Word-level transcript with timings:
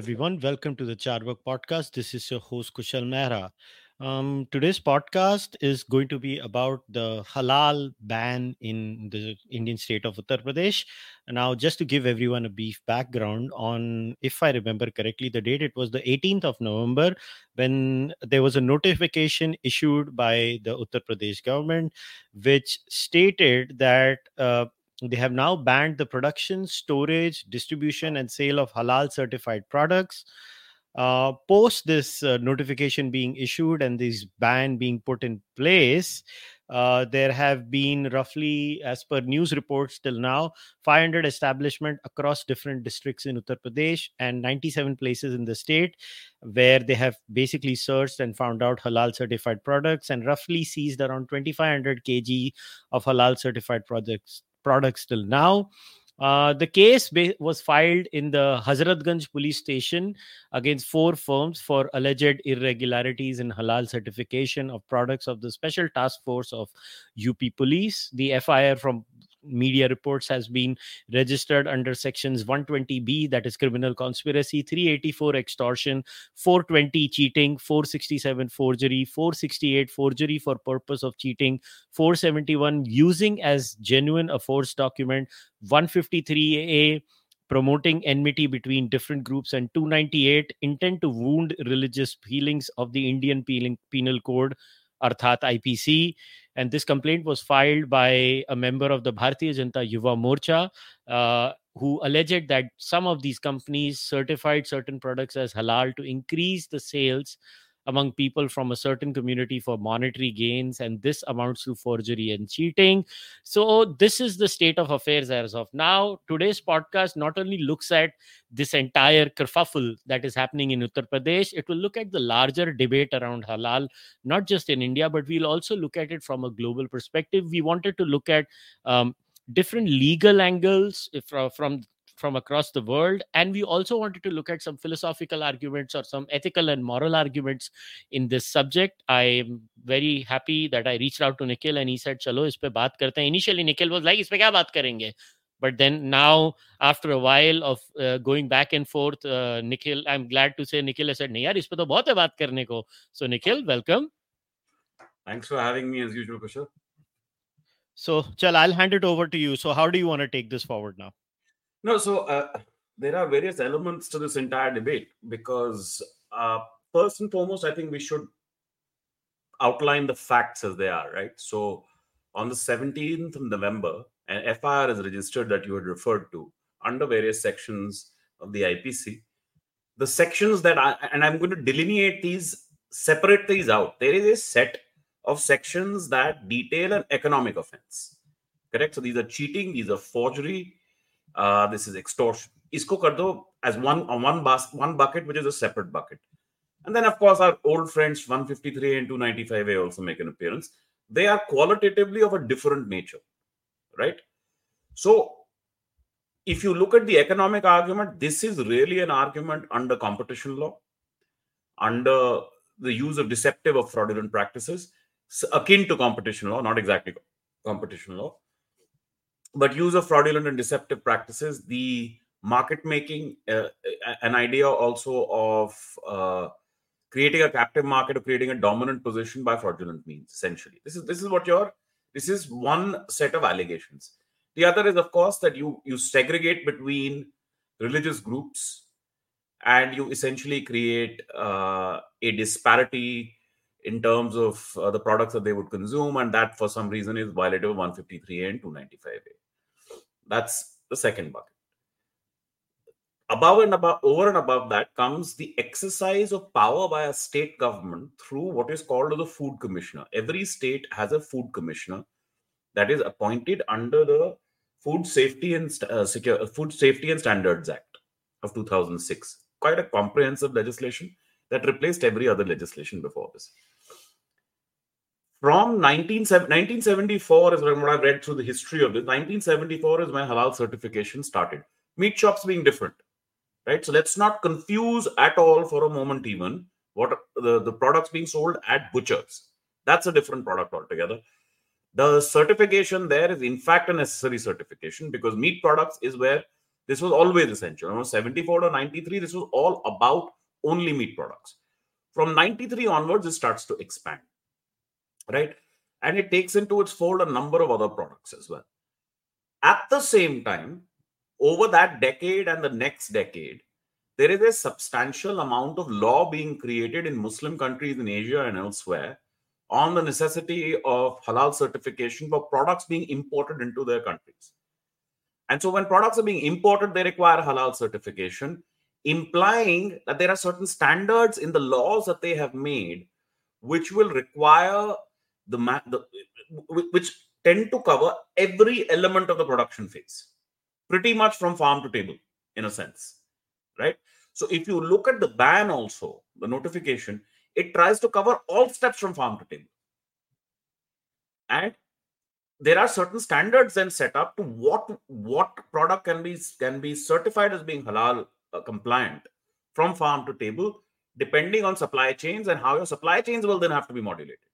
Everyone. 0.00 0.40
Welcome 0.40 0.76
to 0.76 0.86
the 0.86 0.96
Charvak 0.96 1.36
podcast. 1.46 1.92
This 1.92 2.14
is 2.14 2.30
your 2.30 2.40
host, 2.40 2.72
Kushal 2.72 3.04
Mehra. 3.04 3.50
Um, 4.00 4.48
today's 4.50 4.80
podcast 4.80 5.56
is 5.60 5.82
going 5.82 6.08
to 6.08 6.18
be 6.18 6.38
about 6.38 6.84
the 6.88 7.22
halal 7.28 7.92
ban 8.00 8.56
in 8.62 9.10
the 9.12 9.36
Indian 9.50 9.76
state 9.76 10.06
of 10.06 10.16
Uttar 10.16 10.42
Pradesh. 10.42 10.86
Now, 11.28 11.54
just 11.54 11.76
to 11.78 11.84
give 11.84 12.06
everyone 12.06 12.46
a 12.46 12.48
brief 12.48 12.80
background 12.86 13.50
on, 13.54 14.14
if 14.22 14.42
I 14.42 14.52
remember 14.52 14.90
correctly, 14.90 15.28
the 15.28 15.42
date 15.42 15.60
it 15.60 15.72
was 15.76 15.90
the 15.90 16.00
18th 16.00 16.44
of 16.44 16.56
November 16.62 17.14
when 17.56 18.14
there 18.22 18.42
was 18.42 18.56
a 18.56 18.62
notification 18.62 19.54
issued 19.62 20.16
by 20.16 20.60
the 20.64 20.78
Uttar 20.78 21.02
Pradesh 21.10 21.44
government, 21.44 21.92
which 22.32 22.78
stated 22.88 23.78
that 23.78 24.20
uh, 24.38 24.64
they 25.08 25.16
have 25.16 25.32
now 25.32 25.56
banned 25.56 25.98
the 25.98 26.06
production, 26.06 26.66
storage, 26.66 27.44
distribution, 27.44 28.16
and 28.16 28.30
sale 28.30 28.58
of 28.58 28.72
halal 28.72 29.10
certified 29.10 29.68
products. 29.68 30.24
Uh, 30.96 31.32
post 31.46 31.86
this 31.86 32.22
uh, 32.24 32.36
notification 32.38 33.12
being 33.12 33.36
issued 33.36 33.80
and 33.80 33.98
this 33.98 34.24
ban 34.40 34.76
being 34.76 35.00
put 35.00 35.22
in 35.22 35.40
place, 35.56 36.24
uh, 36.68 37.04
there 37.04 37.32
have 37.32 37.70
been 37.70 38.08
roughly, 38.12 38.80
as 38.84 39.04
per 39.04 39.20
news 39.20 39.52
reports 39.52 40.00
till 40.00 40.18
now, 40.18 40.52
500 40.84 41.24
establishments 41.24 42.00
across 42.04 42.44
different 42.44 42.82
districts 42.82 43.26
in 43.26 43.40
Uttar 43.40 43.56
Pradesh 43.64 44.08
and 44.18 44.42
97 44.42 44.96
places 44.96 45.34
in 45.34 45.44
the 45.44 45.54
state 45.54 45.96
where 46.42 46.80
they 46.80 46.94
have 46.94 47.16
basically 47.32 47.76
searched 47.76 48.18
and 48.18 48.36
found 48.36 48.62
out 48.62 48.80
halal 48.80 49.14
certified 49.14 49.62
products 49.62 50.10
and 50.10 50.26
roughly 50.26 50.64
seized 50.64 51.00
around 51.00 51.28
2500 51.28 52.04
kg 52.04 52.52
of 52.92 53.04
halal 53.04 53.38
certified 53.38 53.86
products 53.86 54.42
products 54.62 55.06
till 55.06 55.24
now. 55.24 55.70
Uh, 56.20 56.52
the 56.52 56.66
case 56.66 57.08
ba- 57.08 57.34
was 57.40 57.62
filed 57.62 58.06
in 58.12 58.30
the 58.30 58.60
Hazratganj 58.62 59.32
police 59.32 59.56
station 59.56 60.14
against 60.52 60.86
four 60.86 61.16
firms 61.16 61.62
for 61.62 61.88
alleged 61.94 62.42
irregularities 62.44 63.40
in 63.40 63.50
halal 63.50 63.88
certification 63.88 64.68
of 64.68 64.86
products 64.86 65.26
of 65.26 65.40
the 65.40 65.50
Special 65.50 65.88
Task 65.94 66.22
Force 66.22 66.52
of 66.52 66.68
UP 67.16 67.40
Police. 67.56 68.10
The 68.12 68.38
FIR 68.38 68.76
from 68.76 69.06
media 69.42 69.88
reports 69.88 70.28
has 70.28 70.48
been 70.48 70.76
registered 71.12 71.66
under 71.66 71.94
sections 71.94 72.44
120b 72.44 73.30
that 73.30 73.46
is 73.46 73.56
criminal 73.56 73.94
conspiracy 73.94 74.62
384 74.62 75.36
extortion 75.36 76.04
420 76.34 77.08
cheating 77.08 77.58
467 77.58 78.48
forgery 78.48 79.04
468 79.04 79.90
forgery 79.90 80.38
for 80.38 80.56
purpose 80.58 81.02
of 81.02 81.16
cheating 81.18 81.60
471 81.92 82.84
using 82.84 83.42
as 83.42 83.74
genuine 83.76 84.30
a 84.30 84.38
forged 84.38 84.76
document 84.76 85.28
153a 85.68 87.02
promoting 87.48 88.06
enmity 88.06 88.46
between 88.46 88.88
different 88.88 89.24
groups 89.24 89.52
and 89.52 89.72
298 89.74 90.52
intent 90.62 91.00
to 91.00 91.08
wound 91.08 91.54
religious 91.66 92.16
feelings 92.24 92.70
of 92.78 92.92
the 92.92 93.08
indian 93.10 93.44
penal 93.90 94.20
code 94.20 94.54
arthat 95.02 95.38
ipc 95.42 96.14
and 96.56 96.70
this 96.70 96.84
complaint 96.84 97.24
was 97.24 97.40
filed 97.40 97.88
by 97.88 98.44
a 98.48 98.56
member 98.56 98.90
of 98.90 99.04
the 99.04 99.12
bharatiya 99.12 99.54
janata 99.60 99.82
yuva 99.92 100.16
morcha 100.26 100.68
uh, 101.08 101.52
who 101.76 102.00
alleged 102.04 102.48
that 102.48 102.64
some 102.76 103.06
of 103.06 103.22
these 103.22 103.38
companies 103.38 104.00
certified 104.00 104.66
certain 104.66 104.98
products 105.00 105.36
as 105.36 105.52
halal 105.52 105.94
to 105.96 106.02
increase 106.02 106.66
the 106.66 106.80
sales 106.80 107.36
among 107.90 108.12
people 108.12 108.48
from 108.48 108.72
a 108.72 108.76
certain 108.76 109.12
community 109.12 109.60
for 109.60 109.76
monetary 109.76 110.30
gains, 110.30 110.80
and 110.80 111.02
this 111.02 111.22
amounts 111.26 111.64
to 111.64 111.74
forgery 111.74 112.30
and 112.30 112.48
cheating. 112.48 113.04
So, 113.42 113.84
this 113.84 114.20
is 114.20 114.36
the 114.36 114.48
state 114.48 114.78
of 114.78 114.90
affairs 114.90 115.30
as 115.30 115.54
of 115.54 115.68
now. 115.72 116.20
Today's 116.28 116.60
podcast 116.60 117.16
not 117.16 117.38
only 117.38 117.58
looks 117.58 117.90
at 117.92 118.12
this 118.50 118.74
entire 118.74 119.26
kerfuffle 119.26 119.96
that 120.06 120.24
is 120.24 120.34
happening 120.34 120.70
in 120.70 120.80
Uttar 120.80 121.06
Pradesh, 121.12 121.52
it 121.52 121.68
will 121.68 121.76
look 121.76 121.96
at 121.96 122.10
the 122.10 122.20
larger 122.20 122.72
debate 122.72 123.12
around 123.12 123.46
halal, 123.46 123.88
not 124.24 124.46
just 124.46 124.70
in 124.70 124.82
India, 124.82 125.10
but 125.10 125.26
we'll 125.28 125.46
also 125.46 125.76
look 125.76 125.96
at 125.96 126.12
it 126.12 126.22
from 126.22 126.44
a 126.44 126.50
global 126.50 126.88
perspective. 126.88 127.44
We 127.50 127.60
wanted 127.60 127.98
to 127.98 128.04
look 128.04 128.28
at 128.28 128.46
um, 128.84 129.14
different 129.52 129.88
legal 129.88 130.40
angles 130.40 131.08
from, 131.26 131.50
from 131.50 131.82
from 132.20 132.36
across 132.36 132.70
the 132.70 132.82
world. 132.82 133.22
And 133.34 133.52
we 133.52 133.62
also 133.62 133.96
wanted 133.96 134.22
to 134.24 134.30
look 134.30 134.50
at 134.50 134.62
some 134.62 134.76
philosophical 134.76 135.42
arguments 135.42 135.94
or 135.94 136.04
some 136.04 136.26
ethical 136.30 136.68
and 136.68 136.84
moral 136.84 137.16
arguments 137.16 137.70
in 138.12 138.28
this 138.28 138.46
subject. 138.46 139.02
I 139.08 139.22
am 139.22 139.62
very 139.84 140.20
happy 140.22 140.68
that 140.68 140.86
I 140.86 140.96
reached 140.96 141.20
out 141.20 141.38
to 141.38 141.46
Nikhil 141.46 141.78
and 141.78 141.88
he 141.88 141.96
said, 141.96 142.20
Chalo, 142.20 142.46
is 142.46 142.56
pe 142.56 142.68
baat 142.68 142.98
karte 143.00 143.16
hain. 143.16 143.28
Initially, 143.28 143.64
Nikhil 143.64 143.90
was 143.90 144.04
like, 144.04 144.18
is 144.18 144.28
pe 144.28 144.38
kya 144.38 144.52
baat 144.52 144.74
karenge? 144.74 145.12
But 145.60 145.76
then 145.76 146.08
now, 146.08 146.54
after 146.80 147.10
a 147.10 147.18
while 147.18 147.62
of 147.64 147.80
uh, 147.98 148.18
going 148.18 148.48
back 148.48 148.72
and 148.72 148.88
forth, 148.88 149.24
uh, 149.24 149.60
Nikhil, 149.62 150.04
I'm 150.06 150.28
glad 150.28 150.56
to 150.58 150.64
say 150.64 150.80
Nikhil 150.82 151.08
has 151.08 151.18
said, 151.18 151.30
nahi 151.30 151.44
yaar, 151.44 151.56
is 151.56 151.68
pe 151.68 151.76
to 151.76 151.86
bahut 151.86 152.12
hai 152.12 152.14
baat 152.20 152.38
karne 152.40 152.66
ko. 152.66 152.84
So 153.12 153.26
Nikhil, 153.26 153.64
welcome. 153.64 154.10
Thanks 155.26 155.48
for 155.48 155.58
having 155.58 155.90
me 155.90 156.00
as 156.00 156.14
usual, 156.14 156.40
Kushal. 156.40 156.68
So, 157.94 158.24
Chal, 158.36 158.56
I'll 158.56 158.72
hand 158.72 158.94
it 158.94 159.04
over 159.04 159.26
to 159.28 159.36
you. 159.36 159.56
So, 159.56 159.74
how 159.74 159.90
do 159.90 159.98
you 159.98 160.06
want 160.06 160.20
to 160.20 160.28
take 160.28 160.48
this 160.48 160.64
forward 160.64 160.96
now? 160.98 161.12
No, 161.82 161.96
so 161.98 162.20
uh, 162.20 162.48
there 162.98 163.16
are 163.16 163.26
various 163.26 163.60
elements 163.60 164.08
to 164.10 164.18
this 164.18 164.36
entire 164.36 164.72
debate 164.72 165.08
because, 165.28 166.02
uh, 166.32 166.60
first 166.92 167.20
and 167.20 167.30
foremost, 167.30 167.64
I 167.64 167.74
think 167.74 167.90
we 167.90 167.98
should 167.98 168.26
outline 169.60 170.06
the 170.06 170.14
facts 170.14 170.64
as 170.64 170.76
they 170.76 170.88
are, 170.88 171.10
right? 171.12 171.32
So, 171.36 171.84
on 172.34 172.48
the 172.48 172.54
17th 172.54 173.36
of 173.36 173.42
November, 173.42 174.04
an 174.28 174.54
FIR 174.54 174.90
is 174.90 175.02
registered 175.02 175.48
that 175.48 175.66
you 175.66 175.74
had 175.74 175.84
referred 175.84 176.30
to 176.32 176.52
under 176.84 177.06
various 177.06 177.42
sections 177.42 178.12
of 178.40 178.52
the 178.52 178.62
IPC. 178.62 179.22
The 179.96 180.06
sections 180.06 180.62
that 180.62 180.78
I, 180.78 180.96
and 181.12 181.24
I'm 181.24 181.38
going 181.38 181.50
to 181.50 181.56
delineate 181.56 182.22
these, 182.22 182.66
separate 182.90 183.48
these 183.48 183.68
out. 183.68 183.98
There 183.98 184.12
is 184.12 184.24
a 184.24 184.36
set 184.36 184.78
of 185.24 185.40
sections 185.40 186.08
that 186.08 186.48
detail 186.48 186.92
an 186.92 187.04
economic 187.10 187.56
offense. 187.56 188.16
Correct? 188.72 188.94
So 188.94 189.00
these 189.00 189.16
are 189.16 189.24
cheating, 189.24 189.72
these 189.72 189.90
are 189.90 189.98
forgery, 189.98 190.74
uh, 191.34 191.66
this 191.66 191.88
is 191.88 191.96
extortion. 191.96 192.52
Isko 192.72 193.00
kar 193.00 193.16
do 193.16 193.44
as 193.62 193.76
one 193.76 194.08
on 194.08 194.22
one 194.22 194.44
bas- 194.44 194.72
one 194.72 194.96
bucket, 194.96 195.26
which 195.26 195.36
is 195.36 195.46
a 195.46 195.52
separate 195.52 195.92
bucket. 195.92 196.18
And 196.86 196.96
then, 196.96 197.04
of 197.04 197.18
course, 197.18 197.40
our 197.40 197.58
old 197.64 197.90
friends 197.90 198.26
153 198.26 198.98
and 198.98 199.08
295A 199.08 199.82
also 199.84 200.02
make 200.02 200.20
an 200.20 200.28
appearance. 200.28 200.70
They 201.10 201.26
are 201.26 201.40
qualitatively 201.48 202.22
of 202.22 202.32
a 202.32 202.38
different 202.38 202.88
nature, 202.88 203.18
right? 203.98 204.16
So, 204.94 205.32
if 206.46 206.64
you 206.64 206.72
look 206.72 206.94
at 206.94 207.06
the 207.06 207.18
economic 207.18 207.64
argument, 207.64 208.18
this 208.18 208.42
is 208.44 208.58
really 208.58 209.00
an 209.00 209.10
argument 209.10 209.66
under 209.70 209.96
competition 209.96 210.56
law, 210.56 210.78
under 211.78 212.40
the 212.78 212.92
use 212.92 213.18
of 213.18 213.28
deceptive 213.28 213.76
or 213.76 213.86
fraudulent 213.86 214.32
practices, 214.32 214.92
akin 215.52 215.86
to 215.88 215.96
competition 215.96 216.50
law, 216.50 216.60
not 216.60 216.78
exactly 216.78 217.14
competition 217.64 218.16
law 218.16 218.36
but 219.54 219.74
use 219.74 219.94
of 219.94 220.06
fraudulent 220.06 220.46
and 220.46 220.56
deceptive 220.56 221.02
practices, 221.02 221.64
the 221.64 222.16
market 222.42 222.84
making, 222.84 223.36
uh, 223.48 223.68
an 224.22 224.34
idea 224.34 224.68
also 224.68 225.26
of 225.30 225.98
uh, 226.06 226.48
creating 227.10 227.42
a 227.42 227.50
captive 227.50 227.84
market 227.84 228.16
or 228.16 228.20
creating 228.20 228.50
a 228.50 228.54
dominant 228.54 229.02
position 229.02 229.42
by 229.44 229.56
fraudulent 229.56 230.06
means. 230.06 230.32
Essentially, 230.32 230.80
this 230.84 230.96
is 230.96 231.04
this 231.04 231.22
is 231.22 231.28
what 231.28 231.46
your 231.46 231.72
this 232.14 232.28
is 232.28 232.48
one 232.48 233.04
set 233.08 233.34
of 233.34 233.44
allegations. 233.44 234.12
The 234.56 234.64
other 234.64 234.86
is, 234.86 234.96
of 234.96 235.10
course, 235.12 235.38
that 235.38 235.56
you 235.56 235.82
you 235.84 235.98
segregate 235.98 236.64
between 236.64 237.26
religious 237.80 238.20
groups 238.20 238.86
and 239.64 239.96
you 239.96 240.10
essentially 240.10 240.62
create 240.62 241.20
uh, 241.36 242.00
a 242.22 242.30
disparity 242.32 243.36
in 243.84 244.02
terms 244.02 244.36
of 244.36 244.70
uh, 244.76 244.90
the 244.90 245.00
products 245.00 245.32
that 245.32 245.44
they 245.44 245.52
would 245.52 245.70
consume, 245.70 246.16
and 246.18 246.32
that 246.34 246.56
for 246.58 246.68
some 246.68 246.88
reason 246.88 247.16
is 247.16 247.32
violative 247.32 247.70
of 247.70 247.76
153A 247.76 248.50
and 248.50 248.62
295A. 248.62 249.39
That's 250.30 250.78
the 250.88 250.96
second 250.96 251.32
bucket. 251.32 251.52
Above 253.28 253.62
and 253.62 253.74
above, 253.74 253.98
over 254.02 254.28
and 254.28 254.36
above 254.36 254.70
that 254.70 254.94
comes 254.96 255.34
the 255.34 255.54
exercise 255.58 256.32
of 256.32 256.52
power 256.54 256.88
by 256.88 257.04
a 257.04 257.12
state 257.12 257.58
government 257.58 258.10
through 258.20 258.52
what 258.52 258.70
is 258.70 258.82
called 258.82 259.16
the 259.18 259.26
food 259.26 259.58
commissioner. 259.60 260.04
Every 260.12 260.44
state 260.44 260.86
has 260.92 261.12
a 261.12 261.20
food 261.20 261.50
commissioner 261.52 262.04
that 262.74 262.90
is 262.90 263.00
appointed 263.00 263.62
under 263.68 264.04
the 264.04 264.36
Food 264.82 265.06
Safety 265.06 265.54
and 265.54 265.70
uh, 265.84 266.06
Secure, 266.06 266.46
Food 266.46 266.72
Safety 266.72 267.10
and 267.10 267.20
Standards 267.20 267.68
Act 267.68 267.98
of 268.42 268.54
2006. 268.54 269.44
Quite 269.60 269.78
a 269.78 269.84
comprehensive 269.84 270.54
legislation 270.54 271.14
that 271.50 271.66
replaced 271.66 272.02
every 272.02 272.28
other 272.28 272.44
legislation 272.44 273.02
before 273.02 273.30
this 273.34 273.52
from 275.40 275.80
19, 275.80 276.20
1974 276.20 277.54
is 277.54 277.62
when 277.62 277.78
I 277.78 277.94
read 277.94 278.22
through 278.22 278.34
the 278.34 278.42
history 278.42 278.84
of 278.84 278.92
this. 278.92 279.00
1974 279.00 280.02
is 280.02 280.12
when 280.12 280.28
halal 280.28 280.54
certification 280.54 281.22
started. 281.22 281.62
Meat 281.96 282.18
shops 282.18 282.44
being 282.44 282.62
different, 282.62 282.94
right? 283.66 283.84
So 283.84 283.92
let's 283.92 284.16
not 284.16 284.42
confuse 284.42 285.08
at 285.18 285.38
all 285.38 285.64
for 285.64 285.84
a 285.84 285.90
moment 285.90 286.26
even 286.26 286.66
what 286.94 287.18
the, 287.36 287.60
the 287.62 287.72
products 287.72 288.10
being 288.10 288.26
sold 288.26 288.58
at 288.68 288.92
butchers. 288.92 289.48
That's 289.86 290.06
a 290.06 290.12
different 290.12 290.44
product 290.44 290.74
altogether. 290.74 291.20
The 291.94 292.20
certification 292.20 293.08
there 293.08 293.32
is 293.32 293.42
in 293.42 293.58
fact 293.58 293.88
a 293.88 293.92
necessary 293.92 294.38
certification 294.38 295.10
because 295.10 295.34
meat 295.36 295.62
products 295.62 295.98
is 296.02 296.16
where 296.16 296.44
this 296.86 297.00
was 297.00 297.12
always 297.12 297.50
essential. 297.50 297.90
Around 297.90 298.04
74 298.04 298.60
to 298.60 298.70
93, 298.70 299.18
this 299.18 299.34
was 299.34 299.48
all 299.52 299.80
about 299.84 300.32
only 300.64 300.92
meat 300.92 301.16
products. 301.16 301.56
From 302.12 302.34
93 302.34 302.86
onwards, 302.86 303.26
it 303.26 303.32
starts 303.32 303.64
to 303.66 303.76
expand, 303.76 304.20
right? 305.32 305.54
And 306.02 306.18
it 306.18 306.30
takes 306.30 306.56
into 306.56 306.80
its 306.80 306.92
fold 306.92 307.20
a 307.20 307.30
number 307.30 307.62
of 307.62 307.70
other 307.70 307.88
products 307.88 308.32
as 308.32 308.48
well. 308.48 308.64
At 309.62 309.82
the 309.90 310.00
same 310.00 310.42
time, 310.44 310.82
over 311.40 311.68
that 311.68 312.00
decade 312.00 312.48
and 312.48 312.62
the 312.62 312.70
next 312.70 313.08
decade, 313.08 313.60
there 314.16 314.30
is 314.30 314.40
a 314.40 314.52
substantial 314.52 315.40
amount 315.40 315.78
of 315.78 315.90
law 315.90 316.30
being 316.30 316.58
created 316.58 317.06
in 317.06 317.16
Muslim 317.16 317.56
countries 317.58 317.98
in 317.98 318.08
Asia 318.08 318.44
and 318.44 318.58
elsewhere 318.58 319.18
on 319.70 319.94
the 319.94 320.02
necessity 320.02 320.76
of 320.84 321.22
halal 321.24 321.54
certification 321.54 322.28
for 322.28 322.42
products 322.42 322.86
being 322.86 323.08
imported 323.08 323.62
into 323.62 323.84
their 323.84 324.00
countries. 324.00 324.52
And 325.48 325.60
so 325.60 325.70
when 325.70 325.86
products 325.86 326.18
are 326.18 326.22
being 326.22 326.44
imported, 326.44 326.92
they 326.92 327.04
require 327.04 327.42
halal 327.42 327.74
certification, 327.74 328.62
implying 329.04 329.98
that 330.06 330.18
there 330.18 330.30
are 330.30 330.36
certain 330.36 330.66
standards 330.66 331.38
in 331.38 331.52
the 331.52 331.60
laws 331.60 332.06
that 332.06 332.20
they 332.20 332.34
have 332.34 332.54
made 332.54 333.06
which 333.60 333.92
will 333.92 334.10
require 334.10 334.94
the, 335.50 335.58
the 335.86 336.04
which 336.92 337.10
tend 337.44 337.70
to 337.70 337.80
cover 337.82 338.12
every 338.36 338.90
element 338.90 339.30
of 339.30 339.38
the 339.38 339.44
production 339.44 339.88
phase 339.88 340.28
pretty 340.88 341.12
much 341.14 341.36
from 341.36 341.56
farm 341.56 341.82
to 341.82 341.90
table 341.90 342.16
in 342.56 342.64
a 342.64 342.70
sense 342.70 343.20
right? 343.78 343.96
So 344.32 344.46
if 344.50 344.68
you 344.68 344.80
look 344.80 345.08
at 345.08 345.20
the 345.20 345.28
ban 345.28 345.70
also 345.70 346.22
the 346.38 346.48
notification 346.48 347.22
it 347.54 347.74
tries 347.74 348.00
to 348.00 348.08
cover 348.08 348.38
all 348.48 348.68
steps 348.68 348.98
from 348.98 349.14
farm 349.14 349.38
to 349.38 349.44
table. 349.44 349.68
And 351.48 351.74
there 352.60 352.78
are 352.78 352.88
certain 352.88 353.20
standards 353.20 353.74
then 353.74 353.90
set 353.90 354.14
up 354.14 354.36
to 354.36 354.42
what 354.42 354.86
what 355.06 355.58
product 355.72 356.04
can 356.04 356.22
be 356.22 356.38
can 356.58 356.80
be 356.80 356.94
certified 356.94 357.52
as 357.52 357.62
being 357.62 357.82
halal 357.82 358.26
uh, 358.52 358.60
compliant 358.60 359.22
from 359.72 359.94
farm 359.94 360.26
to 360.26 360.34
table 360.34 360.82
depending 361.16 361.64
on 361.64 361.76
supply 361.76 362.12
chains 362.12 362.48
and 362.48 362.60
how 362.60 362.76
your 362.76 362.86
supply 362.86 363.20
chains 363.20 363.46
will 363.46 363.58
then 363.58 363.70
have 363.70 363.88
to 363.88 363.94
be 363.94 364.00
modulated 364.00 364.49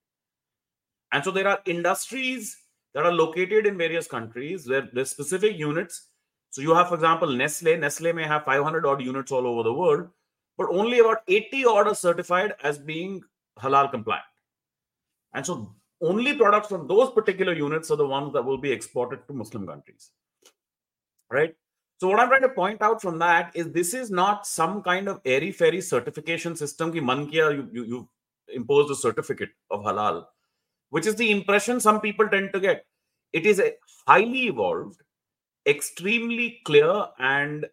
and 1.13 1.25
so 1.25 1.31
there 1.31 1.49
are 1.49 1.61
industries 1.67 2.57
that 2.95 3.05
are 3.05 3.13
located 3.13 3.67
in 3.67 3.77
various 3.77 4.07
countries 4.07 4.69
where 4.69 4.89
there's 4.93 5.11
specific 5.11 5.59
units 5.59 6.09
so 6.57 6.63
you 6.63 6.75
have, 6.75 6.89
for 6.89 6.95
example, 6.95 7.29
Nestle. 7.29 7.77
Nestle 7.77 8.15
may 8.15 8.27
have 8.27 8.45
500 8.45 8.87
odd 8.87 9.03
units 9.03 9.31
all 9.31 9.47
over 9.47 9.63
the 9.63 9.75
world, 9.75 10.09
but 10.57 10.69
only 10.71 11.01
about 11.01 11.19
80 11.29 11.67
odd 11.67 11.89
are 11.89 11.95
certified 11.95 12.55
as 12.63 12.79
being 12.79 13.23
halal 13.59 13.91
compliant. 13.91 14.25
And 15.35 15.45
so 15.45 15.75
only 16.01 16.35
products 16.35 16.69
from 16.69 16.87
those 16.87 17.11
particular 17.11 17.53
units 17.53 17.91
are 17.91 17.97
the 17.97 18.07
ones 18.07 18.33
that 18.33 18.43
will 18.43 18.57
be 18.57 18.73
exported 18.73 19.21
to 19.29 19.35
Muslim 19.35 19.67
countries. 19.67 20.13
Right? 21.31 21.55
So 21.99 22.09
what 22.09 22.21
I'm 22.21 22.29
trying 22.29 22.41
to 22.41 22.49
point 22.49 22.81
out 22.81 23.03
from 23.03 23.19
that 23.19 23.53
is 23.55 23.71
this 23.73 23.93
is 23.93 24.11
not 24.11 24.47
some 24.47 24.83
kind 24.83 25.09
of 25.09 25.21
airy 25.27 25.53
fairy 25.53 25.83
certification 25.83 26.57
system. 26.57 26.91
Ki 26.91 27.01
man 27.01 27.31
kiya, 27.31 27.55
you, 27.55 27.69
you, 27.71 27.85
you 27.85 28.09
imposed 28.49 28.91
a 28.91 28.95
certificate 28.95 29.51
of 29.71 29.83
halal, 29.83 30.25
which 30.91 31.07
is 31.07 31.17
the 31.17 31.31
impression 31.31 31.81
some 31.81 32.01
people 32.01 32.29
tend 32.29 32.53
to 32.53 32.61
get. 32.61 32.85
It 33.33 33.47
is 33.47 33.61
a 33.61 33.73
highly 34.07 34.47
evolved, 34.47 35.03
extremely 35.67 36.61
clear 36.65 37.07
and 37.19 37.67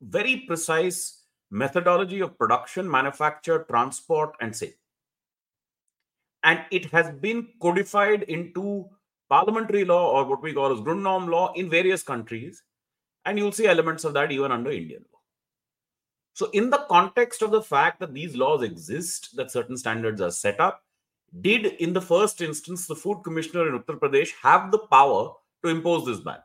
very 0.00 0.44
precise 0.46 1.24
methodology 1.50 2.20
of 2.20 2.38
production, 2.38 2.90
manufacture, 2.90 3.66
transport, 3.68 4.34
and 4.40 4.54
sale. 4.54 4.70
And 6.42 6.64
it 6.70 6.86
has 6.86 7.10
been 7.10 7.48
codified 7.60 8.22
into 8.22 8.88
parliamentary 9.28 9.84
law 9.84 10.10
or 10.12 10.24
what 10.24 10.42
we 10.42 10.54
call 10.54 10.72
as 10.72 10.80
Grundnorm 10.80 11.28
law 11.28 11.52
in 11.54 11.68
various 11.68 12.02
countries. 12.02 12.62
And 13.26 13.36
you'll 13.36 13.52
see 13.52 13.66
elements 13.66 14.04
of 14.04 14.14
that 14.14 14.32
even 14.32 14.50
under 14.50 14.70
Indian 14.70 15.04
law. 15.12 15.18
So, 16.32 16.48
in 16.52 16.70
the 16.70 16.86
context 16.88 17.42
of 17.42 17.50
the 17.50 17.60
fact 17.60 18.00
that 18.00 18.14
these 18.14 18.34
laws 18.34 18.62
exist, 18.62 19.36
that 19.36 19.50
certain 19.50 19.76
standards 19.76 20.22
are 20.22 20.30
set 20.30 20.58
up, 20.58 20.82
did 21.40 21.66
in 21.66 21.92
the 21.92 22.00
first 22.00 22.40
instance 22.40 22.86
the 22.86 22.94
food 22.94 23.22
commissioner 23.22 23.68
in 23.68 23.78
Uttar 23.78 23.98
Pradesh 23.98 24.30
have 24.42 24.70
the 24.70 24.78
power 24.78 25.32
to 25.64 25.70
impose 25.70 26.06
this 26.06 26.20
ban? 26.20 26.38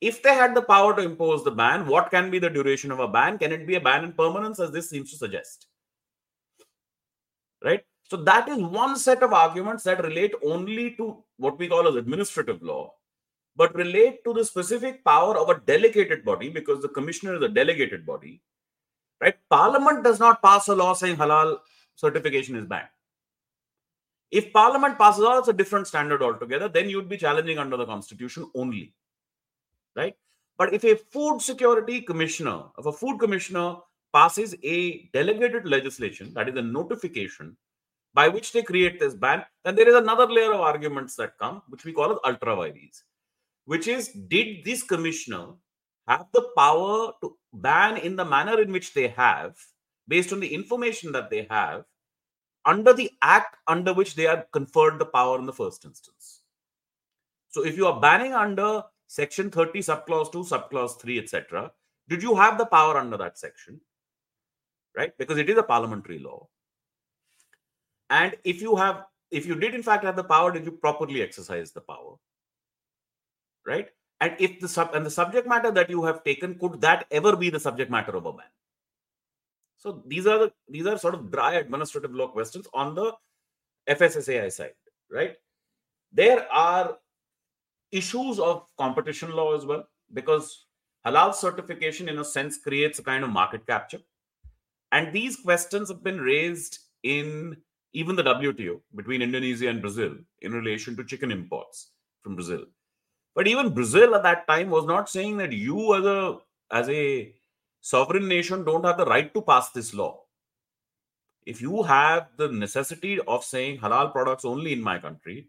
if 0.00 0.22
they 0.22 0.34
had 0.34 0.54
the 0.54 0.62
power 0.62 0.94
to 0.94 1.02
impose 1.02 1.42
the 1.42 1.50
ban, 1.50 1.86
what 1.86 2.10
can 2.10 2.30
be 2.30 2.38
the 2.38 2.50
duration 2.50 2.90
of 2.90 3.00
a 3.00 3.08
ban? 3.08 3.38
Can 3.38 3.52
it 3.52 3.66
be 3.66 3.76
a 3.76 3.80
ban 3.80 4.04
in 4.04 4.12
permanence, 4.12 4.60
as 4.60 4.70
this 4.70 4.90
seems 4.90 5.10
to 5.10 5.16
suggest? 5.16 5.66
Right? 7.64 7.84
So, 8.08 8.16
that 8.18 8.48
is 8.48 8.58
one 8.58 8.96
set 8.96 9.22
of 9.22 9.32
arguments 9.32 9.82
that 9.84 10.04
relate 10.04 10.32
only 10.44 10.92
to 10.96 11.24
what 11.38 11.58
we 11.58 11.66
call 11.66 11.88
as 11.88 11.96
administrative 11.96 12.62
law, 12.62 12.92
but 13.56 13.74
relate 13.74 14.22
to 14.24 14.32
the 14.32 14.44
specific 14.44 15.04
power 15.04 15.36
of 15.36 15.48
a 15.48 15.60
delegated 15.66 16.24
body 16.24 16.50
because 16.50 16.82
the 16.82 16.88
commissioner 16.88 17.36
is 17.36 17.42
a 17.42 17.48
delegated 17.48 18.04
body. 18.06 18.42
Right? 19.20 19.34
Parliament 19.48 20.04
does 20.04 20.20
not 20.20 20.42
pass 20.42 20.68
a 20.68 20.74
law 20.74 20.92
saying 20.92 21.16
halal 21.16 21.58
certification 21.96 22.54
is 22.54 22.66
banned. 22.66 22.88
If 24.30 24.52
Parliament 24.52 24.98
passes 24.98 25.22
law, 25.22 25.38
it's 25.38 25.48
a 25.48 25.52
different 25.52 25.86
standard 25.86 26.22
altogether. 26.22 26.68
Then 26.68 26.90
you'd 26.90 27.08
be 27.08 27.16
challenging 27.16 27.58
under 27.58 27.76
the 27.76 27.86
Constitution 27.86 28.50
only 28.54 28.94
right? 29.96 30.14
But 30.58 30.72
if 30.72 30.84
a 30.84 30.96
food 30.96 31.40
security 31.40 32.02
commissioner, 32.02 32.64
if 32.78 32.86
a 32.86 32.92
food 32.92 33.18
commissioner 33.18 33.76
passes 34.12 34.54
a 34.62 35.08
delegated 35.12 35.66
legislation, 35.66 36.32
that 36.34 36.48
is 36.48 36.56
a 36.56 36.62
notification 36.62 37.56
by 38.14 38.28
which 38.28 38.52
they 38.52 38.62
create 38.62 38.98
this 38.98 39.14
ban, 39.14 39.44
then 39.64 39.74
there 39.74 39.88
is 39.88 39.94
another 39.94 40.26
layer 40.26 40.52
of 40.52 40.60
arguments 40.60 41.16
that 41.16 41.38
come, 41.38 41.62
which 41.68 41.84
we 41.84 41.92
call 41.92 42.12
as 42.12 42.18
ultra 42.24 42.56
vires, 42.56 43.04
which 43.64 43.88
is 43.88 44.08
did 44.08 44.64
this 44.64 44.82
commissioner 44.82 45.48
have 46.08 46.26
the 46.32 46.48
power 46.56 47.12
to 47.20 47.36
ban 47.52 47.96
in 47.98 48.16
the 48.16 48.24
manner 48.24 48.60
in 48.62 48.72
which 48.72 48.94
they 48.94 49.08
have, 49.08 49.56
based 50.08 50.32
on 50.32 50.40
the 50.40 50.54
information 50.54 51.12
that 51.12 51.28
they 51.28 51.46
have, 51.50 51.84
under 52.66 52.92
the 52.92 53.10
act 53.22 53.56
under 53.66 53.94
which 53.94 54.16
they 54.16 54.26
are 54.26 54.46
conferred 54.52 54.98
the 54.98 55.06
power 55.06 55.38
in 55.38 55.46
the 55.46 55.52
first 55.52 55.84
instance. 55.84 56.42
So 57.48 57.64
if 57.64 57.76
you 57.76 57.86
are 57.86 58.00
banning 58.00 58.34
under 58.34 58.82
section 59.06 59.50
30 59.50 59.78
subclause 59.78 60.32
2 60.32 60.38
subclause 60.38 61.00
3 61.00 61.18
etc 61.18 61.70
did 62.08 62.22
you 62.22 62.34
have 62.36 62.58
the 62.58 62.66
power 62.66 62.96
under 62.96 63.16
that 63.16 63.38
section? 63.38 63.80
Right? 64.96 65.16
Because 65.18 65.38
it 65.38 65.50
is 65.50 65.58
a 65.58 65.62
parliamentary 65.62 66.18
law. 66.18 66.48
And 68.10 68.36
if 68.44 68.62
you 68.62 68.76
have 68.76 69.04
if 69.30 69.46
you 69.46 69.56
did 69.56 69.74
in 69.74 69.82
fact 69.82 70.04
have 70.04 70.16
the 70.16 70.24
power 70.24 70.52
did 70.52 70.64
you 70.64 70.72
properly 70.72 71.22
exercise 71.22 71.72
the 71.72 71.80
power? 71.80 72.14
Right? 73.66 73.88
And 74.20 74.34
if 74.38 74.60
the 74.60 74.68
sub 74.68 74.94
and 74.94 75.04
the 75.04 75.10
subject 75.10 75.48
matter 75.48 75.70
that 75.72 75.90
you 75.90 76.04
have 76.04 76.22
taken 76.24 76.58
could 76.58 76.80
that 76.80 77.06
ever 77.10 77.36
be 77.36 77.50
the 77.50 77.60
subject 77.60 77.90
matter 77.90 78.16
of 78.16 78.24
a 78.26 78.32
ban 78.32 78.46
so 79.76 80.02
these 80.06 80.26
are 80.26 80.38
the 80.38 80.52
these 80.68 80.86
are 80.86 80.98
sort 80.98 81.14
of 81.14 81.30
dry 81.30 81.54
administrative 81.54 82.14
law 82.14 82.28
questions 82.28 82.66
on 82.74 82.94
the 82.94 83.12
fssai 83.88 84.50
side 84.50 84.74
right 85.10 85.36
there 86.12 86.50
are 86.52 86.96
issues 87.92 88.38
of 88.38 88.66
competition 88.78 89.30
law 89.32 89.56
as 89.56 89.64
well, 89.64 89.84
because 90.12 90.66
halal 91.06 91.34
certification, 91.34 92.08
in 92.08 92.18
a 92.18 92.24
sense, 92.24 92.58
creates 92.58 92.98
a 92.98 93.02
kind 93.02 93.24
of 93.24 93.30
market 93.30 93.66
capture. 93.66 94.00
And 94.92 95.12
these 95.12 95.36
questions 95.36 95.88
have 95.88 96.02
been 96.02 96.20
raised 96.20 96.78
in 97.02 97.56
even 97.92 98.16
the 98.16 98.22
WTO 98.22 98.80
between 98.94 99.22
Indonesia 99.22 99.68
and 99.68 99.80
Brazil 99.80 100.16
in 100.40 100.52
relation 100.52 100.96
to 100.96 101.04
chicken 101.04 101.30
imports 101.30 101.90
from 102.22 102.34
Brazil. 102.34 102.64
But 103.34 103.46
even 103.46 103.74
Brazil 103.74 104.14
at 104.14 104.22
that 104.22 104.46
time 104.46 104.70
was 104.70 104.86
not 104.86 105.08
saying 105.08 105.36
that 105.38 105.52
you, 105.52 105.94
as 105.94 106.04
a 106.04 106.38
as 106.72 106.88
a 106.88 107.34
sovereign 107.86 108.26
nation, 108.26 108.64
don't 108.64 108.84
have 108.84 108.96
the 108.96 109.04
right 109.04 109.32
to 109.32 109.40
pass 109.40 109.70
this 109.70 109.94
law. 109.94 110.22
If 111.44 111.60
you 111.62 111.84
have 111.84 112.30
the 112.36 112.48
necessity 112.48 113.20
of 113.20 113.44
saying 113.44 113.78
halal 113.78 114.10
products 114.10 114.44
only 114.44 114.72
in 114.72 114.82
my 114.82 114.98
country, 114.98 115.48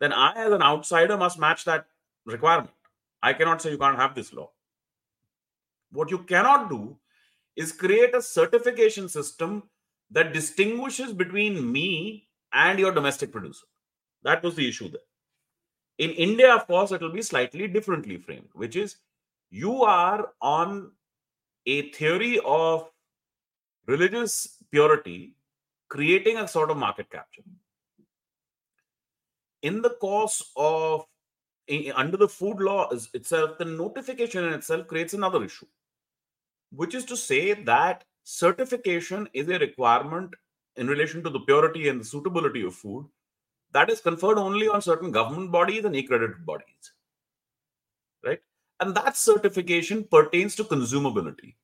then 0.00 0.12
I, 0.12 0.32
as 0.34 0.52
an 0.52 0.62
outsider, 0.62 1.16
must 1.16 1.38
match 1.38 1.64
that 1.66 1.86
requirement. 2.24 2.72
I 3.22 3.32
cannot 3.32 3.62
say 3.62 3.70
you 3.70 3.78
can't 3.78 3.96
have 3.96 4.16
this 4.16 4.32
law. 4.32 4.50
What 5.92 6.10
you 6.10 6.18
cannot 6.18 6.68
do 6.68 6.96
is 7.54 7.70
create 7.70 8.12
a 8.16 8.22
certification 8.22 9.08
system 9.08 9.62
that 10.10 10.32
distinguishes 10.32 11.12
between 11.12 11.70
me 11.70 12.26
and 12.52 12.80
your 12.80 12.90
domestic 12.90 13.30
producer. 13.30 13.66
That 14.24 14.42
was 14.42 14.56
the 14.56 14.68
issue 14.68 14.88
there. 14.88 15.08
In 15.98 16.10
India, 16.10 16.52
of 16.52 16.66
course, 16.66 16.90
it 16.90 17.00
will 17.00 17.12
be 17.12 17.22
slightly 17.22 17.68
differently 17.68 18.16
framed, 18.16 18.48
which 18.54 18.74
is 18.74 18.96
you 19.50 19.84
are 19.84 20.30
on 20.40 20.90
a 21.66 21.90
theory 21.90 22.40
of 22.44 22.90
religious 23.86 24.58
purity 24.70 25.34
creating 25.88 26.38
a 26.38 26.48
sort 26.48 26.70
of 26.70 26.76
market 26.76 27.10
capture 27.10 27.42
in 29.62 29.80
the 29.80 29.90
course 29.90 30.52
of 30.56 31.06
under 31.94 32.16
the 32.16 32.28
food 32.28 32.60
law 32.60 32.90
itself, 33.14 33.56
the 33.58 33.64
notification 33.64 34.44
in 34.44 34.52
itself 34.52 34.86
creates 34.88 35.14
another 35.14 35.42
issue, 35.44 35.66
which 36.70 36.94
is 36.94 37.04
to 37.04 37.16
say 37.16 37.54
that 37.54 38.04
certification 38.24 39.28
is 39.32 39.48
a 39.48 39.58
requirement 39.58 40.34
in 40.76 40.86
relation 40.86 41.22
to 41.22 41.30
the 41.30 41.40
purity 41.40 41.88
and 41.88 42.00
the 42.00 42.04
suitability 42.04 42.64
of 42.64 42.74
food 42.74 43.06
that 43.72 43.88
is 43.88 44.00
conferred 44.00 44.38
only 44.38 44.68
on 44.68 44.82
certain 44.82 45.10
government 45.10 45.50
bodies 45.50 45.84
and 45.84 45.96
accredited 45.96 46.44
bodies. 46.44 46.92
And 48.82 48.96
that 48.96 49.16
certification 49.16 50.02
pertains 50.02 50.56
to 50.56 50.64
consumability. 50.64 51.54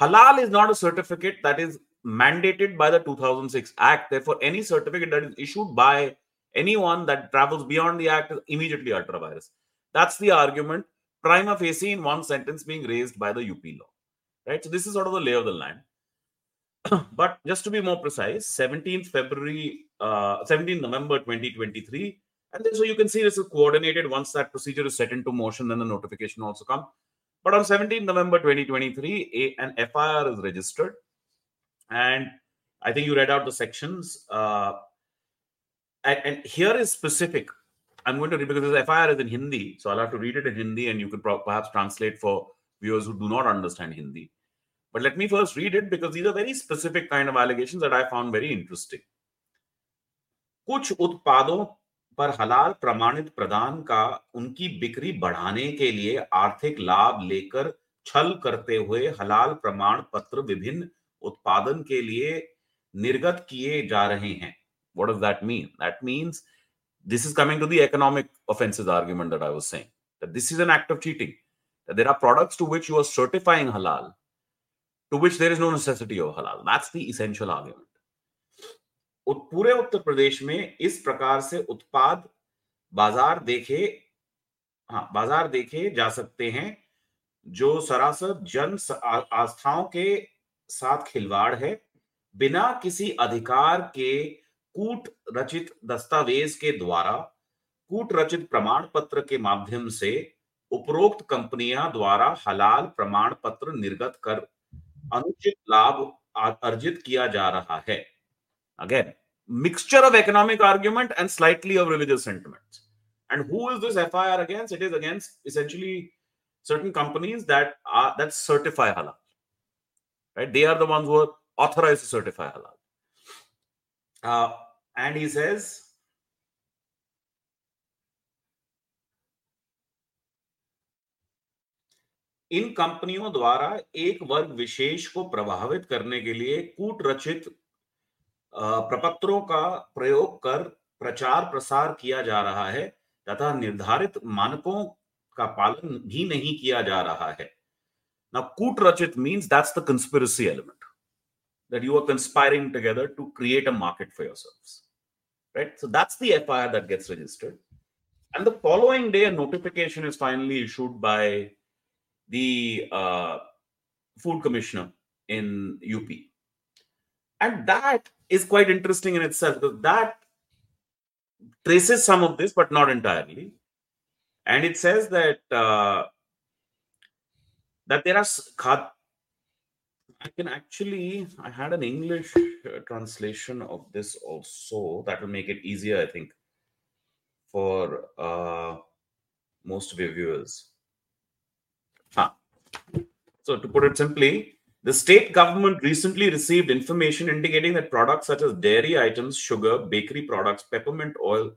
Halal 0.00 0.42
is 0.42 0.48
not 0.48 0.70
a 0.70 0.74
certificate 0.74 1.36
that 1.42 1.60
is 1.60 1.78
mandated 2.06 2.78
by 2.78 2.88
the 2.88 3.00
2006 3.00 3.74
Act. 3.76 4.10
Therefore, 4.10 4.38
any 4.40 4.62
certificate 4.62 5.10
that 5.10 5.24
is 5.24 5.34
issued 5.36 5.76
by 5.76 6.16
anyone 6.54 7.04
that 7.04 7.30
travels 7.32 7.64
beyond 7.64 8.00
the 8.00 8.08
Act 8.08 8.32
is 8.32 8.38
immediately 8.48 8.94
ultra 8.94 9.18
vires. 9.18 9.50
That's 9.92 10.16
the 10.16 10.30
argument, 10.30 10.86
prima 11.22 11.54
facie, 11.58 11.92
in 11.92 12.02
one 12.02 12.24
sentence 12.24 12.64
being 12.64 12.86
raised 12.86 13.18
by 13.18 13.34
the 13.34 13.42
UP 13.42 13.62
law. 13.78 13.90
Right? 14.46 14.64
So, 14.64 14.70
this 14.70 14.86
is 14.86 14.94
sort 14.94 15.06
of 15.06 15.12
the 15.12 15.20
lay 15.20 15.34
of 15.34 15.44
the 15.44 15.52
land. 15.52 15.80
but 17.12 17.38
just 17.46 17.62
to 17.64 17.70
be 17.70 17.82
more 17.82 18.00
precise, 18.00 18.50
17th 18.56 19.08
February, 19.08 19.84
uh, 20.00 20.44
17th 20.44 20.80
November 20.80 21.18
2023, 21.18 22.22
and 22.53 22.65
then 22.65 22.73
so 22.75 22.83
you 22.83 22.95
can 22.95 23.07
see 23.07 23.23
this 23.23 23.37
is 23.37 23.47
coordinated. 23.47 24.09
Once 24.09 24.31
that 24.33 24.51
procedure 24.51 24.85
is 24.85 24.97
set 24.97 25.11
into 25.11 25.31
motion, 25.31 25.67
then 25.67 25.79
the 25.79 25.85
notification 25.85 26.41
also 26.41 26.65
comes. 26.65 26.85
But 27.43 27.53
on 27.53 27.61
17th 27.61 28.03
November 28.03 28.39
2023, 28.39 29.55
a, 29.59 29.61
an 29.61 29.75
FIR 29.75 30.33
is 30.33 30.39
registered. 30.39 30.95
And 31.89 32.27
I 32.81 32.91
think 32.91 33.05
you 33.05 33.15
read 33.15 33.29
out 33.29 33.45
the 33.45 33.51
sections. 33.51 34.25
Uh, 34.29 34.73
and, 36.03 36.19
and, 36.25 36.45
here 36.45 36.75
is 36.75 36.91
specific. 36.91 37.49
I'm 38.05 38.17
going 38.17 38.31
to 38.31 38.37
read 38.37 38.47
because 38.47 38.63
this 38.63 38.85
FIR 38.85 39.11
is 39.11 39.19
in 39.19 39.27
Hindi. 39.27 39.77
So 39.79 39.89
I'll 39.89 39.99
have 39.99 40.11
to 40.11 40.17
read 40.17 40.35
it 40.35 40.47
in 40.47 40.55
Hindi 40.55 40.89
and 40.89 40.99
you 40.99 41.09
could 41.09 41.23
perhaps 41.23 41.69
translate 41.71 42.19
for 42.19 42.47
viewers 42.81 43.05
who 43.05 43.17
do 43.17 43.29
not 43.29 43.45
understand 43.45 43.93
Hindi. 43.93 44.31
But 44.91 45.03
let 45.03 45.17
me 45.17 45.27
first 45.27 45.55
read 45.55 45.75
it 45.75 45.89
because 45.89 46.13
these 46.13 46.25
are 46.25 46.33
very 46.33 46.53
specific 46.53 47.09
kind 47.09 47.29
of 47.29 47.35
allegations 47.35 47.81
that 47.83 47.93
I 47.93 48.09
found 48.09 48.31
very 48.31 48.51
interesting. 48.51 49.01
कुछ 50.69 50.91
उत्पादों 50.99 51.65
पर 52.18 52.30
हलाल 52.40 52.72
प्रमाणित 52.80 53.28
प्रदान 53.36 53.80
का 53.82 54.04
उनकी 54.34 54.68
बिक्री 54.80 55.12
बढ़ाने 55.18 55.70
के 55.72 55.90
लिए 55.92 56.16
आर्थिक 56.34 56.80
लाभ 56.80 57.20
लेकर 57.22 57.72
छल 58.06 58.32
करते 58.42 58.76
हुए 58.76 59.06
हलाल 59.20 59.52
प्रमाण 59.62 60.02
पत्र 60.12 60.40
विभिन्न 60.40 60.88
उत्पादन 61.22 61.82
के 61.82 62.00
लिए 62.02 62.32
निर्गत 62.94 63.46
किए 63.50 63.86
जा 63.86 64.06
रहे 64.06 64.32
हैं। 64.32 64.54
What 64.96 65.10
is 65.10 65.18
that 65.18 65.42
mean 65.44 65.66
that 65.80 65.98
means 66.04 66.44
this 67.06 67.26
is 67.26 67.34
coming 67.36 67.60
to 67.60 67.66
the 67.66 68.24
offences 68.50 68.88
argument 68.88 69.34
I 69.34 69.48
was 69.48 69.62
saying 69.62 70.32
this 70.32 70.52
is 70.52 70.62
an 70.62 70.70
act 70.70 70.92
of 70.92 70.98
cheating 70.98 71.32
that 71.88 72.06
are 72.06 72.14
products 72.20 72.58
to 72.58 72.66
which 72.66 72.90
you 72.90 72.96
are 72.96 73.02
certifying 73.04 73.70
halal 73.74 74.12
to 75.12 75.18
which 75.18 75.38
there 75.38 75.52
is 75.52 75.60
no 75.60 75.70
necessity 75.70 76.18
of 76.18 76.38
halal 76.38 76.62
that's 76.70 76.92
the 76.96 77.50
argument 77.50 77.86
पूरे 79.26 79.72
उत्तर 79.72 79.98
प्रदेश 79.98 80.42
में 80.42 80.76
इस 80.78 80.98
प्रकार 81.00 81.40
से 81.40 81.58
उत्पाद 81.60 82.28
बाज़ार 82.92 83.42
देखे 83.44 83.76
हाँ 84.90 85.08
बाज़ार 85.14 85.48
देखे 85.48 85.88
जा 85.90 86.08
सकते 86.10 86.50
हैं, 86.50 86.76
जो 87.46 87.80
सरासर 87.80 88.32
जन 88.44 88.76
आस्थाओं 89.32 89.84
के 89.86 90.26
साथ 90.70 91.06
खिलवाड़ 91.06 91.54
है। 91.54 91.80
बिना 92.34 92.70
किसी 92.82 93.10
अधिकार 93.20 93.80
के 93.96 94.24
कूट 94.74 95.08
रचित 95.36 95.70
दस्तावेज़ 95.84 96.58
के 96.60 96.72
द्वारा, 96.78 97.12
कूट 97.90 98.12
रचित 98.12 98.48
प्रमाण 98.50 98.86
पत्र 98.94 99.20
के 99.20 99.38
माध्यम 99.38 99.88
से 99.90 100.12
उपरोक्त 100.72 101.24
कंपनियाँ 101.30 101.90
द्वारा 101.92 102.34
हलाल 102.48 102.86
प्रमाण 102.96 103.34
पत्र 103.44 103.72
निर्गत 103.74 104.18
कर 104.24 104.46
अनुचित 105.12 105.54
लाभ 105.70 106.10
अर्जित 106.36 107.02
किया 107.06 107.26
जा 107.26 107.48
रहा 107.50 107.82
है। 107.88 108.04
Again 108.78 109.12
mixture 109.48 110.02
of 110.04 110.14
economic 110.14 110.62
argument 110.62 111.12
and 111.18 111.30
slightly 111.30 111.76
of 111.76 111.88
religious 111.88 112.24
sentiments 112.24 112.82
and 113.30 113.46
who 113.50 113.68
is 113.70 113.80
this 113.80 113.94
fir 114.10 114.40
against 114.40 114.72
it 114.72 114.82
is 114.82 114.92
against 114.92 115.38
essentially 115.44 116.10
certain 116.62 116.92
companies 116.92 117.44
that 117.46 117.76
are 117.86 118.14
that 118.18 118.32
certify 118.32 118.92
halal 118.94 119.14
right 120.36 120.52
they 120.52 120.64
are 120.64 120.78
the 120.78 120.86
ones 120.86 121.06
who 121.06 121.14
are 121.14 121.32
authorized 121.58 122.00
to 122.00 122.06
certify 122.06 122.50
halal 122.50 122.74
uh, 124.22 124.52
and 124.96 125.16
he 125.16 125.28
says 125.28 125.80
इन 132.52 132.68
कंपनियों 132.72 133.32
द्वारा 133.32 133.68
एक 133.96 134.18
वर्ग 134.22 134.50
विशेष 134.56 135.06
को 135.12 135.22
प्रभावित 135.28 135.84
करने 135.84 136.20
के 136.20 136.32
लिए 136.32 136.62
कूट 136.78 137.06
रचित 137.06 137.48
प्रपत्रों 138.54 139.40
का 139.42 139.68
प्रयोग 139.94 140.36
कर 140.42 140.62
प्रचार 141.00 141.44
प्रसार 141.50 141.92
किया 142.00 142.20
जा 142.22 142.40
रहा 142.42 142.68
है, 142.70 142.86
तथा 143.26 143.52
निर्धारित 143.54 144.18
मानकों 144.24 144.84
का 145.36 145.46
पालन 145.58 145.98
भी 146.08 146.24
नहीं 146.28 146.56
किया 146.58 146.82
जा 146.82 147.00
रहा 147.02 147.30
है। 147.40 147.44
ना 148.34 148.40
कूट 148.58 148.80
रचित 148.82 149.16
means 149.18 149.46
that's 149.48 149.78
the 149.78 149.84
conspiracy 149.88 150.46
element 150.46 150.84
that 151.72 151.84
you 151.84 151.98
are 151.98 152.06
conspiring 152.06 152.72
together 152.72 153.06
to 153.16 153.24
create 153.36 153.68
a 153.68 153.72
market 153.72 154.12
for 154.12 154.26
your 154.26 154.36
serve 154.36 155.58
right 155.58 155.78
so 155.78 155.86
that's 155.88 156.20
the 156.20 156.30
F 156.32 156.52
that 156.72 156.86
gets 156.86 157.10
registered 157.10 157.54
and 158.34 158.48
the 158.48 158.52
following 158.62 159.10
day 159.12 159.30
notification 159.30 160.06
is 160.06 160.18
finally 160.18 160.58
issued 160.64 161.00
by 161.00 161.42
the 162.30 162.78
food 164.20 164.42
commissioner 164.44 164.88
in 165.28 165.78
UP 165.84 166.18
And 167.44 167.66
that 167.66 168.08
is 168.30 168.46
quite 168.46 168.70
interesting 168.70 169.16
in 169.16 169.22
itself 169.22 169.60
because 169.60 169.82
that 169.82 170.16
traces 171.62 172.02
some 172.02 172.24
of 172.24 172.38
this, 172.38 172.54
but 172.54 172.72
not 172.72 172.88
entirely. 172.88 173.52
And 174.46 174.64
it 174.64 174.78
says 174.78 175.08
that 175.10 175.40
uh, 175.50 176.04
that 177.86 178.02
there 178.04 178.16
are 178.16 178.24
khad. 178.56 178.88
I 180.22 180.28
can 180.28 180.48
actually. 180.48 181.26
I 181.38 181.50
had 181.50 181.74
an 181.74 181.82
English 181.82 182.32
uh, 182.36 182.78
translation 182.88 183.60
of 183.60 183.84
this 183.92 184.16
also. 184.16 185.04
That 185.06 185.20
will 185.20 185.28
make 185.28 185.50
it 185.50 185.62
easier, 185.62 186.00
I 186.00 186.06
think, 186.06 186.32
for 187.52 188.06
uh, 188.18 188.76
most 189.64 189.92
of 189.92 190.00
your 190.00 190.12
viewers. 190.12 190.70
Huh. 192.14 192.30
So, 193.42 193.58
to 193.58 193.68
put 193.68 193.84
it 193.84 193.98
simply, 193.98 194.53
the 194.84 194.92
state 194.92 195.32
government 195.32 195.82
recently 195.82 196.28
received 196.28 196.70
information 196.70 197.30
indicating 197.30 197.72
that 197.72 197.90
products 197.90 198.26
such 198.26 198.42
as 198.42 198.52
dairy 198.52 198.98
items, 199.00 199.36
sugar, 199.36 199.78
bakery 199.78 200.22
products, 200.22 200.62
peppermint 200.62 201.16
oil, 201.24 201.52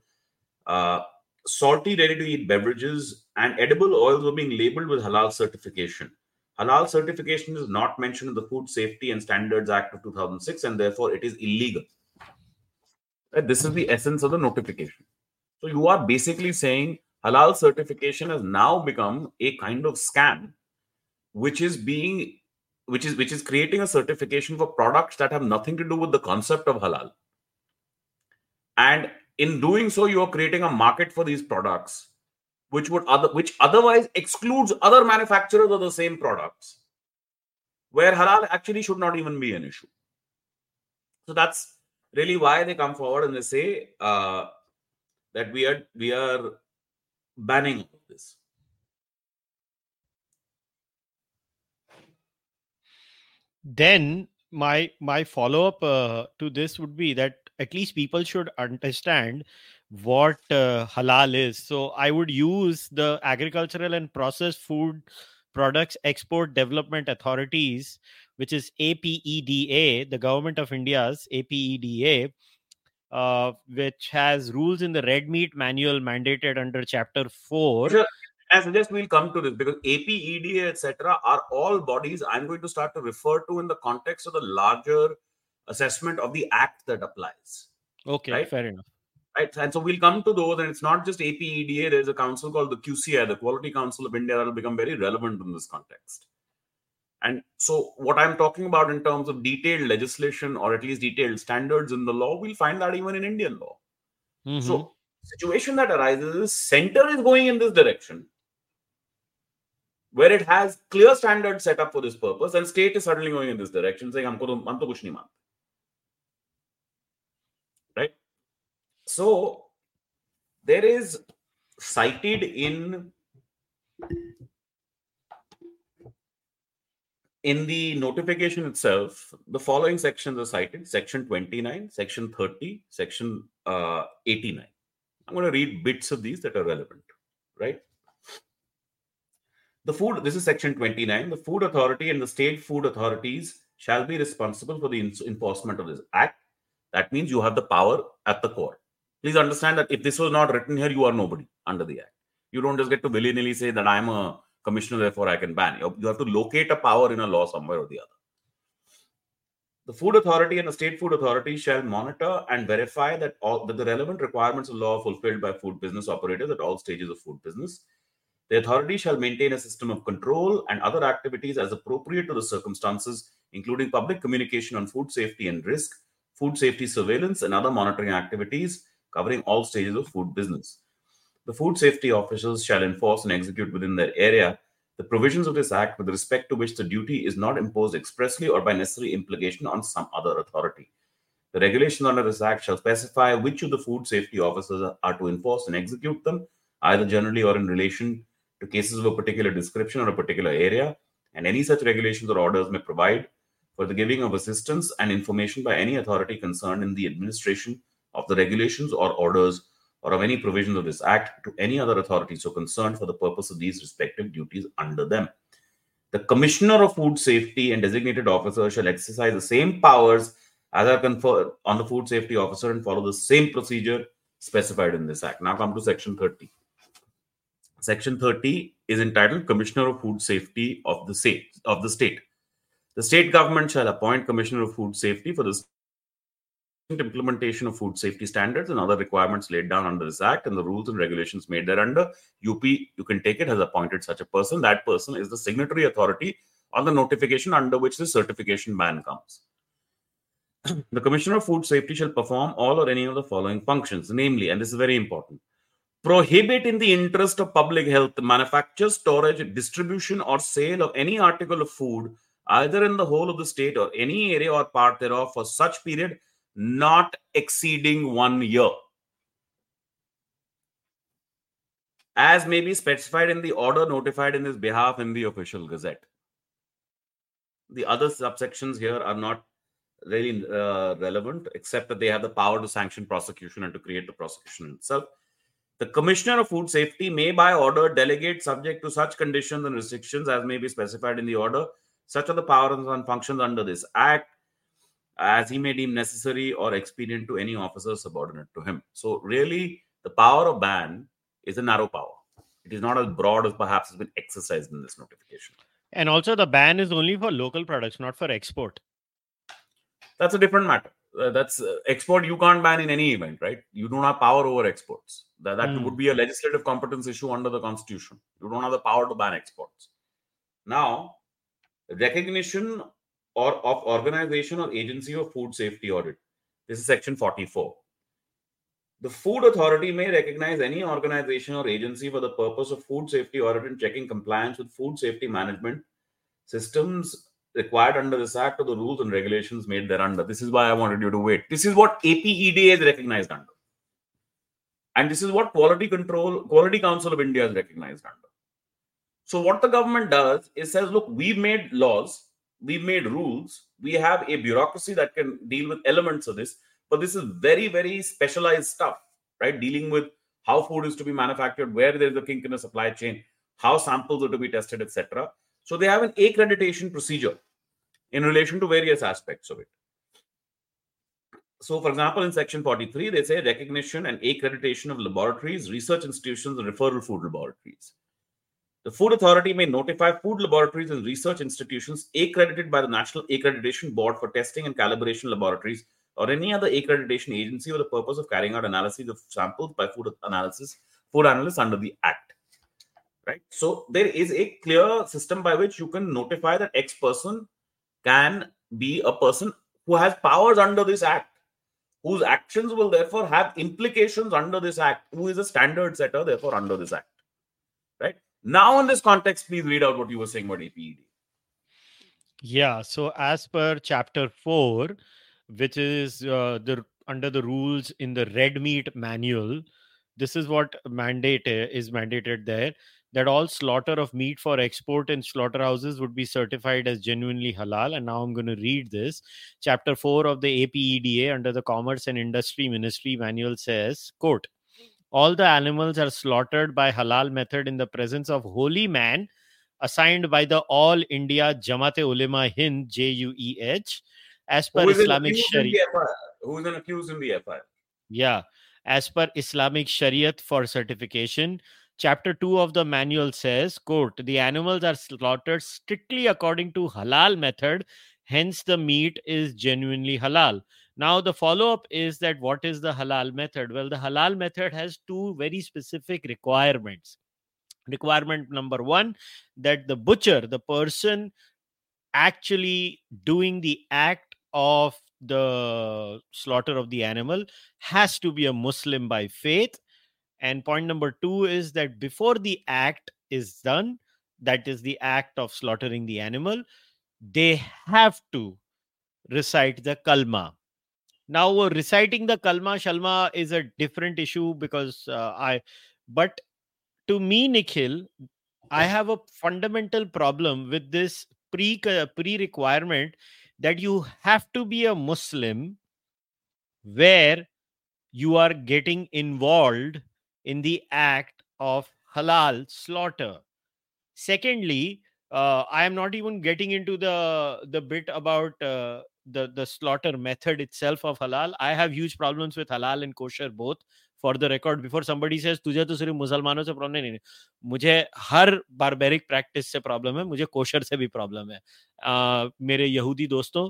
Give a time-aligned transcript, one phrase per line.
[0.66, 1.02] uh,
[1.46, 6.10] salty ready to eat beverages, and edible oils were being labeled with halal certification.
[6.58, 10.80] Halal certification is not mentioned in the Food Safety and Standards Act of 2006, and
[10.80, 11.84] therefore it is illegal.
[13.34, 15.06] This is the essence of the notification.
[15.60, 20.54] So you are basically saying halal certification has now become a kind of scam,
[21.34, 22.40] which is being
[22.88, 26.12] which is which is creating a certification for products that have nothing to do with
[26.12, 27.12] the concept of halal.
[28.78, 32.08] And in doing so you are creating a market for these products
[32.70, 36.80] which would other which otherwise excludes other manufacturers of the same products
[37.92, 39.88] where halal actually should not even be an issue.
[41.28, 41.76] So that's
[42.16, 44.46] really why they come forward and they say uh,
[45.34, 46.60] that we are we are
[47.38, 48.38] banning this
[53.76, 58.50] then my my follow up uh, to this would be that at least people should
[58.58, 59.44] understand
[60.04, 61.58] what uh, halal is.
[61.58, 65.02] So i would use the agricultural and processed food
[65.58, 68.00] products export development authorities
[68.36, 72.32] which is apeda the government of india's apeda
[73.12, 78.06] uh, which has rules in the red meat manual mandated under chapter 4
[78.52, 82.62] I suggest we'll come to this because AP, EDA, etc., are all bodies I'm going
[82.62, 85.16] to start to refer to in the context of the larger
[85.68, 87.68] assessment of the act that applies.
[88.06, 88.50] Okay, right?
[88.50, 88.86] fair enough.
[89.38, 89.56] Right.
[89.56, 92.72] And so we'll come to those, and it's not just APEDA, there's a council called
[92.72, 96.26] the QCI, the Quality Council of India, that will become very relevant in this context.
[97.22, 101.40] And so, what I'm talking about in terms of detailed legislation or at least detailed
[101.40, 103.78] standards in the law, we'll find that even in Indian law.
[104.48, 104.66] Mm-hmm.
[104.66, 108.26] So, situation that arises is center is going in this direction,
[110.12, 113.50] where it has clear standards set up for this purpose, and state is suddenly going
[113.50, 115.30] in this direction, saying, "Humko to, hum to kuch nahi mante."
[117.96, 118.14] Right.
[119.06, 119.66] So,
[120.64, 121.20] there is
[121.80, 123.12] cited in
[127.48, 134.04] in the notification itself, the following sections are cited Section 29, Section 30, Section uh,
[134.26, 134.66] 89.
[135.28, 137.04] I'm going to read bits of these that are relevant,
[137.58, 137.80] right?
[139.88, 141.30] The food, this is Section 29.
[141.30, 145.88] The Food Authority and the state food authorities shall be responsible for the enforcement of
[145.88, 146.44] this act.
[146.92, 148.82] That means you have the power at the core.
[149.24, 152.12] Please understand that if this was not written here, you are nobody under the act.
[152.52, 155.54] You don't just get to willy nilly say that I'm a commissioner, therefore I can
[155.54, 155.80] ban.
[155.80, 158.10] You have to locate a power in a law somewhere or the other.
[159.86, 163.78] The Food Authority and the State Food Authority shall monitor and verify that all that
[163.78, 167.20] the relevant requirements of law are fulfilled by food business operators at all stages of
[167.20, 167.86] food business.
[168.50, 172.42] The authority shall maintain a system of control and other activities as appropriate to the
[172.42, 175.92] circumstances, including public communication on food safety and risk,
[176.34, 180.80] food safety surveillance, and other monitoring activities covering all stages of food business.
[181.46, 184.60] The food safety officers shall enforce and execute within their area
[184.98, 188.48] the provisions of this act with respect to which the duty is not imposed expressly
[188.48, 190.90] or by necessary implication on some other authority.
[191.54, 195.28] The regulations under this act shall specify which of the food safety officers are to
[195.28, 196.48] enforce and execute them,
[196.82, 198.26] either generally or in relation
[198.60, 200.98] to cases of a particular description or a particular area,
[201.34, 203.28] and any such regulations or orders may provide
[203.76, 207.80] for the giving of assistance and information by any authority concerned in the administration
[208.14, 209.62] of the regulations or orders
[210.02, 213.14] or of any provisions of this Act to any other authority so concerned for the
[213.14, 215.28] purpose of these respective duties under them.
[216.12, 220.34] The Commissioner of Food Safety and designated officer shall exercise the same powers
[220.74, 224.06] as are conferred on the food safety officer and follow the same procedure
[224.40, 225.42] specified in this Act.
[225.42, 226.52] Now come to Section 30.
[227.80, 231.48] Section 30 is entitled Commissioner of Food Safety of the state.
[231.66, 232.22] Of the state.
[232.96, 235.54] The state government shall appoint Commissioner of Food Safety for the
[236.90, 240.64] implementation of food safety standards and other requirements laid down under this act and the
[240.64, 244.62] rules and regulations made thereunder up you can take it has appointed such a person
[244.62, 246.38] that person is the signatory authority
[246.72, 249.42] on the notification under which the certification ban comes
[250.94, 254.48] the commissioner of food safety shall perform all or any of the following functions namely
[254.48, 255.42] and this is very important
[256.04, 261.20] prohibit in the interest of public health the manufacture storage distribution or sale of any
[261.20, 262.16] article of food
[262.50, 265.84] either in the whole of the state or any area or part thereof for such
[265.84, 266.18] period
[266.56, 268.70] not exceeding one year.
[272.16, 276.04] As may be specified in the order notified in his behalf in the official gazette.
[277.70, 279.44] The other subsections here are not
[280.06, 284.08] really uh, relevant, except that they have the power to sanction prosecution and to create
[284.08, 285.04] the prosecution itself.
[285.80, 290.28] The Commissioner of Food Safety may, by order, delegate subject to such conditions and restrictions
[290.28, 291.68] as may be specified in the order.
[292.08, 294.36] Such are the powers and functions under this Act
[295.20, 298.82] as he may deem necessary or expedient to any officer subordinate to him.
[298.94, 301.08] So, really, the power of ban
[301.44, 302.14] is a narrow power.
[302.66, 305.56] It is not as broad as perhaps has been exercised in this notification.
[305.94, 308.80] And also, the ban is only for local products, not for export.
[310.20, 310.90] That's a different matter.
[311.20, 313.60] Uh, that's uh, export you can't ban in any event, right?
[313.74, 315.26] You don't have power over exports.
[315.42, 315.84] That, that mm.
[315.84, 318.20] would be a legislative competence issue under the constitution.
[318.42, 319.90] You don't have the power to ban exports.
[320.66, 321.16] Now,
[321.90, 322.84] recognition
[323.34, 326.18] or of organization or agency of food safety audit.
[326.68, 327.76] This is section 44.
[329.02, 333.40] The food authority may recognize any organization or agency for the purpose of food safety
[333.40, 335.84] audit and checking compliance with food safety management
[336.46, 337.27] systems
[337.58, 340.24] required under this act or the rules and regulations made thereunder.
[340.24, 341.50] This is why I wanted you to wait.
[341.50, 343.46] This is what APEDA is recognized under.
[344.96, 348.28] And this is what Quality Control, Quality Council of India is recognized under.
[349.26, 352.28] So what the government does is says, look, we've made laws
[352.62, 356.58] we've made rules we have a bureaucracy that can deal with elements of this
[356.90, 358.98] but this is very very specialized stuff
[359.42, 360.06] right dealing with
[360.44, 363.24] how food is to be manufactured where there is a kink in the supply chain
[363.58, 365.30] how samples are to be tested etc
[365.64, 367.38] so they have an accreditation procedure
[368.12, 369.68] in relation to various aspects of it.
[371.62, 376.60] So for example in section 43 they say recognition and accreditation of laboratories research institutions
[376.60, 377.94] and referral food laboratories.
[378.84, 383.94] The Food Authority may notify food laboratories and research institutions accredited by the National Accreditation
[383.94, 385.84] Board for Testing and Calibration Laboratories
[386.16, 389.88] or any other accreditation agency for the purpose of carrying out analyses of samples by
[389.88, 390.78] food analysis
[391.12, 392.34] food analysts under the act.
[393.26, 393.42] Right?
[393.50, 397.46] So there is a clear system by which you can notify that x person
[398.08, 398.38] can
[398.78, 399.54] be a person
[399.86, 401.34] who has powers under this act
[402.04, 406.56] whose actions will therefore have implications under this act who is a standard setter therefore
[406.56, 407.10] under this act.
[408.00, 408.16] Right?
[408.44, 410.98] Now in this context please read out what you were saying about APEDA
[412.42, 414.96] yeah so as per chapter 4
[415.58, 419.62] which is uh, the under the rules in the red meat manual
[420.18, 422.74] this is what mandate is mandated there
[423.14, 427.96] that all slaughter of meat for export in slaughterhouses would be certified as genuinely halal
[427.96, 429.22] and now i'm going to read this
[429.62, 434.48] chapter 4 of the apeda under the commerce and industry ministry manual says quote
[435.12, 439.28] all the animals are slaughtered by halal method in the presence of holy man
[439.82, 444.02] assigned by the all india jamaat ulema hind JUH
[444.48, 445.86] as per Islamic Sharia.
[446.42, 447.62] Who is an accused in the FIR?
[448.10, 448.44] Yeah,
[448.86, 451.62] as per Islamic Shariat for certification.
[451.98, 457.38] Chapter 2 of the manual says, quote, the animals are slaughtered strictly according to halal
[457.38, 457.86] method,
[458.26, 460.62] hence the meat is genuinely halal.
[460.96, 463.72] Now, the follow up is that what is the halal method?
[463.72, 467.18] Well, the halal method has two very specific requirements.
[467.88, 469.16] Requirement number one
[469.58, 471.32] that the butcher, the person
[472.14, 477.44] actually doing the act of the slaughter of the animal
[477.80, 479.80] has to be a Muslim by faith.
[480.40, 484.00] And point number two is that before the act is done,
[484.42, 486.64] that is the act of slaughtering the animal,
[487.32, 488.58] they have to
[489.30, 490.54] recite the kalma.
[491.28, 495.62] Now, uh, reciting the kalma shalma is a different issue because uh, I,
[496.08, 496.40] but
[497.08, 498.06] to me, Nikhil,
[498.72, 503.16] I have a fundamental problem with this pre pre requirement
[503.60, 505.78] that you have to be a Muslim
[506.84, 507.48] where
[508.12, 510.02] you are getting involved
[510.54, 513.34] in the act of halal slaughter.
[514.16, 519.66] Secondly, uh, I am not even getting into the the bit about uh, the the
[519.66, 521.54] slaughter method itself of halal.
[521.60, 523.78] I have huge problems with halal and kosher both.
[524.24, 527.18] For the record before somebody says तुझे तो सिर्फ़ मुसलमानों से problem नहीं
[527.64, 527.98] मुझे
[528.30, 531.60] हर barbaric practice से problem है मुझे कोशर से भी प्रॉब्लम है.
[531.60, 533.70] uh, मेरे यहूदी दोस्तों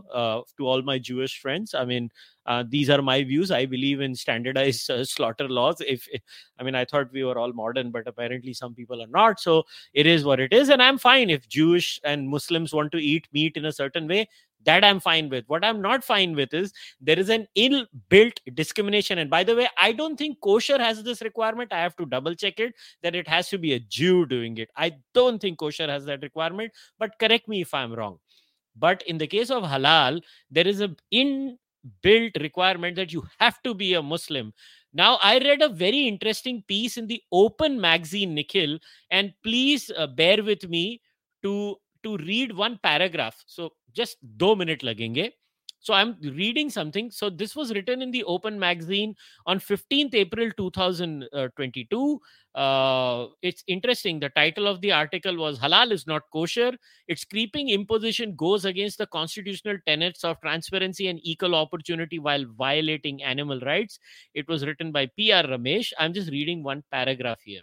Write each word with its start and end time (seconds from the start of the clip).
to 0.57 0.67
all 0.67 0.83
my 0.86 0.99
Jewish 1.01 1.39
friends 1.41 1.75
I 1.75 1.86
mean 1.86 2.10
these 2.47 2.91
are 2.91 3.01
my 3.01 3.23
views 3.23 3.53
I 3.53 3.67
believe 3.67 4.01
in 4.03 4.13
standardise 4.13 4.86
slaughter 5.10 5.49
laws 5.49 5.83
if 5.88 6.07
I 6.12 6.65
mean 6.65 6.75
I 6.75 6.86
thought 6.93 7.13
we 7.13 7.21
are 7.29 7.38
all 7.38 7.53
modern 7.55 7.91
but 7.91 8.07
apparently 8.07 8.53
some 8.53 8.73
people 8.73 9.01
are 9.01 9.07
not 9.15 9.39
so 9.39 9.63
it 9.95 10.07
is 10.07 10.25
what 10.25 10.39
it 10.39 10.53
is 10.53 10.71
and 10.71 10.81
I 10.81 10.88
am 10.89 10.97
fine 10.97 11.29
if 11.29 11.47
Jewish 11.51 11.99
and 12.05 12.27
Muslims 12.29 12.73
want 12.73 12.91
to 12.91 12.99
eat 13.03 13.27
meat 13.33 13.57
in 13.57 13.65
a 13.65 13.71
certain 13.71 14.07
way 14.07 14.25
that 14.67 14.86
i'm 14.86 14.99
fine 14.99 15.30
with. 15.30 15.45
What 15.47 15.65
i'm 15.65 15.82
not 15.82 16.03
fine 16.03 16.36
with 16.36 16.53
is 16.53 16.73
there 17.01 17.19
is 17.19 17.30
an 17.30 17.47
ill-built 17.56 18.39
discrimination. 18.53 19.17
And 19.17 19.30
by 19.30 19.43
the 19.43 19.56
way 19.56 19.67
i 19.77 19.91
don't 19.91 20.17
think 20.17 20.39
kosher 20.41 20.80
has 20.80 21.03
this 21.03 21.21
requirement. 21.21 21.73
I 21.73 21.80
have 21.80 21.95
to 21.97 22.06
double 22.06 22.36
check 22.36 22.60
it 22.60 22.75
that 23.03 23.15
it 23.15 23.27
has 23.27 23.49
to 23.49 23.58
be 23.58 23.73
a 23.73 23.80
jew 23.80 24.25
doing 24.25 24.58
it. 24.58 24.69
I 24.75 24.93
don't 25.13 25.39
think 25.39 25.60
kosher 25.60 25.88
has 25.88 26.06
that 26.06 26.21
requirement 26.21 26.71
but 26.99 27.19
correct 27.19 27.47
me 27.47 27.62
if 27.62 27.73
i'm 27.73 27.93
wrong. 27.93 28.19
But 28.75 29.01
in 29.03 29.17
the 29.17 29.27
case 29.27 29.49
of 29.49 29.63
halal 29.63 30.21
there 30.51 30.67
is 30.67 30.82
a 30.82 30.95
inbuilt 31.13 32.41
requirement 32.41 32.95
that 32.97 33.13
you 33.13 33.23
have 33.39 33.63
to 33.63 33.73
be 33.73 33.93
a 33.95 34.01
muslim. 34.01 34.53
Now, 34.93 35.19
I 35.21 35.38
read 35.38 35.62
a 35.62 35.69
very 35.69 36.08
interesting 36.08 36.63
piece 36.67 36.97
in 36.97 37.08
the 37.08 37.21
Open 37.32 37.80
magazine, 37.80 38.34
Nikhil, 38.34 38.80
and 39.12 39.34
please 39.43 39.91
uh, 39.95 40.08
bear 40.08 40.43
with 40.43 40.67
me 40.67 41.01
to 41.43 41.75
to 42.08 42.17
read 42.24 42.56
one 42.56 42.80
paragraph. 42.84 43.43
So 43.48 43.74
just 43.93 44.17
two 44.39 44.56
minute 44.56 44.82
lagenge. 44.82 45.32
So 45.80 45.93
I'm 45.93 46.17
reading 46.22 46.70
something. 46.70 47.12
So 47.12 47.30
this 47.30 47.56
was 47.56 47.72
written 47.74 48.02
in 48.02 48.12
the 48.12 48.24
Open 48.24 48.60
magazine 48.60 49.15
on 49.46 49.60
15th 49.60 50.15
April 50.15 50.50
2022. 50.58 52.20
Uh, 52.56 53.28
it's 53.41 53.63
interesting. 53.67 54.20
The 54.20 54.30
title 54.30 54.67
of 54.67 54.82
the 54.82 54.91
article 54.91 55.38
was 55.38 55.60
Halal 55.60 55.91
is 55.91 56.08
not 56.08 56.24
kosher. 56.34 56.74
Its 57.08 57.24
creeping 57.24 57.70
imposition 57.70 58.36
goes 58.36 58.65
against 58.65 58.98
the 58.98 59.06
constitutional 59.06 59.78
tenets 59.88 60.24
of 60.24 60.41
transparency 60.41 61.08
and 61.08 61.20
equal 61.22 61.56
opportunity 61.56 62.20
while 62.20 62.43
violating 62.58 63.24
animal 63.24 63.60
rights. 63.62 64.00
It 64.34 64.48
was 64.50 64.65
written 64.65 64.91
by 64.91 65.06
P.R. 65.15 65.43
Ramesh. 65.43 65.93
I'm 66.00 66.13
just 66.13 66.32
reading 66.32 66.63
one 66.63 66.84
paragraph 66.91 67.41
here 67.46 67.62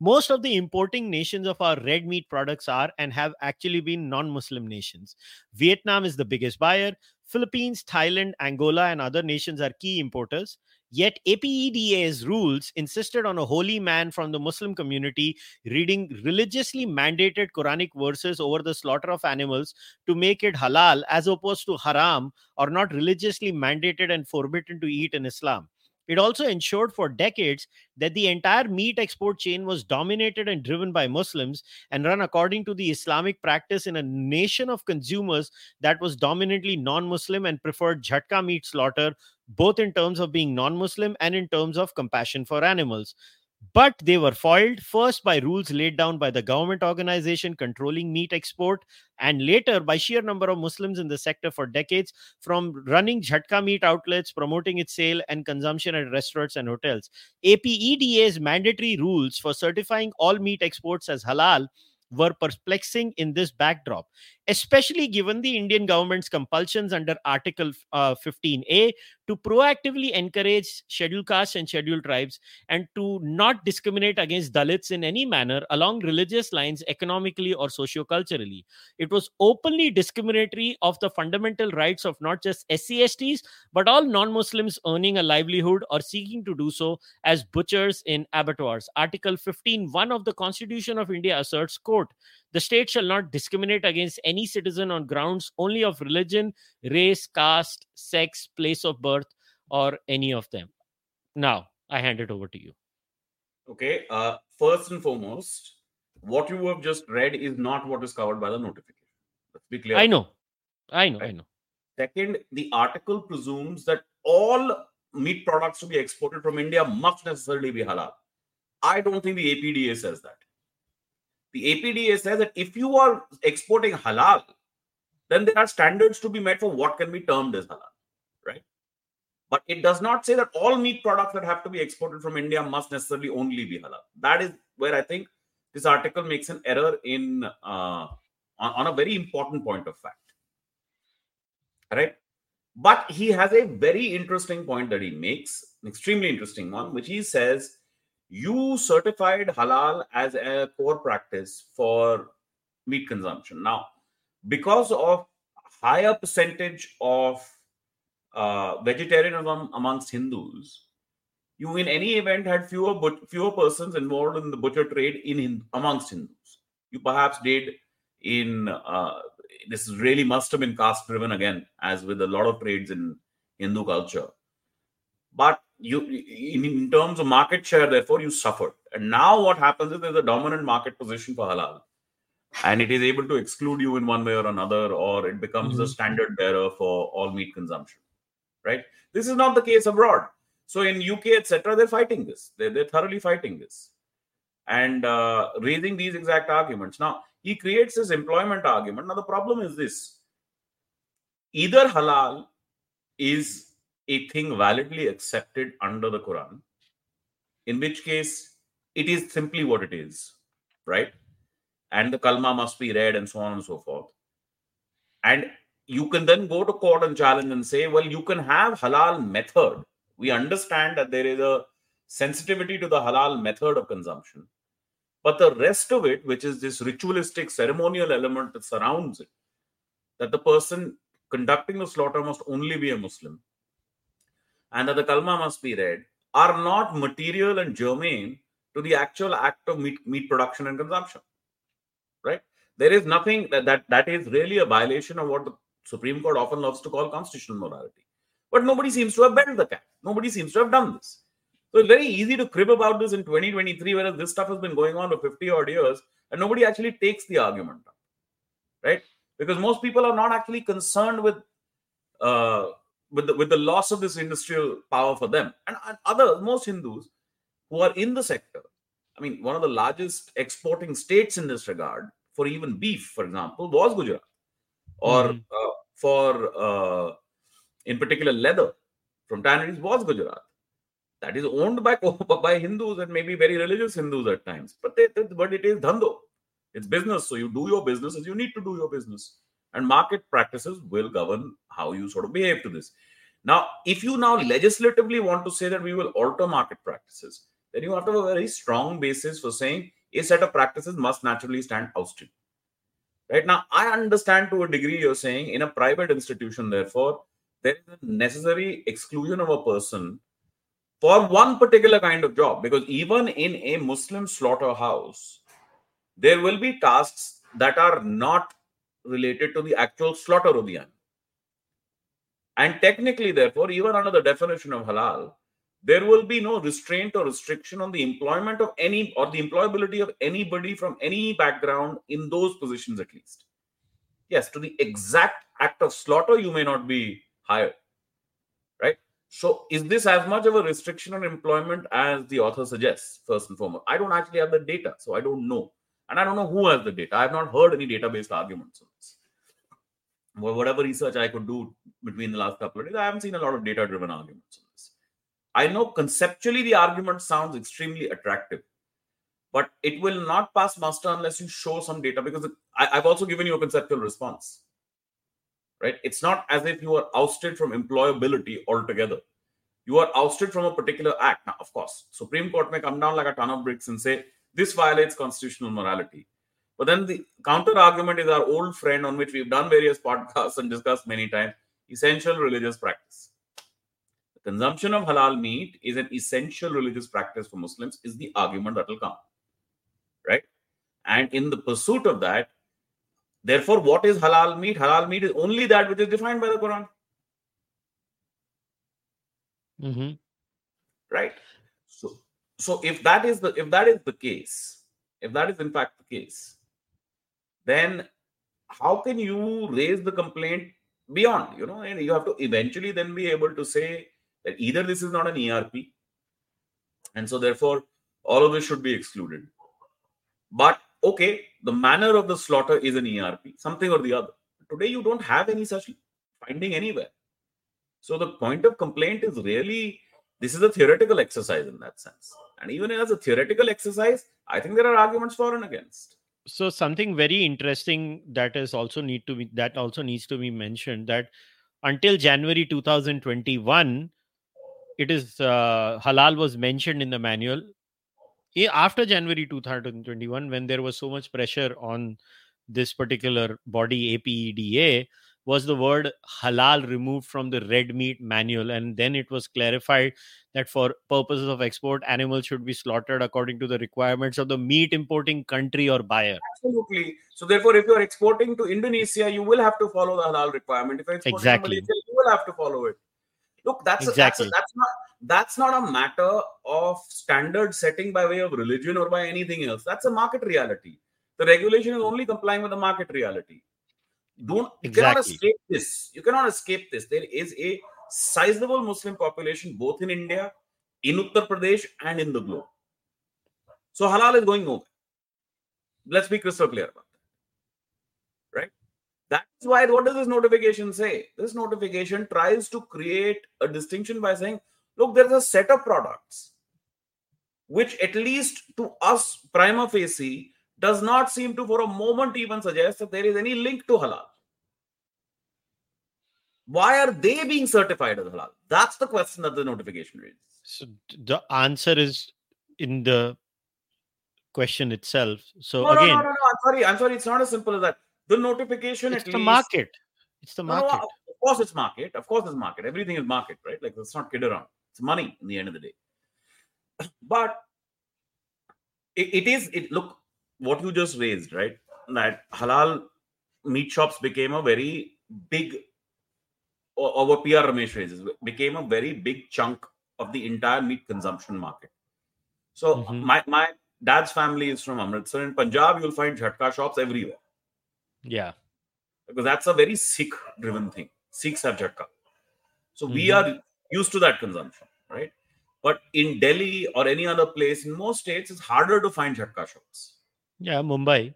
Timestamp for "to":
20.08-20.16, 21.66-21.76, 24.80-24.88, 32.66-32.74, 69.28-69.36, 72.96-73.20, 86.46-86.56, 102.48-102.60, 115.80-115.86, 126.20-126.28, 131.64-131.70, 183.28-183.36, 216.64-216.72, 222.78-222.88, 238.74-238.82, 246.82-246.90, 249.14-249.22, 250.54-250.60, 252.36-252.48, 288.54-288.62, 292.62-292.68, 295.44-295.50, 298.04-298.12, 304.50-304.62, 319.54-319.62, 334.50-334.58, 412.26-412.36, 413.54-413.64, 439.26-439.34, 440.28-440.38, 463.60-463.66, 468.58-468.66, 469.80-469.88, 471.76-471.82, 472.46-472.52, 502.70-502.80, 508.76-508.90, 511.54-511.64, 513.86-513.92, 564.12-564.18, 569.00-569.10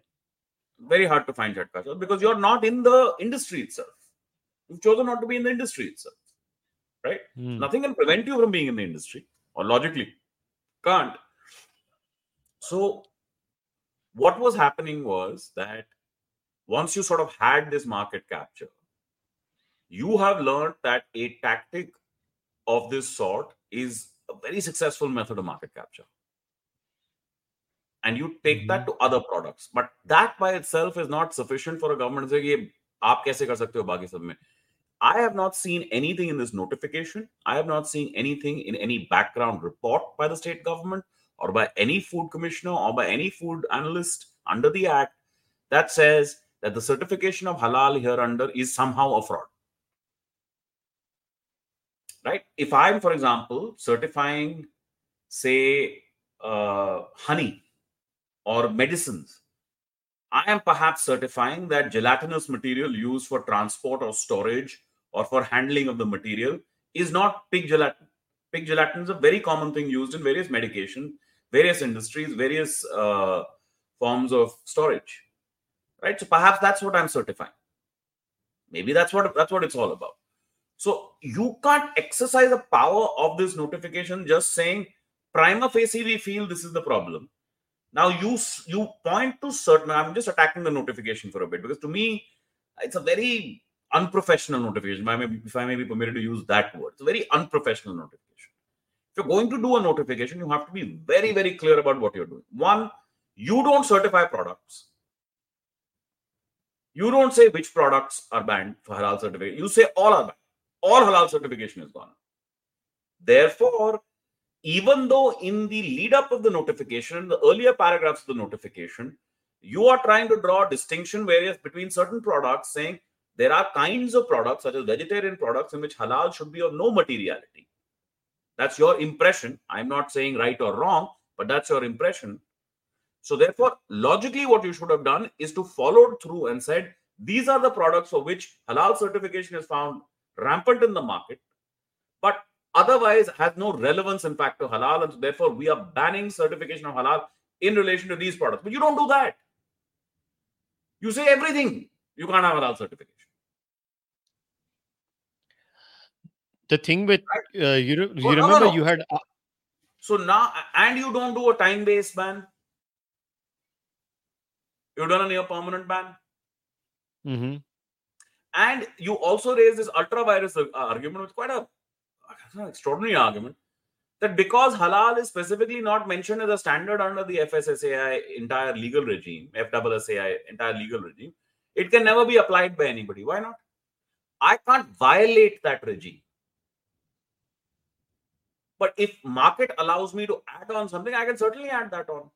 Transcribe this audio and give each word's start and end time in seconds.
Very 0.79 1.05
hard 1.05 1.25
to 1.27 1.33
find 1.33 1.55
jhatka 1.55 1.85
shops 1.85 1.99
because 1.99 2.21
you're 2.21 2.39
not 2.39 2.63
in 2.65 2.83
the 2.83 3.13
industry 3.19 3.61
itself. 3.61 3.94
You've 4.68 4.80
chosen 4.80 5.06
not 5.06 5.20
to 5.20 5.26
be 5.26 5.36
in 5.36 5.42
the 5.42 5.50
industry 5.50 5.86
itself, 5.86 6.14
right? 7.04 7.20
Mm. 7.36 7.58
Nothing 7.58 7.82
can 7.82 7.94
prevent 7.94 8.26
you 8.26 8.38
from 8.38 8.50
being 8.50 8.68
in 8.68 8.76
the 8.76 8.84
industry, 8.84 9.26
or 9.54 9.64
logically 9.64 10.14
can't. 10.84 11.16
So, 12.60 13.04
what 14.14 14.38
was 14.38 14.54
happening 14.54 15.02
was 15.04 15.50
that 15.56 15.86
once 16.66 16.94
you 16.94 17.02
sort 17.02 17.20
of 17.20 17.34
had 17.38 17.70
this 17.70 17.84
market 17.84 18.28
capture, 18.28 18.68
you 19.88 20.18
have 20.18 20.40
learned 20.40 20.74
that 20.84 21.04
a 21.14 21.36
tactic 21.42 21.90
of 22.66 22.90
this 22.90 23.08
sort 23.08 23.54
is 23.72 24.10
a 24.30 24.34
very 24.40 24.60
successful 24.60 25.08
method 25.08 25.38
of 25.38 25.44
market 25.44 25.74
capture. 25.74 26.04
And 28.04 28.16
you 28.16 28.36
take 28.44 28.60
mm-hmm. 28.60 28.66
that 28.68 28.86
to 28.86 28.94
other 29.00 29.20
products. 29.20 29.68
But 29.74 29.90
that 30.06 30.38
by 30.38 30.54
itself 30.54 30.96
is 30.96 31.08
not 31.08 31.34
sufficient 31.34 31.80
for 31.80 31.92
a 31.92 31.98
government 31.98 32.30
to 32.30 32.40
say, 32.40 32.70
आप 33.02 33.22
कैसे 33.24 33.46
कर 33.46 33.54
सकते 33.56 33.78
हो 33.78 33.84
बाकी 33.84 34.06
सब 34.06 34.20
में 34.20 34.34
I 35.01 35.19
have 35.19 35.35
not 35.35 35.55
seen 35.55 35.87
anything 35.91 36.29
in 36.29 36.37
this 36.37 36.53
notification. 36.53 37.27
I 37.45 37.55
have 37.55 37.67
not 37.67 37.87
seen 37.87 38.13
anything 38.15 38.61
in 38.61 38.75
any 38.75 39.07
background 39.09 39.61
report 39.61 40.17
by 40.17 40.27
the 40.27 40.37
state 40.37 40.63
government 40.63 41.03
or 41.37 41.51
by 41.51 41.69
any 41.77 41.99
food 41.99 42.29
commissioner 42.31 42.71
or 42.71 42.93
by 42.93 43.07
any 43.07 43.29
food 43.29 43.65
analyst 43.71 44.27
under 44.47 44.69
the 44.69 44.87
act 44.87 45.13
that 45.69 45.91
says 45.91 46.37
that 46.61 46.73
the 46.73 46.81
certification 46.81 47.47
of 47.47 47.59
halal 47.59 47.99
here 47.99 48.19
under 48.19 48.49
is 48.51 48.73
somehow 48.73 49.15
a 49.15 49.21
fraud 49.21 49.45
right? 52.25 52.41
If 52.57 52.73
I'm, 52.73 52.99
for 52.99 53.13
example, 53.13 53.75
certifying, 53.77 54.65
say, 55.29 56.03
uh, 56.43 57.03
honey 57.15 57.63
or 58.45 58.69
medicines, 58.69 59.41
I 60.31 60.51
am 60.51 60.59
perhaps 60.59 61.05
certifying 61.05 61.67
that 61.69 61.91
gelatinous 61.91 62.49
material 62.49 62.93
used 62.93 63.27
for 63.27 63.41
transport 63.41 64.01
or 64.01 64.13
storage 64.13 64.81
or 65.15 65.23
for 65.25 65.43
handling 65.43 65.87
of 65.87 65.97
the 65.97 66.05
material 66.05 66.59
is 66.93 67.11
not 67.11 67.49
pig 67.49 67.67
gelatin. 67.67 68.07
Pig 68.51 68.67
gelatin 68.67 69.03
is 69.03 69.09
a 69.09 69.13
very 69.13 69.39
common 69.39 69.73
thing 69.73 69.89
used 69.89 70.13
in 70.13 70.23
various 70.23 70.49
medication, 70.49 71.17
various 71.51 71.81
industries, 71.81 72.33
various 72.33 72.85
uh, 72.93 73.43
forms 73.97 74.33
of 74.33 74.53
storage. 74.65 75.21
Right. 76.03 76.19
So 76.19 76.25
perhaps 76.25 76.59
that's 76.59 76.81
what 76.81 76.95
I'm 76.95 77.07
certifying. 77.07 77.57
Maybe 78.69 78.93
that's 78.93 79.13
what 79.13 79.33
that's 79.35 79.51
what 79.51 79.63
it's 79.63 79.75
all 79.75 79.91
about. 79.93 80.15
So 80.77 81.11
you 81.21 81.57
can't 81.63 81.89
exercise 81.97 82.49
the 82.49 82.63
power 82.71 83.07
of 83.17 83.37
this 83.37 83.55
notification 83.55 84.27
just 84.27 84.53
saying 84.53 84.87
prima 85.33 85.69
facie 85.69 86.03
we 86.03 86.17
feel 86.17 86.45
this 86.45 86.65
is 86.65 86.73
the 86.73 86.81
problem. 86.81 87.29
Now 87.93 88.09
you 88.09 88.37
you 88.67 88.89
point 89.05 89.39
to 89.41 89.51
certain. 89.51 89.91
I'm 89.91 90.13
just 90.13 90.27
attacking 90.27 90.63
the 90.63 90.71
notification 90.71 91.31
for 91.31 91.43
a 91.43 91.47
bit 91.47 91.61
because 91.61 91.79
to 91.79 91.87
me, 91.87 92.25
it's 92.81 92.97
a 92.97 92.99
very 92.99 93.64
unprofessional 93.95 94.61
notification. 94.61 95.01
If 95.45 95.55
I 95.55 95.65
may, 95.65 95.75
be 95.75 95.85
permitted 95.85 96.15
to 96.15 96.21
use 96.21 96.45
that 96.47 96.75
word, 96.77 96.93
it's 96.93 97.01
a 97.01 97.05
very 97.05 97.29
unprofessional 97.31 97.95
notification. 97.95 98.51
If 99.11 99.17
you're 99.17 99.27
going 99.27 99.49
to 99.49 99.61
do 99.61 99.77
a 99.77 99.81
notification, 99.81 100.39
you 100.39 100.49
have 100.49 100.65
to 100.67 100.71
be 100.71 100.99
very 101.05 101.31
very 101.31 101.55
clear 101.55 101.79
about 101.79 101.99
what 101.99 102.15
you're 102.15 102.25
doing. 102.25 102.43
One, 102.51 102.91
you 103.35 103.63
don't 103.63 103.85
certify 103.85 104.25
products. 104.25 104.87
You 106.93 107.11
don't 107.11 107.33
say 107.33 107.47
which 107.49 107.73
products 107.73 108.27
are 108.31 108.43
banned 108.43 108.75
for 108.83 108.95
halal 108.95 109.19
certification. 109.19 109.57
You 109.57 109.69
say 109.69 109.85
all 109.95 110.13
are 110.13 110.23
banned. 110.23 110.43
All 110.81 111.01
halal 111.01 111.29
certification 111.29 111.83
is 111.83 111.91
gone. 111.91 112.11
Therefore, 113.23 114.01
even 114.63 115.07
though 115.07 115.31
in 115.41 115.67
the 115.67 115.81
lead 115.81 116.13
up 116.13 116.31
of 116.31 116.43
the 116.43 116.49
notification, 116.49 117.27
the 117.27 117.39
earlier 117.39 117.73
paragraphs 117.73 118.21
of 118.21 118.27
the 118.27 118.41
notification, 118.43 119.17
you 119.61 119.87
are 119.87 120.01
trying 120.03 120.27
to 120.29 120.41
draw 120.41 120.65
a 120.65 120.69
distinction 120.69 121.25
various 121.25 121.57
between 121.57 121.89
certain 121.89 122.21
products, 122.21 122.73
saying 122.73 122.99
there 123.37 123.51
are 123.51 123.67
kinds 123.73 124.15
of 124.15 124.27
products, 124.27 124.63
such 124.63 124.75
as 124.75 124.85
vegetarian 124.85 125.37
products, 125.37 125.73
in 125.73 125.81
which 125.81 125.97
halal 125.97 126.33
should 126.33 126.51
be 126.51 126.61
of 126.61 126.73
no 126.73 126.91
materiality. 126.91 127.67
That's 128.57 128.79
your 128.79 128.99
impression. 129.01 129.59
I'm 129.69 129.89
not 129.89 130.11
saying 130.11 130.35
right 130.35 130.59
or 130.61 130.75
wrong, 130.75 131.09
but 131.37 131.47
that's 131.47 131.69
your 131.69 131.83
impression. 131.83 132.39
So, 133.21 133.35
therefore, 133.35 133.77
logically, 133.89 134.45
what 134.45 134.63
you 134.63 134.71
should 134.71 134.91
have 134.91 135.03
done 135.03 135.29
is 135.39 135.51
to 135.53 135.63
follow 135.63 136.15
through 136.21 136.47
and 136.47 136.63
said, 136.63 136.93
these 137.19 137.47
are 137.47 137.59
the 137.59 137.69
products 137.69 138.09
for 138.09 138.23
which 138.23 138.57
halal 138.69 138.97
certification 138.97 139.57
is 139.57 139.65
found 139.65 140.01
rampant 140.37 140.83
in 140.83 140.93
the 140.93 141.01
market, 141.01 141.39
but 142.21 142.43
otherwise 142.73 143.29
has 143.37 143.53
no 143.55 143.73
relevance 143.73 144.25
in 144.25 144.35
fact 144.35 144.59
to 144.59 144.67
halal. 144.67 145.03
And 145.03 145.23
therefore, 145.23 145.49
we 145.49 145.69
are 145.69 145.89
banning 145.95 146.29
certification 146.29 146.85
of 146.85 146.95
halal 146.95 147.25
in 147.61 147.75
relation 147.75 148.09
to 148.09 148.15
these 148.15 148.35
products. 148.35 148.63
But 148.63 148.73
you 148.73 148.79
don't 148.79 148.97
do 148.97 149.07
that. 149.07 149.37
You 151.01 151.11
say 151.11 151.27
everything. 151.27 151.89
You 152.15 152.27
can't 152.27 152.45
have 152.45 152.55
halal 152.55 152.77
certification. 152.77 153.14
The 156.69 156.77
thing 156.77 157.05
with 157.05 157.21
uh, 157.59 157.73
you, 157.73 158.11
you 158.15 158.27
oh, 158.27 158.29
remember 158.29 158.59
no, 158.59 158.65
no. 158.65 158.73
you 158.73 158.83
had. 158.83 159.03
Uh... 159.09 159.17
So 159.99 160.17
now, 160.17 160.51
and 160.73 160.97
you 160.97 161.13
don't 161.13 161.33
do 161.33 161.49
a 161.49 161.55
time 161.55 161.85
based 161.85 162.15
ban. 162.15 162.45
You've 164.97 165.09
done 165.09 165.25
a 165.25 165.27
near 165.27 165.43
permanent 165.43 165.87
ban. 165.87 166.15
Mm-hmm. 167.27 167.55
And 168.53 168.87
you 168.97 169.13
also 169.13 169.55
raise 169.55 169.77
this 169.77 169.89
ultra 169.95 170.23
vires 170.23 170.55
uh, 170.55 170.65
argument, 170.73 171.23
which 171.23 171.35
quite 171.35 171.49
a 171.49 171.67
an 172.53 172.67
extraordinary 172.67 173.15
argument 173.15 173.55
that 174.21 174.35
because 174.35 174.75
halal 174.75 175.17
is 175.17 175.27
specifically 175.27 175.81
not 175.81 176.07
mentioned 176.07 176.41
as 176.41 176.49
a 176.49 176.57
standard 176.57 177.01
under 177.01 177.23
the 177.23 177.37
FSSAI 177.37 178.21
entire 178.37 178.75
legal 178.75 179.03
regime, 179.03 179.49
FSSAI 179.55 180.37
entire 180.49 180.73
legal 180.73 181.01
regime, 181.01 181.33
it 181.75 181.91
can 181.91 182.03
never 182.03 182.25
be 182.25 182.37
applied 182.37 182.77
by 182.77 182.85
anybody. 182.85 183.25
Why 183.25 183.39
not? 183.39 183.55
I 184.41 184.57
can't 184.67 184.87
violate 184.97 185.61
that 185.63 185.85
regime. 185.85 186.21
But 188.77 188.93
if 188.97 189.23
market 189.23 189.71
allows 189.77 190.13
me 190.13 190.27
to 190.27 190.41
add 190.47 190.69
on 190.71 190.89
something, 190.89 191.13
I 191.13 191.25
can 191.25 191.37
certainly 191.37 191.69
add 191.69 191.91
that 191.91 192.09
on. 192.09 192.29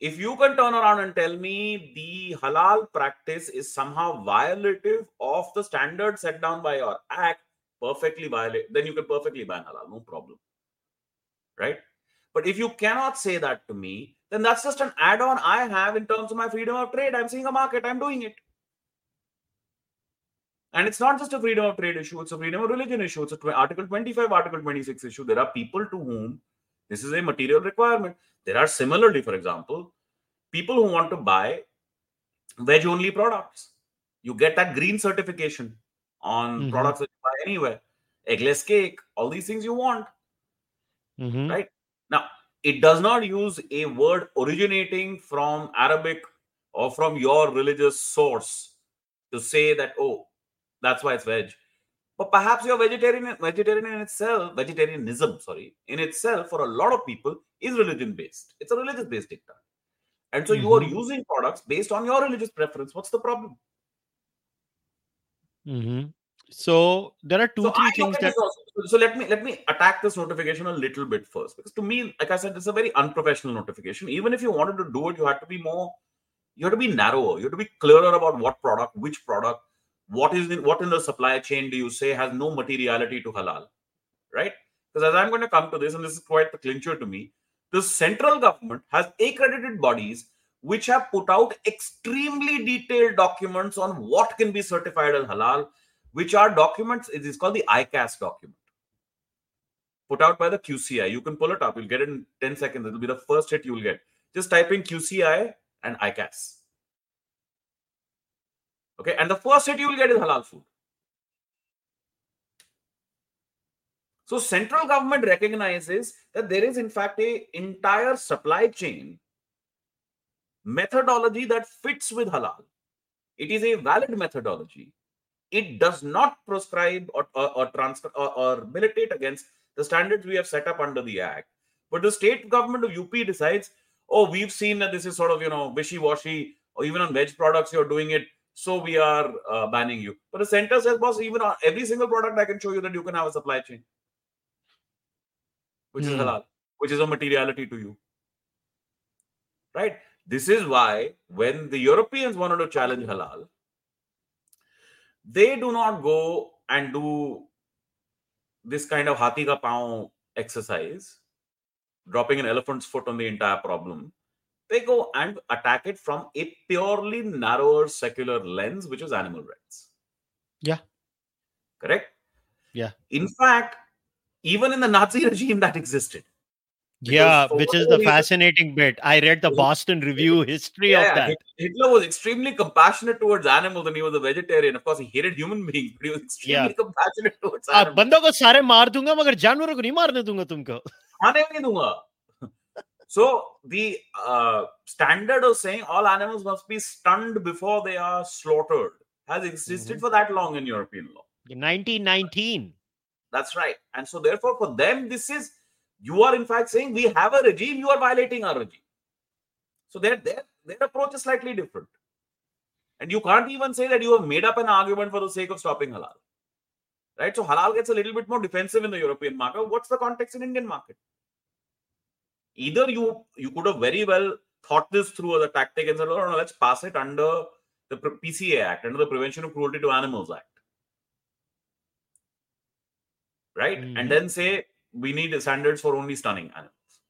If 0.00 0.18
you 0.18 0.36
can 0.36 0.56
turn 0.56 0.74
around 0.74 1.00
and 1.00 1.14
tell 1.14 1.36
me 1.36 1.92
the 1.94 2.36
halal 2.40 2.92
practice 2.92 3.48
is 3.48 3.72
somehow 3.72 4.24
violative 4.24 5.06
of 5.20 5.46
the 5.54 5.62
standard 5.62 6.18
set 6.18 6.40
down 6.40 6.62
by 6.62 6.78
your 6.78 6.98
act, 7.10 7.40
perfectly 7.80 8.28
violate, 8.28 8.72
then 8.72 8.86
you 8.86 8.94
can 8.94 9.04
perfectly 9.04 9.44
ban 9.44 9.64
halal, 9.64 9.90
no 9.90 10.00
problem. 10.00 10.38
Right? 11.58 11.78
But 12.34 12.46
if 12.46 12.58
you 12.58 12.70
cannot 12.70 13.18
say 13.18 13.38
that 13.38 13.68
to 13.68 13.74
me, 13.74 14.16
then 14.30 14.42
that's 14.42 14.64
just 14.64 14.80
an 14.80 14.92
add 14.98 15.20
on 15.20 15.38
I 15.38 15.68
have 15.68 15.96
in 15.96 16.06
terms 16.06 16.30
of 16.30 16.36
my 16.36 16.48
freedom 16.48 16.74
of 16.74 16.90
trade. 16.90 17.14
I'm 17.14 17.28
seeing 17.28 17.46
a 17.46 17.52
market, 17.52 17.84
I'm 17.84 17.98
doing 17.98 18.22
it. 18.22 18.34
And 20.74 20.86
it's 20.86 21.00
not 21.00 21.18
just 21.18 21.32
a 21.32 21.40
freedom 21.40 21.66
of 21.66 21.76
trade 21.76 21.96
issue, 21.96 22.20
it's 22.20 22.32
a 22.32 22.38
freedom 22.38 22.62
of 22.62 22.70
religion 22.70 23.00
issue. 23.00 23.22
It's 23.22 23.32
a 23.32 23.54
Article 23.54 23.86
25, 23.86 24.32
Article 24.32 24.60
26 24.60 25.04
issue. 25.04 25.24
There 25.24 25.38
are 25.38 25.52
people 25.52 25.84
to 25.86 25.98
whom 25.98 26.40
this 26.88 27.04
is 27.04 27.12
a 27.12 27.20
material 27.20 27.60
requirement. 27.60 28.16
There 28.44 28.56
are 28.56 28.66
similarly, 28.66 29.22
for 29.22 29.34
example, 29.34 29.92
people 30.50 30.76
who 30.76 30.92
want 30.92 31.10
to 31.10 31.16
buy 31.16 31.62
veg 32.58 32.86
only 32.86 33.10
products. 33.10 33.70
You 34.22 34.34
get 34.34 34.56
that 34.56 34.74
green 34.74 34.98
certification 34.98 35.76
on 36.20 36.60
mm-hmm. 36.60 36.70
products 36.70 37.00
that 37.00 37.08
you 37.10 37.20
buy 37.22 37.50
anywhere. 37.50 37.80
Eggless 38.28 38.64
cake, 38.64 39.00
all 39.16 39.28
these 39.28 39.46
things 39.46 39.64
you 39.64 39.74
want. 39.74 40.06
Mm-hmm. 41.20 41.50
Right? 41.50 41.68
Now, 42.10 42.26
it 42.62 42.80
does 42.80 43.00
not 43.00 43.26
use 43.26 43.60
a 43.70 43.86
word 43.86 44.28
originating 44.38 45.18
from 45.18 45.70
Arabic 45.76 46.22
or 46.72 46.90
from 46.90 47.16
your 47.16 47.50
religious 47.50 48.00
source 48.00 48.74
to 49.32 49.40
say 49.40 49.74
that, 49.74 49.94
oh, 49.98 50.26
that's 50.82 51.02
why 51.02 51.14
it's 51.14 51.24
veg. 51.24 51.50
But 52.18 52.30
perhaps 52.30 52.64
your 52.64 52.78
vegetarian 52.78 53.36
vegetarian 53.40 53.86
in 53.86 54.00
itself, 54.00 54.54
vegetarianism, 54.54 55.40
sorry, 55.40 55.74
in 55.88 55.98
itself 55.98 56.48
for 56.48 56.64
a 56.64 56.68
lot 56.68 56.92
of 56.92 57.06
people 57.06 57.36
is 57.60 57.78
religion 57.78 58.12
based. 58.12 58.54
It's 58.60 58.72
a 58.72 58.76
religious 58.76 59.06
based 59.06 59.30
dicta. 59.30 59.52
And 60.32 60.46
so 60.46 60.54
mm-hmm. 60.54 60.62
you 60.62 60.72
are 60.74 60.80
mm-hmm. 60.80 60.94
using 60.94 61.24
products 61.24 61.62
based 61.62 61.92
on 61.92 62.04
your 62.04 62.22
religious 62.22 62.50
preference. 62.50 62.94
What's 62.94 63.10
the 63.10 63.18
problem? 63.18 63.56
Mm-hmm. 65.66 66.08
So 66.50 67.14
there 67.22 67.40
are 67.40 67.48
two, 67.48 67.62
so 67.62 67.70
three 67.70 67.90
things 67.92 68.16
that. 68.18 68.34
Also, 68.36 68.60
so 68.86 68.98
let 68.98 69.16
me 69.16 69.26
let 69.26 69.42
me 69.42 69.64
attack 69.68 70.02
this 70.02 70.16
notification 70.16 70.66
a 70.66 70.72
little 70.72 71.06
bit 71.06 71.26
first, 71.26 71.56
because 71.56 71.72
to 71.72 71.82
me, 71.82 72.14
like 72.20 72.30
I 72.30 72.36
said, 72.36 72.56
it's 72.56 72.66
a 72.66 72.72
very 72.72 72.94
unprofessional 72.94 73.54
notification. 73.54 74.08
Even 74.08 74.34
if 74.34 74.42
you 74.42 74.50
wanted 74.50 74.76
to 74.82 74.92
do 74.92 75.08
it, 75.08 75.18
you 75.18 75.26
had 75.26 75.38
to 75.38 75.46
be 75.46 75.62
more, 75.62 75.92
you 76.56 76.66
had 76.66 76.72
to 76.72 76.76
be 76.76 76.88
narrower. 76.88 77.38
You 77.38 77.44
had 77.44 77.52
to 77.52 77.56
be 77.56 77.68
clearer 77.78 78.14
about 78.14 78.38
what 78.38 78.60
product, 78.60 78.96
which 78.96 79.24
product, 79.24 79.62
what 80.12 80.34
is 80.34 80.50
in 80.50 80.62
what 80.62 80.82
in 80.82 80.90
the 80.90 81.00
supply 81.00 81.38
chain 81.38 81.70
do 81.70 81.76
you 81.76 81.88
say 81.88 82.10
has 82.10 82.32
no 82.34 82.54
materiality 82.54 83.22
to 83.22 83.32
halal, 83.32 83.66
right? 84.34 84.52
Because 84.92 85.08
as 85.08 85.14
I'm 85.14 85.30
going 85.30 85.40
to 85.40 85.48
come 85.48 85.70
to 85.70 85.78
this, 85.78 85.94
and 85.94 86.04
this 86.04 86.12
is 86.12 86.18
quite 86.18 86.52
the 86.52 86.58
clincher 86.58 86.96
to 86.96 87.06
me, 87.06 87.32
the 87.72 87.82
central 87.82 88.38
government 88.38 88.82
has 88.88 89.06
accredited 89.18 89.80
bodies 89.80 90.26
which 90.60 90.86
have 90.86 91.10
put 91.10 91.28
out 91.28 91.54
extremely 91.66 92.64
detailed 92.64 93.16
documents 93.16 93.78
on 93.78 93.96
what 93.96 94.36
can 94.36 94.52
be 94.52 94.62
certified 94.62 95.14
as 95.14 95.24
halal, 95.24 95.68
which 96.12 96.34
are 96.34 96.54
documents, 96.54 97.08
it 97.08 97.24
is 97.26 97.36
called 97.36 97.54
the 97.54 97.64
ICAS 97.68 98.18
document, 98.20 98.56
put 100.08 100.22
out 100.22 100.38
by 100.38 100.48
the 100.48 100.58
QCI. 100.58 101.10
You 101.10 101.20
can 101.20 101.36
pull 101.36 101.52
it 101.52 101.62
up, 101.62 101.76
you'll 101.76 101.88
get 101.88 102.02
it 102.02 102.08
in 102.08 102.26
10 102.40 102.56
seconds. 102.56 102.86
It'll 102.86 103.00
be 103.00 103.06
the 103.06 103.22
first 103.26 103.50
hit 103.50 103.64
you'll 103.64 103.82
get. 103.82 104.00
Just 104.34 104.50
type 104.50 104.70
in 104.70 104.82
QCI 104.82 105.54
and 105.82 105.98
ICAS. 105.98 106.61
Okay, 109.02 109.16
and 109.18 109.28
the 109.28 109.34
first 109.34 109.66
hit 109.66 109.80
you 109.80 109.88
will 109.88 109.96
get 109.96 110.10
is 110.10 110.18
halal 110.18 110.44
food. 110.44 110.62
So 114.26 114.38
central 114.38 114.86
government 114.86 115.26
recognizes 115.26 116.14
that 116.32 116.48
there 116.48 116.62
is 116.62 116.76
in 116.76 116.88
fact 116.88 117.18
a 117.18 117.44
entire 117.52 118.14
supply 118.14 118.68
chain 118.68 119.18
methodology 120.64 121.46
that 121.46 121.66
fits 121.66 122.12
with 122.12 122.28
halal. 122.28 122.62
It 123.38 123.50
is 123.50 123.64
a 123.64 123.74
valid 123.74 124.16
methodology. 124.16 124.92
It 125.50 125.80
does 125.80 126.04
not 126.04 126.36
prescribe 126.46 127.10
or, 127.12 127.26
or, 127.34 127.50
or 127.58 127.66
transfer 127.72 128.12
or, 128.14 128.32
or 128.38 128.64
militate 128.66 129.12
against 129.12 129.46
the 129.76 129.84
standards 129.84 130.24
we 130.24 130.36
have 130.36 130.46
set 130.46 130.68
up 130.68 130.78
under 130.78 131.02
the 131.02 131.20
act. 131.20 131.48
But 131.90 132.02
the 132.02 132.12
state 132.12 132.48
government 132.48 132.84
of 132.84 132.96
UP 132.96 133.10
decides, 133.26 133.70
oh, 134.08 134.30
we've 134.30 134.52
seen 134.52 134.78
that 134.78 134.92
this 134.92 135.06
is 135.06 135.16
sort 135.16 135.32
of 135.32 135.42
you 135.42 135.48
know 135.48 135.70
wishy-washy, 135.70 136.54
or 136.76 136.84
even 136.84 137.02
on 137.02 137.12
veg 137.12 137.36
products 137.36 137.72
you're 137.72 137.88
doing 137.88 138.12
it, 138.12 138.28
so 138.54 138.82
we 138.82 138.96
are 138.98 139.32
uh, 139.50 139.66
banning 139.68 140.00
you. 140.00 140.16
But 140.30 140.38
the 140.38 140.46
center 140.46 140.80
says, 140.80 140.98
boss, 140.98 141.20
even 141.20 141.40
on 141.42 141.54
every 141.64 141.86
single 141.86 142.08
product 142.08 142.38
I 142.38 142.44
can 142.44 142.60
show 142.60 142.72
you 142.72 142.80
that 142.80 142.94
you 142.94 143.02
can 143.02 143.14
have 143.14 143.26
a 143.26 143.32
supply 143.32 143.60
chain, 143.60 143.82
which 145.92 146.04
mm. 146.04 146.08
is 146.08 146.14
hmm. 146.14 146.20
halal, 146.20 146.44
which 146.78 146.92
is 146.92 147.00
a 147.00 147.06
materiality 147.06 147.66
to 147.66 147.78
you, 147.78 147.96
right? 149.74 149.96
This 150.26 150.48
is 150.48 150.66
why 150.66 151.14
when 151.28 151.70
the 151.70 151.78
Europeans 151.78 152.36
wanted 152.36 152.58
to 152.58 152.68
challenge 152.68 153.04
halal, 153.04 153.48
they 155.24 155.56
do 155.56 155.72
not 155.72 156.02
go 156.02 156.50
and 156.68 156.92
do 156.92 157.44
this 158.64 158.86
kind 158.86 159.08
of 159.08 159.18
hati 159.18 159.44
ka 159.44 159.58
paon 159.58 160.10
exercise, 160.36 161.18
dropping 162.08 162.40
an 162.40 162.46
elephant's 162.46 162.86
foot 162.86 163.08
on 163.08 163.16
the 163.16 163.26
entire 163.26 163.58
problem 163.58 164.12
They 164.71 164.81
go 164.81 165.11
and 165.15 165.39
attack 165.49 165.87
it 165.87 165.97
from 165.97 166.27
a 166.35 166.53
purely 166.67 167.21
narrower 167.21 167.87
secular 167.87 168.43
lens, 168.43 168.87
which 168.87 169.01
is 169.01 169.13
animal 169.13 169.41
rights. 169.41 169.89
Yeah. 170.61 170.79
Correct? 171.79 172.11
Yeah. 172.73 172.91
In 173.09 173.27
fact, 173.29 173.77
even 174.43 174.73
in 174.73 174.81
the 174.81 174.87
Nazi 174.87 175.25
regime, 175.25 175.59
that 175.61 175.77
existed 175.77 176.23
yeah 177.01 177.47
which 177.51 177.73
is 177.75 177.85
the 177.87 177.99
fascinating 177.99 178.73
bit 178.73 178.99
i 179.03 179.19
read 179.19 179.39
the 179.41 179.51
boston 179.51 179.99
review 179.99 180.41
history 180.41 180.91
yeah, 180.91 181.09
of 181.09 181.15
that 181.15 181.37
hitler 181.57 181.91
was 181.91 182.03
extremely 182.03 182.51
compassionate 182.51 183.19
towards 183.19 183.45
animals 183.45 183.85
and 183.85 183.95
he 183.95 184.01
was 184.01 184.15
a 184.15 184.19
vegetarian 184.19 184.75
of 184.75 184.83
course 184.83 184.97
he 184.97 185.05
hated 185.05 185.35
human 185.35 185.63
beings 185.67 185.93
but 185.95 186.05
he 186.05 186.11
was 186.11 186.21
extremely 186.21 186.69
yeah. 186.69 186.73
compassionate 186.73 187.39
towards 187.41 187.69
animals 187.69 187.95
बंदों 187.95 188.21
को 188.21 188.31
सारे 188.31 188.61
मार 188.61 188.89
दूंगा 188.89 189.15
मगर 189.15 189.35
जानवरों 189.45 189.75
को 189.75 189.81
नहीं 189.81 189.91
मारने 189.91 190.23
दूंगा 190.23 190.43
तुमको 190.53 190.79
खाने 190.79 191.41
नहीं 191.41 191.61
दूंगा 191.61 191.89
So 193.12 193.24
the 193.64 193.98
uh, 194.26 194.64
standard 194.86 195.44
of 195.44 195.58
saying 195.58 195.82
all 195.82 196.06
animals 196.08 196.44
must 196.44 196.66
be 196.66 196.78
stunned 196.78 197.44
before 197.44 197.82
they 197.84 197.98
are 197.98 198.24
slaughtered 198.24 198.92
has 199.28 199.44
existed 199.44 199.98
Mhm. 199.98 200.00
for 200.04 200.10
that 200.14 200.32
long 200.32 200.56
in 200.60 200.64
European 200.70 201.10
law. 201.16 201.24
In 201.50 201.60
1919. 201.60 202.72
That's 203.30 203.54
right. 203.54 203.76
And 203.92 204.08
so, 204.08 204.18
therefore, 204.18 204.56
for 204.56 204.70
them, 204.78 205.10
this 205.10 205.28
is 205.28 205.52
you 206.00 206.22
are 206.22 206.34
in 206.34 206.46
fact 206.46 206.70
saying 206.70 206.94
we 206.94 207.04
have 207.20 207.34
a 207.34 207.42
regime, 207.50 207.76
you 207.84 207.90
are 207.90 207.98
violating 208.06 208.46
our 208.46 208.58
regime. 208.64 208.88
So 209.90 209.98
their 209.98 210.16
their 210.16 210.42
their 210.64 210.82
approach 210.88 211.14
is 211.14 211.28
slightly 211.28 211.54
different. 211.62 211.88
And 212.98 213.12
you 213.12 213.20
can't 213.20 213.50
even 213.50 213.74
say 213.74 213.88
that 213.94 214.02
you 214.08 214.18
have 214.18 214.26
made 214.26 214.46
up 214.46 214.56
an 214.56 214.74
argument 214.80 215.10
for 215.10 215.20
the 215.20 215.32
sake 215.38 215.50
of 215.50 215.60
stopping 215.60 215.90
halal. 215.90 216.18
Right? 217.18 217.36
So 217.36 217.44
halal 217.44 217.74
gets 217.74 217.90
a 217.90 218.00
little 218.02 218.14
bit 218.14 218.26
more 218.34 218.40
defensive 218.40 218.84
in 218.90 218.90
the 218.90 219.06
European 219.08 219.36
market. 219.36 219.68
What's 219.68 219.96
the 219.96 219.98
context 219.98 220.34
in 220.34 220.42
Indian 220.52 220.66
market? 220.76 220.96
Either 222.56 222.90
you 222.90 223.24
you 223.36 223.50
could 223.50 223.66
have 223.66 223.78
very 223.80 224.04
well 224.04 224.36
thought 224.66 224.90
this 224.92 225.10
through 225.10 225.38
as 225.42 225.48
a 225.48 225.52
tactic 225.52 225.88
and 225.88 225.98
said, 225.98 226.08
oh, 226.08 226.30
no, 226.30 226.36
let's 226.36 226.52
pass 226.52 226.84
it 226.84 226.94
under 226.96 227.44
the 227.88 227.96
PCA 227.96 228.62
Act, 228.62 228.84
under 228.84 228.98
the 228.98 229.06
Prevention 229.06 229.44
of 229.44 229.52
Cruelty 229.52 229.78
to 229.80 229.90
Animals 229.90 230.30
Act 230.30 230.46
right? 233.54 233.80
Mhm. 233.80 233.98
And 233.98 234.10
then 234.10 234.28
say 234.28 234.66
we 234.92 235.12
need 235.12 235.38
standards 235.40 235.80
for 235.80 235.94
only 235.96 236.16
stunning 236.16 236.50
animals, 236.56 237.00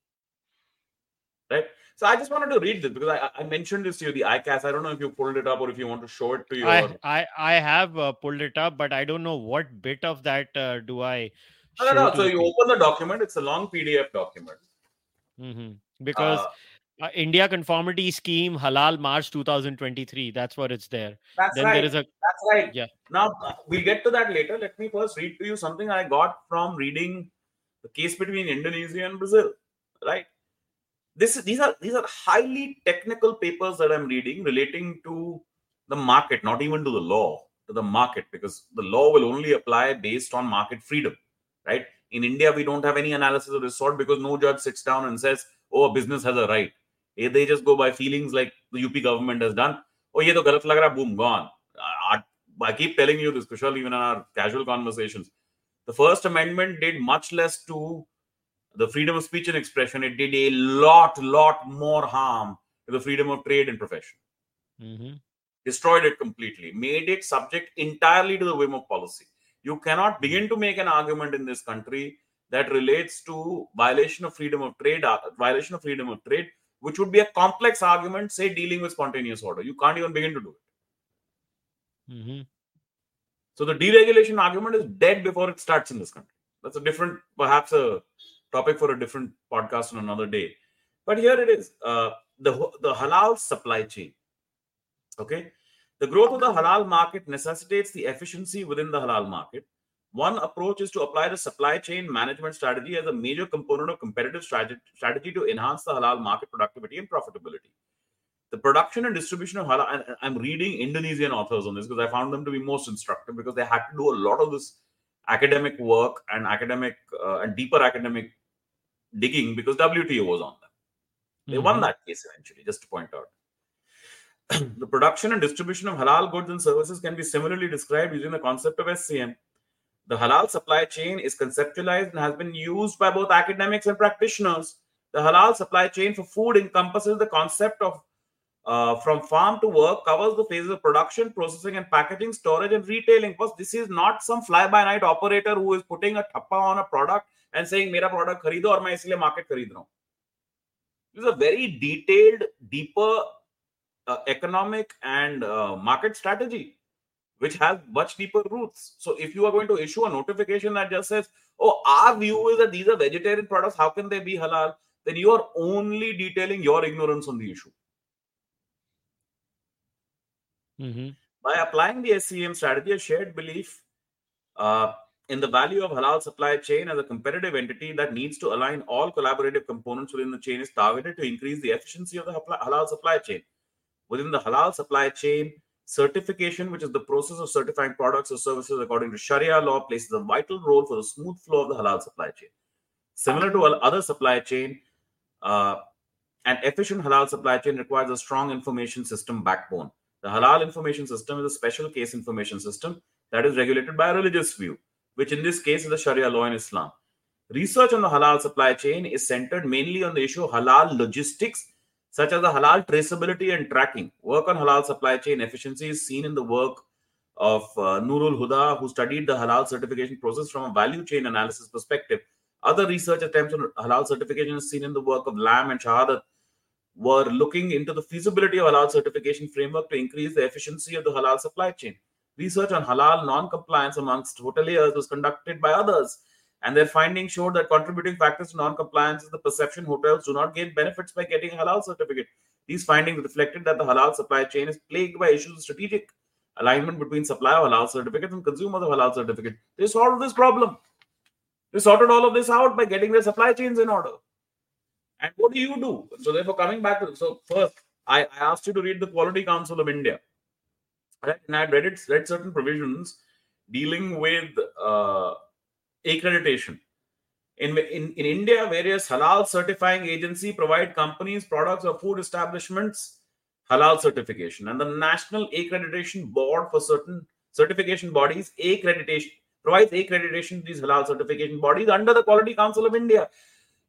right? 1.50 1.66
So 1.96 2.06
I 2.06 2.16
just 2.16 2.30
wanted 2.32 2.52
to 2.54 2.58
read 2.58 2.82
this 2.82 2.90
because 2.92 3.08
I, 3.08 3.30
I 3.36 3.44
mentioned 3.44 3.84
this 3.86 3.98
to 3.98 4.06
you, 4.06 4.12
the 4.12 4.22
ICAS. 4.22 4.64
I 4.64 4.72
don't 4.72 4.82
know 4.82 4.90
if 4.90 4.98
you 5.00 5.10
pulled 5.10 5.36
it 5.36 5.46
up 5.46 5.60
or 5.60 5.70
if 5.70 5.78
you 5.78 5.86
want 5.86 6.02
to 6.02 6.08
show 6.08 6.34
it 6.34 6.48
to 6.50 6.56
you. 6.56 6.66
I, 6.66 6.82
or- 6.82 6.96
I 7.04 7.26
I 7.38 7.52
have 7.54 7.96
uh, 7.96 8.10
pulled 8.12 8.40
it 8.40 8.58
up, 8.58 8.76
but 8.76 8.92
I 8.92 9.04
don't 9.04 9.22
know 9.22 9.36
what 9.36 9.80
bit 9.82 10.04
of 10.04 10.22
that 10.24 10.56
uh, 10.56 10.80
do 10.80 11.00
I. 11.02 11.30
no, 11.80 11.86
no, 11.86 11.92
no. 11.92 12.14
So 12.14 12.24
you 12.24 12.42
open 12.44 12.66
the 12.68 12.76
document. 12.76 13.22
It's 13.22 13.36
a 13.36 13.40
long 13.40 13.68
PDF 13.68 14.10
document. 14.12 14.58
Mhm. 15.40 15.78
Because 16.02 16.40
Uh, 16.40 17.06
uh, 17.06 17.08
India 17.14 17.48
Conformity 17.48 18.10
Scheme 18.10 18.56
Halal 18.58 18.98
March 18.98 19.30
2023. 19.30 20.30
That's 20.30 20.56
what 20.56 20.70
it's 20.70 20.88
there. 20.88 21.18
that's 21.36 21.54
Then 21.56 21.64
right. 21.64 21.74
there 21.74 21.84
is 21.84 21.94
a 21.94 22.02
That's 22.02 22.44
right. 22.52 22.74
Yeah. 22.74 22.86
Now 23.10 23.32
uh, 23.44 23.52
we'll 23.66 23.82
get 23.84 24.04
to 24.04 24.10
that 24.10 24.32
later. 24.32 24.58
Let 24.58 24.78
me 24.78 24.88
first 24.88 25.16
read 25.16 25.38
to 25.38 25.46
you 25.46 25.56
something 25.56 25.90
I 25.90 26.04
got 26.08 26.36
from 26.48 26.76
reading 26.76 27.30
the 27.82 27.88
case 27.88 28.14
between 28.16 28.46
Indonesia 28.48 29.04
and 29.04 29.18
Brazil. 29.18 29.52
Right. 30.04 30.26
This 31.16 31.34
these 31.42 31.60
are 31.60 31.74
these 31.80 31.94
are 31.94 32.04
highly 32.08 32.80
technical 32.84 33.34
papers 33.34 33.78
that 33.78 33.92
I'm 33.92 34.06
reading 34.06 34.44
relating 34.44 35.00
to 35.04 35.42
the 35.88 35.96
market, 35.96 36.44
not 36.44 36.62
even 36.62 36.84
to 36.84 36.90
the 36.90 37.00
law, 37.00 37.44
to 37.68 37.72
the 37.72 37.82
market, 37.82 38.26
because 38.32 38.66
the 38.74 38.82
law 38.82 39.12
will 39.12 39.24
only 39.24 39.52
apply 39.52 39.94
based 39.94 40.34
on 40.34 40.46
market 40.46 40.82
freedom. 40.82 41.16
Right. 41.66 41.86
In 42.12 42.24
India, 42.24 42.52
we 42.52 42.64
don't 42.64 42.84
have 42.84 42.96
any 42.96 43.12
analysis 43.12 43.52
of 43.52 43.62
this 43.62 43.76
sort 43.76 43.98
because 43.98 44.20
no 44.20 44.36
judge 44.36 44.60
sits 44.60 44.82
down 44.82 45.06
and 45.08 45.18
says, 45.18 45.44
"Oh, 45.72 45.84
a 45.84 45.92
business 45.92 46.22
has 46.24 46.36
a 46.36 46.46
right." 46.46 46.72
Eh, 47.18 47.28
They 47.28 47.46
just 47.46 47.64
go 47.64 47.76
by 47.76 47.90
feelings 47.92 48.32
like 48.32 48.52
the 48.70 48.84
UP 48.84 49.02
government 49.02 49.42
has 49.42 49.54
done. 49.54 49.82
Oh, 50.14 50.20
ye 50.20 50.32
to 50.32 50.42
galat 50.42 50.64
lag 50.64 50.78
raha, 50.78 50.94
boom, 50.94 51.16
gone. 51.16 51.48
I, 52.10 52.22
I 52.60 52.72
keep 52.72 52.96
telling 52.96 53.18
you 53.18 53.32
this, 53.32 53.46
Kushal, 53.46 53.76
even 53.78 53.92
in 53.92 53.94
our 53.94 54.26
casual 54.36 54.64
conversations. 54.64 55.30
The 55.86 55.92
First 55.92 56.26
Amendment 56.26 56.80
did 56.80 57.00
much 57.00 57.32
less 57.32 57.64
to 57.64 58.06
the 58.76 58.88
freedom 58.88 59.16
of 59.16 59.24
speech 59.24 59.48
and 59.48 59.56
expression. 59.56 60.04
It 60.04 60.16
did 60.16 60.34
a 60.34 60.50
lot, 60.50 61.22
lot 61.22 61.68
more 61.68 62.06
harm 62.06 62.56
to 62.86 62.92
the 62.92 63.00
freedom 63.00 63.30
of 63.30 63.44
trade 63.44 63.68
and 63.68 63.78
profession. 63.78 64.16
Mm-hmm. 64.80 65.12
Destroyed 65.64 66.04
it 66.04 66.18
completely, 66.18 66.72
made 66.72 67.08
it 67.08 67.24
subject 67.24 67.70
entirely 67.76 68.36
to 68.38 68.44
the 68.44 68.54
whim 68.54 68.74
of 68.74 68.88
policy. 68.88 69.26
You 69.62 69.78
cannot 69.80 70.20
begin 70.20 70.48
to 70.48 70.56
make 70.56 70.78
an 70.78 70.88
argument 70.88 71.34
in 71.34 71.44
this 71.44 71.62
country 71.62 72.18
that 72.50 72.70
relates 72.70 73.22
to 73.24 73.66
violation 73.76 74.24
of 74.24 74.34
freedom 74.34 74.62
of 74.62 74.76
trade, 74.78 75.04
uh, 75.04 75.18
violation 75.38 75.74
of 75.74 75.82
freedom 75.82 76.08
of 76.08 76.22
trade, 76.24 76.50
which 76.80 76.98
would 76.98 77.12
be 77.12 77.20
a 77.20 77.26
complex 77.26 77.82
argument, 77.82 78.32
say 78.32 78.52
dealing 78.52 78.80
with 78.82 78.92
spontaneous 78.92 79.42
order. 79.42 79.62
You 79.62 79.74
can't 79.74 79.98
even 79.98 80.12
begin 80.12 80.34
to 80.34 80.40
do 80.40 80.54
it. 82.08 82.12
Mhm. 82.12 82.46
So 83.54 83.64
the 83.64 83.74
deregulation 83.74 84.40
argument 84.40 84.74
is 84.74 84.84
dead 84.86 85.22
before 85.22 85.48
it 85.50 85.60
starts 85.60 85.90
in 85.90 85.98
this 85.98 86.12
country. 86.12 86.34
That's 86.62 86.76
a 86.76 86.80
different, 86.80 87.20
perhaps 87.36 87.72
a 87.72 88.02
topic 88.50 88.78
for 88.78 88.92
a 88.92 88.98
different 88.98 89.32
podcast 89.50 89.92
on 89.92 89.98
another 89.98 90.26
day. 90.26 90.56
But 91.06 91.18
here 91.18 91.40
it 91.40 91.48
is: 91.48 91.74
uh, 91.84 92.10
the 92.38 92.52
the 92.80 92.94
halal 92.94 93.38
supply 93.38 93.82
chain. 93.84 94.14
Okay, 95.18 95.52
the 96.02 96.08
growth 96.08 96.32
of 96.32 96.40
the 96.40 96.52
halal 96.52 96.84
market 96.88 97.28
necessitates 97.28 97.92
the 97.92 98.06
efficiency 98.06 98.64
within 98.64 98.90
the 98.90 99.00
halal 99.00 99.28
market. 99.28 99.64
One 100.10 100.36
approach 100.38 100.80
is 100.80 100.90
to 100.90 101.02
apply 101.02 101.28
the 101.28 101.36
supply 101.36 101.78
chain 101.78 102.12
management 102.12 102.56
strategy 102.56 102.96
as 102.96 103.06
a 103.06 103.12
major 103.12 103.46
component 103.46 103.88
of 103.88 104.00
competitive 104.00 104.42
strategy, 104.42 105.32
to 105.32 105.46
enhance 105.48 105.84
the 105.84 105.92
halal 105.92 106.20
market 106.20 106.50
productivity 106.50 106.98
and 106.98 107.08
profitability. 107.08 107.70
The 108.50 108.58
production 108.58 109.06
and 109.06 109.14
distribution 109.14 109.60
of 109.60 109.68
halal, 109.68 110.16
I'm 110.22 110.36
reading 110.38 110.80
Indonesian 110.80 111.30
authors 111.30 111.68
on 111.68 111.76
this 111.76 111.86
because 111.86 112.04
I 112.04 112.10
found 112.10 112.32
them 112.32 112.44
to 112.46 112.50
be 112.50 112.58
most 112.58 112.88
instructive 112.88 113.36
because 113.36 113.54
they 113.54 113.64
had 113.64 113.86
to 113.92 113.96
do 113.96 114.12
a 114.12 114.16
lot 114.28 114.40
of 114.40 114.50
this 114.50 114.78
academic 115.28 115.78
work 115.78 116.24
and 116.32 116.48
academic 116.48 116.96
uh, 117.24 117.42
and 117.42 117.54
deeper 117.54 117.80
academic 117.80 118.32
digging 119.20 119.54
because 119.54 119.76
WTO 119.76 120.26
was 120.26 120.40
on 120.40 120.56
them. 120.60 120.70
They 121.46 121.58
won 121.58 121.76
Mhm. 121.76 121.82
that 121.82 122.04
case 122.04 122.26
eventually, 122.28 122.64
just 122.64 122.82
to 122.82 122.88
point 122.88 123.14
out. 123.14 123.28
the 124.78 124.86
production 124.86 125.32
and 125.32 125.40
distribution 125.40 125.88
of 125.88 125.96
halal 125.96 126.30
goods 126.30 126.50
and 126.50 126.60
services 126.60 127.00
can 127.00 127.14
be 127.14 127.22
similarly 127.22 127.68
described 127.68 128.14
using 128.14 128.30
the 128.30 128.38
concept 128.38 128.78
of 128.80 128.86
SCM. 128.86 129.34
The 130.08 130.16
halal 130.16 130.50
supply 130.50 130.84
chain 130.84 131.18
is 131.18 131.36
conceptualized 131.36 132.10
and 132.10 132.18
has 132.18 132.34
been 132.34 132.54
used 132.54 132.98
by 132.98 133.10
both 133.10 133.30
academics 133.30 133.86
and 133.86 133.96
practitioners. 133.96 134.76
The 135.12 135.20
halal 135.20 135.54
supply 135.54 135.88
chain 135.88 136.14
for 136.14 136.24
food 136.24 136.56
encompasses 136.56 137.18
the 137.18 137.26
concept 137.26 137.80
of 137.82 138.00
uh, 138.64 138.96
from 138.96 139.22
farm 139.22 139.58
to 139.60 139.68
work, 139.68 140.04
covers 140.04 140.36
the 140.36 140.44
phases 140.44 140.70
of 140.70 140.80
production, 140.82 141.32
processing, 141.32 141.76
and 141.76 141.90
packaging, 141.90 142.32
storage, 142.32 142.72
and 142.72 142.86
retailing. 142.86 143.32
Because 143.32 143.52
this 143.58 143.74
is 143.74 143.88
not 143.88 144.22
some 144.22 144.42
fly 144.42 144.68
by 144.68 144.84
night 144.84 145.02
operator 145.02 145.54
who 145.54 145.74
is 145.74 145.82
putting 145.82 146.16
a 146.16 146.24
tappa 146.32 146.54
on 146.54 146.78
a 146.78 146.84
product 146.84 147.26
and 147.52 147.66
saying, 147.66 147.90
Mera 147.90 148.08
product 148.08 148.44
kharido 148.44 148.66
aur 148.66 148.80
main 148.80 148.96
isliye 148.96 149.18
market 149.18 149.46
This 149.48 149.64
is 151.16 151.26
a 151.26 151.34
very 151.34 151.66
detailed, 151.66 152.44
deeper 152.70 153.22
uh, 154.06 154.18
economic 154.26 154.92
and 155.02 155.44
uh, 155.44 155.76
market 155.76 156.16
strategy, 156.16 156.76
which 157.38 157.56
has 157.58 157.78
much 157.88 158.16
deeper 158.16 158.42
roots. 158.50 158.94
So, 158.98 159.16
if 159.18 159.34
you 159.34 159.46
are 159.46 159.52
going 159.52 159.68
to 159.68 159.78
issue 159.78 160.04
a 160.04 160.10
notification 160.10 160.74
that 160.74 160.90
just 160.90 161.08
says, 161.08 161.28
"Oh, 161.60 161.80
our 161.86 162.16
view 162.16 162.48
is 162.50 162.58
that 162.58 162.72
these 162.72 162.88
are 162.88 162.96
vegetarian 162.96 163.46
products, 163.46 163.76
how 163.76 163.90
can 163.90 164.08
they 164.08 164.20
be 164.20 164.34
halal?" 164.36 164.74
then 165.04 165.16
you 165.16 165.30
are 165.32 165.48
only 165.56 166.12
detailing 166.16 166.62
your 166.62 166.84
ignorance 166.84 167.28
on 167.28 167.38
the 167.38 167.50
issue. 167.50 167.70
Mhm. 170.80 171.16
By 171.42 171.54
applying 171.54 172.02
the 172.02 172.12
SCM 172.12 172.54
strategy, 172.54 172.92
a 172.92 172.98
shared 172.98 173.34
belief 173.34 173.82
uh, 174.56 174.92
in 175.28 175.40
the 175.40 175.48
value 175.48 175.82
of 175.84 175.92
halal 175.92 176.20
supply 176.22 176.56
chain 176.56 176.88
as 176.88 176.98
a 176.98 177.04
competitive 177.04 177.54
entity 177.54 177.92
that 177.92 178.12
needs 178.12 178.38
to 178.38 178.52
align 178.54 178.82
all 178.82 179.12
collaborative 179.12 179.66
components 179.66 180.12
within 180.12 180.30
the 180.30 180.38
chain 180.38 180.60
is 180.60 180.70
targeted 180.70 181.16
to 181.16 181.24
increase 181.24 181.60
the 181.62 181.70
efficiency 181.70 182.18
of 182.18 182.26
the 182.26 182.32
halal 182.32 182.86
supply 182.88 183.18
chain. 183.18 183.42
Within 184.12 184.30
the 184.30 184.40
halal 184.40 184.74
supply 184.74 185.08
chain, 185.08 185.54
certification, 185.86 186.70
which 186.70 186.82
is 186.82 186.92
the 186.92 187.00
process 187.00 187.38
of 187.38 187.48
certifying 187.48 187.94
products 187.94 188.30
or 188.30 188.36
services 188.36 188.78
according 188.78 189.10
to 189.10 189.16
Sharia 189.16 189.58
law, 189.58 189.80
plays 189.80 190.12
a 190.12 190.20
vital 190.20 190.60
role 190.60 190.84
for 190.84 190.96
the 190.96 191.02
smooth 191.02 191.40
flow 191.40 191.62
of 191.62 191.70
the 191.70 191.82
halal 191.82 192.02
supply 192.02 192.26
chain. 192.26 192.50
Similar 193.14 193.50
to 193.52 193.64
all 193.64 193.78
other 193.82 194.02
supply 194.02 194.40
chain, 194.40 194.80
uh, 195.40 195.76
an 196.44 196.58
efficient 196.62 197.02
halal 197.02 197.26
supply 197.26 197.56
chain 197.56 197.78
requires 197.78 198.10
a 198.10 198.18
strong 198.18 198.50
information 198.50 199.06
system 199.06 199.42
backbone. 199.42 199.90
The 200.22 200.28
halal 200.28 200.60
information 200.60 201.06
system 201.06 201.38
is 201.38 201.46
a 201.46 201.56
special 201.56 201.88
case 201.88 202.12
information 202.12 202.60
system 202.60 203.00
that 203.30 203.46
is 203.46 203.56
regulated 203.56 203.96
by 203.96 204.10
a 204.10 204.14
religious 204.14 204.52
view, 204.52 204.78
which 205.14 205.32
in 205.32 205.42
this 205.42 205.58
case 205.62 205.84
is 205.84 205.90
the 205.90 205.96
Sharia 205.96 206.28
law 206.28 206.44
in 206.44 206.52
Islam. 206.52 206.92
Research 207.48 207.94
on 207.94 208.02
the 208.02 208.10
halal 208.10 208.42
supply 208.42 208.74
chain 208.74 209.06
is 209.06 209.26
centered 209.26 209.64
mainly 209.64 210.04
on 210.04 210.14
the 210.14 210.22
issue 210.22 210.44
of 210.44 210.50
halal 210.50 210.98
logistics, 210.98 211.71
such 212.12 212.32
as 212.32 212.42
the 212.42 212.52
halal 212.52 212.86
traceability 212.86 213.54
and 213.54 213.68
tracking. 213.70 214.12
Work 214.22 214.46
on 214.48 214.56
halal 214.56 214.84
supply 214.84 215.16
chain 215.16 215.40
efficiency 215.40 215.88
is 215.88 216.06
seen 216.06 216.26
in 216.26 216.34
the 216.34 216.42
work 216.42 216.76
of 217.38 217.62
uh, 217.78 218.00
Nurul 218.08 218.38
Huda, 218.38 218.78
who 218.78 218.88
studied 218.88 219.26
the 219.26 219.34
halal 219.34 219.66
certification 219.66 220.18
process 220.18 220.50
from 220.50 220.70
a 220.70 220.74
value 220.74 221.04
chain 221.04 221.24
analysis 221.24 221.68
perspective. 221.68 222.20
Other 222.62 222.86
research 222.86 223.22
attempts 223.22 223.54
on 223.54 223.72
halal 223.78 224.06
certification 224.06 224.56
is 224.56 224.70
seen 224.70 224.84
in 224.84 224.92
the 224.92 225.00
work 225.00 225.26
of 225.26 225.38
Lam 225.38 225.70
and 225.70 225.80
Shahadat, 225.80 226.20
were 226.94 227.24
looking 227.24 227.72
into 227.72 227.94
the 227.94 228.02
feasibility 228.02 228.58
of 228.58 228.66
halal 228.66 228.90
certification 228.90 229.48
framework 229.48 229.88
to 229.88 229.96
increase 229.96 230.34
the 230.34 230.44
efficiency 230.44 230.94
of 230.94 231.04
the 231.04 231.10
halal 231.10 231.40
supply 231.40 231.70
chain. 231.70 231.96
Research 232.36 232.72
on 232.72 232.84
halal 232.84 233.24
non-compliance 233.24 233.96
amongst 233.96 234.38
hoteliers 234.38 234.94
was 234.94 235.06
conducted 235.06 235.62
by 235.62 235.72
others, 235.72 236.18
and 236.62 236.76
their 236.76 236.86
findings 236.86 237.32
showed 237.32 237.54
that 237.54 237.68
contributing 237.68 238.16
factors 238.16 238.50
to 238.50 238.56
non-compliance 238.56 239.24
is 239.24 239.30
the 239.30 239.38
perception 239.38 239.84
hotels 239.84 240.24
do 240.24 240.32
not 240.32 240.54
gain 240.54 240.72
benefits 240.74 241.12
by 241.12 241.24
getting 241.24 241.50
a 241.50 241.56
halal 241.56 241.82
certificate. 241.82 242.26
These 242.68 242.84
findings 242.84 243.22
reflected 243.22 243.64
that 243.64 243.78
the 243.78 243.84
halal 243.84 244.14
supply 244.14 244.44
chain 244.44 244.68
is 244.68 244.78
plagued 244.88 245.18
by 245.18 245.30
issues 245.30 245.52
of 245.52 245.62
strategic 245.62 246.08
alignment 246.58 246.98
between 246.98 247.24
supply 247.24 247.54
of 247.54 247.64
halal 247.68 247.88
certificates 247.88 248.32
and 248.32 248.44
consumers 248.44 248.82
of 248.82 248.88
halal 248.88 249.14
certificate. 249.14 249.56
They 249.76 249.86
solved 249.86 250.22
this 250.22 250.32
problem. 250.32 250.76
They 251.72 251.80
sorted 251.80 252.10
all 252.10 252.26
of 252.26 252.34
this 252.34 252.50
out 252.50 252.76
by 252.76 252.84
getting 252.84 253.12
their 253.12 253.22
supply 253.22 253.52
chains 253.54 253.78
in 253.78 253.88
order. 253.88 254.10
And 255.20 255.32
what 255.36 255.52
do 255.52 255.60
you 255.60 255.76
do? 255.76 256.08
So 256.20 256.32
therefore, 256.32 256.56
coming 256.56 256.82
back 256.82 257.00
to 257.00 257.16
so 257.16 257.40
first, 257.44 257.74
I, 258.06 258.24
I 258.24 258.52
asked 258.52 258.66
you 258.66 258.72
to 258.72 258.82
read 258.82 259.00
the 259.00 259.06
Quality 259.06 259.44
Council 259.44 259.80
of 259.80 259.88
India. 259.88 260.20
Right? 261.24 261.38
And 261.46 261.56
I 261.56 261.64
read 261.66 261.86
it, 261.86 262.00
read 262.08 262.26
certain 262.28 262.52
provisions 262.52 263.18
dealing 263.70 264.20
with 264.20 264.50
uh, 264.80 265.34
accreditation. 266.06 266.78
In, 267.58 267.78
in, 267.78 268.12
in 268.14 268.26
India, 268.26 268.66
various 268.68 269.08
halal 269.08 269.46
certifying 269.46 270.04
agency 270.06 270.52
provide 270.52 270.94
companies, 270.94 271.44
products, 271.44 271.84
or 271.84 271.98
food 271.98 272.18
establishments 272.18 273.18
halal 273.70 274.00
certification. 274.00 274.68
And 274.68 274.80
the 274.80 274.84
National 274.84 275.48
Accreditation 275.48 276.30
Board 276.30 276.68
for 276.70 276.80
certain 276.80 277.26
certification 277.52 278.12
bodies 278.12 278.52
accreditation 278.58 279.30
provides 279.62 279.92
accreditation 279.92 280.60
to 280.60 280.62
these 280.66 280.80
halal 280.80 281.06
certification 281.06 281.60
bodies 281.60 281.88
under 281.88 282.12
the 282.12 282.22
Quality 282.22 282.54
Council 282.54 282.86
of 282.86 282.94
India. 282.94 283.28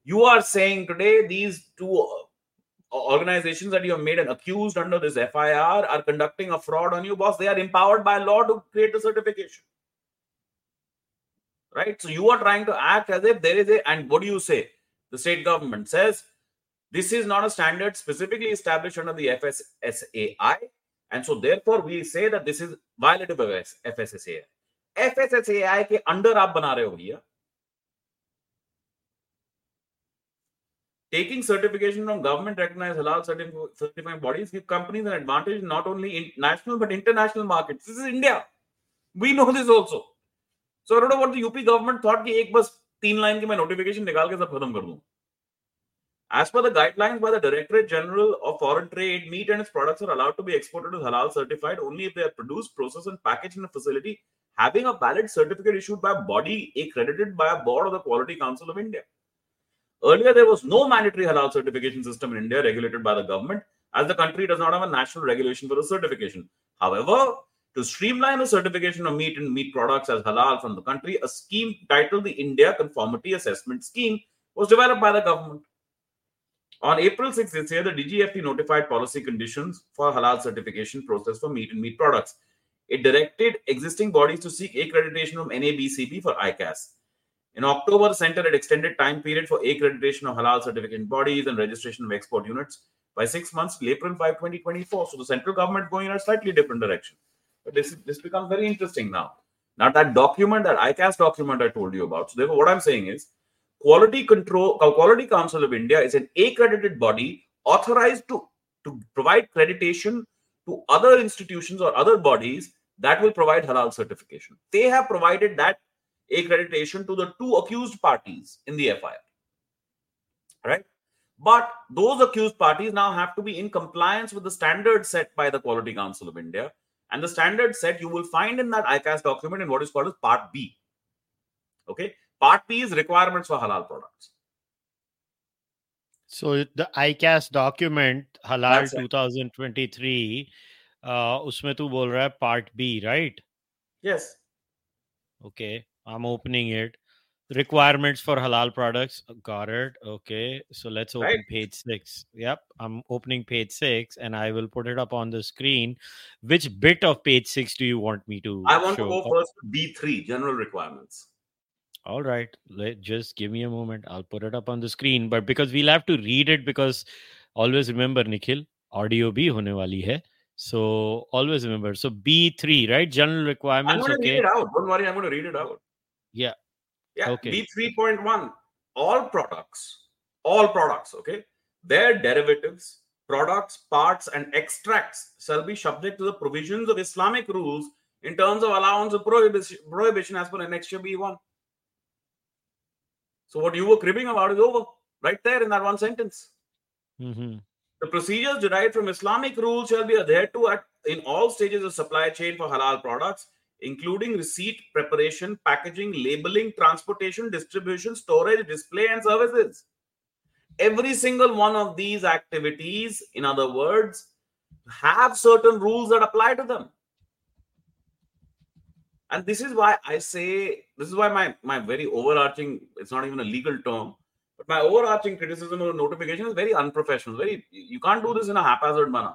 You 0.04 0.24
are 0.24 0.42
saying 0.42 0.88
today 0.88 1.26
these 1.26 1.72
two 1.78 2.00
uh, 2.00 2.96
organizations 2.96 3.72
that 3.72 3.84
you 3.84 3.92
have 3.92 4.02
made 4.02 4.20
and 4.20 4.30
accused 4.30 4.78
under 4.78 5.00
this 5.00 5.16
FIR 5.16 5.88
are 5.90 6.02
conducting 6.04 6.52
a 6.52 6.60
fraud 6.60 6.94
on 6.94 7.06
you, 7.06 7.16
boss. 7.16 7.38
They 7.38 7.48
are 7.48 7.58
empowered 7.58 8.04
by 8.04 8.18
law 8.18 8.44
to 8.44 8.62
create 8.72 8.94
a 8.96 9.02
certification 9.02 9.64
Right? 11.75 12.01
So 12.01 12.09
you 12.09 12.29
are 12.31 12.39
trying 12.39 12.67
to 12.67 12.83
act 12.83 13.11
as 13.11 13.25
if 13.25 13.41
there 13.43 13.57
is 13.57 13.69
a, 13.69 13.87
and 13.89 14.09
what 14.11 14.23
do 14.23 14.27
you 14.29 14.41
say? 14.41 14.71
The 15.11 15.19
state 15.19 15.45
government 15.45 15.89
says 15.89 16.25
this 16.91 17.13
is 17.13 17.27
not 17.27 17.45
a 17.45 17.51
standard 17.51 17.97
specifically 17.97 18.47
established 18.47 18.99
under 18.99 19.13
the 19.13 19.29
FSSAI. 19.29 20.57
And 21.11 21.25
so 21.25 21.41
therefore 21.41 21.81
we 21.81 22.05
say 22.05 22.29
that 22.29 22.45
this 22.45 22.61
is 22.61 22.75
violative 23.01 23.39
of 23.39 23.95
FSSAI. 23.95 24.43
FSSAI 24.97 25.89
के 25.89 25.97
under 25.97 26.39
आप 26.39 26.55
बना 26.55 26.73
रहे 26.75 26.85
हो 26.85 26.97
भैया 26.97 27.21
taking 31.11 31.43
certification 31.43 32.05
from 32.05 32.21
government 32.23 32.59
recognized 32.59 32.99
halal 32.99 33.25
certifying 33.25 34.19
bodies 34.21 34.51
give 34.51 34.67
companies 34.67 35.07
an 35.07 35.15
advantage 35.15 35.63
not 35.63 35.87
only 35.87 36.17
in 36.19 36.31
national 36.37 36.79
but 36.79 36.93
international 36.93 37.45
markets. 37.45 37.87
This 37.87 37.97
is 37.97 38.07
India. 38.07 38.45
We 39.15 39.33
know 39.33 39.51
this 39.53 39.69
also. 39.69 40.05
So 40.85 40.97
I 40.97 41.01
don't 41.01 41.11
know 41.11 41.21
what 41.21 41.33
the 41.33 41.45
UP 41.45 41.59
government 41.67 42.03
thought 42.03 42.25
कि 42.25 42.39
एक 42.41 42.53
बस 42.53 42.71
तीन 43.03 43.21
line 43.21 43.41
की 43.41 43.47
मैं 43.47 43.57
notification 43.57 44.05
निकाल 44.05 44.29
के 44.29 44.37
सब 44.37 44.57
खत्म 44.57 44.73
कर 44.73 44.87
दूं. 44.87 44.97
As 46.31 46.51
per 46.51 46.63
the 46.63 46.71
guidelines 46.71 47.21
by 47.21 47.31
the 47.31 47.41
Directorate 47.41 47.89
General 47.89 48.35
of 48.45 48.59
Foreign 48.59 48.89
Trade, 48.89 49.31
meat 49.31 49.49
and 49.51 49.63
its 49.63 49.71
products 49.71 50.03
are 50.03 50.11
allowed 50.11 50.37
to 50.41 50.43
be 50.43 50.55
exported 50.55 50.97
as 50.99 51.05
halal 51.05 51.31
certified 51.37 51.79
only 51.79 52.05
if 52.05 52.15
they 52.15 52.23
are 52.23 52.35
produced, 52.41 52.75
processed, 52.77 53.07
and 53.07 53.23
packaged 53.29 53.57
in 53.57 53.65
a 53.65 53.69
facility 53.69 54.19
having 54.59 54.87
a 54.87 54.93
valid 54.93 55.31
certificate 55.31 55.77
issued 55.77 56.01
by 56.03 56.13
a 56.13 56.23
body 56.23 56.73
accredited 56.77 57.37
by 57.37 57.49
a 57.53 57.63
board 57.63 57.87
of 57.87 57.93
the 57.93 58.01
Quality 58.01 58.37
Council 58.37 58.69
of 58.69 58.79
India. 58.79 59.03
Earlier, 60.05 60.35
there 60.35 60.47
was 60.47 60.65
no 60.65 60.89
mandatory 60.89 61.27
halal 61.27 61.53
certification 61.53 62.05
system 62.05 62.33
in 62.33 62.45
India 62.45 62.63
regulated 62.63 63.03
by 63.03 63.15
the 63.15 63.23
government, 63.23 63.63
as 63.95 64.07
the 64.07 64.15
country 64.15 64.47
does 64.47 64.59
not 64.59 64.73
have 64.73 64.83
a 64.83 64.91
national 64.91 65.25
regulation 65.25 65.69
for 65.69 65.77
the 65.77 65.83
certification. 65.83 66.49
However, 66.81 67.35
to 67.76 67.84
streamline 67.84 68.40
the 68.40 68.46
certification 68.46 69.08
of 69.08 69.16
meat 69.16 69.38
and 69.38 69.52
meat 69.52 69.74
products 69.74 70.10
as 70.10 70.22
halal 70.24 70.62
from 70.62 70.76
the 70.76 70.82
country, 70.82 71.18
a 71.24 71.28
scheme 71.28 71.76
titled 71.90 72.24
the 72.24 72.32
India 72.32 72.74
Conformity 72.76 73.34
Assessment 73.34 73.84
Scheme 73.84 74.20
was 74.56 74.68
developed 74.68 75.02
by 75.02 75.12
the 75.12 75.22
government. 75.22 75.64
On 76.82 77.00
April 77.00 77.32
6 77.32 77.52
this 77.52 77.72
year, 77.72 77.84
the 77.84 77.92
DGFT 77.92 78.44
notified 78.44 78.90
policy 78.90 79.22
conditions 79.22 79.86
for 79.94 80.12
halal 80.12 80.42
certification 80.42 81.06
process 81.06 81.40
for 81.40 81.50
meat 81.50 81.72
and 81.72 81.82
meat 81.82 81.98
products. 81.98 82.36
It 82.90 83.04
directed 83.04 83.56
existing 83.68 84.12
bodies 84.12 84.42
to 84.42 84.50
seek 84.50 84.74
accreditation 84.74 85.34
from 85.34 85.50
NABCB 85.50 86.22
for 86.22 86.36
ICAS. 86.36 86.90
In 87.56 87.64
October, 87.64 88.10
the 88.10 88.16
center 88.16 88.44
had 88.44 88.54
extended 88.54 88.98
time 88.98 89.22
period 89.24 89.48
for 89.48 89.60
accreditation 89.60 90.30
of 90.30 90.38
halal 90.38 90.64
certificate 90.64 91.08
bodies 91.08 91.48
and 91.48 91.58
registration 91.58 92.06
of 92.06 92.12
export 92.12 92.46
units 92.46 92.82
by 93.16 93.26
six 93.26 93.54
months 93.54 93.78
till 93.78 93.90
April 93.90 94.14
5, 94.16 94.34
2024. 94.36 95.08
So 95.08 95.18
the 95.18 95.26
central 95.26 95.56
government 95.56 95.90
going 95.90 96.08
in 96.08 96.12
a 96.12 96.20
slightly 96.20 96.52
different 96.52 96.82
direction. 96.82 97.16
This, 97.72 97.96
this 98.06 98.22
becomes 98.22 98.50
very 98.50 98.68
interesting 98.68 99.10
now. 99.12 99.34
Now 99.78 99.92
that 99.92 100.14
document, 100.14 100.66
that 100.66 100.78
ICAS 100.78 101.18
document 101.18 101.62
I 101.62 101.70
told 101.70 101.94
you 101.94 102.04
about. 102.04 102.32
So 102.32 102.36
therefore, 102.38 102.58
what 102.58 102.68
I'm 102.68 102.82
saying 102.82 103.08
is 103.08 103.28
Quality 103.82 104.26
Control 104.26 104.78
Quality 104.78 105.28
Council 105.28 105.64
of 105.64 105.74
India 105.74 106.00
is 106.00 106.16
an 106.16 106.30
accredited 106.38 107.00
body 107.00 107.46
authorized 107.66 108.28
to, 108.30 108.48
to 108.86 109.00
provide 109.14 109.50
accreditation 109.50 110.24
to 110.68 110.84
other 110.90 111.20
institutions 111.20 111.82
or 111.82 111.96
other 111.98 112.18
bodies 112.18 112.74
that 113.00 113.22
will 113.22 113.32
provide 113.32 113.66
halal 113.66 113.94
certification. 113.94 114.58
They 114.72 114.84
have 114.84 115.08
provided 115.08 115.58
that 115.58 115.80
accreditation 116.32 117.06
to 117.08 117.16
the 117.16 117.34
two 117.40 117.56
accused 117.56 118.02
parties 118.02 118.60
in 118.68 118.78
the 118.78 118.92
FIR. 118.92 119.12
Right? 120.66 120.86
But 121.40 121.70
those 121.90 122.22
accused 122.22 122.58
parties 122.58 122.94
now 122.94 123.12
have 123.12 123.36
to 123.36 123.42
be 123.42 123.60
in 123.60 123.70
compliance 123.70 124.32
with 124.32 124.44
the 124.44 124.52
standards 124.52 125.10
set 125.10 125.36
by 125.36 125.50
the 125.50 125.60
Quality 125.60 125.94
Council 125.94 126.30
of 126.30 126.38
India. 126.38 126.72
And 127.13 127.23
the 127.23 127.29
standards 127.29 127.81
set 127.81 128.01
you 128.01 128.09
will 128.09 128.25
find 128.25 128.61
in 128.61 128.71
that 128.71 128.85
ICAS 128.85 129.23
document 129.23 129.63
in 129.63 129.71
what 129.71 129.83
is 129.83 129.91
called 129.91 130.09
as 130.09 130.15
Part 130.23 130.53
B. 130.53 130.77
Okay. 131.89 132.15
Part 132.41 132.63
B 132.69 132.83
is 132.83 132.93
requirements 132.93 133.49
for 133.49 133.59
halal 133.59 133.87
products. 133.87 134.31
So 136.27 136.65
the 136.65 136.91
ICAS 136.95 137.51
document 137.51 138.27
halal 138.45 138.91
2023 138.91 140.49
uh, 141.05 141.39
उसमें 141.51 141.75
तू 141.75 141.89
बोल 141.89 142.11
रहा 142.11 142.23
है 142.23 142.31
part 142.43 142.71
B, 142.77 143.01
right? 143.05 143.41
Yes. 144.03 144.37
Okay. 145.45 145.87
I'm 146.07 146.27
opening 146.27 146.69
it. 146.69 146.97
Requirements 147.50 148.22
for 148.22 148.38
halal 148.38 148.74
products. 148.74 149.24
Oh, 149.30 149.34
got 149.44 149.70
it. 149.70 149.94
Okay. 150.06 150.62
So 150.72 150.90
let's 150.90 151.14
open 151.14 151.28
right. 151.28 151.48
page 151.50 151.74
six. 151.74 152.26
Yep. 152.34 152.60
I'm 152.80 153.04
opening 153.10 153.44
page 153.44 153.72
six 153.72 154.18
and 154.18 154.36
I 154.36 154.52
will 154.52 154.68
put 154.68 154.88
it 154.88 154.98
up 154.98 155.14
on 155.14 155.30
the 155.30 155.44
screen. 155.44 155.98
Which 156.42 156.80
bit 156.80 157.04
of 157.04 157.24
page 157.24 157.48
six 157.48 157.76
do 157.76 157.86
you 157.86 158.00
want 158.00 158.28
me 158.28 158.40
to? 158.42 158.64
I 158.68 158.82
want 158.82 158.98
show? 158.98 159.04
to 159.04 159.10
go 159.10 159.30
first 159.30 159.54
B3, 159.70 160.26
general 160.26 160.54
requirements. 160.54 161.28
All 162.06 162.24
right. 162.24 162.50
Let, 162.70 163.02
just 163.02 163.36
give 163.36 163.52
me 163.52 163.64
a 163.64 163.70
moment. 163.70 164.06
I'll 164.08 164.24
put 164.24 164.44
it 164.44 164.56
up 164.56 164.70
on 164.70 164.80
the 164.80 164.90
screen. 164.90 165.30
But 165.30 165.46
because 165.46 165.72
we'll 165.72 165.90
have 165.90 166.06
to 166.08 166.18
read 166.18 166.50
it, 166.50 166.66
because 166.66 167.06
always 167.56 167.92
remember, 167.92 168.24
Nikhil, 168.24 168.64
audio 168.92 169.32
bhi 169.32 169.52
hone 169.52 169.76
wali 169.76 170.02
hai. 170.02 170.22
So 170.56 171.28
always 171.32 171.66
remember. 171.66 171.94
So 171.96 172.10
B3, 172.10 172.90
right? 172.90 173.10
General 173.10 173.46
requirements. 173.46 173.94
I'm 173.94 174.00
going 174.00 174.22
to 174.22 174.28
okay. 174.28 174.36
read 174.36 174.40
it 174.40 174.46
out. 174.46 174.70
Don't 174.74 174.88
worry. 174.88 175.08
I'm 175.08 175.14
going 175.14 175.30
to 175.30 175.36
read 175.36 175.46
it 175.46 175.56
out. 175.56 175.82
Yeah. 176.34 176.54
Yeah. 177.16 177.32
Okay. 177.32 177.66
B3.1. 177.78 178.52
All 178.96 179.30
products, 179.30 180.00
all 180.44 180.68
products, 180.68 181.16
okay, 181.16 181.46
their 181.84 182.20
derivatives, 182.20 183.00
products, 183.28 183.86
parts, 183.90 184.28
and 184.28 184.54
extracts 184.54 185.32
shall 185.40 185.64
be 185.64 185.76
subject 185.76 186.20
to 186.20 186.26
the 186.26 186.34
provisions 186.34 186.90
of 186.90 187.00
Islamic 187.00 187.48
rules 187.48 187.86
in 188.22 188.38
terms 188.38 188.64
of 188.64 188.70
allowance 188.70 189.14
of 189.14 189.24
prohibition, 189.24 189.78
prohibition 189.90 190.36
as 190.36 190.50
per 190.50 190.60
Annexure 190.60 191.04
B1. 191.04 191.36
So, 193.48 193.60
what 193.60 193.76
you 193.76 193.88
were 193.88 193.98
cribbing 193.98 194.28
about 194.28 194.52
is 194.52 194.60
over 194.60 194.86
right 195.24 195.40
there 195.44 195.64
in 195.64 195.70
that 195.70 195.84
one 195.84 195.98
sentence. 195.98 196.50
Mm-hmm. 197.20 197.58
The 198.02 198.08
procedures 198.08 198.60
derived 198.60 198.94
from 198.94 199.08
Islamic 199.08 199.56
rules 199.58 199.90
shall 199.90 200.06
be 200.06 200.20
adhered 200.20 200.54
to 200.54 200.68
at, 200.70 200.84
in 201.06 201.22
all 201.22 201.50
stages 201.50 201.84
of 201.84 201.94
supply 201.94 202.30
chain 202.30 202.58
for 202.58 202.68
halal 202.68 203.02
products 203.02 203.48
including 203.84 204.34
receipt, 204.34 204.82
preparation, 204.94 205.60
packaging, 205.66 206.12
labeling, 206.24 206.72
transportation, 206.78 207.50
distribution, 207.52 208.16
storage, 208.16 208.68
display, 208.68 209.08
and 209.08 209.22
services. 209.22 209.84
Every 210.80 211.14
single 211.14 211.56
one 211.56 211.76
of 211.76 211.96
these 211.96 212.24
activities, 212.24 213.22
in 213.36 213.46
other 213.46 213.72
words, 213.72 214.28
have 214.90 215.38
certain 215.38 215.80
rules 215.80 216.10
that 216.10 216.24
apply 216.24 216.56
to 216.56 216.64
them. 216.64 216.90
And 219.30 219.46
this 219.46 219.62
is 219.62 219.74
why 219.74 219.98
I 220.06 220.20
say, 220.20 220.86
this 220.98 221.08
is 221.08 221.16
why 221.16 221.28
my, 221.30 221.56
my 221.64 221.80
very 221.80 222.06
overarching, 222.06 222.82
it's 222.98 223.12
not 223.12 223.26
even 223.26 223.40
a 223.40 223.44
legal 223.44 223.78
term, 223.80 224.16
but 224.58 224.68
my 224.68 224.80
overarching 224.80 225.38
criticism 225.38 225.82
of 225.82 225.96
notification 225.96 226.48
is 226.48 226.54
very 226.54 226.74
unprofessional. 226.74 227.38
Very, 227.38 227.66
you 227.72 228.00
can't 228.00 228.24
do 228.24 228.34
this 228.34 228.50
in 228.50 228.58
a 228.58 228.64
haphazard 228.64 229.12
manner 229.12 229.34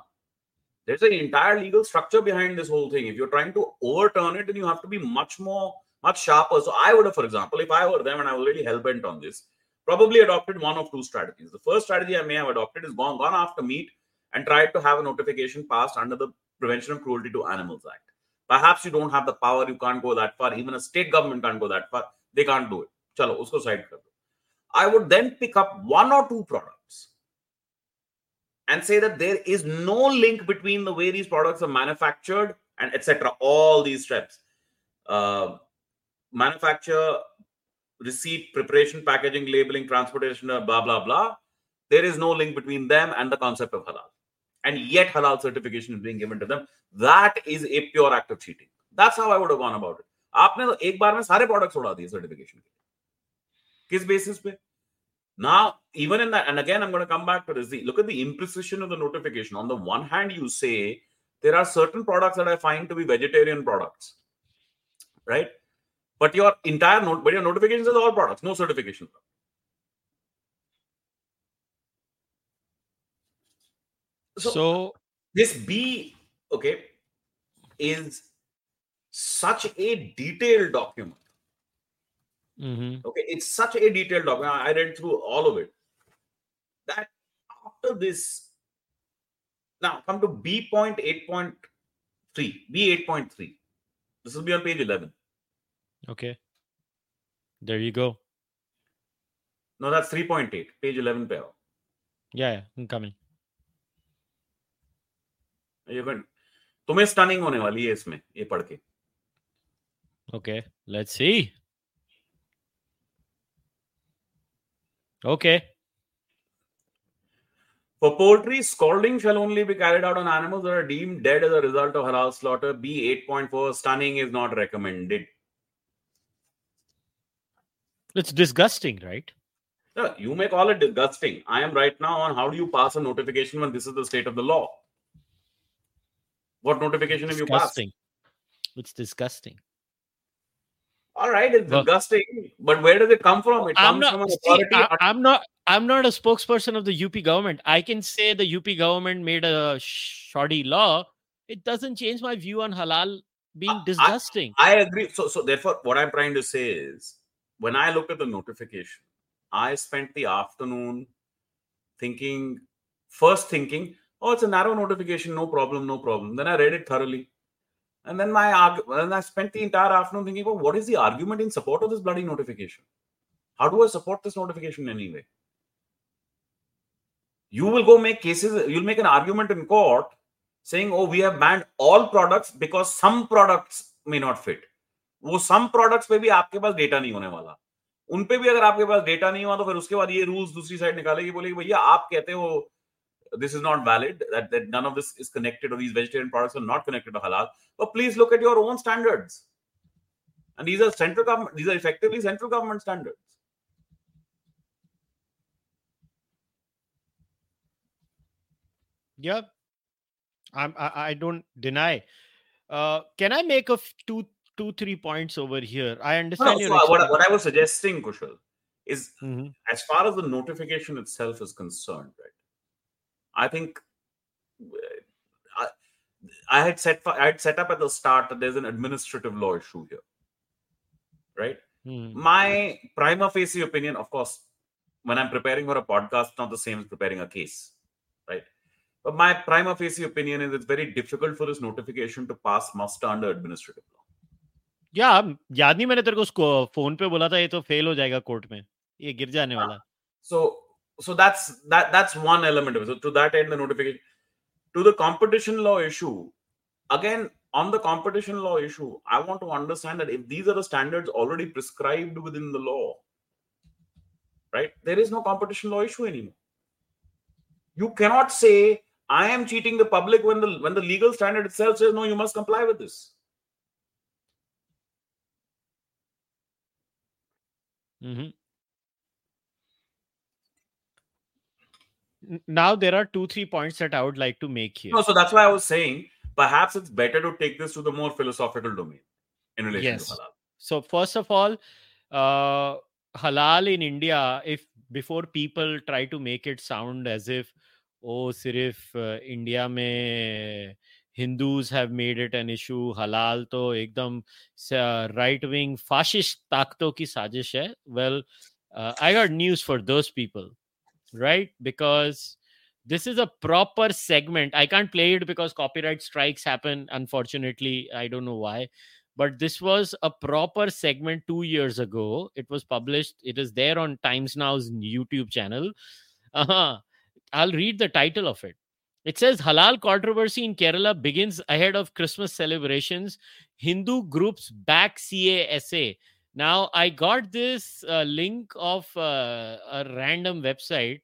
there's 0.89 1.03
an 1.03 1.13
entire 1.13 1.61
legal 1.61 1.85
structure 1.85 2.23
behind 2.23 2.59
this 2.59 2.71
whole 2.71 2.91
thing. 2.91 3.09
If 3.09 3.15
you're 3.15 3.29
trying 3.29 3.53
to 3.53 3.73
overturn 3.83 4.37
it, 4.37 4.47
then 4.47 4.57
you 4.57 4.67
have 4.67 4.81
to 4.81 4.89
be 4.89 4.97
much 4.97 5.39
more, 5.39 5.75
much 6.03 6.23
sharper. 6.23 6.63
So 6.63 6.73
I 6.75 6.95
would 6.95 7.05
have, 7.05 7.15
for 7.15 7.27
example, 7.27 7.61
if 7.61 7.71
I 7.71 7.87
were 7.87 8.03
them 8.03 8.21
and 8.21 8.29
I 8.29 8.33
was 8.35 8.47
really 8.47 8.65
hell 8.65 8.79
bent 8.79 9.05
on 9.05 9.21
this, 9.21 9.43
probably 9.85 10.21
adopted 10.21 10.59
one 10.59 10.79
of 10.79 10.91
two 10.91 11.03
strategies. 11.03 11.51
The 11.51 11.59
first 11.59 11.85
strategy 11.85 12.17
I 12.17 12.23
may 12.23 12.37
have 12.37 12.49
adopted 12.49 12.87
is 12.87 12.95
gone, 12.95 13.19
gone 13.19 13.35
after 13.35 13.61
meat 13.61 13.91
and 14.33 14.47
tried 14.47 14.73
to 14.73 14.81
have 14.81 14.99
a 14.99 15.03
notification 15.03 15.67
passed 15.71 15.99
under 15.99 16.17
the 16.17 16.29
Prevention 16.59 16.95
of 16.95 17.03
Cruelty 17.03 17.31
to 17.33 17.47
Animals 17.49 17.83
Act. 17.87 18.11
Perhaps 18.49 18.87
you 18.87 18.91
don't 18.91 19.11
have 19.11 19.27
the 19.27 19.35
power, 19.35 19.69
you 19.69 19.77
can't 19.77 20.03
go 20.03 20.15
that 20.15 20.39
far. 20.39 20.55
Even 20.55 20.73
a 20.73 20.81
state 20.81 21.13
government 21.13 21.43
can't 21.43 21.61
go 21.61 21.69
that 21.69 21.91
far. 21.91 22.05
They 22.33 22.45
can't 22.45 22.71
do 22.71 22.85
it. 22.85 22.89
Chalo, 23.19 23.39
usko 23.39 23.61
side 23.61 23.85
kar 23.91 23.99
I 24.75 24.87
would 24.87 25.11
then 25.11 25.33
pick 25.33 25.55
up 25.55 25.85
one 25.85 26.13
or 26.13 26.27
two 26.31 26.47
products 26.49 26.78
and 28.68 28.84
say 28.84 29.00
that 29.00 29.20
there 29.20 29.38
is 29.46 29.66
no 29.66 30.06
link 30.08 30.46
between 30.46 30.86
the 30.86 30.94
way 30.94 31.12
these 31.12 31.28
products 31.28 31.62
are 31.62 31.68
manufactured 31.68 32.56
and 32.80 32.94
etc 32.94 33.32
all 33.40 33.84
these 33.84 34.06
steps 34.06 34.40
uh, 35.08 35.58
manufacture 36.32 37.18
receipt 38.00 38.54
preparation 38.54 39.04
packaging 39.06 39.46
labeling 39.52 39.88
transportation 39.88 40.48
blah 40.48 40.82
blah 40.82 41.04
blah 41.04 41.36
there 41.94 42.06
is 42.06 42.18
no 42.18 42.32
link 42.32 42.56
between 42.56 42.88
them 42.88 43.14
and 43.16 43.32
the 43.32 43.38
concept 43.38 43.74
of 43.74 43.86
halal. 43.86 44.08
And 44.64 44.80
yet 44.80 45.08
halal 45.08 45.42
certification 45.42 45.96
is 45.96 46.02
being 46.02 46.18
given 46.18 46.40
to 46.40 46.46
them. 46.46 46.68
That 46.94 47.36
is 47.46 47.66
a 47.66 47.82
pure 47.90 48.14
act 48.14 48.32
of 48.32 48.40
cheating. 48.40 48.68
That's 48.96 49.18
how 49.18 49.30
I 49.32 49.38
would 49.38 49.52
have 49.52 49.60
gone 49.60 49.76
about 49.76 50.00
it. 50.00 50.06
आपने 50.36 50.66
तो 50.66 50.74
एक 50.90 50.98
बार 51.00 51.14
में 51.14 51.22
सारे 51.24 51.46
products 51.46 51.76
उड़ा 51.78 51.94
दिए 51.94 52.08
certification 52.08 52.60
के 52.60 52.70
किस 53.90 54.06
basis 54.12 54.38
पे 54.46 54.52
now 55.39 55.77
even 55.95 56.21
in 56.21 56.31
that 56.33 56.49
and 56.49 56.59
again 56.59 56.83
i'm 56.83 56.91
going 56.91 57.01
to 57.01 57.07
come 57.07 57.25
back 57.25 57.47
to 57.47 57.55
this. 57.55 57.73
Look 57.85 57.99
at 57.99 58.07
the 58.07 58.25
imprecision 58.25 58.83
of 58.83 58.91
the 58.91 58.97
notification. 58.97 59.57
On 59.57 59.69
the 59.69 59.77
one 59.77 60.07
hand 60.07 60.33
you 60.33 60.49
say 60.49 61.01
there 61.41 61.55
are 61.55 61.65
certain 61.65 62.05
products 62.05 62.37
that 62.37 62.49
i 62.49 62.57
find 62.57 62.89
to 62.89 62.95
be 62.95 63.05
vegetarian 63.05 63.65
products 63.65 64.15
right? 65.27 65.51
But 66.19 66.35
your 66.35 66.55
entire 66.65 67.01
note 67.01 67.23
but 67.23 67.33
your 67.33 67.43
notifications 67.43 67.87
is 67.87 67.95
all 67.95 68.13
products 68.13 68.43
no 68.43 68.55
certification. 68.55 69.09
So, 74.39 74.51
so 74.51 74.95
this 75.35 75.57
b 75.57 76.17
okay 76.53 76.85
is 77.79 78.23
such 79.11 79.67
a 79.77 80.15
detailed 80.17 80.73
document 80.73 81.15
Mm-hmm. 82.60 83.08
Okay, 83.08 83.24
it's 83.28 83.48
such 83.48 83.76
a 83.76 83.90
detailed 83.90 84.26
document. 84.26 84.54
I 84.54 84.74
read 84.74 84.98
through 84.98 85.22
all 85.22 85.48
of 85.48 85.58
it. 85.58 85.74
That 86.88 87.08
after 87.66 87.96
this, 87.96 88.50
now 89.82 90.04
come 90.06 90.22
to 90.22 90.28
B 90.28 90.68
point 90.70 91.00
eight 91.02 91.28
point 91.28 91.56
three, 92.36 92.66
B 92.72 92.92
eight 92.92 93.08
point 93.08 93.32
three. 93.32 93.58
This 94.24 94.36
will 94.36 94.44
be 94.44 94.54
on 94.54 94.62
page 94.62 94.80
eleven. 94.80 95.12
Okay. 96.10 96.38
There 97.62 97.80
you 97.80 97.92
go. 97.92 98.18
No, 99.80 99.90
that's 99.90 100.10
three 100.10 100.28
point 100.28 100.54
eight, 100.54 100.72
page 100.82 100.98
eleven 100.98 101.28
पे 101.28 101.42
Yeah, 102.34 102.52
yeah, 102.52 102.62
I'm 102.78 102.88
coming. 102.88 103.14
You're 105.88 106.04
going. 106.04 106.24
तुम्हें 106.88 107.06
stunning 107.06 107.42
होने 107.44 107.60
वाली 107.60 107.86
है 107.86 107.92
इसमें 107.92 108.20
ये 108.38 108.44
पढ़ 108.44 108.62
के. 108.62 108.80
Okay, 110.34 110.64
let's 110.88 111.12
see. 111.12 111.54
Okay. 115.25 115.63
For 118.01 118.17
poultry, 118.17 118.63
scalding 118.63 119.19
shall 119.19 119.37
only 119.37 119.65
be 119.65 119.75
carried 119.75 120.05
out 120.05 120.17
on 120.17 120.29
animals 120.29 120.63
that 120.63 120.73
are 120.73 120.87
deemed 120.87 121.25
dead 121.25 121.43
as 121.43 121.51
a 121.51 121.61
result 121.61 121.97
of 121.97 122.05
halal 122.05 122.33
slaughter. 122.33 122.73
B 122.73 123.23
8.4 123.29 123.75
stunning 123.75 124.19
is 124.19 124.31
not 124.31 124.57
recommended. 124.57 125.27
It's 128.15 128.33
disgusting, 128.33 129.01
right? 129.05 129.29
No, 129.97 130.15
you 130.17 130.37
may 130.37 130.47
call 130.47 130.71
it 130.71 130.79
disgusting. 130.79 131.43
I 131.49 131.63
am 131.63 131.75
right 131.75 132.01
now 132.01 132.19
on 132.19 132.37
how 132.37 132.49
do 132.49 132.57
you 132.57 132.69
pass 132.69 132.95
a 132.95 133.01
notification 133.01 133.61
when 133.61 133.73
this 133.73 133.89
is 133.89 133.95
the 133.95 134.05
state 134.05 134.29
of 134.29 134.37
the 134.37 134.43
law? 134.43 134.71
What 136.63 136.81
notification 136.81 137.29
have 137.29 137.39
you 137.39 137.47
passed? 137.47 137.81
It's 138.77 138.93
disgusting 138.93 139.59
all 141.19 141.31
right 141.31 141.53
it's 141.53 141.71
well, 141.71 141.83
disgusting 141.83 142.51
but 142.61 142.81
where 142.83 142.99
does 142.99 143.11
it 143.11 143.23
come 143.23 143.43
from? 143.43 143.69
It 143.69 143.77
I'm 143.77 144.01
comes 144.01 144.01
not, 144.01 144.13
from 144.13 144.29
see, 144.31 144.65
I, 144.73 144.97
i'm 145.01 145.21
not 145.21 145.43
i'm 145.67 145.87
not 145.87 146.07
a 146.07 146.11
spokesperson 146.11 146.77
of 146.77 146.85
the 146.85 147.05
up 147.05 147.17
government. 147.25 147.61
I 147.65 147.83
can 147.83 148.03
say 148.03 148.35
the 148.35 148.57
up 148.57 148.69
government 148.79 149.25
made 149.25 149.45
a 149.45 149.79
shoddy 149.81 150.63
law. 150.63 151.05
It 151.49 151.65
doesn't 151.65 151.97
change 151.97 152.23
my 152.23 152.37
view 152.37 152.63
on 152.63 152.73
halal 152.73 153.21
being 153.59 153.83
disgusting 153.85 154.55
I, 154.59 154.77
I 154.77 154.81
agree. 154.81 155.09
So 155.09 155.29
so 155.29 155.43
therefore 155.43 155.79
what 155.83 155.99
i'm 155.99 156.11
trying 156.11 156.35
to 156.35 156.43
say 156.43 156.71
is 156.71 157.17
when 157.59 157.75
i 157.75 157.93
looked 157.93 158.13
at 158.13 158.19
the 158.19 158.27
notification 158.27 159.01
i 159.53 159.75
spent 159.75 160.15
the 160.15 160.27
afternoon 160.27 161.07
thinking 161.99 162.61
first 163.09 163.49
thinking 163.49 163.95
oh 164.23 164.33
it's 164.33 164.45
a 164.45 164.49
narrow 164.49 164.75
notification 164.75 165.35
no 165.35 165.47
problem 165.47 165.87
no 165.87 165.99
problem. 165.99 166.37
Then 166.37 166.47
i 166.47 166.57
read 166.57 166.75
it 166.75 166.89
thoroughly 166.89 167.29
and 168.09 168.19
then 168.21 168.33
my 168.33 168.45
and 168.99 169.15
I 169.15 169.21
spent 169.21 169.53
the 169.53 169.63
entire 169.63 169.93
afternoon 169.93 170.25
thinking 170.25 170.43
about 170.43 170.61
what 170.61 170.77
is 170.77 170.87
the 170.87 170.97
argument 170.97 171.41
in 171.41 171.51
support 171.51 171.83
of 171.83 171.91
this 171.91 172.01
bloody 172.01 172.23
notification? 172.23 172.85
How 173.59 173.69
do 173.69 173.83
I 173.83 173.89
support 173.89 174.23
this 174.23 174.37
notification 174.37 174.89
anyway? 174.89 175.25
You 177.51 177.67
will 177.67 177.85
go 177.85 177.99
make 177.99 178.23
cases, 178.23 178.57
you'll 178.69 178.85
make 178.85 178.99
an 178.99 179.07
argument 179.07 179.51
in 179.51 179.67
court 179.67 180.07
saying, 180.63 180.93
oh, 180.93 181.05
we 181.05 181.21
have 181.21 181.39
banned 181.41 181.65
all 181.77 182.09
products 182.09 182.51
because 182.51 182.95
some 182.95 183.27
products 183.29 183.95
may 184.07 184.19
not 184.19 184.45
fit. 184.45 184.67
वो 185.25 185.39
सम 185.39 185.67
products 185.69 186.07
पे 186.07 186.19
भी 186.19 186.29
आपके 186.35 186.59
पास 186.65 186.75
data 186.75 186.99
नहीं 187.01 187.13
होने 187.13 187.27
वाला 187.27 187.57
उन 188.11 188.25
पे 188.25 188.37
भी 188.39 188.49
अगर 188.49 188.65
आपके 188.65 188.85
पास 188.91 189.03
डेटा 189.05 189.31
नहीं 189.31 189.45
हुआ 189.45 189.57
तो 189.57 189.65
फिर 189.65 189.77
उसके 189.77 189.95
बाद 189.97 190.11
ये 190.11 190.23
रूल्स 190.25 190.51
दूसरी 190.55 190.77
साइड 190.79 190.97
निकालेगी 190.97 191.31
बोलेगी 191.31 191.55
भैया 191.55 191.79
आप 191.95 192.09
कहते 192.13 192.33
हो 192.33 192.51
this 193.33 193.55
is 193.55 193.63
not 193.63 193.85
valid, 193.85 194.23
that, 194.33 194.51
that 194.51 194.69
none 194.69 194.87
of 194.87 194.95
this 194.95 195.15
is 195.19 195.29
connected 195.29 195.73
or 195.73 195.77
these 195.77 195.93
vegetarian 195.93 196.31
products 196.31 196.57
are 196.57 196.61
not 196.61 196.85
connected 196.85 197.13
to 197.13 197.21
halal. 197.21 197.49
But 197.77 197.93
please 197.95 198.17
look 198.17 198.33
at 198.33 198.41
your 198.41 198.59
own 198.59 198.79
standards. 198.79 199.45
And 200.57 200.67
these 200.67 200.81
are 200.81 200.91
central 200.91 201.25
government, 201.25 201.57
these 201.57 201.69
are 201.69 201.75
effectively 201.75 202.21
central 202.21 202.51
government 202.51 202.83
standards. 202.83 203.17
Yeah, 209.21 209.43
I'm, 210.55 210.75
I, 210.79 210.93
I 210.95 211.15
don't 211.15 211.45
deny. 211.59 212.05
Uh, 212.71 213.01
can 213.17 213.33
I 213.33 213.43
make 213.43 213.69
a 213.69 213.75
f- 213.75 213.95
two, 214.07 214.27
two, 214.57 214.73
three 214.73 214.95
points 214.97 215.39
over 215.39 215.61
here? 215.61 215.99
I 216.03 216.19
understand. 216.19 216.61
No, 216.61 216.69
so 216.69 216.91
what, 216.91 217.11
what 217.11 217.29
I 217.29 217.33
was 217.33 217.43
suggesting, 217.43 218.03
Kushal, 218.03 218.37
is 218.87 219.13
mm-hmm. 219.23 219.49
as 219.73 219.83
far 219.83 220.07
as 220.07 220.15
the 220.15 220.23
notification 220.23 220.99
itself 220.99 221.43
is 221.43 221.53
concerned, 221.53 222.11
right? 222.19 222.38
I 223.38 223.48
think 223.48 223.80
I, 225.58 225.68
I 226.50 226.62
had 226.64 226.80
set 226.80 227.02
I 227.06 227.26
had 227.26 227.42
set 227.42 227.60
up 227.60 227.70
at 227.70 227.80
the 227.80 227.90
start 227.90 228.30
that 228.30 228.40
there's 228.40 228.56
an 228.56 228.66
administrative 228.66 229.36
law 229.36 229.56
issue 229.56 229.86
here, 229.90 230.04
right? 231.38 231.58
Hmm. 231.86 232.12
My 232.14 232.80
prima 232.96 233.30
facie 233.30 233.62
opinion, 233.62 233.96
of 233.96 234.10
course, 234.10 234.40
when 235.04 235.18
I'm 235.18 235.30
preparing 235.30 235.66
for 235.66 235.78
a 235.78 235.84
podcast, 235.84 236.30
not 236.38 236.50
the 236.50 236.58
same 236.58 236.80
as 236.80 236.88
preparing 236.88 237.20
a 237.20 237.28
case, 237.28 237.72
right? 238.30 238.44
But 239.04 239.16
my 239.16 239.34
prima 239.34 239.76
facie 239.76 240.04
opinion 240.04 240.42
is 240.42 240.54
it's 240.54 240.66
very 240.66 240.92
difficult 240.94 241.38
for 241.38 241.46
this 241.46 241.60
notification 241.62 242.28
to 242.28 242.36
pass 242.36 242.72
muster 242.74 243.08
under 243.08 243.30
administrative 243.32 243.84
law. 243.94 244.04
या 244.96 245.38
याद 245.52 245.78
नहीं 245.78 245.86
मैंने 245.88 246.02
तेरे 246.02 246.16
को 246.16 246.22
उसको 246.22 246.48
phone 246.76 246.96
पे 246.96 247.08
बोला 247.10 247.30
था 247.30 247.38
ये 247.38 247.48
तो 247.48 247.62
फेल 247.68 247.88
हो 247.88 247.94
जाएगा 247.96 248.20
कोर्ट 248.30 248.46
में 248.52 248.66
ये 249.02 249.14
गिर 249.14 249.30
जाने 249.30 249.56
वाला 249.56 249.78
so 250.32 250.42
so 251.01 251.15
that's 251.15 251.61
that 251.69 251.93
that's 251.93 252.17
one 252.17 252.45
element 252.45 252.77
of 252.77 252.83
it. 252.83 252.87
So 252.87 252.95
to 252.99 253.11
that 253.13 253.35
end, 253.35 253.53
the 253.53 253.57
notification 253.57 254.01
to 254.75 254.83
the 254.83 254.93
competition 254.95 255.63
law 255.63 255.79
issue, 255.79 256.31
again 256.91 257.31
on 257.55 257.71
the 257.71 257.79
competition 257.79 258.41
law 258.43 258.59
issue, 258.59 258.99
I 259.11 259.21
want 259.21 259.41
to 259.41 259.51
understand 259.51 260.01
that 260.01 260.11
if 260.11 260.29
these 260.29 260.49
are 260.49 260.55
the 260.55 260.63
standards 260.63 261.09
already 261.09 261.47
prescribed 261.47 262.19
within 262.19 262.53
the 262.53 262.59
law, 262.59 262.97
right? 264.53 264.73
There 264.85 264.99
is 264.99 265.11
no 265.11 265.23
competition 265.23 265.71
law 265.71 265.83
issue 265.83 266.07
anymore. 266.07 266.35
You 267.77 267.91
cannot 267.95 268.33
say 268.33 268.83
I 269.09 269.29
am 269.29 269.47
cheating 269.47 269.79
the 269.79 269.87
public 269.87 270.25
when 270.25 270.41
the 270.41 270.59
when 270.59 270.75
the 270.75 270.83
legal 270.83 271.13
standard 271.13 271.47
itself 271.47 271.79
says 271.79 271.95
no, 271.95 272.05
you 272.05 272.17
must 272.17 272.35
comply 272.35 272.65
with 272.65 272.79
this. 272.79 273.13
Mm-hmm. 278.03 278.29
now 282.47 282.75
there 282.75 282.95
are 282.95 283.05
two 283.05 283.27
three 283.27 283.47
points 283.47 283.79
that 283.79 283.95
i 283.95 284.03
would 284.03 284.19
like 284.19 284.39
to 284.41 284.49
make 284.49 284.79
here. 284.79 284.93
No 284.93 285.03
so 285.03 285.15
that's 285.15 285.33
why 285.33 285.45
i 285.45 285.53
was 285.53 285.65
saying 285.65 286.07
perhaps 286.37 286.77
it's 286.77 286.91
better 286.91 287.21
to 287.21 287.37
take 287.39 287.59
this 287.59 287.75
to 287.75 287.83
the 287.83 287.93
more 287.93 288.11
philosophical 288.11 288.75
domain 288.75 289.01
in 289.57 289.67
relation 289.67 289.93
yes. 289.93 290.09
to 290.09 290.15
halal. 290.15 290.35
So 290.59 290.81
first 290.83 291.17
of 291.17 291.31
all 291.31 291.57
uh, 292.11 292.77
halal 293.17 293.73
in 293.73 293.83
india 293.83 294.43
if 294.45 294.67
before 294.93 295.23
people 295.23 295.79
try 295.87 296.05
to 296.05 296.19
make 296.19 296.47
it 296.47 296.61
sound 296.61 297.07
as 297.07 297.29
if 297.29 297.53
oh 298.03 298.29
sirif 298.43 298.77
uh, 298.95 299.19
india 299.21 299.69
may 299.69 300.77
hindus 301.13 301.69
have 301.69 301.91
made 301.91 302.19
it 302.19 302.35
an 302.35 302.49
issue 302.49 302.95
halal 302.95 303.49
to 303.51 303.63
ekdam 303.85 304.23
right 305.17 305.49
wing 305.55 305.77
fascist 305.77 306.39
takto 306.57 306.93
ki 307.01 307.05
sajish 307.15 307.53
hai 307.61 307.69
well 307.87 308.23
uh, 308.75 308.93
i 309.01 309.13
got 309.13 309.31
news 309.31 309.63
for 309.63 309.81
those 309.81 310.11
people 310.11 310.51
right? 311.13 311.51
Because 311.63 312.37
this 312.87 313.07
is 313.07 313.19
a 313.19 313.31
proper 313.41 313.93
segment. 313.93 314.55
I 314.55 314.67
can't 314.67 314.91
play 314.91 315.15
it 315.15 315.27
because 315.27 315.53
copyright 315.53 316.03
strikes 316.03 316.43
happen. 316.43 316.89
Unfortunately, 316.91 317.89
I 317.95 318.09
don't 318.09 318.25
know 318.25 318.37
why. 318.37 318.69
But 319.17 319.39
this 319.39 319.61
was 319.61 319.95
a 320.03 320.11
proper 320.11 320.71
segment 320.71 321.25
two 321.27 321.43
years 321.43 321.81
ago. 321.81 322.31
It 322.37 322.49
was 322.49 322.65
published. 322.65 323.17
It 323.23 323.37
is 323.37 323.53
there 323.53 323.79
on 323.79 323.99
Times 324.03 324.37
Now's 324.37 324.71
YouTube 324.71 325.31
channel. 325.31 325.73
Uh-huh. 326.35 326.79
I'll 327.33 327.53
read 327.53 327.79
the 327.79 327.89
title 327.89 328.29
of 328.29 328.43
it. 328.45 328.57
It 329.05 329.19
says 329.19 329.41
Halal 329.41 329.81
controversy 329.81 330.45
in 330.45 330.55
Kerala 330.55 331.01
begins 331.01 331.41
ahead 331.49 331.77
of 331.77 331.95
Christmas 331.95 332.33
celebrations. 332.33 333.19
Hindu 333.57 334.05
groups 334.05 334.51
back 334.51 334.99
CASA. 334.99 335.95
Now, 336.35 336.71
I 336.75 336.89
got 336.91 337.33
this 337.33 337.85
uh, 337.89 338.03
link 338.05 338.53
of 338.57 338.87
uh, 338.97 339.59
a 339.71 339.85
random 339.97 340.43
website. 340.43 341.01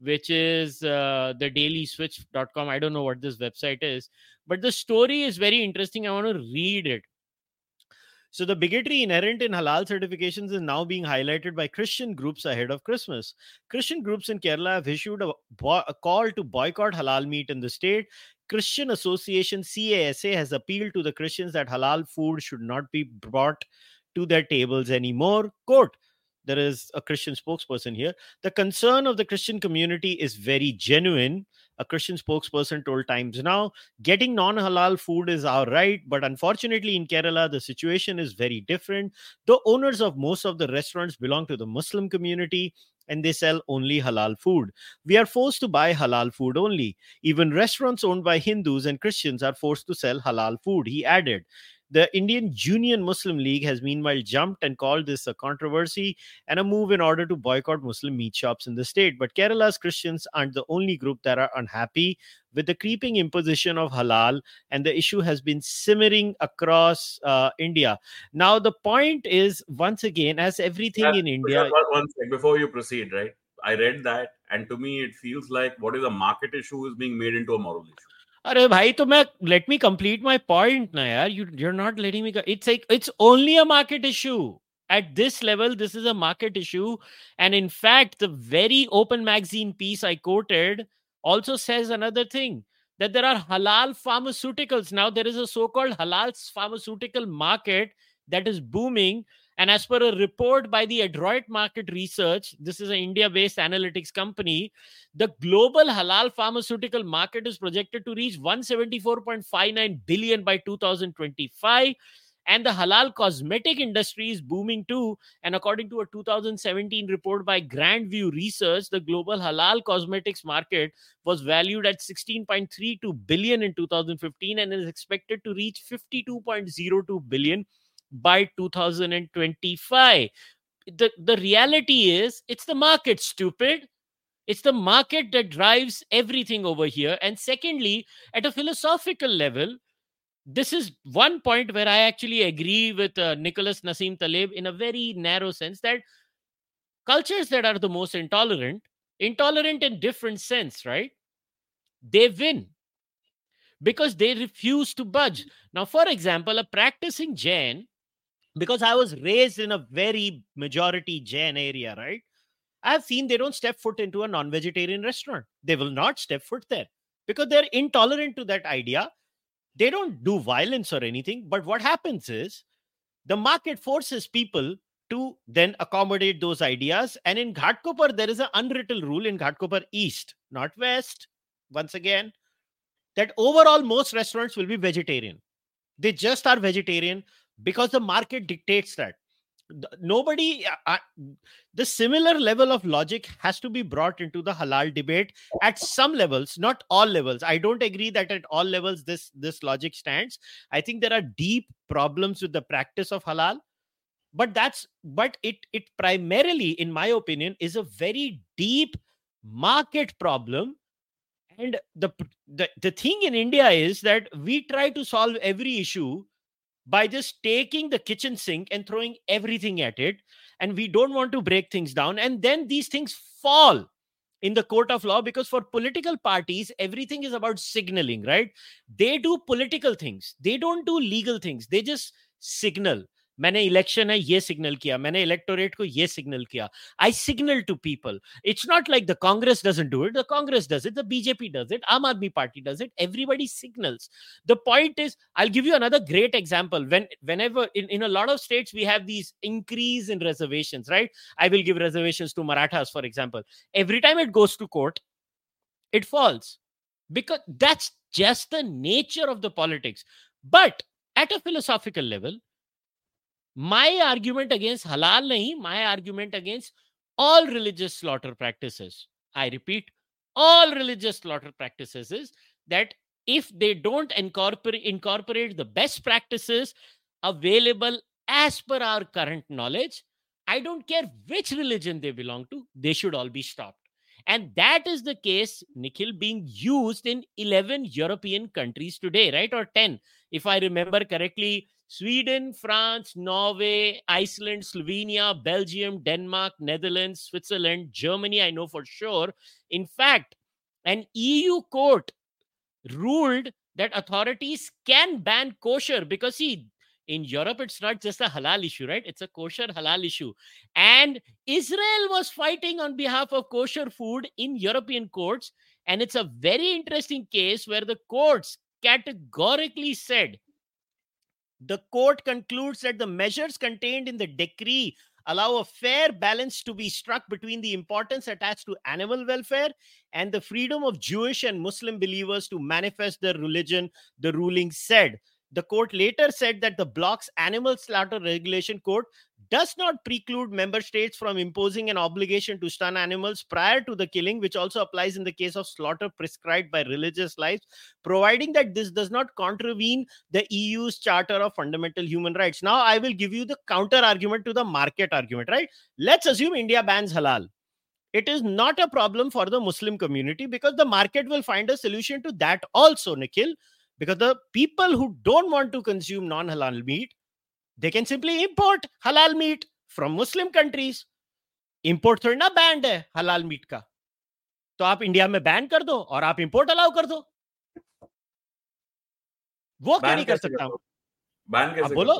which 0.00 0.28
is 0.30 0.82
uh, 0.82 1.32
the 1.40 1.50
dailyswitch.com. 1.50 2.68
I 2.68 2.78
don't 2.78 2.92
know 2.92 3.02
what 3.04 3.20
this 3.22 3.38
website 3.38 3.82
is, 3.82 4.10
but 4.46 4.60
the 4.60 4.72
story 4.72 5.22
is 5.22 5.38
very 5.38 5.64
interesting. 5.64 6.06
I 6.06 6.12
want 6.12 6.26
to 6.28 6.34
read 6.54 6.86
it. 6.86 7.02
So, 8.30 8.44
the 8.44 8.54
bigotry 8.54 9.02
inherent 9.02 9.40
in 9.42 9.52
halal 9.52 9.86
certifications 9.86 10.52
is 10.52 10.60
now 10.60 10.84
being 10.84 11.04
highlighted 11.04 11.56
by 11.56 11.68
Christian 11.68 12.14
groups 12.14 12.44
ahead 12.44 12.70
of 12.70 12.84
Christmas. 12.84 13.34
Christian 13.70 14.02
groups 14.02 14.28
in 14.28 14.38
Kerala 14.38 14.74
have 14.74 14.88
issued 14.88 15.22
a, 15.22 15.32
bo- 15.52 15.84
a 15.88 15.94
call 15.94 16.30
to 16.30 16.44
boycott 16.44 16.92
halal 16.92 17.26
meat 17.26 17.48
in 17.48 17.60
the 17.60 17.70
state. 17.70 18.06
Christian 18.50 18.90
Association 18.90 19.62
CASA 19.64 20.36
has 20.36 20.52
appealed 20.52 20.92
to 20.94 21.02
the 21.02 21.12
Christians 21.12 21.52
that 21.54 21.68
halal 21.68 22.06
food 22.08 22.42
should 22.42 22.60
not 22.60 22.92
be 22.92 23.04
brought 23.04 23.64
to 24.16 24.26
their 24.26 24.42
tables 24.42 24.90
anymore. 24.90 25.52
Quote, 25.66 25.96
there 26.46 26.58
is 26.58 26.90
a 26.94 27.02
Christian 27.02 27.34
spokesperson 27.34 27.94
here. 27.94 28.14
The 28.42 28.50
concern 28.50 29.06
of 29.06 29.16
the 29.16 29.24
Christian 29.24 29.60
community 29.60 30.12
is 30.12 30.36
very 30.36 30.72
genuine. 30.72 31.44
A 31.78 31.84
Christian 31.84 32.16
spokesperson 32.16 32.84
told 32.84 33.06
Times 33.06 33.42
Now, 33.42 33.72
getting 34.02 34.34
non 34.34 34.56
halal 34.56 34.98
food 34.98 35.28
is 35.28 35.44
our 35.44 35.66
right, 35.66 36.00
but 36.08 36.24
unfortunately 36.24 36.96
in 36.96 37.06
Kerala, 37.06 37.50
the 37.50 37.60
situation 37.60 38.18
is 38.18 38.32
very 38.32 38.62
different. 38.62 39.12
The 39.46 39.58
owners 39.66 40.00
of 40.00 40.16
most 40.16 40.46
of 40.46 40.56
the 40.56 40.68
restaurants 40.68 41.16
belong 41.16 41.46
to 41.48 41.56
the 41.56 41.66
Muslim 41.66 42.08
community 42.08 42.72
and 43.08 43.24
they 43.24 43.32
sell 43.32 43.60
only 43.68 44.00
halal 44.00 44.38
food. 44.40 44.70
We 45.04 45.16
are 45.16 45.26
forced 45.26 45.60
to 45.60 45.68
buy 45.68 45.92
halal 45.92 46.32
food 46.32 46.56
only. 46.56 46.96
Even 47.22 47.52
restaurants 47.52 48.04
owned 48.04 48.24
by 48.24 48.38
Hindus 48.38 48.86
and 48.86 49.00
Christians 49.00 49.42
are 49.42 49.54
forced 49.54 49.86
to 49.88 49.94
sell 49.94 50.20
halal 50.20 50.56
food, 50.62 50.86
he 50.86 51.04
added. 51.04 51.44
The 51.90 52.14
Indian 52.16 52.52
Union 52.54 53.02
Muslim 53.02 53.38
League 53.38 53.64
has 53.64 53.80
meanwhile 53.80 54.20
jumped 54.22 54.64
and 54.64 54.76
called 54.76 55.06
this 55.06 55.26
a 55.26 55.34
controversy 55.34 56.16
and 56.48 56.58
a 56.58 56.64
move 56.64 56.90
in 56.90 57.00
order 57.00 57.26
to 57.26 57.36
boycott 57.36 57.82
Muslim 57.82 58.16
meat 58.16 58.34
shops 58.34 58.66
in 58.66 58.74
the 58.74 58.84
state. 58.84 59.18
But 59.18 59.34
Kerala's 59.34 59.78
Christians 59.78 60.26
aren't 60.34 60.54
the 60.54 60.64
only 60.68 60.96
group 60.96 61.22
that 61.22 61.38
are 61.38 61.50
unhappy 61.54 62.18
with 62.54 62.66
the 62.66 62.74
creeping 62.74 63.16
imposition 63.16 63.78
of 63.78 63.92
halal, 63.92 64.40
and 64.70 64.84
the 64.84 64.96
issue 64.96 65.20
has 65.20 65.40
been 65.40 65.60
simmering 65.60 66.34
across 66.40 67.20
uh, 67.22 67.50
India. 67.58 67.98
Now, 68.32 68.58
the 68.58 68.72
point 68.72 69.26
is, 69.26 69.62
once 69.68 70.04
again, 70.04 70.38
as 70.38 70.58
everything 70.58 71.04
yeah, 71.04 71.20
in 71.20 71.26
India. 71.28 71.70
One 71.90 72.08
second 72.10 72.30
before 72.30 72.58
you 72.58 72.68
proceed, 72.68 73.12
right? 73.12 73.32
I 73.62 73.74
read 73.74 74.02
that, 74.04 74.34
and 74.50 74.68
to 74.68 74.76
me, 74.76 75.02
it 75.02 75.14
feels 75.14 75.50
like 75.50 75.76
what 75.80 75.96
is 75.96 76.04
a 76.04 76.10
market 76.10 76.54
issue 76.54 76.86
is 76.86 76.94
being 76.94 77.16
made 77.18 77.34
into 77.34 77.54
a 77.54 77.58
moral 77.58 77.82
issue. 77.82 78.05
अरे 78.45 78.67
भाई 78.67 78.91
तो 78.91 79.05
मैं 79.05 79.25
let 79.47 79.65
me 79.69 79.77
complete 79.77 80.23
my 80.23 80.37
point 80.37 80.95
ना 80.95 81.05
यार 81.07 81.29
you 81.31 81.45
you 81.53 81.67
are 81.67 81.73
not 81.73 81.99
letting 81.99 82.23
me 82.23 82.33
it's 82.47 82.67
like 82.67 82.85
it's 82.91 83.11
only 83.19 83.55
a 83.57 83.63
market 83.63 84.05
issue 84.05 84.37
at 84.91 85.15
this 85.17 85.41
level 85.41 85.75
this 85.81 85.93
is 85.95 86.07
a 86.11 86.13
market 86.13 86.57
issue 86.57 86.97
and 87.39 87.55
in 87.55 87.69
fact 87.69 88.17
the 88.19 88.27
very 88.27 88.79
open 88.99 89.23
magazine 89.27 89.73
piece 89.83 90.03
i 90.09 90.15
quoted 90.15 90.81
also 91.23 91.55
says 91.55 91.93
another 91.97 92.25
thing 92.33 92.57
that 92.99 93.13
there 93.13 93.25
are 93.25 93.37
halal 93.51 93.93
pharmaceuticals 94.07 94.91
now 94.91 95.09
there 95.09 95.29
is 95.33 95.37
a 95.37 95.47
so 95.51 95.67
called 95.77 95.97
halal 96.01 96.33
pharmaceutical 96.57 97.29
market 97.43 97.95
that 98.27 98.51
is 98.53 98.59
booming 98.59 99.23
and 99.58 99.70
as 99.70 99.86
per 99.86 99.96
a 99.96 100.14
report 100.16 100.70
by 100.70 100.84
the 100.86 101.00
Adroit 101.02 101.44
Market 101.48 101.90
Research, 101.92 102.54
this 102.60 102.80
is 102.80 102.90
an 102.90 102.96
India 102.96 103.30
based 103.30 103.56
analytics 103.56 104.12
company, 104.12 104.72
the 105.14 105.32
global 105.40 105.84
halal 105.84 106.32
pharmaceutical 106.32 107.02
market 107.02 107.46
is 107.46 107.56
projected 107.56 108.04
to 108.04 108.14
reach 108.14 108.38
174.59 108.38 110.00
billion 110.04 110.44
by 110.44 110.58
2025 110.58 111.94
and 112.48 112.64
the 112.64 112.70
halal 112.70 113.12
cosmetic 113.14 113.80
industry 113.80 114.30
is 114.30 114.40
booming 114.40 114.84
too. 114.88 115.18
And 115.42 115.54
according 115.54 115.90
to 115.90 116.00
a 116.00 116.06
2017 116.06 117.08
report 117.08 117.44
by 117.44 117.60
grandview 117.60 118.32
research 118.32 118.90
the 118.90 119.00
global 119.00 119.38
halal 119.38 119.82
cosmetics 119.82 120.44
market 120.44 120.92
was 121.24 121.40
valued 121.40 121.86
at 121.86 122.00
16.32 122.00 123.26
billion 123.26 123.62
in 123.62 123.74
2015 123.74 124.58
and 124.58 124.72
is 124.72 124.86
expected 124.86 125.42
to 125.44 125.54
reach 125.54 125.82
52.02 125.90 127.28
billion 127.28 127.66
by 128.12 128.48
2025 128.56 130.28
the 130.86 131.10
the 131.18 131.36
reality 131.36 132.10
is 132.10 132.42
it's 132.48 132.64
the 132.64 132.74
market 132.74 133.20
stupid. 133.20 133.88
It's 134.46 134.62
the 134.62 134.72
market 134.72 135.32
that 135.32 135.50
drives 135.50 136.04
everything 136.12 136.64
over 136.64 136.86
here. 136.86 137.18
And 137.20 137.36
secondly 137.36 138.06
at 138.32 138.46
a 138.46 138.52
philosophical 138.52 139.30
level 139.30 139.76
this 140.46 140.72
is 140.72 140.92
one 141.12 141.40
point 141.40 141.74
where 141.74 141.88
i 141.88 141.98
actually 141.98 142.42
agree 142.42 142.92
with 142.92 143.18
uh, 143.18 143.34
nicholas 143.34 143.80
nassim 143.80 144.16
taleb 144.16 144.52
in 144.52 144.66
a 144.66 144.72
very 144.72 145.12
narrow 145.16 145.50
sense 145.50 145.80
that 145.80 146.00
cultures 147.04 147.48
that 147.48 147.64
are 147.64 147.78
the 147.78 147.88
most 147.88 148.14
intolerant 148.14 148.82
intolerant 149.18 149.82
in 149.82 149.98
different 149.98 150.40
sense 150.40 150.84
right? 150.86 151.10
They 152.02 152.28
win 152.28 152.68
because 153.82 154.16
they 154.16 154.34
refuse 154.34 154.94
to 154.94 155.04
budge. 155.04 155.46
Now 155.72 155.84
for 155.84 156.08
example 156.08 156.58
a 156.58 156.64
practicing 156.64 157.34
jain 157.36 157.88
because 158.56 158.82
I 158.82 158.94
was 158.94 159.14
raised 159.20 159.58
in 159.58 159.72
a 159.72 159.86
very 159.90 160.42
majority 160.56 161.20
Jain 161.20 161.56
area, 161.56 161.94
right? 161.96 162.22
I've 162.82 163.04
seen 163.04 163.26
they 163.26 163.36
don't 163.36 163.54
step 163.54 163.78
foot 163.80 164.00
into 164.00 164.22
a 164.22 164.28
non 164.28 164.50
vegetarian 164.50 165.02
restaurant. 165.02 165.44
They 165.64 165.76
will 165.76 165.90
not 165.90 166.18
step 166.18 166.42
foot 166.42 166.64
there 166.68 166.86
because 167.26 167.48
they're 167.48 167.68
intolerant 167.72 168.36
to 168.36 168.44
that 168.44 168.64
idea. 168.64 169.10
They 169.74 169.90
don't 169.90 170.22
do 170.24 170.38
violence 170.38 170.92
or 170.92 171.02
anything. 171.04 171.46
But 171.48 171.66
what 171.66 171.82
happens 171.82 172.28
is 172.28 172.64
the 173.26 173.36
market 173.36 173.78
forces 173.78 174.26
people 174.26 174.76
to 175.10 175.36
then 175.46 175.76
accommodate 175.80 176.40
those 176.40 176.62
ideas. 176.62 177.18
And 177.24 177.38
in 177.38 177.52
Ghatkopar, 177.54 178.16
there 178.16 178.30
is 178.30 178.40
an 178.40 178.48
unwritten 178.54 179.02
rule 179.02 179.26
in 179.26 179.38
Ghatkopar 179.38 179.82
East, 179.92 180.34
not 180.50 180.72
West, 180.78 181.28
once 181.72 181.94
again, 181.94 182.32
that 183.16 183.32
overall 183.36 183.82
most 183.82 184.14
restaurants 184.14 184.56
will 184.56 184.66
be 184.66 184.76
vegetarian. 184.76 185.40
They 185.98 186.12
just 186.12 186.46
are 186.46 186.58
vegetarian 186.58 187.24
because 187.62 187.90
the 187.90 188.00
market 188.00 188.46
dictates 188.46 188.94
that. 188.96 189.14
Nobody 190.00 190.64
uh, 190.86 190.98
the 191.74 191.84
similar 191.84 192.38
level 192.38 192.70
of 192.70 192.84
logic 192.84 193.28
has 193.40 193.58
to 193.58 193.68
be 193.68 193.82
brought 193.82 194.20
into 194.20 194.40
the 194.40 194.52
halal 194.52 194.94
debate 194.94 195.32
at 195.60 195.76
some 195.76 196.14
levels 196.14 196.56
not 196.56 196.84
all 196.88 197.04
levels. 197.04 197.42
I 197.42 197.58
don't 197.58 197.82
agree 197.82 198.10
that 198.10 198.30
at 198.30 198.44
all 198.48 198.62
levels 198.62 199.02
this 199.02 199.32
this 199.34 199.64
logic 199.64 199.96
stands. 199.96 200.38
I 200.70 200.80
think 200.80 201.00
there 201.00 201.12
are 201.12 201.20
deep 201.20 201.66
problems 201.88 202.42
with 202.42 202.52
the 202.52 202.62
practice 202.62 203.10
of 203.10 203.24
halal 203.24 203.58
but 204.36 204.52
that's 204.52 204.86
but 205.02 205.36
it 205.42 205.56
it 205.72 205.84
primarily 205.98 206.70
in 206.72 206.92
my 206.92 207.06
opinion 207.06 207.56
is 207.58 207.74
a 207.74 207.82
very 207.82 208.40
deep 208.56 208.96
market 209.42 210.16
problem. 210.18 210.76
And 211.58 211.78
the 211.94 212.10
the, 212.46 212.68
the 212.82 212.90
thing 212.90 213.22
in 213.22 213.34
india 213.34 213.70
is 213.70 214.02
that 214.02 214.28
we 214.44 214.66
try 214.66 214.90
to 214.90 215.04
solve 215.04 215.36
every 215.36 215.78
issue 215.78 216.22
by 216.86 217.06
just 217.06 217.42
taking 217.42 217.90
the 217.90 217.98
kitchen 217.98 218.36
sink 218.36 218.68
and 218.70 218.86
throwing 218.86 219.16
everything 219.28 219.80
at 219.80 219.98
it. 219.98 220.16
And 220.60 220.76
we 220.76 220.88
don't 220.88 221.12
want 221.14 221.32
to 221.32 221.42
break 221.42 221.70
things 221.70 221.92
down. 221.92 222.18
And 222.18 222.40
then 222.42 222.68
these 222.68 222.88
things 222.88 223.18
fall 223.42 223.86
in 224.42 224.54
the 224.54 224.62
court 224.62 224.90
of 224.90 225.04
law 225.04 225.20
because 225.22 225.48
for 225.48 225.60
political 225.60 226.16
parties, 226.16 226.70
everything 226.78 227.24
is 227.24 227.32
about 227.32 227.58
signaling, 227.58 228.22
right? 228.22 228.50
They 228.98 229.18
do 229.18 229.38
political 229.46 229.94
things, 229.94 230.34
they 230.40 230.56
don't 230.56 230.86
do 230.86 230.98
legal 230.98 231.38
things, 231.38 231.66
they 231.66 231.82
just 231.82 232.12
signal. 232.40 233.04
मैंने 233.39 233.61
election 233.63 234.09
है 234.09 234.17
ये 234.19 234.39
signal 234.41 234.75
किया 234.81 234.97
मैंने 234.97 235.21
electorate 235.23 235.75
को 235.75 235.83
ये 235.83 236.07
signal 236.07 236.43
किया 236.51 236.69
I 237.01 237.11
signal 237.19 237.61
to 237.67 237.75
people 237.85 238.19
it's 238.51 238.67
not 238.69 238.89
like 238.89 239.05
the 239.05 239.15
Congress 239.21 239.65
doesn't 239.65 239.89
do 239.91 240.05
it 240.05 240.13
the 240.17 240.23
Congress 240.29 240.69
does 240.71 240.87
it 240.87 240.93
the 240.93 241.05
BJP 241.13 241.49
does 241.49 241.73
it 241.73 241.85
Aam 241.95 242.05
Aadmi 242.05 242.29
party 242.39 242.61
does 242.61 242.81
it 242.81 242.91
everybody 243.05 243.47
signals 243.51 244.09
the 244.51 244.57
point 244.65 244.99
is 245.05 245.15
i'll 245.41 245.53
give 245.55 245.69
you 245.69 245.75
another 245.77 245.99
great 246.09 246.35
example 246.39 246.85
when 246.93 247.07
whenever 247.29 247.65
in, 247.81 247.89
in 247.97 248.03
a 248.03 248.11
lot 248.17 248.33
of 248.33 248.41
states 248.41 248.75
we 248.79 248.85
have 248.89 249.07
these 249.07 249.33
increase 249.51 250.11
in 250.15 250.21
reservations 250.27 250.91
right 250.95 251.23
i 251.45 251.47
will 251.55 251.65
give 251.69 251.81
reservations 251.83 252.37
to 252.39 252.45
marathas 252.51 252.93
for 252.97 253.05
example 253.09 253.47
every 253.85 254.03
time 254.07 254.23
it 254.25 254.35
goes 254.39 254.55
to 254.61 254.69
court 254.77 255.01
it 256.01 256.07
falls 256.13 256.53
because 257.09 257.41
that's 257.65 257.91
just 258.21 258.55
the 258.57 258.63
nature 258.85 259.27
of 259.35 259.41
the 259.47 259.53
politics 259.63 260.07
but 260.57 260.87
at 261.15 261.37
a 261.39 261.43
philosophical 261.49 262.09
level 262.15 262.39
my 263.56 264.00
argument 264.04 264.52
against 264.52 264.86
halal 264.86 265.28
nahi 265.32 265.54
my 265.66 265.84
argument 265.86 266.34
against 266.34 266.72
all 267.18 267.46
religious 267.46 267.94
slaughter 268.00 268.34
practices 268.34 269.08
i 269.34 269.48
repeat 269.56 269.90
all 270.36 270.74
religious 270.74 271.18
slaughter 271.18 271.52
practices 271.58 272.12
is 272.12 272.32
that 272.68 272.92
if 273.26 273.48
they 273.62 273.72
don't 273.74 274.12
incorporate 274.12 274.82
incorporate 274.82 275.56
the 275.56 275.64
best 275.64 276.04
practices 276.04 276.74
available 277.22 277.98
as 278.28 278.60
per 278.60 278.78
our 278.90 279.04
current 279.18 279.44
knowledge 279.48 280.02
i 280.46 280.60
don't 280.60 280.86
care 280.86 281.10
which 281.28 281.50
religion 281.52 282.00
they 282.00 282.10
belong 282.10 282.44
to 282.50 282.66
they 282.74 282.92
should 282.92 283.14
all 283.14 283.30
be 283.40 283.42
stopped 283.42 283.82
And 284.34 284.46
that 284.58 284.86
is 284.90 285.02
the 285.06 285.14
case, 285.24 285.50
Nikhil, 285.82 286.12
being 286.20 286.38
used 286.46 287.06
in 287.06 287.18
11 287.36 287.84
European 287.96 288.48
countries 288.58 288.98
today, 288.98 289.24
right? 289.34 289.52
Or 289.58 289.66
10, 289.78 290.00
if 290.32 290.46
I 290.46 290.58
remember 290.64 291.00
correctly. 291.12 291.68
Sweden, 291.88 292.52
France, 292.52 293.14
Norway, 293.16 294.00
Iceland, 294.08 294.62
Slovenia, 294.62 295.42
Belgium, 295.42 296.02
Denmark, 296.02 296.54
Netherlands, 296.58 297.22
Switzerland, 297.22 297.88
Germany, 297.92 298.42
I 298.42 298.50
know 298.50 298.66
for 298.66 298.84
sure. 298.84 299.32
In 299.70 299.86
fact, 299.86 300.34
an 300.84 301.06
EU 301.14 301.62
court 301.70 302.10
ruled 302.92 303.50
that 303.76 303.92
authorities 303.94 304.72
can 304.84 305.18
ban 305.18 305.54
kosher 305.62 306.04
because, 306.04 306.36
see, 306.36 306.68
in 307.08 307.24
Europe, 307.24 307.60
it's 307.60 307.80
not 307.80 308.00
just 308.00 308.20
a 308.20 308.24
halal 308.24 308.64
issue, 308.64 308.88
right? 308.88 309.02
It's 309.06 309.22
a 309.22 309.28
kosher 309.28 309.68
halal 309.68 310.04
issue. 310.04 310.32
And 310.74 311.20
Israel 311.46 312.08
was 312.10 312.30
fighting 312.30 312.80
on 312.80 312.96
behalf 312.96 313.32
of 313.32 313.48
kosher 313.50 313.90
food 313.90 314.28
in 314.38 314.56
European 314.56 315.08
courts. 315.08 315.52
And 315.86 316.02
it's 316.02 316.16
a 316.16 316.30
very 316.38 316.72
interesting 316.72 317.28
case 317.30 317.68
where 317.68 317.84
the 317.84 317.98
courts 318.08 318.58
categorically 318.82 319.94
said 319.94 320.38
the 321.60 321.78
court 321.90 322.24
concludes 322.24 322.80
that 322.80 322.98
the 322.98 323.06
measures 323.06 323.56
contained 323.56 324.08
in 324.08 324.16
the 324.16 324.26
decree 324.26 324.96
allow 325.26 325.56
a 325.56 325.64
fair 325.64 326.12
balance 326.12 326.62
to 326.62 326.74
be 326.74 326.88
struck 326.88 327.22
between 327.28 327.60
the 327.60 327.72
importance 327.72 328.28
attached 328.28 328.66
to 328.66 328.76
animal 328.84 329.26
welfare 329.26 329.70
and 330.12 330.30
the 330.30 330.40
freedom 330.40 330.84
of 330.84 331.00
Jewish 331.00 331.42
and 331.44 331.60
Muslim 331.60 331.98
believers 331.98 332.48
to 332.48 332.58
manifest 332.58 333.20
their 333.20 333.34
religion, 333.34 333.90
the 334.20 334.32
ruling 334.32 334.70
said. 334.70 335.18
The 335.52 335.62
court 335.62 335.92
later 335.94 336.30
said 336.30 336.60
that 336.60 336.76
the 336.76 336.86
bloc's 336.86 337.30
animal 337.38 337.76
slaughter 337.76 338.20
regulation 338.20 338.80
code 338.84 339.04
does 339.50 339.74
not 339.78 340.04
preclude 340.04 340.50
member 340.50 340.80
states 340.80 341.16
from 341.16 341.38
imposing 341.38 341.90
an 341.90 341.96
obligation 341.96 342.60
to 342.60 342.68
stun 342.68 342.96
animals 342.96 343.42
prior 343.42 343.80
to 343.80 343.94
the 343.94 344.06
killing, 344.06 344.40
which 344.40 344.56
also 344.56 344.80
applies 344.80 345.16
in 345.16 345.24
the 345.24 345.32
case 345.32 345.56
of 345.56 345.66
slaughter 345.66 346.08
prescribed 346.16 346.70
by 346.70 346.82
religious 346.82 347.38
lives, 347.38 347.66
providing 348.02 348.52
that 348.52 348.74
this 348.74 348.90
does 348.90 349.10
not 349.10 349.34
contravene 349.36 350.06
the 350.30 350.46
EU's 350.50 350.98
Charter 350.98 351.34
of 351.34 351.54
Fundamental 351.54 352.04
Human 352.04 352.34
Rights. 352.34 352.62
Now, 352.62 352.76
I 352.76 352.98
will 352.98 353.12
give 353.12 353.32
you 353.32 353.44
the 353.44 353.58
counter 353.68 353.98
argument 353.98 354.44
to 354.46 354.52
the 354.52 354.64
market 354.64 355.10
argument, 355.12 355.48
right? 355.50 355.68
Let's 355.98 356.26
assume 356.26 356.54
India 356.54 356.82
bans 356.82 357.12
halal. 357.12 357.48
It 358.12 358.28
is 358.28 358.42
not 358.42 358.78
a 358.78 358.88
problem 358.88 359.30
for 359.30 359.46
the 359.46 359.60
Muslim 359.60 359.98
community 359.98 360.46
because 360.46 360.74
the 360.76 360.84
market 360.84 361.28
will 361.28 361.42
find 361.42 361.68
a 361.70 361.76
solution 361.76 362.22
to 362.22 362.32
that 362.38 362.62
also, 362.72 363.14
Nikhil 363.14 363.54
because 363.98 364.18
the 364.18 364.36
people 364.52 364.96
who 364.96 365.16
don't 365.22 365.50
want 365.50 365.72
to 365.72 365.82
consume 365.82 366.28
non 366.28 366.48
halal 366.48 366.84
meat 366.84 367.12
they 367.78 367.90
can 367.90 368.06
simply 368.06 368.42
import 368.44 368.86
halal 369.06 369.34
meat 369.34 369.66
from 369.96 370.16
muslim 370.16 370.50
countries. 370.52 371.04
Import 371.84 372.24
थोड़ी 372.24 372.36
ना 372.36 372.48
band 372.48 372.86
है 372.86 372.96
हलाल 373.16 373.44
meet 373.44 373.64
का। 373.64 373.78
तो 374.80 374.84
आप 374.84 375.02
India 375.02 375.26
में 375.28 375.42
ban 375.42 375.66
कर 375.66 375.82
दो 375.82 375.98
और 375.98 376.24
आप 376.24 376.40
इंपोर्ट 376.40 376.70
अलाउ 376.70 376.90
कर 376.94 377.06
दो। 377.06 377.18
वो 379.80 379.98
क्या 379.98 380.14
नहीं 380.14 380.26
कर 380.26 380.36
सकता 380.36 380.66
बैन 381.48 381.74
कैसे 381.74 381.94
बोलो। 381.94 382.14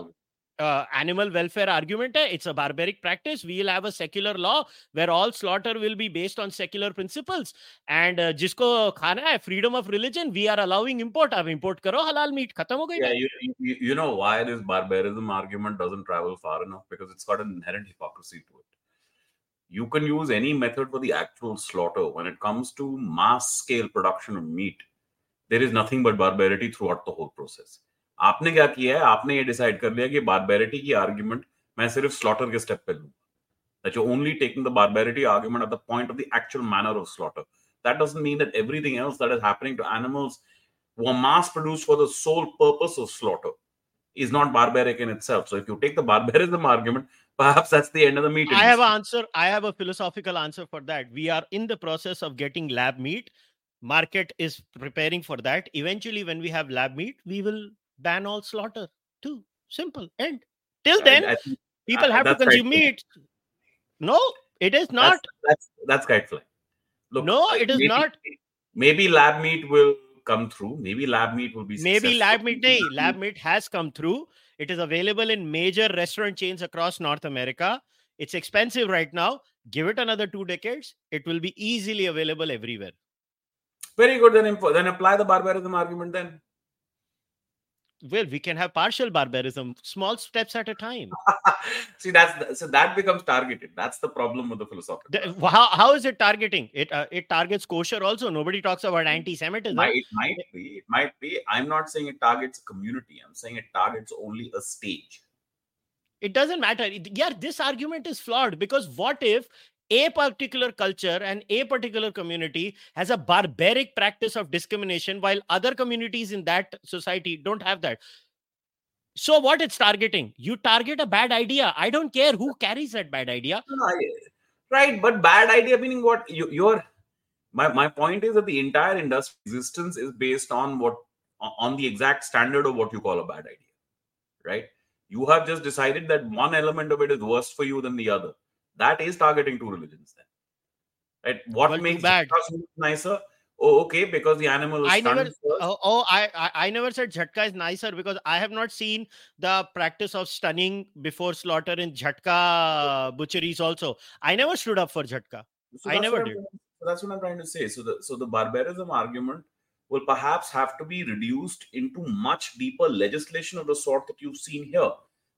Uh, 0.59 0.85
animal 0.93 1.31
welfare 1.31 1.69
argument 1.69 2.17
hai. 2.17 2.25
it's 2.27 2.47
a 2.47 2.55
barbaric 2.55 3.03
practice. 3.03 3.45
We'll 3.45 3.69
have 3.69 3.85
a 3.85 3.93
secular 3.93 4.35
law 4.35 4.65
where 4.93 5.11
all 5.11 5.33
slaughter 5.33 5.79
will 5.79 5.95
be 5.95 6.09
based 6.09 6.39
on 6.39 6.51
secular 6.51 6.93
principles. 6.93 7.55
And 7.89 8.21
uh, 8.21 8.33
jisko 8.33 8.95
khana 8.97 9.23
hai 9.23 9.39
freedom 9.39 9.75
of 9.75 9.89
religion 9.89 10.33
we 10.33 10.49
are 10.49 10.59
allowing 10.61 11.01
import. 11.01 11.33
Ab 11.33 11.49
import 11.49 11.83
karo 11.83 11.99
halal 11.99 12.33
meat 12.33 12.55
khatam 12.55 12.79
ho 12.79 12.87
gayi 12.87 13.01
yeah 13.01 13.13
you, 13.13 13.29
you, 13.59 13.77
you 13.81 13.95
know 13.95 14.15
why 14.15 14.45
this 14.45 14.61
barbarism 14.63 15.31
argument 15.31 15.79
doesn't 15.79 16.05
travel 16.05 16.37
far 16.37 16.63
enough? 16.65 16.85
Because 16.91 17.11
it's 17.11 17.25
got 17.25 17.41
an 17.41 17.53
inherent 17.53 17.87
hypocrisy 17.87 18.39
to 18.39 18.59
it. 18.59 18.65
You 19.69 19.87
can 19.87 20.05
use 20.05 20.31
any 20.31 20.53
method 20.53 20.91
for 20.91 21.01
the 21.01 21.13
actual 21.13 21.57
slaughter. 21.57 22.07
When 22.09 22.27
it 22.27 22.39
comes 22.41 22.73
to 22.75 22.97
mass 22.99 23.57
scale 23.57 23.89
production 23.89 24.37
of 24.37 24.45
meat 24.45 24.77
there 25.49 25.63
is 25.63 25.73
nothing 25.73 26.03
but 26.03 26.17
barbarity 26.17 26.71
throughout 26.71 27.05
the 27.05 27.13
whole 27.13 27.29
process 27.29 27.81
आपने 28.20 28.52
क्या 28.52 28.66
किया 28.68 28.98
है 28.98 29.04
आपने 29.06 29.36
ये 29.38 29.44
decide 29.44 29.80
कर 29.80 29.94
लिया 29.94 30.08
कि 30.08 30.20
बारबेरिटी 30.30 30.80
की 30.80 30.94
आर्ग्यूमेंट 31.06 31.46
मैं 31.80 31.90
सिर्फ 31.90 32.12
स्लॉटर 32.12 32.52
के 32.52 32.60
स्टेप 32.60 32.84
पे 32.88 32.94
लूंगा 32.94 33.12
that 33.84 33.96
you're 33.96 34.10
only 34.10 34.38
taking 34.38 34.64
the 34.64 34.70
barbarity 34.70 35.26
argument 35.26 35.64
at 35.64 35.70
the 35.70 35.78
point 35.78 36.10
of 36.10 36.18
the 36.18 36.28
actual 36.34 36.62
manner 36.62 36.96
of 36.98 37.08
slaughter. 37.10 37.44
That 37.84 37.98
doesn't 37.98 38.22
mean 38.22 38.38
that 38.38 38.54
everything 38.54 38.98
else 38.98 39.18
that 39.18 39.32
is 39.32 39.42
happening 39.42 39.78
to 39.78 39.92
animals 39.92 40.40
who 40.98 41.08
are 41.08 41.14
mass 41.14 41.50
produced 41.50 41.86
for 41.86 41.96
the 41.96 42.08
sole 42.08 42.52
purpose 42.60 42.98
of 42.98 43.10
slaughter 43.10 43.50
is 44.16 44.32
not 44.32 44.54
barbaric 44.54 45.00
in 45.00 45.10
itself. 45.10 45.48
So 45.48 45.56
if 45.56 45.68
you 45.68 45.80
take 45.82 45.96
the 45.96 46.04
barbarism 46.04 46.66
argument, 46.66 47.08
perhaps 47.38 47.70
that's 47.70 47.90
the 47.90 48.06
end 48.06 48.18
of 48.18 48.24
the 48.24 48.30
meat. 48.30 48.50
I 48.52 48.66
have 48.66 48.80
an 48.80 48.94
answer. 48.94 49.26
I 49.34 49.48
have 49.48 49.64
a 49.64 49.74
philosophical 49.74 50.38
answer 50.38 50.68
for 50.68 50.82
that. 50.82 51.12
We 51.12 51.30
are 51.30 51.44
in 51.52 51.66
the 51.66 51.78
process 51.78 52.22
of 52.22 52.38
getting 52.38 52.68
lab 52.68 53.00
meat. 53.00 53.32
Market 53.82 54.32
is 54.38 54.62
preparing 54.80 55.24
for 55.24 55.38
that. 55.38 55.70
Eventually, 55.74 56.24
when 56.24 56.40
we 56.40 56.50
have 56.50 56.70
lab 56.70 56.96
meat, 56.96 57.16
we 57.26 57.42
will 57.42 57.70
ban 57.99 58.27
all 58.27 58.43
slaughter 58.43 58.89
too. 59.23 59.45
Simple. 59.69 60.09
End. 60.19 60.45
Till 60.85 61.01
then, 61.03 61.25
I, 61.25 61.33
I 61.33 61.35
think, 61.37 61.59
people 61.89 62.07
uh, 62.07 62.13
have 62.13 62.27
to 62.27 62.35
consume 62.37 62.69
meat. 62.69 63.03
No, 63.99 64.21
it 64.61 64.75
is 64.75 64.93
not. 64.93 65.19
That's 65.45 65.71
that's, 65.87 66.07
that's 66.07 66.29
fly. 66.29 66.41
Look, 67.11 67.25
no, 67.25 67.53
it 67.55 67.71
is 67.71 67.79
maybe, 67.79 67.89
not. 67.89 68.17
Maybe 68.75 69.09
lab 69.09 69.43
meat 69.43 69.69
will 69.69 69.95
come 70.25 70.51
through. 70.51 70.79
Maybe 70.81 71.07
lab 71.07 71.35
meat 71.35 71.57
will 71.57 71.65
be. 71.65 71.83
Maybe 71.83 72.19
lab 72.19 72.43
meat. 72.43 72.63
Nay, 72.63 72.81
lab 72.93 73.17
meat 73.17 73.39
has 73.39 73.69
come 73.69 73.91
through. 73.93 74.29
It 74.59 74.71
is 74.71 74.79
available 74.79 75.31
in 75.31 75.51
major 75.51 75.89
restaurant 75.97 76.37
chains 76.37 76.63
across 76.63 77.01
North 77.01 77.25
America. 77.25 77.81
It's 78.19 78.35
expensive 78.35 78.89
right 78.89 79.13
now. 79.13 79.41
Give 79.71 79.89
it 79.89 79.99
another 79.99 80.27
two 80.27 80.45
decades. 80.45 80.95
It 81.11 81.27
will 81.27 81.41
be 81.41 81.53
easily 81.57 82.07
available 82.07 82.51
everywhere. 82.51 82.93
Very 83.97 84.19
good. 84.19 84.35
Then, 84.35 84.59
then 84.73 84.87
apply 84.87 85.17
the 85.17 85.25
barbarism 85.25 85.75
argument. 85.75 86.13
Then 86.13 86.41
well 88.11 88.25
we 88.31 88.39
can 88.39 88.57
have 88.57 88.75
partial 88.75 89.11
barbarism 89.11 89.75
small 89.83 90.17
steps 90.17 90.55
at 90.55 90.69
a 90.69 90.75
time. 90.75 91.11
See 91.99 92.11
that's 92.11 92.59
so 92.59 92.67
that 92.69 92.97
becomes 92.97 93.23
targeted. 93.23 93.71
That's 93.75 93.99
the 93.99 94.09
problem 94.09 94.51
with 94.51 94.59
the 94.59 94.67
philosophy 94.67 95.01
the, 95.11 95.49
how, 95.49 95.67
how 95.67 95.95
is 95.95 96.05
it 96.05 96.19
targeting? 96.19 96.71
It 96.73 96.93
uh, 96.93 97.07
it 97.11 97.29
targets 97.29 97.67
kosher 97.67 98.03
also. 98.03 98.31
Nobody 98.31 98.61
talks 98.61 98.85
about 98.85 99.07
anti-semitism. 99.07 99.79
It 99.79 100.05
might 100.13 100.37
be 100.53 100.61
it 100.79 100.85
might 100.89 101.13
be. 101.21 101.41
I'm 101.49 101.69
not 101.69 101.91
saying 101.91 102.09
it 102.09 102.21
targets 102.21 102.59
a 102.59 102.63
community. 102.63 103.21
I'm 103.27 103.35
saying 103.35 103.57
it 103.57 103.65
targets 103.75 104.13
only 104.19 104.53
a 104.57 104.61
stage. 104.61 105.23
It 106.21 106.33
doesn't 106.33 106.61
matter. 106.61 106.87
Yeah 106.89 107.31
this 107.39 107.61
argument 107.61 108.07
is 108.07 108.21
flawed 108.21 108.59
because 108.59 108.89
what 108.89 109.19
if 109.21 109.49
a 109.91 110.11
particular 110.11 110.73
culture 110.73 111.19
and 111.23 111.45
a 111.49 111.65
particular 111.65 112.11
community 112.11 112.77
has 112.95 113.11
a 113.11 113.17
barbaric 113.17 113.95
practice 113.95 114.37
of 114.37 114.51
discrimination 114.51 115.21
while 115.21 115.41
other 115.49 115.75
communities 115.75 116.33
in 116.33 116.45
that 116.45 116.75
society 116.85 117.37
don't 117.37 117.63
have 117.63 117.81
that. 117.83 117.99
So 119.15 119.39
what 119.39 119.63
it's 119.63 119.79
targeting? 119.79 120.35
You 120.37 120.57
target 120.57 121.01
a 121.01 121.07
bad 121.07 121.33
idea. 121.33 121.73
I 121.77 121.91
don't 121.91 122.13
care 122.13 122.33
who 122.33 122.55
carries 122.55 122.93
that 122.93 123.11
bad 123.11 123.29
idea. 123.29 123.65
Right. 124.69 125.01
But 125.01 125.23
bad 125.23 125.49
idea 125.49 125.79
meaning 125.79 126.03
what? 126.03 126.29
You, 126.29 126.49
you're 126.51 126.83
my, 127.53 127.73
my 127.73 127.87
point 127.87 128.25
is 128.25 128.35
that 128.35 128.47
the 128.47 128.59
entire 128.59 128.99
industry 128.99 129.37
existence 129.47 129.97
is 129.97 130.11
based 130.11 130.51
on 130.51 130.81
what 130.81 130.97
on 131.41 131.77
the 131.77 131.87
exact 131.87 132.25
standard 132.25 132.67
of 132.67 132.75
what 132.75 132.93
you 132.93 133.01
call 133.01 133.21
a 133.21 133.25
bad 133.25 133.47
idea. 133.47 133.71
Right? 134.45 134.65
You 135.09 135.25
have 135.27 135.47
just 135.47 135.63
decided 135.63 136.09
that 136.09 136.29
one 136.29 136.53
element 136.53 136.91
of 136.91 137.01
it 137.01 137.13
is 137.13 137.21
worse 137.21 137.53
for 137.53 137.65
you 137.65 137.81
than 137.81 137.95
the 137.95 138.11
other 138.11 138.33
that 138.79 139.01
is 139.01 139.17
targeting 139.17 139.59
two 139.59 139.71
religions 139.71 140.15
then. 140.17 141.35
Right? 141.35 141.43
What 141.49 141.71
well, 141.71 141.81
makes 141.81 142.03
bad. 142.03 142.29
nicer? 142.77 143.19
Oh 143.59 143.81
okay 143.85 144.05
because 144.05 144.37
the 144.37 144.49
animal 144.49 144.85
is 144.85 144.93
i 144.93 145.01
never 145.01 145.31
oh, 145.63 145.79
oh 145.83 146.05
I, 146.11 146.29
I, 146.35 146.51
I 146.67 146.71
never 146.71 146.91
said 146.91 147.11
jhatka 147.11 147.47
is 147.47 147.55
nicer 147.55 147.91
because 147.91 148.19
i 148.27 148.39
have 148.39 148.51
not 148.51 148.71
seen 148.71 149.07
the 149.39 149.67
practice 149.75 150.15
of 150.15 150.29
stunning 150.29 150.87
before 151.01 151.33
slaughter 151.33 151.73
in 151.73 151.93
jhatka 151.93 153.17
butcheries 153.17 153.59
also. 153.59 153.97
I 154.21 154.37
never 154.37 154.59
stood 154.59 154.79
up 154.79 154.91
for 154.91 155.05
jhatka 155.05 155.45
so 155.79 155.91
i 155.91 155.99
never 155.99 156.23
did. 156.23 156.37
so 156.37 156.87
that's 156.87 157.03
what 157.03 157.13
i'm 157.13 157.21
trying 157.21 157.39
to 157.39 157.47
say. 157.47 157.67
So 157.69 157.83
the 157.83 157.97
so 158.01 158.17
the 158.17 158.27
barbarism 158.27 158.91
argument 158.91 159.45
will 159.89 160.05
perhaps 160.07 160.51
have 160.51 160.77
to 160.77 160.85
be 160.85 161.05
reduced 161.05 161.65
into 161.73 162.05
much 162.07 162.55
deeper 162.59 162.89
legislation 162.91 163.59
of 163.59 163.67
the 163.67 163.75
sort 163.75 164.07
that 164.09 164.21
you've 164.21 164.37
seen 164.37 164.65
here 164.65 164.91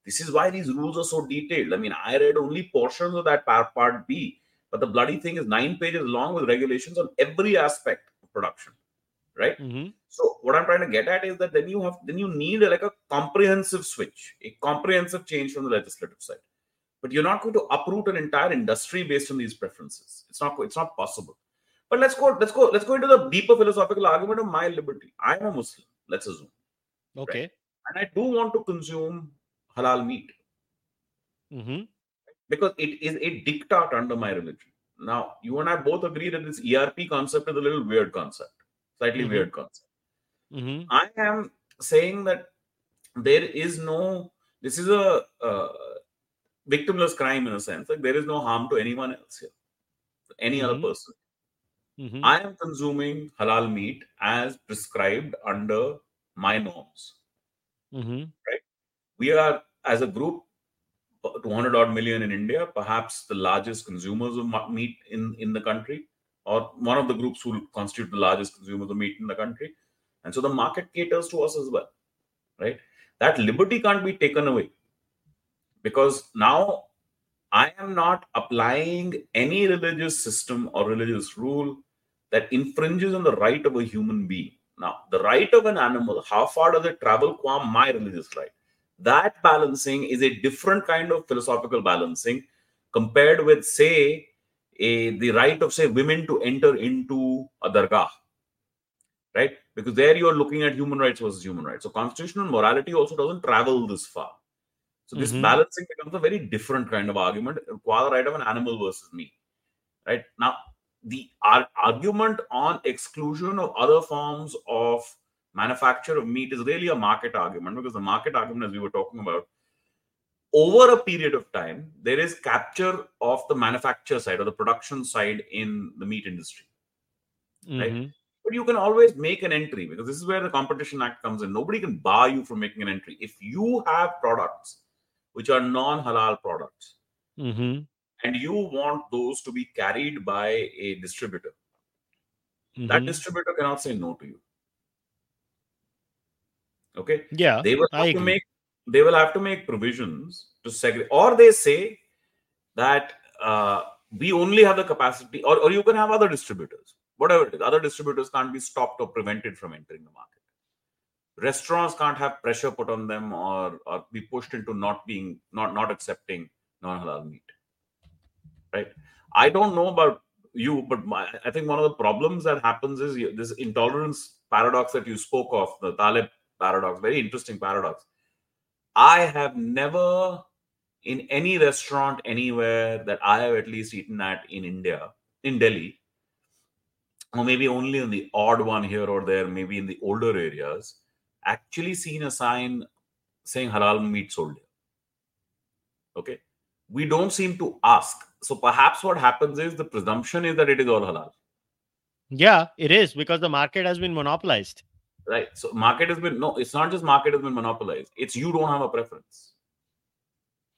this 0.09 0.19
is 0.21 0.31
why 0.31 0.49
these 0.49 0.73
rules 0.73 0.97
are 0.97 1.03
so 1.03 1.27
detailed. 1.27 1.71
I 1.71 1.77
mean, 1.77 1.93
I 1.93 2.17
read 2.17 2.35
only 2.35 2.63
portions 2.73 3.13
of 3.13 3.25
that 3.25 3.45
part, 3.45 3.75
part 3.75 4.07
B, 4.07 4.41
but 4.71 4.79
the 4.79 4.87
bloody 4.87 5.17
thing 5.19 5.37
is 5.37 5.45
nine 5.45 5.77
pages 5.77 6.01
long 6.03 6.33
with 6.33 6.49
regulations 6.49 6.97
on 6.97 7.09
every 7.19 7.55
aspect 7.57 8.09
of 8.23 8.33
production. 8.33 8.73
Right. 9.37 9.55
Mm-hmm. 9.59 9.89
So 10.07 10.37
what 10.41 10.55
I'm 10.55 10.65
trying 10.65 10.81
to 10.81 10.87
get 10.87 11.07
at 11.07 11.23
is 11.25 11.37
that 11.37 11.53
then 11.53 11.69
you 11.69 11.81
have 11.83 11.97
then 12.07 12.17
you 12.17 12.27
need 12.27 12.61
like 12.61 12.81
a 12.81 12.91
comprehensive 13.09 13.85
switch, 13.85 14.35
a 14.41 14.49
comprehensive 14.61 15.27
change 15.27 15.53
from 15.53 15.65
the 15.65 15.69
legislative 15.69 16.17
side. 16.19 16.43
But 17.03 17.11
you're 17.11 17.29
not 17.29 17.43
going 17.43 17.53
to 17.53 17.67
uproot 17.69 18.07
an 18.07 18.17
entire 18.17 18.51
industry 18.51 19.03
based 19.03 19.29
on 19.29 19.37
these 19.37 19.53
preferences. 19.53 20.25
It's 20.29 20.41
not 20.41 20.57
it's 20.61 20.75
not 20.75 20.97
possible. 20.97 21.37
But 21.87 21.99
let's 21.99 22.15
go 22.15 22.35
let's 22.39 22.51
go 22.51 22.71
let's 22.73 22.83
go 22.83 22.95
into 22.95 23.07
the 23.07 23.29
deeper 23.29 23.55
philosophical 23.55 24.07
argument 24.07 24.39
of 24.39 24.47
my 24.47 24.67
liberty. 24.69 25.13
I'm 25.19 25.45
a 25.45 25.51
Muslim. 25.51 25.85
Let's 26.09 26.25
assume. 26.25 26.51
Okay. 27.15 27.41
Right? 27.41 27.51
And 27.87 27.99
I 27.99 28.09
do 28.13 28.23
want 28.23 28.53
to 28.53 28.63
consume 28.63 29.31
halal 29.77 30.05
meat 30.05 30.31
mm-hmm. 31.51 31.81
because 32.49 32.73
it 32.77 33.01
is 33.01 33.15
a 33.15 33.43
diktat 33.47 33.93
under 33.93 34.15
my 34.15 34.31
religion 34.31 34.71
Now, 34.99 35.35
you 35.43 35.59
and 35.61 35.69
I 35.69 35.75
both 35.77 36.03
agree 36.03 36.29
that 36.29 36.43
this 36.45 36.59
ERP 36.69 37.07
concept 37.09 37.49
is 37.49 37.55
a 37.55 37.61
little 37.65 37.83
weird 37.91 38.11
concept, 38.11 38.51
slightly 38.97 39.23
Mhm. 39.23 39.29
weird 39.33 39.51
concept. 39.57 39.87
Mhm. 40.51 40.89
I 40.89 41.09
am 41.17 41.51
saying 41.79 42.25
that 42.25 42.41
there 43.15 43.43
is 43.43 43.77
no, 43.79 44.33
this 44.61 44.77
is 44.83 44.89
a 44.89 45.25
uh, 45.49 45.69
victimless 46.75 47.15
crime 47.21 47.47
in 47.47 47.53
a 47.53 47.59
sense. 47.59 47.89
Like 47.89 48.01
there 48.01 48.17
is 48.21 48.25
no 48.25 48.39
harm 48.41 48.69
to 48.71 48.77
anyone 48.85 49.15
else 49.15 49.39
here, 49.39 49.55
any 50.39 50.61
other 50.61 50.77
Mhm. 50.77 50.81
person. 50.87 51.13
Mhm. 51.99 52.33
I 52.33 52.39
am 52.41 52.55
consuming 52.55 53.29
halal 53.39 53.71
meat 53.71 54.05
as 54.21 54.57
prescribed 54.67 55.35
under 55.45 55.97
my 56.35 56.57
norms. 56.57 57.15
Mhm. 57.91 58.31
We 59.19 59.31
are, 59.31 59.61
as 59.85 60.01
a 60.01 60.07
group, 60.07 60.43
200 61.43 61.75
odd 61.75 61.93
million 61.93 62.21
in 62.21 62.31
India, 62.31 62.67
perhaps 62.73 63.25
the 63.25 63.35
largest 63.35 63.85
consumers 63.85 64.37
of 64.37 64.71
meat 64.71 64.97
in, 65.11 65.35
in 65.37 65.51
the 65.51 65.61
country, 65.61 66.05
or 66.45 66.71
one 66.77 66.97
of 66.97 67.07
the 67.07 67.13
groups 67.13 67.41
who 67.41 67.67
constitute 67.73 68.11
the 68.11 68.17
largest 68.17 68.55
consumers 68.55 68.89
of 68.89 68.97
meat 68.97 69.17
in 69.19 69.27
the 69.27 69.35
country. 69.35 69.73
And 70.23 70.33
so 70.33 70.41
the 70.41 70.49
market 70.49 70.87
caters 70.93 71.27
to 71.29 71.41
us 71.41 71.57
as 71.57 71.69
well, 71.69 71.89
right? 72.59 72.79
That 73.19 73.37
liberty 73.37 73.81
can't 73.81 74.05
be 74.05 74.13
taken 74.13 74.47
away 74.47 74.71
because 75.83 76.29
now 76.33 76.85
I 77.51 77.73
am 77.77 77.95
not 77.95 78.25
applying 78.35 79.23
any 79.33 79.67
religious 79.67 80.23
system 80.23 80.69
or 80.73 80.87
religious 80.87 81.37
rule 81.37 81.77
that 82.31 82.51
infringes 82.53 83.13
on 83.13 83.23
the 83.23 83.35
right 83.35 83.65
of 83.65 83.75
a 83.75 83.83
human 83.83 84.27
being. 84.27 84.51
Now, 84.77 84.99
the 85.11 85.21
right 85.21 85.53
of 85.53 85.65
an 85.65 85.77
animal, 85.77 86.23
how 86.27 86.45
far 86.45 86.71
does 86.71 86.85
it 86.85 87.01
travel 87.01 87.33
qua 87.35 87.63
my 87.63 87.91
religious 87.91 88.29
right? 88.37 88.51
That 88.99 89.41
balancing 89.43 90.03
is 90.03 90.21
a 90.21 90.35
different 90.41 90.85
kind 90.85 91.11
of 91.11 91.27
philosophical 91.27 91.81
balancing 91.81 92.43
compared 92.91 93.45
with, 93.45 93.65
say, 93.65 94.27
a, 94.79 95.17
the 95.17 95.31
right 95.31 95.61
of, 95.61 95.73
say, 95.73 95.87
women 95.87 96.27
to 96.27 96.41
enter 96.41 96.75
into 96.75 97.47
a 97.63 97.69
dargah, 97.69 98.09
right? 99.35 99.51
Because 99.75 99.93
there 99.93 100.15
you 100.15 100.27
are 100.27 100.33
looking 100.35 100.63
at 100.63 100.75
human 100.75 100.99
rights 100.99 101.19
versus 101.19 101.43
human 101.43 101.65
rights. 101.65 101.83
So 101.83 101.89
constitutional 101.89 102.45
morality 102.49 102.93
also 102.93 103.15
doesn't 103.15 103.43
travel 103.43 103.87
this 103.87 104.05
far. 104.07 104.31
So 105.07 105.15
this 105.15 105.33
Mhm. 105.33 105.41
balancing 105.41 105.85
becomes 105.89 106.15
a 106.15 106.19
very 106.19 106.39
different 106.39 106.89
kind 106.89 107.09
of 107.09 107.17
argument, 107.17 107.59
qua 107.83 108.05
the 108.05 108.11
right 108.11 108.27
of 108.27 108.35
an 108.35 108.41
animal 108.43 108.79
versus 108.83 109.11
me. 109.13 109.33
Right 110.05 110.25
now, 110.39 110.57
the 111.03 111.31
ar- 111.43 111.69
argument 111.75 112.41
on 112.51 112.81
exclusion 112.85 113.59
of 113.59 113.75
other 113.75 114.01
forms 114.01 114.55
of 114.67 115.03
manufacture 115.53 116.17
of 116.17 116.27
meat 116.27 116.53
is 116.53 116.59
really 116.61 116.89
a 116.89 116.95
market 116.95 117.35
argument 117.35 117.75
because 117.75 117.93
the 117.93 117.99
market 117.99 118.35
argument, 118.35 118.65
as 118.65 118.71
we 118.71 118.79
were 118.79 118.89
talking 118.89 119.19
about, 119.19 119.47
over 120.53 120.93
a 120.93 121.03
period 121.03 121.35
of 121.35 121.51
time, 121.51 121.91
there 122.01 122.19
is 122.19 122.39
capture 122.39 123.07
of 123.21 123.41
the 123.49 123.55
manufacture 123.55 124.19
side 124.19 124.39
or 124.39 124.43
the 124.43 124.51
production 124.51 125.05
side 125.05 125.43
in 125.51 125.93
the 125.97 126.05
meat 126.05 126.25
industry. 126.25 126.65
Right. 127.67 127.93
Mhm. 127.93 128.13
But 128.43 128.53
you 128.53 128.65
can 128.65 128.75
always 128.75 129.15
make 129.15 129.43
an 129.43 129.51
entry 129.51 129.85
because 129.85 130.07
this 130.07 130.15
is 130.15 130.25
where 130.25 130.41
the 130.41 130.49
Competition 130.49 131.01
Act 131.01 131.21
comes 131.21 131.43
in. 131.43 131.53
Nobody 131.53 131.79
can 131.79 131.97
bar 131.97 132.29
you 132.29 132.43
from 132.43 132.59
making 132.59 132.81
an 132.81 132.89
entry. 132.89 133.17
If 133.19 133.39
you 133.41 133.83
have 133.85 134.13
products 134.21 134.83
which 135.33 135.49
are 135.49 135.61
non 135.61 136.03
halal 136.03 136.41
products 136.41 136.95
Mhm. 137.37 137.87
and 138.23 138.35
you 138.35 138.53
want 138.53 139.11
those 139.11 139.41
to 139.43 139.51
be 139.51 139.65
carried 139.65 140.25
by 140.25 140.47
a 140.47 140.95
distributor, 140.95 141.53
that 142.77 143.03
Mhm. 143.03 143.05
distributor 143.05 143.53
cannot 143.53 143.81
say 143.81 143.95
no 143.95 144.15
to 144.15 144.25
you. 144.25 144.41
Okay. 146.99 147.25
Yeah, 147.31 147.61
They 147.63 147.75
will 147.75 147.87
I 147.93 147.97
have 147.97 148.05
to 148.05 148.09
agree. 148.17 148.25
make 148.33 148.43
they 148.87 149.01
will 149.03 149.13
have 149.15 149.33
to 149.33 149.39
make 149.39 149.67
provisions 149.67 150.47
to 150.63 150.71
segregate, 150.71 151.07
or 151.11 151.35
they 151.37 151.51
say 151.51 151.97
that 152.75 153.13
uh, 153.41 153.83
we 154.17 154.31
only 154.31 154.63
have 154.63 154.77
the 154.77 154.83
capacity, 154.83 155.43
or, 155.43 155.57
or 155.57 155.71
you 155.71 155.83
can 155.83 155.95
have 155.95 156.09
other 156.11 156.27
distributors, 156.27 156.95
whatever 157.17 157.45
it 157.47 157.53
is. 157.53 157.61
Other 157.61 157.79
distributors 157.79 158.29
can't 158.31 158.51
be 158.51 158.59
stopped 158.59 158.99
or 158.99 159.07
prevented 159.07 159.57
from 159.57 159.73
entering 159.73 160.03
the 160.03 160.11
market. 160.11 160.41
Restaurants 161.37 161.93
can't 161.95 162.17
have 162.17 162.41
pressure 162.41 162.71
put 162.71 162.89
on 162.89 163.07
them 163.07 163.31
or, 163.31 163.79
or 163.85 164.05
be 164.11 164.21
pushed 164.21 164.53
into 164.53 164.73
not 164.73 165.05
being 165.05 165.39
not 165.53 165.73
not 165.73 165.91
accepting 165.91 166.49
non-halal 166.81 167.29
meat. 167.29 167.43
Right? 168.73 168.91
I 169.35 169.49
don't 169.49 169.75
know 169.75 169.87
about 169.87 170.21
you, 170.53 170.81
but 170.89 171.05
my, 171.05 171.27
I 171.45 171.51
think 171.51 171.67
one 171.67 171.77
of 171.79 171.83
the 171.83 171.93
problems 171.93 172.43
that 172.45 172.61
happens 172.63 172.99
is 172.99 173.15
you- 173.15 173.35
this 173.35 173.51
intolerance 173.51 174.35
paradox 174.51 174.91
that 174.93 175.05
you 175.07 175.17
spoke 175.17 175.49
of, 175.51 175.69
the 175.81 175.93
Taleb 175.93 176.29
paradox, 176.59 176.99
very 176.99 177.19
interesting 177.19 177.59
paradox. 177.59 178.05
I 178.95 179.21
have 179.21 179.55
never, 179.55 180.39
in 181.03 181.21
any 181.29 181.57
restaurant 181.57 182.21
anywhere 182.25 183.03
that 183.05 183.19
I 183.23 183.39
have 183.43 183.55
at 183.55 183.67
least 183.67 183.93
eaten 183.93 184.19
at 184.21 184.43
in 184.49 184.65
India, 184.65 185.11
in 185.43 185.59
Delhi, 185.59 185.99
or 187.37 187.43
maybe 187.43 187.67
only 187.67 187.99
in 187.99 188.09
the 188.09 188.29
odd 188.33 188.61
one 188.61 188.83
here 188.83 189.05
or 189.05 189.23
there, 189.23 189.47
maybe 189.47 189.77
in 189.77 189.85
the 189.85 189.99
older 190.01 190.37
areas, 190.37 190.95
actually 191.45 191.93
seen 191.93 192.23
a 192.23 192.31
sign 192.31 192.83
saying 193.45 193.69
halal 193.69 194.07
meat 194.07 194.31
sold. 194.31 194.57
Okay. 196.17 196.39
We 196.89 197.05
don't 197.05 197.31
seem 197.31 197.57
to 197.59 197.79
ask. 197.83 198.17
So 198.41 198.55
perhaps 198.55 199.03
what 199.03 199.17
happens 199.17 199.59
is 199.59 199.75
the 199.75 199.85
presumption 199.85 200.43
is 200.45 200.55
that 200.55 200.69
it 200.69 200.79
is 200.79 200.87
all 200.87 201.01
halal. 201.01 201.31
Yeah, 202.29 202.67
it 202.77 202.91
is 202.91 203.13
because 203.13 203.41
the 203.41 203.49
market 203.49 203.85
has 203.85 203.99
been 203.99 204.13
monopolized. 204.13 204.83
Right. 205.29 205.49
So 205.53 205.71
market 205.73 206.09
has 206.09 206.19
been 206.19 206.39
no, 206.39 206.55
it's 206.57 206.73
not 206.73 206.91
just 206.91 207.03
market 207.03 207.33
has 207.33 207.41
been 207.43 207.53
monopolized. 207.53 208.11
It's 208.17 208.35
you 208.35 208.51
don't 208.51 208.67
have 208.67 208.81
a 208.81 208.89
preference. 208.89 209.53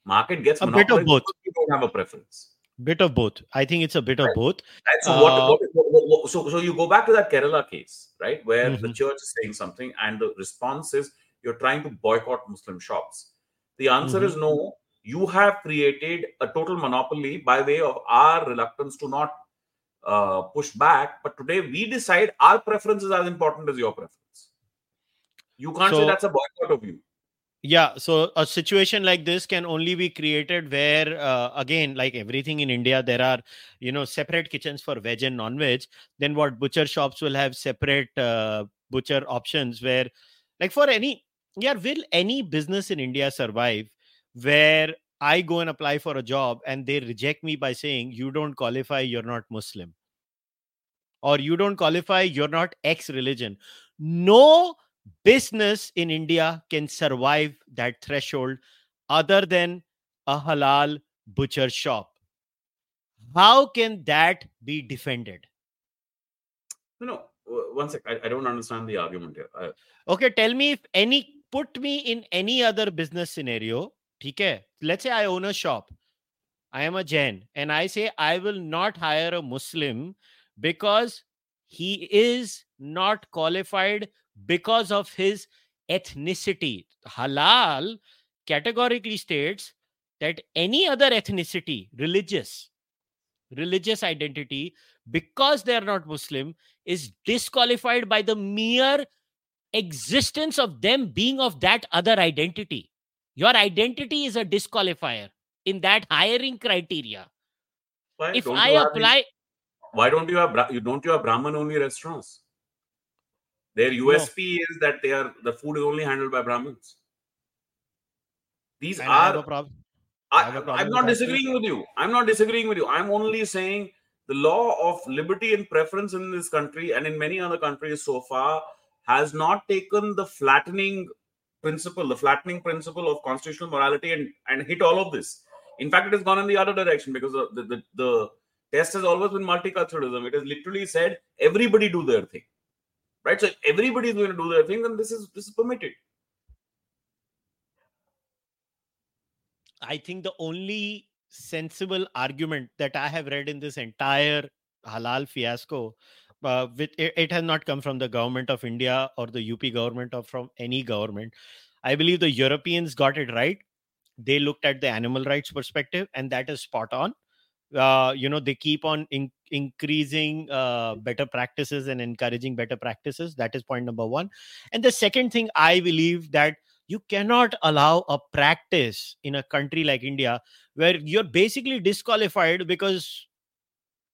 Market 0.05 0.43
gets 0.43 0.61
A 0.61 0.67
bit 0.67 0.89
of 0.91 1.05
both. 1.05 1.23
you 1.45 1.51
don't 1.55 1.71
have 1.79 1.83
a 1.83 1.91
preference. 1.91 2.55
Bit 2.83 3.01
of 3.01 3.13
both. 3.13 3.33
I 3.53 3.63
think 3.65 3.83
it's 3.83 3.95
a 3.95 4.01
bit 4.01 4.19
of 4.19 4.27
both. 4.35 4.57
Right. 4.87 5.03
So 5.03 5.11
what, 5.23 5.33
Uh, 5.33 5.47
what, 5.47 5.59
what, 5.73 6.07
what- 6.07 6.29
so 6.31 6.49
so 6.49 6.57
you 6.59 6.73
go 6.75 6.87
back 6.87 7.05
to 7.05 7.13
that 7.13 7.31
Kerala 7.31 7.61
case, 7.69 8.09
right, 8.19 8.45
where 8.45 8.69
the 8.75 8.87
Mhm. 8.87 8.95
church 8.95 9.15
is 9.25 9.33
saying 9.37 9.53
something 9.53 9.93
and 10.01 10.19
the 10.19 10.33
response 10.37 10.93
is 10.93 11.11
you're 11.43 11.59
trying 11.63 11.83
to 11.83 11.89
boycott 12.07 12.49
Muslim 12.49 12.79
shops. 12.79 13.33
The 13.77 13.89
answer 13.89 14.23
is 14.23 14.35
no. 14.35 14.73
You 15.03 15.27
have 15.27 15.61
created 15.61 16.25
a 16.41 16.47
total 16.47 16.75
monopoly 16.77 17.37
by 17.37 17.61
way 17.61 17.79
of 17.81 17.99
our 18.07 18.45
reluctance 18.49 18.97
to 18.97 19.07
not 19.07 19.31
uh, 20.05 20.43
push 20.43 20.71
back. 20.71 21.23
But 21.23 21.37
today 21.37 21.61
we 21.61 21.89
decide 21.89 22.31
our 22.39 22.59
preference 22.59 23.03
is 23.03 23.11
as 23.11 23.27
important 23.27 23.69
as 23.69 23.77
your 23.77 23.91
preference. 23.93 24.49
You 25.57 25.73
can't 25.73 25.95
say 25.95 26.05
that's 26.05 26.23
a 26.23 26.29
boycott 26.29 26.77
of 26.77 26.83
you. 26.83 26.99
Yeah, 27.63 27.93
so 27.97 28.31
a 28.35 28.43
situation 28.43 29.03
like 29.03 29.23
this 29.23 29.45
can 29.45 29.67
only 29.67 29.93
be 29.93 30.09
created 30.09 30.71
where, 30.71 31.21
uh, 31.21 31.51
again, 31.55 31.93
like 31.93 32.15
everything 32.15 32.61
in 32.61 32.71
India, 32.71 33.03
there 33.03 33.21
are, 33.21 33.37
you 33.79 33.91
know, 33.91 34.03
separate 34.03 34.49
kitchens 34.49 34.81
for 34.81 34.99
veg 34.99 35.21
and 35.21 35.37
non-veg. 35.37 35.83
Then 36.17 36.33
what 36.33 36.57
butcher 36.57 36.87
shops 36.87 37.21
will 37.21 37.35
have 37.35 37.55
separate 37.55 38.09
uh, 38.17 38.65
butcher 38.89 39.23
options 39.27 39.83
where, 39.83 40.09
like, 40.59 40.71
for 40.71 40.89
any, 40.89 41.23
yeah, 41.55 41.73
will 41.73 42.03
any 42.11 42.41
business 42.41 42.89
in 42.89 42.99
India 42.99 43.29
survive 43.29 43.85
where 44.41 44.95
I 45.21 45.41
go 45.41 45.59
and 45.59 45.69
apply 45.69 45.99
for 45.99 46.17
a 46.17 46.23
job 46.23 46.61
and 46.65 46.85
they 46.85 46.99
reject 46.99 47.43
me 47.43 47.55
by 47.55 47.73
saying 47.73 48.11
you 48.11 48.31
don't 48.31 48.55
qualify, 48.55 49.01
you're 49.01 49.21
not 49.21 49.43
Muslim, 49.51 49.93
or 51.21 51.39
you 51.39 51.55
don't 51.55 51.75
qualify, 51.75 52.21
you're 52.21 52.47
not 52.47 52.75
X 52.83 53.09
religion. 53.09 53.57
No 53.99 54.75
business 55.23 55.91
in 55.95 56.09
India 56.09 56.63
can 56.69 56.87
survive 56.87 57.53
that 57.75 58.01
threshold 58.01 58.57
other 59.09 59.45
than 59.45 59.83
a 60.25 60.39
halal 60.39 60.99
butcher 61.27 61.69
shop. 61.69 62.11
How 63.35 63.67
can 63.67 64.03
that 64.05 64.45
be 64.63 64.81
defended? 64.81 65.45
No, 66.99 67.05
no. 67.05 67.21
One 67.73 67.89
sec. 67.89 68.01
I, 68.05 68.19
I 68.23 68.27
don't 68.27 68.47
understand 68.47 68.87
the 68.87 68.97
argument 68.97 69.35
here. 69.35 69.49
I, 69.55 69.71
Okay, 70.07 70.29
tell 70.31 70.53
me 70.53 70.71
if 70.71 70.79
any 70.93 71.35
put 71.51 71.79
me 71.79 71.97
in 71.99 72.25
any 72.31 72.63
other 72.63 72.89
business 72.89 73.31
scenario. 73.31 73.93
Okay, 74.23 74.63
let's 74.81 75.03
say 75.03 75.09
I 75.09 75.25
own 75.25 75.45
a 75.45 75.53
shop. 75.53 75.91
I 76.71 76.83
am 76.83 76.95
a 76.95 77.03
Jain, 77.03 77.47
and 77.55 77.71
I 77.71 77.87
say 77.87 78.11
I 78.17 78.37
will 78.37 78.59
not 78.59 78.95
hire 78.95 79.33
a 79.33 79.41
Muslim 79.41 80.15
because 80.59 81.23
he 81.67 82.07
is 82.11 82.63
not 82.79 83.29
qualified 83.31 84.09
because 84.45 84.91
of 84.91 85.11
his 85.11 85.47
ethnicity. 85.89 86.85
Halal 87.07 87.97
categorically 88.45 89.17
states 89.17 89.73
that 90.19 90.39
any 90.55 90.87
other 90.87 91.09
ethnicity, 91.09 91.89
religious, 91.97 92.69
religious 93.57 94.03
identity, 94.03 94.75
because 95.09 95.63
they 95.63 95.75
are 95.75 95.81
not 95.81 96.07
Muslim, 96.07 96.55
is 96.85 97.11
disqualified 97.25 98.07
by 98.07 98.21
the 98.21 98.35
mere 98.35 99.03
existence 99.73 100.59
of 100.59 100.81
them 100.81 101.07
being 101.07 101.39
of 101.39 101.59
that 101.61 101.85
other 101.91 102.13
identity. 102.19 102.90
Your 103.35 103.55
identity 103.55 104.25
is 104.25 104.35
a 104.35 104.45
disqualifier 104.45 105.29
in 105.65 105.81
that 105.81 106.05
hiring 106.09 106.57
criteria. 106.57 107.27
why 108.17 108.33
If 108.33 108.45
don't 108.45 108.57
I 108.57 108.69
you 108.71 108.77
have 108.77 109.23
why 109.93 110.09
don't 110.09 110.29
you 110.29 110.37
have 110.37 110.71
you 110.71 110.79
don't 110.79 111.03
you 111.03 111.11
have 111.11 111.23
Brahman 111.23 111.55
only 111.55 111.77
restaurants? 111.77 112.41
Their 113.75 113.91
USP 113.91 114.57
is 114.69 114.79
that 114.79 115.01
they 115.01 115.11
are 115.11 115.33
the 115.43 115.53
food 115.53 115.77
is 115.77 115.83
only 115.83 116.03
handled 116.03 116.31
by 116.31 116.41
Brahmins. 116.41 116.95
These 118.79 118.99
and 118.99 119.09
I 119.09 119.29
are. 119.29 119.65
I, 120.31 120.43
have 120.43 120.55
a 120.55 120.61
problem 120.61 120.79
I'm 120.79 120.87
with 120.87 120.93
not 120.93 121.05
that 121.05 121.11
disagreeing 121.11 121.53
with 121.53 121.63
you. 121.63 121.85
I'm 121.97 122.11
not 122.11 122.25
disagreeing 122.25 122.67
with 122.67 122.77
you. 122.77 122.87
I'm 122.87 123.11
only 123.11 123.45
saying 123.45 123.91
the 124.27 124.33
law 124.33 124.75
of 124.89 124.99
liberty 125.07 125.53
and 125.53 125.69
preference 125.69 126.13
in 126.13 126.31
this 126.31 126.49
country 126.49 126.93
and 126.93 127.05
in 127.05 127.17
many 127.17 127.39
other 127.39 127.57
countries 127.57 128.03
so 128.03 128.21
far 128.21 128.63
has 129.03 129.33
not 129.33 129.67
taken 129.67 130.15
the 130.15 130.25
flattening 130.25 131.09
principle, 131.61 132.07
the 132.07 132.15
flattening 132.15 132.61
principle 132.61 133.11
of 133.11 133.23
constitutional 133.23 133.69
morality 133.69 134.13
and, 134.13 134.29
and 134.47 134.67
hit 134.67 134.81
all 134.81 134.99
of 134.99 135.11
this. 135.11 135.43
In 135.79 135.89
fact, 135.89 136.07
it 136.07 136.13
has 136.13 136.23
gone 136.23 136.39
in 136.39 136.47
the 136.47 136.57
other 136.57 136.73
direction 136.73 137.13
because 137.13 137.31
the, 137.31 137.47
the, 137.53 137.83
the, 137.95 138.29
test 138.73 138.93
has 138.93 139.03
always 139.03 139.31
been 139.31 139.43
multiculturalism. 139.43 140.25
It 140.27 140.33
has 140.33 140.43
literally 140.45 140.85
said 140.85 141.17
everybody 141.39 141.89
do 141.89 142.05
their 142.05 142.21
thing. 142.21 142.43
Right? 143.25 143.39
So 143.39 143.49
everybody 143.67 144.09
is 144.09 144.15
going 144.15 144.31
to 144.31 144.37
do 144.37 144.49
their 144.49 144.63
thing, 144.63 144.81
then 144.81 144.97
this 144.97 145.11
is 145.11 145.29
this 145.35 145.47
is 145.47 145.53
permitted. 145.53 145.91
I 149.81 149.97
think 149.97 150.23
the 150.23 150.33
only 150.39 151.07
sensible 151.29 152.05
argument 152.15 152.69
that 152.77 152.95
I 152.95 153.07
have 153.07 153.27
read 153.27 153.49
in 153.49 153.59
this 153.59 153.77
entire 153.77 154.47
halal 154.85 155.27
fiasco, 155.27 155.95
uh, 156.43 156.67
with 156.75 156.91
it, 156.97 157.13
it, 157.17 157.31
has 157.31 157.43
not 157.43 157.65
come 157.65 157.81
from 157.81 157.97
the 157.97 158.07
government 158.07 158.49
of 158.49 158.63
India 158.63 159.09
or 159.17 159.27
the 159.27 159.51
UP 159.51 159.61
government 159.73 160.13
or 160.13 160.23
from 160.23 160.49
any 160.57 160.83
government. 160.83 161.33
I 161.83 161.95
believe 161.95 162.19
the 162.19 162.31
Europeans 162.31 162.95
got 162.95 163.17
it 163.17 163.33
right. 163.33 163.57
They 164.17 164.39
looked 164.39 164.65
at 164.65 164.81
the 164.81 164.87
animal 164.87 165.23
rights 165.23 165.51
perspective, 165.51 166.07
and 166.13 166.29
that 166.31 166.49
is 166.49 166.61
spot 166.61 166.93
on. 166.93 167.13
Uh, 167.75 168.13
you 168.15 168.27
know, 168.27 168.39
they 168.39 168.53
keep 168.53 168.83
on 168.83 169.07
in, 169.11 169.31
increasing 169.49 170.49
uh, 170.51 170.95
better 170.95 171.25
practices 171.25 171.87
and 171.87 172.01
encouraging 172.01 172.55
better 172.55 172.75
practices. 172.75 173.35
That 173.35 173.55
is 173.55 173.63
point 173.63 173.85
number 173.85 174.05
one. 174.05 174.29
And 174.73 174.83
the 174.83 174.91
second 174.91 175.31
thing, 175.31 175.49
I 175.55 175.79
believe 175.79 176.31
that 176.33 176.57
you 176.87 176.99
cannot 177.07 177.55
allow 177.63 178.03
a 178.09 178.19
practice 178.33 179.15
in 179.23 179.35
a 179.35 179.43
country 179.43 179.83
like 179.85 180.03
India 180.03 180.41
where 180.75 180.97
you're 180.97 181.23
basically 181.23 181.79
disqualified 181.79 182.67
because 182.67 183.27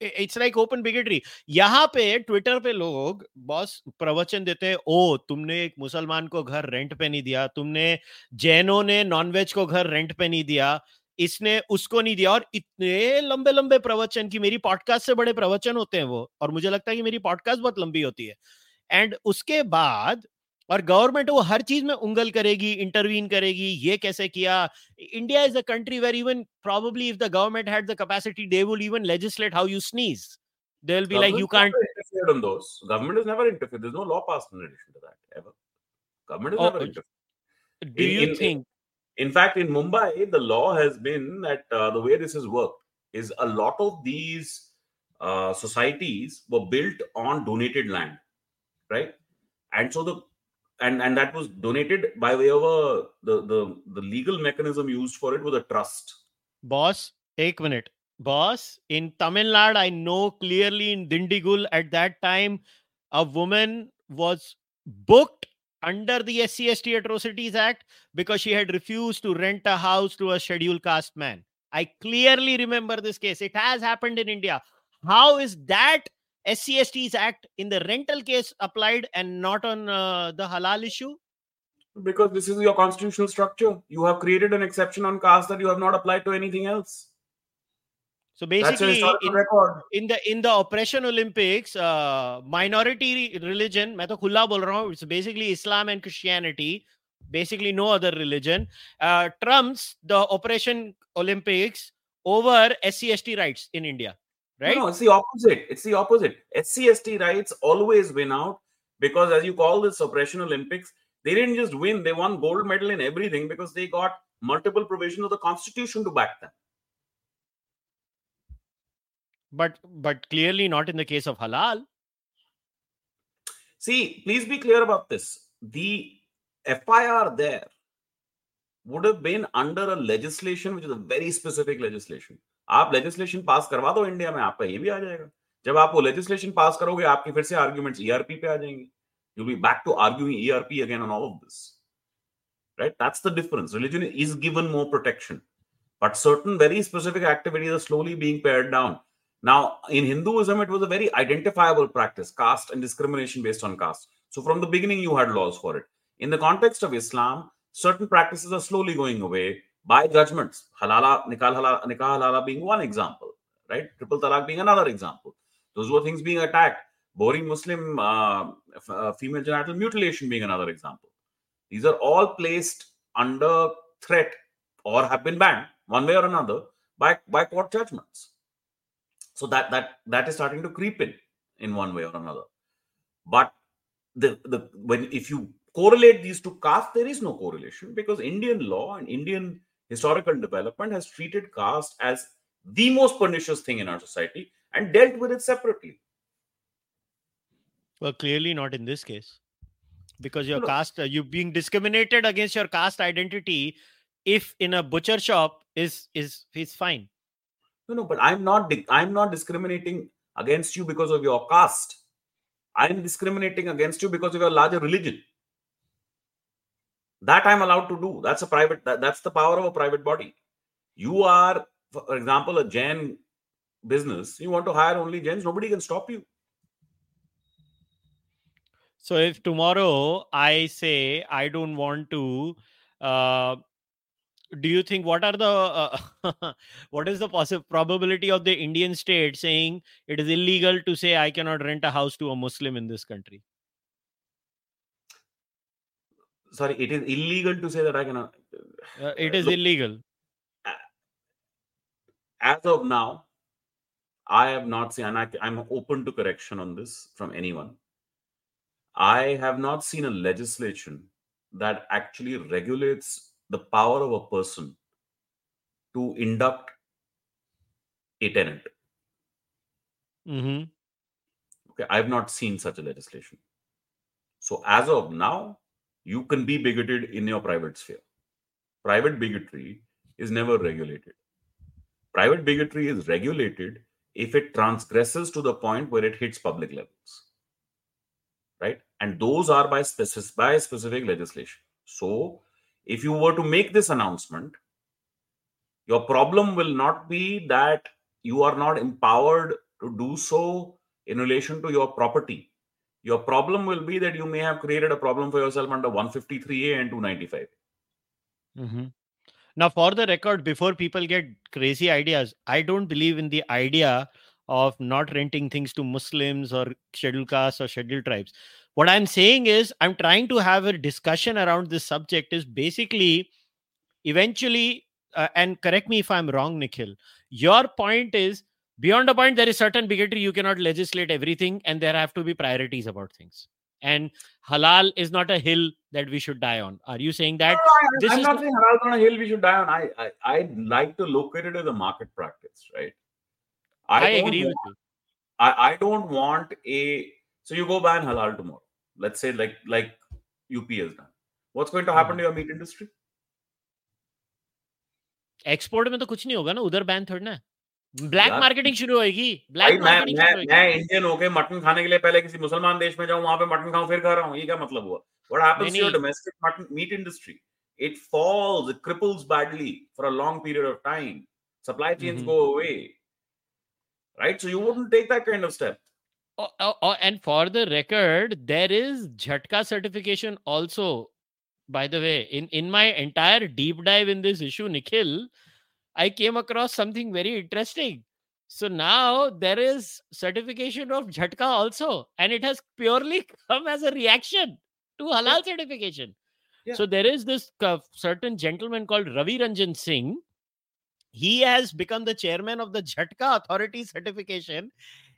it's 0.02 0.38
like 0.38 0.58
open 0.58 0.82
bigotry 0.82 1.22
यहाँ 1.50 1.86
पे 1.88 2.18
Twitter 2.20 2.60
पे 2.60 2.72
लोग 2.74 3.26
boss 3.48 3.82
प्रवचन 4.00 4.44
देते 4.44 4.66
हैं 4.66 4.78
ओ 4.88 5.18
तुमने 5.30 5.64
एक 5.64 5.74
मुसलमान 5.80 6.28
को 6.28 6.44
घर 6.44 6.70
रेंट 6.70 6.94
पे 6.94 7.10
नहीं 7.10 7.24
दिया, 7.24 7.48
तुमने 7.48 8.00
जैनों 8.36 8.82
ने 8.84 9.04
नॉनवेज 9.04 9.54
को 9.54 9.66
घर 9.66 9.88
रेंट 9.88 10.14
पे 10.14 10.28
नहीं 10.28 10.44
दिया, 10.44 10.80
इसने 11.20 11.60
उसको 11.70 12.02
नहीं 12.02 12.16
दिया। 12.16 12.32
और 12.32 12.46
इतने 12.54 13.22
लंबे 13.22 13.52
लंबे 13.52 13.80
प्रवचन 13.80 14.30
की 14.30 14.40
मेरी 14.40 14.58
पॉडकास्ट 14.60 15.06
से 15.06 15.14
बड़े 15.14 15.34
प्रवचन 15.34 15.76
होते 15.76 15.98
हैं 15.98 16.04
वो, 16.06 16.32
और 16.42 16.52
मुझे 16.52 16.70
लगता 16.70 16.92
है 16.92 16.98
कि 16.98 17.04
मेरी 17.04 17.20
पॉडकास्ट 17.20 17.62
बहुत 17.62 17.80
लंबी 17.80 18.02
होती 18.02 18.26
है। 18.26 18.36
एंड 18.90 19.16
उसके 19.26 19.62
बाद 19.66 20.22
और 20.71 20.83
गवर्नमेंट 20.89 21.31
वो 21.31 21.41
हर 21.47 21.63
चीज 21.71 21.85
में 21.85 21.95
उंगल 21.95 22.31
करेगी 22.31 22.73
इंटरवीन 22.83 23.29
करेगी 23.29 23.69
ये 23.87 23.97
कैसे 24.05 24.29
किया 24.29 24.69
India 24.99 25.43
is 25.45 25.57
a 25.57 25.61
country 25.69 25.99
where 26.01 26.15
even 26.17 26.43
probably 26.63 27.09
if 27.09 27.17
the 27.17 27.31
government 27.33 27.69
had 27.69 27.91
the 27.91 27.97
capacity 27.99 28.47
they 28.55 28.63
will 28.71 28.83
even 28.85 29.05
legislate 29.15 29.55
how 29.55 29.67
you 29.75 29.81
sneeze 29.89 30.29
they 30.85 30.95
will 30.99 31.07
be 31.11 31.19
like 31.23 31.37
you 31.41 31.47
can't 31.51 31.75
interfered 31.81 32.31
on 32.31 32.41
those 32.45 32.69
government 32.93 33.19
has 33.19 33.27
never 33.27 33.45
interfered 33.49 33.83
there's 33.83 33.95
no 33.95 34.07
law 34.13 34.25
passed 34.29 34.49
in 34.55 34.63
addition 34.65 34.95
to 34.95 35.03
that 35.03 35.39
ever 35.41 35.53
government 36.31 36.57
has 36.59 36.65
oh, 36.65 36.71
never 36.71 36.87
interfered 36.87 37.95
do 37.99 38.05
in, 38.05 38.11
you 38.11 38.25
in, 38.29 38.35
think 38.41 38.67
in, 39.19 39.27
in, 39.27 39.33
fact 39.37 39.61
in 39.65 39.69
mumbai 39.69 40.09
the 40.33 40.41
law 40.55 40.75
has 40.75 40.99
been 40.99 41.29
that 41.43 41.65
uh, 41.71 41.91
the 41.91 42.03
way 42.09 42.17
this 42.17 42.35
has 42.41 42.49
worked 42.57 42.83
is 43.13 43.33
a 43.39 43.47
lot 43.47 43.77
of 43.79 44.03
these 44.09 44.53
uh, 45.21 45.53
societies 45.53 46.43
were 46.49 46.65
built 46.75 47.07
on 47.15 47.45
donated 47.45 47.89
land 47.89 48.19
right 48.91 49.15
and 49.73 49.93
so 49.93 50.03
the 50.03 50.17
and 50.82 51.02
and 51.02 51.18
that 51.18 51.34
was 51.34 51.48
donated 51.66 52.08
by 52.18 52.36
way 52.36 52.50
of 52.50 52.64
a 52.64 53.04
the 53.24 53.42
the, 53.52 53.60
the 53.98 54.02
legal 54.02 54.38
mechanism 54.40 54.90
used 54.90 55.16
for 55.16 55.34
it 55.36 55.44
was 55.44 55.54
a 55.54 55.64
trust 55.64 56.14
boss 56.64 57.12
take 57.38 57.60
minute 57.60 57.90
boss 58.20 58.80
in 58.98 59.12
tamil 59.22 59.50
nadu 59.58 59.80
i 59.86 59.90
know 59.90 60.24
clearly 60.44 60.92
in 60.96 61.08
dindigul 61.14 61.66
at 61.80 61.90
that 61.98 62.22
time 62.30 62.60
a 63.12 63.24
woman 63.24 63.92
was 64.10 64.56
booked 64.86 65.46
under 65.84 66.24
the 66.24 66.40
SCST 66.40 66.98
Atrocities 66.98 67.56
Act 67.56 67.84
because 68.16 68.42
she 68.42 68.52
had 68.52 68.74
refused 68.74 69.22
to 69.24 69.34
rent 69.34 69.62
a 69.66 69.78
house 69.78 70.16
to 70.16 70.32
a 70.32 70.40
scheduled 70.40 70.84
caste 70.84 71.16
man. 71.16 71.44
I 71.72 71.86
clearly 72.02 72.58
remember 72.58 72.98
this 72.98 73.18
case. 73.18 73.42
It 73.42 73.56
has 73.56 73.82
happened 73.82 74.18
in 74.20 74.30
India. 74.30 74.62
How 75.06 75.38
is 75.38 75.58
that 75.66 76.06
SCSTs 76.47 77.15
Act 77.15 77.47
in 77.59 77.69
the 77.69 77.81
rental 77.89 78.23
case 78.23 78.53
applied 78.61 79.07
and 79.15 79.41
not 79.41 79.65
on 79.65 79.89
uh, 79.89 80.33
the 80.33 80.47
halal 80.47 80.85
issue? 80.85 81.15
Because 82.03 82.31
this 82.33 82.49
is 82.49 82.61
your 82.61 82.75
constitutional 82.75 83.29
structure. 83.29 83.79
You 83.89 84.05
have 84.05 84.19
created 84.19 84.53
an 84.53 84.63
exception 84.63 85.05
on 85.05 85.21
caste 85.21 85.49
that 85.51 85.61
you 85.61 85.69
have 85.69 85.79
not 85.79 85.95
applied 85.95 86.25
to 86.25 86.33
anything 86.33 86.67
else. 86.67 87.09
So 88.35 88.47
basically, 88.47 89.01
in, 89.01 89.37
in, 89.93 90.07
the 90.09 90.31
in 90.31 90.43
the 90.43 90.53
oppression 90.53 91.05
Olympics, 91.05 91.77
uh, 91.77 92.41
minority 92.45 93.39
religion, 93.43 93.95
मैं 93.95 94.09
तो 94.09 94.17
खुला 94.17 94.47
बोल 94.49 94.65
रहा 94.65 94.79
हूँ, 94.79 94.93
it's 94.93 95.05
basically 95.05 95.53
Islam 95.53 95.91
and 95.91 96.03
Christianity, 96.03 96.87
basically 97.31 97.73
no 97.73 97.89
other 97.89 98.11
religion, 98.13 98.67
uh, 99.01 99.29
trumps 99.45 99.97
the 100.03 100.19
oppression 100.19 100.95
Olympics 101.15 101.93
over 102.25 102.75
SCST 102.83 103.37
rights 103.37 103.69
in 103.75 103.85
India 103.85 104.17
right? 104.60 104.76
No, 104.76 104.88
it's 104.88 105.00
the 105.00 105.10
opposite. 105.10 105.66
It's 105.70 105.84
the 105.84 105.94
opposite. 105.94 106.38
SCST 106.56 107.20
rights 107.20 107.52
always 107.62 108.12
win 108.12 108.32
out 108.32 108.60
because, 109.00 109.32
as 109.32 109.44
you 109.44 109.54
call 109.54 109.82
this 109.82 109.98
suppression 109.98 110.42
Olympics, 110.42 110.94
they 111.24 111.34
didn't 111.34 111.56
just 111.56 111.76
win; 111.76 112.04
they 112.04 112.14
won 112.14 112.40
gold 112.40 112.66
medal 112.66 112.90
in 112.90 113.02
everything 113.02 113.48
because 113.48 113.74
they 113.74 113.88
got 113.88 114.16
multiple 114.42 114.86
provisions 114.86 115.24
of 115.24 115.30
the 115.30 115.38
constitution 115.38 116.04
to 116.04 116.12
back 116.12 116.40
them. 116.42 116.52
But 119.52 119.80
but 119.84 120.30
clearly 120.30 120.68
not 120.68 120.90
in 120.90 120.98
the 120.98 121.06
case 121.06 121.28
of 121.28 121.38
halal. 121.40 121.86
See, 123.80 124.22
please 124.24 124.46
be 124.46 124.58
clear 124.58 124.84
about 124.84 125.10
this. 125.10 125.40
The 125.62 126.12
FIR 126.66 127.36
there 127.38 127.68
would 128.86 129.06
have 129.06 129.22
been 129.22 129.46
under 129.54 129.92
a 129.92 129.96
legislation 129.96 130.76
which 130.76 130.86
is 130.86 130.92
a 130.92 130.96
very 130.96 131.32
specific 131.32 131.80
legislation. 131.80 132.38
आप 132.70 132.94
legislation 132.94 133.42
pass 133.44 133.68
करवा 133.72 133.92
दो 133.94 134.06
India 134.06 134.32
में, 134.32 134.42
आपका 134.42 134.66
ये 134.66 134.78
भी 134.78 134.90
आ 134.90 135.00
जाएगा। 135.00 135.30
जब 135.66 135.78
आप 135.78 135.92
वो 135.94 136.02
लेजिस्लेशन 136.02 136.52
पास 136.52 136.78
करोगे, 136.80 137.04
आपके 137.06 137.32
फिर 137.32 137.44
से 137.44 137.56
आर्ग्यूमेंट्स 137.56 138.02
ईआरपी 138.02 138.36
पे 138.36 138.48
आ 138.48 138.56
जाएँगे। 138.56 138.88
You 139.38 139.46
be 139.46 139.56
back 139.58 139.82
to 139.86 139.92
arguing 140.06 140.40
ERP 140.40 140.82
again 140.82 141.02
on 141.02 141.10
all 141.12 141.24
of 141.24 141.34
this 141.36 141.58
right 142.80 142.94
that's 142.94 143.26
the 143.28 143.34
difference 143.36 143.74
religion 143.76 144.04
is 144.04 144.38
given 144.40 144.68
more 144.72 144.86
protection 144.90 145.42
but 146.02 146.16
certain 146.16 146.58
very 146.58 146.84
specific 146.84 147.24
activities 147.24 147.72
are 147.74 147.78
slowly 147.80 148.16
being 148.16 148.40
pared 148.44 148.68
down 148.72 148.96
now 149.44 149.92
in 149.92 150.06
Hinduism 150.06 150.62
it 150.62 150.70
was 150.70 150.82
a 150.82 150.88
very 150.90 151.08
identifiable 151.18 151.86
practice 151.98 152.32
caste 152.42 152.72
and 152.72 152.82
discrimination 152.82 153.42
based 153.42 153.66
on 153.66 153.76
caste 153.76 154.10
so 154.36 154.42
from 154.42 154.62
the 154.62 154.70
beginning 154.70 155.04
you 155.04 155.16
had 155.18 155.32
laws 155.32 155.62
for 155.62 155.78
it 155.78 155.86
in 156.22 156.32
the 156.32 156.40
context 156.40 156.84
of 156.84 156.94
Islam 156.96 157.44
certain 157.76 158.06
practices 158.06 158.54
are 158.54 158.60
slowly 158.60 158.94
going 158.94 159.24
away 159.24 159.50
by 159.88 160.06
judgments. 160.06 160.66
Halala, 160.82 161.26
nikah 161.28 161.56
halala, 161.56 161.86
nikah 161.86 162.20
halala 162.20 162.46
being 162.46 162.62
one 162.62 162.82
example, 162.82 163.32
right? 163.70 163.90
Triple 163.98 164.20
talaq 164.20 164.46
being 164.46 164.60
another 164.60 164.88
example. 164.88 165.36
Those 165.76 165.90
were 165.90 166.04
things 166.04 166.22
being 166.22 166.40
attacked. 166.40 166.82
Bohra 167.18 167.44
Muslim 167.44 167.98
uh, 167.98 168.52
uh, 168.90 169.14
female 169.14 169.42
genital 169.42 169.74
mutilation 169.74 170.30
being 170.30 170.44
another 170.44 170.70
example. 170.70 171.10
These 171.72 171.86
are 171.86 171.96
all 171.96 172.28
placed 172.36 172.86
under 173.16 173.70
threat 174.02 174.34
or 174.84 175.08
have 175.08 175.24
been 175.24 175.38
banned 175.38 175.66
one 175.88 176.06
way 176.06 176.16
or 176.16 176.26
another 176.26 176.62
by, 176.98 177.18
by 177.28 177.46
court 177.46 177.72
judgments. 177.72 178.32
So 179.34 179.48
that 179.48 179.70
that 179.72 180.00
that 180.08 180.28
is 180.28 180.36
starting 180.36 180.64
to 180.64 180.70
creep 180.70 181.00
in 181.02 181.14
in 181.60 181.76
one 181.76 181.94
way 181.94 182.04
or 182.04 182.16
another. 182.16 182.42
But 183.26 183.54
the 184.16 184.40
the 184.46 184.70
when 184.74 185.10
if 185.12 185.30
you 185.30 185.50
correlate 185.76 186.24
these 186.24 186.42
two 186.42 186.58
caste, 186.62 186.94
there 186.96 187.06
is 187.08 187.22
no 187.22 187.36
correlation 187.36 187.94
because 187.94 188.20
Indian 188.20 188.68
law 188.68 188.96
and 188.96 189.08
Indian 189.08 189.60
historical 189.90 190.40
development 190.40 190.94
has 190.94 191.06
treated 191.06 191.54
caste 191.56 191.96
as 192.00 192.28
the 192.66 192.90
most 192.90 193.18
pernicious 193.18 193.62
thing 193.62 193.80
in 193.80 193.88
our 193.88 194.00
society 194.00 194.52
and 194.74 194.94
dealt 194.94 195.18
with 195.18 195.32
it 195.32 195.42
separately. 195.42 196.00
Well, 198.00 198.14
clearly 198.14 198.54
not 198.54 198.74
in 198.74 198.86
this 198.86 199.04
case, 199.04 199.40
because 200.22 200.48
your 200.48 200.60
no, 200.60 200.68
caste, 200.68 201.00
uh, 201.00 201.04
you 201.04 201.24
being 201.24 201.52
discriminated 201.52 202.26
against 202.26 202.56
your 202.56 202.68
caste 202.68 203.02
identity, 203.02 203.76
if 204.26 204.54
in 204.60 204.76
a 204.76 204.84
butcher 204.84 205.20
shop 205.20 205.62
is 205.76 206.08
is 206.14 206.46
is 206.54 206.76
fine. 206.76 207.08
No, 207.90 207.96
no, 207.96 208.04
but 208.04 208.20
I'm 208.22 208.44
not. 208.44 208.72
I'm 208.90 209.14
not 209.14 209.32
discriminating 209.32 210.10
against 210.36 210.76
you 210.76 210.86
because 210.86 211.10
of 211.10 211.24
your 211.24 211.48
caste. 211.48 211.98
I'm 212.76 213.02
discriminating 213.02 213.70
against 213.70 214.04
you 214.04 214.10
because 214.10 214.36
of 214.36 214.42
your 214.42 214.52
larger 214.52 214.80
religion 214.80 215.24
that 217.22 217.46
i'm 217.46 217.62
allowed 217.62 217.88
to 217.88 218.00
do. 218.00 218.22
That's 218.24 218.42
a 218.42 218.48
private 218.48 218.84
that, 218.86 219.02
that's 219.02 219.22
the 219.22 219.32
power 219.32 219.60
of 219.60 219.66
a 219.66 219.72
private 219.72 220.04
body. 220.04 220.36
You 220.96 221.24
are 221.24 221.66
for 221.92 222.16
example 222.16 222.58
a 222.60 222.68
jain 222.68 223.18
business. 223.86 224.40
You 224.40 224.50
want 224.50 224.66
to 224.66 224.74
hire 224.74 224.98
only 224.98 225.22
jains 225.22 225.44
nobody 225.44 225.70
can 225.70 225.82
stop 225.82 226.10
you. 226.10 226.24
So 229.00 229.16
if 229.16 229.42
tomorrow 229.42 230.26
i 230.34 230.66
say 230.68 231.24
i 231.30 231.48
don't 231.48 231.76
want 231.76 232.10
to 232.12 232.56
uh, 233.00 233.56
do 234.62 234.70
you 234.70 234.82
think 234.82 235.06
what 235.06 235.24
are 235.24 235.34
the 235.34 236.00
uh, 236.24 236.54
what 236.90 237.08
is 237.10 237.20
the 237.20 237.28
possible 237.28 237.66
probability 237.70 238.32
of 238.32 238.44
the 238.44 238.54
indian 238.54 238.96
state 238.96 239.36
saying 239.36 239.82
it 240.08 240.20
is 240.20 240.30
illegal 240.30 240.82
to 240.84 240.96
say 240.96 241.18
i 241.18 241.30
cannot 241.30 241.64
rent 241.64 241.84
a 241.84 241.92
house 241.92 242.16
to 242.18 242.32
a 242.32 242.36
muslim 242.36 242.78
in 242.78 242.88
this 242.88 243.04
country 243.04 243.42
sorry 246.60 246.76
it 246.86 246.92
is 246.98 247.04
illegal 247.16 247.56
to 247.64 247.70
say 247.76 247.84
that 247.88 247.96
i 248.02 248.04
cannot 248.10 248.36
uh, 249.02 249.14
it 249.26 249.36
is 249.40 249.46
Look, 249.46 249.54
illegal. 249.54 249.98
as 252.52 252.66
of 252.74 252.86
now 252.86 253.26
i 254.28 254.50
have 254.50 254.68
not 254.68 254.94
seen 254.94 255.06
and 255.10 255.20
I, 255.20 255.28
i'm 255.42 255.60
open 255.80 256.06
to 256.06 256.12
correction 256.12 256.60
on 256.60 256.76
this 256.76 257.10
from 257.16 257.34
anyone. 257.34 257.76
I 259.00 259.36
have 259.42 259.60
not 259.64 259.84
seen 259.88 260.06
a 260.06 260.10
legislation 260.10 261.04
that 261.54 261.84
actually 261.98 262.38
regulates 262.38 263.34
the 263.56 263.60
power 263.76 264.02
of 264.06 264.12
a 264.12 264.22
person 264.32 264.76
to 265.94 266.16
induct 266.16 266.72
a 268.22 268.34
tenant. 268.34 268.64
Mm-hmm. 270.28 270.64
okay 271.72 271.86
i've 271.98 272.10
not 272.16 272.32
seen 272.32 272.58
such 272.66 272.80
a 272.80 272.82
legislation. 272.90 273.38
So 274.40 274.62
as 274.66 274.90
of 274.90 275.14
now 275.14 275.60
you 276.14 276.24
can 276.24 276.46
be 276.50 276.58
bigoted 276.58 277.10
in 277.22 277.28
your 277.28 277.42
private 277.42 277.78
sphere. 277.78 278.04
Private 278.84 279.20
bigotry 279.20 279.82
is 280.18 280.32
never 280.32 280.58
regulated. 280.58 281.14
Private 282.14 282.46
bigotry 282.46 282.88
is 282.88 283.08
regulated 283.08 283.80
if 284.16 284.36
it 284.36 284.54
transgresses 284.54 285.32
to 285.32 285.42
the 285.42 285.54
point 285.54 285.92
where 285.92 286.06
it 286.06 286.16
hits 286.16 286.40
public 286.40 286.72
levels 286.72 287.24
right? 288.62 288.80
And 289.00 289.20
those 289.20 289.50
are 289.50 289.68
by 289.68 289.82
specific 289.84 290.36
by 290.36 290.58
specific 290.58 291.06
legislation. 291.06 291.60
So 291.86 292.42
if 292.86 293.04
you 293.04 293.14
were 293.14 293.36
to 293.36 293.44
make 293.44 293.74
this 293.74 293.90
announcement 293.90 294.54
your 295.88 296.02
problem 296.02 296.56
will 296.56 296.74
not 296.74 297.10
be 297.10 297.48
that 297.48 297.88
you 298.22 298.44
are 298.44 298.58
not 298.58 298.78
empowered 298.78 299.56
to 299.82 299.96
do 299.98 300.18
so 300.18 300.78
in 301.06 301.18
relation 301.18 301.62
to 301.62 301.72
your 301.72 301.88
property 301.94 302.52
your 303.08 303.20
problem 303.20 303.66
will 303.66 303.82
be 303.92 304.00
that 304.00 304.16
you 304.22 304.26
may 304.26 304.40
have 304.40 304.60
created 304.60 304.92
a 304.92 304.98
problem 305.06 305.32
for 305.32 305.40
yourself 305.46 305.72
under 305.80 305.90
153a 305.90 306.80
and 306.82 306.90
295 306.92 307.48
hmm 308.58 308.86
Now, 309.56 309.70
for 309.70 309.92
the 309.92 310.06
record, 310.08 310.44
before 310.44 310.74
people 310.76 311.06
get 311.08 311.26
crazy 311.52 311.90
ideas, 311.92 312.34
I 312.48 312.62
don't 312.62 312.88
believe 312.88 313.18
in 313.18 313.30
the 313.30 313.44
idea 313.50 314.10
of 314.50 314.80
not 314.80 315.14
renting 315.16 315.50
things 315.50 315.74
to 315.74 315.84
Muslims 315.84 316.54
or 316.54 316.68
scheduled 316.94 317.30
castes 317.30 317.62
or 317.62 317.68
scheduled 317.68 318.06
tribes. 318.06 318.34
What 318.76 318.90
I'm 318.90 319.06
saying 319.08 319.48
is, 319.48 319.74
I'm 319.82 319.96
trying 319.96 320.28
to 320.30 320.38
have 320.38 320.66
a 320.66 320.78
discussion 320.78 321.38
around 321.38 321.70
this 321.70 321.84
subject. 321.84 322.34
Is 322.34 322.46
basically, 322.46 323.30
eventually, 324.06 324.86
uh, 325.16 325.30
and 325.36 325.62
correct 325.62 325.90
me 325.90 326.00
if 326.00 326.12
I'm 326.12 326.30
wrong, 326.30 326.60
Nikhil. 326.60 326.96
Your 327.30 327.68
point 327.84 328.16
is 328.16 328.44
beyond 328.81 329.09
a 329.11 329.15
point 329.15 329.37
there 329.37 329.49
is 329.49 329.57
certain 329.59 329.87
bigotry 329.87 330.21
you 330.21 330.33
cannot 330.33 330.59
legislate 330.59 331.11
everything, 331.11 331.61
and 331.65 331.81
there 331.81 331.95
have 331.95 332.15
to 332.15 332.25
be 332.25 332.35
priorities 332.35 332.87
about 332.87 333.13
things. 333.13 333.49
And 333.83 334.11
halal 334.49 334.93
is 334.97 335.11
not 335.11 335.31
a 335.31 335.39
hill 335.39 335.71
that 335.93 336.09
we 336.09 336.19
should 336.25 336.41
die 336.41 336.61
on. 336.61 336.79
Are 336.87 336.99
you 336.99 337.13
saying 337.13 337.39
that? 337.39 337.59
this 338.01 338.13
I'm 338.13 338.21
is 338.21 338.27
not 338.27 338.37
the- 338.37 338.43
saying 338.43 338.53
halal 338.59 338.87
on 338.87 338.93
a 338.93 338.99
hill 338.99 339.19
we 339.19 339.29
should 339.29 339.41
die 339.43 339.55
on. 339.63 339.69
I, 339.69 339.91
I 339.99 340.11
I'd 340.35 340.57
like 340.75 340.97
to 340.99 341.05
locate 341.15 341.47
it 341.47 341.57
as 341.57 341.67
a 341.67 341.73
market 341.73 342.15
practice, 342.15 342.69
right? 342.77 342.93
I, 343.89 344.01
don't 344.01 344.29
agree 344.29 344.45
want, 344.45 344.57
with 344.65 344.67
you. 344.67 344.75
I, 345.41 345.51
I 345.73 345.77
don't 345.77 346.09
want 346.09 346.55
a 346.65 347.13
so 347.43 347.55
you 347.57 347.67
go 347.67 347.81
ban 347.81 348.07
halal 348.11 348.37
tomorrow. 348.37 348.63
Let's 348.97 349.21
say 349.21 349.33
like 349.33 349.57
like 349.67 349.91
UP 350.61 350.71
has 350.71 350.95
done. 351.01 351.11
What's 351.53 351.71
going 351.73 351.87
to 351.87 351.93
happen 351.93 352.13
Hmm. 352.13 352.19
to 352.19 352.23
your 352.29 352.33
meat 352.41 352.51
industry? 352.59 352.89
Export 355.47 355.89
में 355.89 355.99
तो 355.99 356.07
कुछ 356.07 356.27
नहीं 356.27 356.37
होगा 356.37 356.53
ना 356.53 356.61
उधर 356.61 356.83
ban 356.91 357.05
थोड़ी 357.11 357.25
ना 357.25 357.39
black 357.96 358.32
marketing 358.32 358.76
शुरू 358.76 358.98
होगी 359.00 359.30
ब्लैक 359.52 359.82
मैं 359.82 360.00
मैं 360.18 360.34
मैं 360.46 360.74
इंडियन 360.74 361.04
होके 361.04 361.30
मटन 361.30 361.62
खाने 361.62 361.82
के 361.84 361.90
लिए 361.90 362.00
पहले 362.00 362.22
किसी 362.22 362.38
मुसलमान 362.38 362.80
देश 362.80 363.00
में 363.00 363.06
जाऊँ 363.08 363.24
वहाँ 363.24 363.38
पे 363.38 363.46
मटन 363.46 363.72
खाऊं 363.72 363.88
फिर 363.88 364.00
खा 364.00 364.14
रहा 364.14 364.26
हूँ 364.26 364.38
ये 364.38 364.46
क्या 364.46 364.58
मतलब 364.58 364.88
हुआ? 364.88 365.00
What 365.32 365.62
happens 365.62 365.80
to 365.80 365.90
domestic 365.90 366.34
mutton 366.46 366.68
meat 366.76 366.94
industry 366.94 367.40
it 367.80 367.98
falls 368.12 368.76
cripples 368.84 369.24
badly 369.32 369.72
for 369.98 370.06
a 370.06 370.10
long 370.10 370.42
period 370.44 370.66
of 370.66 370.78
time 370.86 371.24
supply 371.66 371.96
chains 371.96 372.24
go 372.24 372.40
away 372.54 372.72
right 374.18 374.42
so 374.42 374.50
you 374.50 374.62
wouldn't 374.62 374.92
take 374.92 375.12
that 375.12 375.26
kind 375.26 375.46
of 375.46 375.54
step 375.54 375.78
and 377.04 377.20
for 377.28 377.44
the 377.54 377.62
record 377.70 378.34
there 378.50 378.72
is 378.72 379.06
jhatka 379.22 379.62
certification 379.68 380.36
also 380.46 380.90
by 381.70 381.86
the 381.88 382.02
way. 382.04 382.18
In 382.40 382.50
in 382.60 382.70
my 382.76 382.84
entire 383.04 383.48
deep 383.60 383.80
dive 383.88 384.12
in 384.14 384.22
this 384.26 384.44
issue 384.48 384.68
nikhil 384.76 385.14
i 385.98 386.10
came 386.10 386.38
across 386.38 386.74
something 386.74 387.12
very 387.14 387.40
interesting. 387.40 388.04
So 388.50 388.68
now 388.70 389.30
there 389.30 389.60
is 389.60 390.02
certification 390.14 390.92
of 390.98 391.08
jhatka 391.16 391.42
also 391.46 392.08
and 392.18 392.32
it 392.32 392.46
has 392.46 392.62
purely 392.78 393.28
come 393.50 393.68
as 393.68 393.84
a 393.84 393.92
reaction 393.92 394.58
to 395.00 395.06
halal 395.06 395.44
certification. 395.44 396.16
Yeah. 396.66 396.76
so 396.76 396.86
there 396.86 397.06
is 397.08 397.26
this 397.26 397.52
uh, 397.62 397.78
certain 397.92 398.38
gentleman 398.38 398.86
called 398.88 399.10
ravi 399.16 399.38
ranjan 399.40 399.76
singh. 399.76 400.18
He 401.12 401.42
has 401.42 401.74
become 401.74 402.06
the 402.06 402.14
chairman 402.14 402.60
of 402.62 402.72
the 402.74 402.84
jhatka 402.84 403.38
authority 403.38 403.84
certification. 403.86 404.72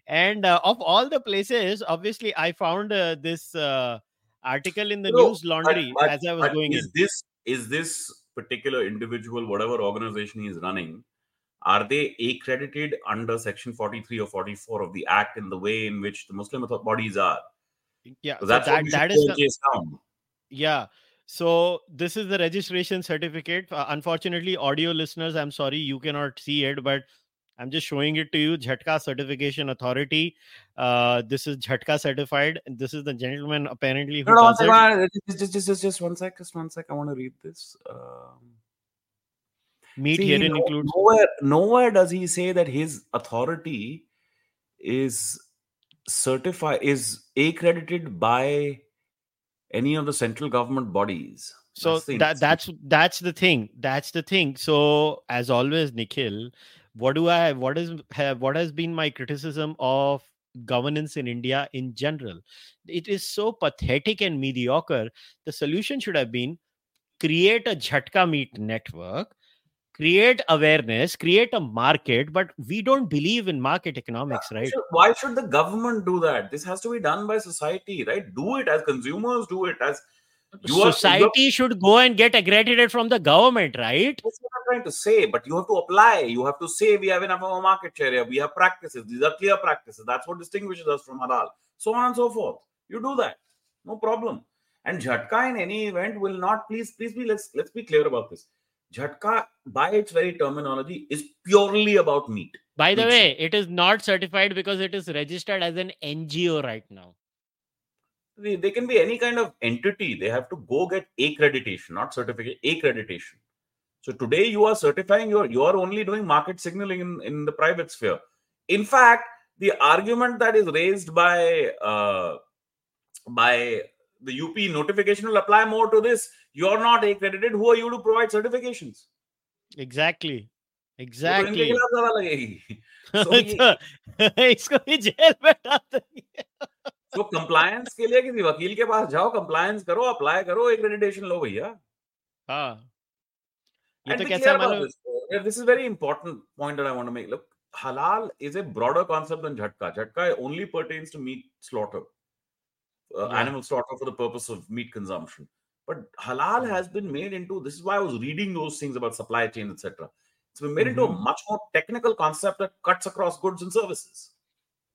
And 0.07 0.45
uh, 0.45 0.59
of 0.63 0.81
all 0.81 1.07
the 1.09 1.19
places 1.19 1.83
obviously 1.87 2.33
i 2.35 2.51
found 2.51 2.91
uh, 2.93 3.15
this 3.29 3.53
uh, 3.53 3.99
article 4.43 4.91
in 4.91 5.03
the 5.03 5.11
No, 5.11 5.31
Newslaundry 5.31 5.91
But- 5.93 6.01
but- 6.01 6.09
as 6.17 6.25
i 6.27 6.33
was 6.33 6.49
going 6.59 6.73
is 6.73 6.85
in. 6.85 6.91
this 7.03 7.23
is 7.45 7.69
this 7.69 7.91
particular 8.39 8.85
individual 8.85 9.45
whatever 9.53 9.81
organization 9.81 10.43
he 10.43 10.49
is 10.49 10.57
running 10.57 11.03
are 11.63 11.87
they 11.87 12.15
accredited 12.27 12.95
under 13.07 13.37
section 13.37 13.73
43 13.73 14.19
or 14.19 14.27
44 14.27 14.81
of 14.81 14.93
the 14.93 15.05
act 15.07 15.37
in 15.37 15.49
the 15.49 15.57
way 15.57 15.87
in 15.87 15.99
which 16.01 16.25
the 16.27 16.33
muslim 16.33 16.65
bodies 16.85 17.17
are? 17.17 17.39
Yeah 18.21 18.35
so 18.39 18.41
so 18.41 18.45
that's 18.45 18.65
that 18.65 18.83
we 18.83 18.91
that 18.91 19.11
should 19.11 19.39
is 19.39 19.59
the, 19.73 19.97
yeah 20.49 20.85
so 21.25 21.79
this 21.87 22.17
is 22.17 22.27
the 22.27 22.39
registration 22.39 23.03
certificate. 23.03 23.71
Uh, 23.71 23.85
unfortunately 23.89 24.55
audio 24.57 24.91
listeners 24.91 25.35
i'm 25.35 25.51
sorry 25.51 25.77
you 25.77 25.99
cannot 25.99 26.39
see 26.39 26.63
it 26.65 26.83
but 26.83 27.03
i'm 27.59 27.69
just 27.71 27.85
showing 27.85 28.15
it 28.15 28.31
to 28.31 28.37
you 28.43 28.57
jhatka 28.57 28.93
certification 29.01 29.69
authority 29.69 30.35
uh 30.77 31.21
this 31.33 31.45
is 31.45 31.57
jhatka 31.57 31.99
certified 31.99 32.59
this 32.83 32.93
is 32.93 33.03
the 33.03 33.13
gentleman 33.13 33.67
apparently 33.67 34.21
who 34.21 34.25
No, 34.31 34.33
no, 34.35 34.41
does 34.49 34.57
sec, 34.59 34.67
it. 34.67 34.69
one- 34.69 35.09
just, 35.27 35.53
just, 35.53 35.67
just, 35.67 35.81
just 35.81 36.01
one 36.01 36.15
sec, 36.15 36.37
just 36.37 36.55
one 36.55 36.69
sec. 36.69 36.85
I 36.89 36.93
want 36.93 37.09
to 37.09 37.15
read 37.15 37.33
this. 37.43 37.75
Um, 37.89 38.53
meat 39.97 40.17
see, 40.17 40.27
herein 40.29 40.51
no- 40.53 40.59
includes 40.61 40.89
nowhere, 40.95 41.27
nowhere 41.41 41.91
does 41.91 42.11
he 42.11 42.25
say 42.27 42.51
that 42.53 42.67
his 42.67 43.03
authority 43.13 44.05
is 44.79 45.39
certified, 46.07 46.79
is 46.81 47.25
accredited 47.37 48.19
by 48.19 48.79
any 49.73 49.95
of 49.95 50.05
the 50.05 50.13
central 50.13 50.49
government 50.49 50.91
bodies. 50.93 51.53
so 51.73 51.99
That's 51.99 52.17
that 52.19 52.39
that's 52.39 52.69
that's 52.95 53.19
the 53.19 53.31
thing 53.33 53.69
that's 53.79 54.11
the 54.11 54.21
thing 54.29 54.55
so 54.61 54.77
as 55.29 55.49
always 55.57 55.93
nikhil 55.99 56.49
what 56.95 57.15
do 57.15 57.27
i 57.29 57.51
what 57.51 57.77
is 57.77 57.91
have 58.11 58.41
what 58.41 58.55
has 58.55 58.71
been 58.71 58.93
my 58.93 59.09
criticism 59.09 59.75
of 59.79 60.23
governance 60.65 61.17
in 61.17 61.27
india 61.27 61.67
in 61.73 61.93
general 61.93 62.39
it 62.87 63.07
is 63.07 63.27
so 63.27 63.51
pathetic 63.51 64.21
and 64.21 64.39
mediocre 64.39 65.09
the 65.45 65.51
solution 65.51 65.99
should 65.99 66.15
have 66.15 66.31
been 66.31 66.57
create 67.19 67.67
a 67.67 67.75
jhatka 67.75 68.29
meat 68.29 68.57
network 68.57 69.35
create 69.93 70.41
awareness 70.49 71.15
create 71.15 71.53
a 71.53 71.59
market 71.59 72.31
but 72.31 72.51
we 72.69 72.81
don't 72.81 73.09
believe 73.09 73.47
in 73.47 73.59
market 73.59 73.97
economics 73.97 74.51
right 74.51 74.69
Should- 74.69 74.91
why 74.91 75.13
should 75.13 75.35
the 75.35 75.43
government 75.43 76.05
do 76.05 76.19
that? 76.21 76.51
This 76.51 76.63
has 76.63 76.81
to 76.81 76.91
be 76.91 76.99
done 76.99 77.27
by 77.27 77.37
society, 77.37 78.03
right? 78.03 78.33
Do 78.33 78.55
it 78.57 78.67
as 78.67 78.81
consumers, 78.83 79.47
do 79.47 79.65
it 79.65 79.77
as 79.81 80.01
you 80.53 80.75
are- 80.75 80.77
you 80.77 80.83
are- 80.83 80.93
society 80.93 81.49
should 81.51 81.79
go 81.79 81.97
and 81.99 82.17
get 82.17 82.35
accredited 82.35 82.91
from 82.91 83.09
the 83.09 83.19
government 83.19 83.75
right 83.77 84.21
That's 84.23 84.39
what 84.41 84.51
I'm 84.57 84.65
trying 84.69 84.83
to 84.85 84.91
say, 84.91 85.25
but 85.25 85.47
you 85.47 85.55
have 85.57 85.67
to 85.67 85.77
apply. 85.77 86.19
You 86.21 86.45
have 86.45 86.59
to 86.59 86.67
say 86.67 86.97
we 86.97 87.07
have 87.07 87.23
enough 87.23 87.41
of 87.43 87.57
a 87.57 87.61
market 87.61 87.95
share 87.95 88.11
here. 88.11 88.23
We 88.25 88.37
have 88.37 88.55
practices. 88.55 89.05
These 89.05 89.21
are 89.23 89.35
clear 89.37 89.57
practices. 89.57 90.05
That's 90.05 90.27
what 90.27 90.39
distinguishes 90.39 90.87
us 90.87 91.03
from 91.03 91.19
halal. 91.19 91.49
So 91.77 91.93
on 91.93 92.05
and 92.07 92.15
so 92.15 92.29
forth. 92.29 92.57
You 92.89 93.01
do 93.01 93.15
that, 93.17 93.37
no 93.85 93.97
problem. 93.97 94.45
And 94.85 95.01
Jhatka 95.01 95.49
in 95.49 95.57
any 95.57 95.87
event 95.87 96.19
will 96.19 96.37
not. 96.37 96.67
Please, 96.67 96.91
please 96.91 97.13
be. 97.13 97.25
Let's 97.25 97.49
let's 97.53 97.71
be 97.71 97.83
clear 97.83 98.07
about 98.07 98.29
this. 98.29 98.47
Jhatka, 98.93 99.45
by 99.67 99.91
its 99.91 100.11
very 100.11 100.33
terminology, 100.33 101.05
is 101.11 101.23
purely 101.45 101.97
about 101.97 102.29
meat. 102.29 102.57
By 102.75 102.95
the 102.95 103.03
Meat 103.03 103.11
way, 103.11 103.35
it 103.37 103.53
is 103.53 103.67
not 103.67 104.01
certified 104.01 104.55
because 104.55 104.79
it 104.79 104.95
is 104.95 105.09
registered 105.09 105.61
as 105.61 105.75
an 105.75 105.91
NGO 106.01 106.63
right 106.63 106.85
now 106.89 107.15
They, 108.38 108.56
they 108.56 108.70
can 108.72 108.86
be 108.86 108.98
any 108.98 109.16
kind 109.16 109.38
of 109.38 109.52
entity. 109.62 110.14
They 110.18 110.28
have 110.28 110.48
to 110.50 110.56
go 110.68 110.86
get 110.88 111.06
accreditation, 111.20 111.90
not 111.90 112.12
certificate. 112.14 112.58
Accreditation. 112.64 113.36
So 114.00 114.12
today 114.12 114.46
you 114.46 114.64
are 114.64 114.74
certifying. 114.74 115.30
You 115.30 115.38
are 115.40 115.46
you 115.46 115.62
are 115.62 115.76
only 115.76 116.04
doing 116.04 116.26
market 116.26 116.60
signaling 116.60 117.00
in, 117.00 117.20
in 117.24 117.44
the 117.44 117.52
private 117.52 117.90
sphere. 117.90 118.18
In 118.68 118.84
fact, 118.84 119.28
the 119.58 119.72
argument 119.80 120.40
that 120.40 120.56
is 120.56 120.66
raised 120.66 121.14
by 121.14 121.70
uh, 121.80 122.36
by 123.28 123.82
the 124.20 124.40
UP 124.40 124.56
notification 124.74 125.28
will 125.28 125.36
apply 125.36 125.64
more 125.64 125.90
to 125.90 126.00
this. 126.00 126.28
You 126.54 126.66
are 126.68 126.78
not 126.78 127.04
accredited. 127.04 127.52
Who 127.52 127.70
are 127.70 127.76
you 127.76 127.88
to 127.90 128.00
provide 128.00 128.30
certifications? 128.30 129.06
Exactly 129.80 130.36
वो 130.38 131.02
तो 131.02 131.02
इनके 131.02 131.02
exactly 131.02 131.64
खिलाफ 131.66 131.90
दवा 131.94 132.10
लगेगी 132.18 132.78
So 133.14 133.32
ये- 133.34 134.28
तो 134.36 134.44
इसको 134.50 134.78
भी 134.86 134.96
जेल 135.06 135.34
में 135.44 135.52
डाल 135.66 135.78
देंगे 135.94 136.44
तो 137.15 137.23
कंप्लायंस 137.23 137.93
के 137.97 138.07
लिए 138.07 138.21
किसी 138.21 138.41
वकील 138.43 138.75
के 138.75 138.85
पास 138.85 139.07
जाओ 139.09 139.29
कंप्लायंस 139.33 139.83
करो 139.83 140.03
अप्लाई 140.13 140.43
करो 140.49 140.69
एक्रेडिटेशन 140.69 141.25
लो 141.25 141.39
भैया 141.39 141.77
हाँ 142.49 142.69
ये 144.07 144.13
And 144.13 144.21
तो 144.21 144.27
कैसा 144.29 144.51
है 144.51 144.57
मालूम 144.57 144.87
this 145.45 145.57
is 145.57 145.63
very 145.69 145.85
important 145.85 146.39
point 146.57 146.77
that 146.77 146.87
I 146.87 146.91
want 146.91 147.07
to 147.07 147.11
make. 147.15 147.27
Look, 147.29 147.43
halal 147.79 148.29
is 148.39 148.55
a 148.55 148.63
broader 148.77 149.03
concept 149.09 149.43
than 149.43 149.55
jhatka. 149.55 149.89
Jhatka 149.97 150.23
only 150.39 150.65
pertains 150.65 151.11
to 151.11 151.19
meat 151.25 151.43
slaughter, 151.67 152.01
uh, 153.11 153.27
Yeah. 153.27 153.35
animal 153.41 153.61
slaughter 153.67 153.97
for 153.99 154.07
the 154.09 154.15
purpose 154.21 154.49
of 154.55 154.63
meat 154.79 154.89
consumption. 154.95 155.47
But 155.91 156.01
halal 156.29 156.65
Hmm. 156.65 156.71
has 156.71 156.89
been 156.95 157.11
made 157.17 157.35
into. 157.41 157.59
This 157.67 157.75
is 157.75 157.83
why 157.89 157.97
I 157.97 158.07
was 158.07 158.17
reading 158.25 158.55
those 158.57 158.79
things 158.79 158.97
about 159.01 159.19
supply 159.19 159.43
chain, 159.59 159.69
etc. 159.75 160.09
It's 160.51 160.61
been 160.61 160.73
made 160.79 160.87
mm-hmm. 160.87 160.97
into 160.97 161.11
a 161.11 161.15
Mhm. 161.15 161.23
much 161.29 161.45
more 161.51 161.59
technical 161.77 162.15
concept 162.25 162.65
that 162.65 162.73
cuts 162.89 163.11
across 163.13 163.39
goods 163.45 163.67
and 163.67 163.77
services. 163.79 164.25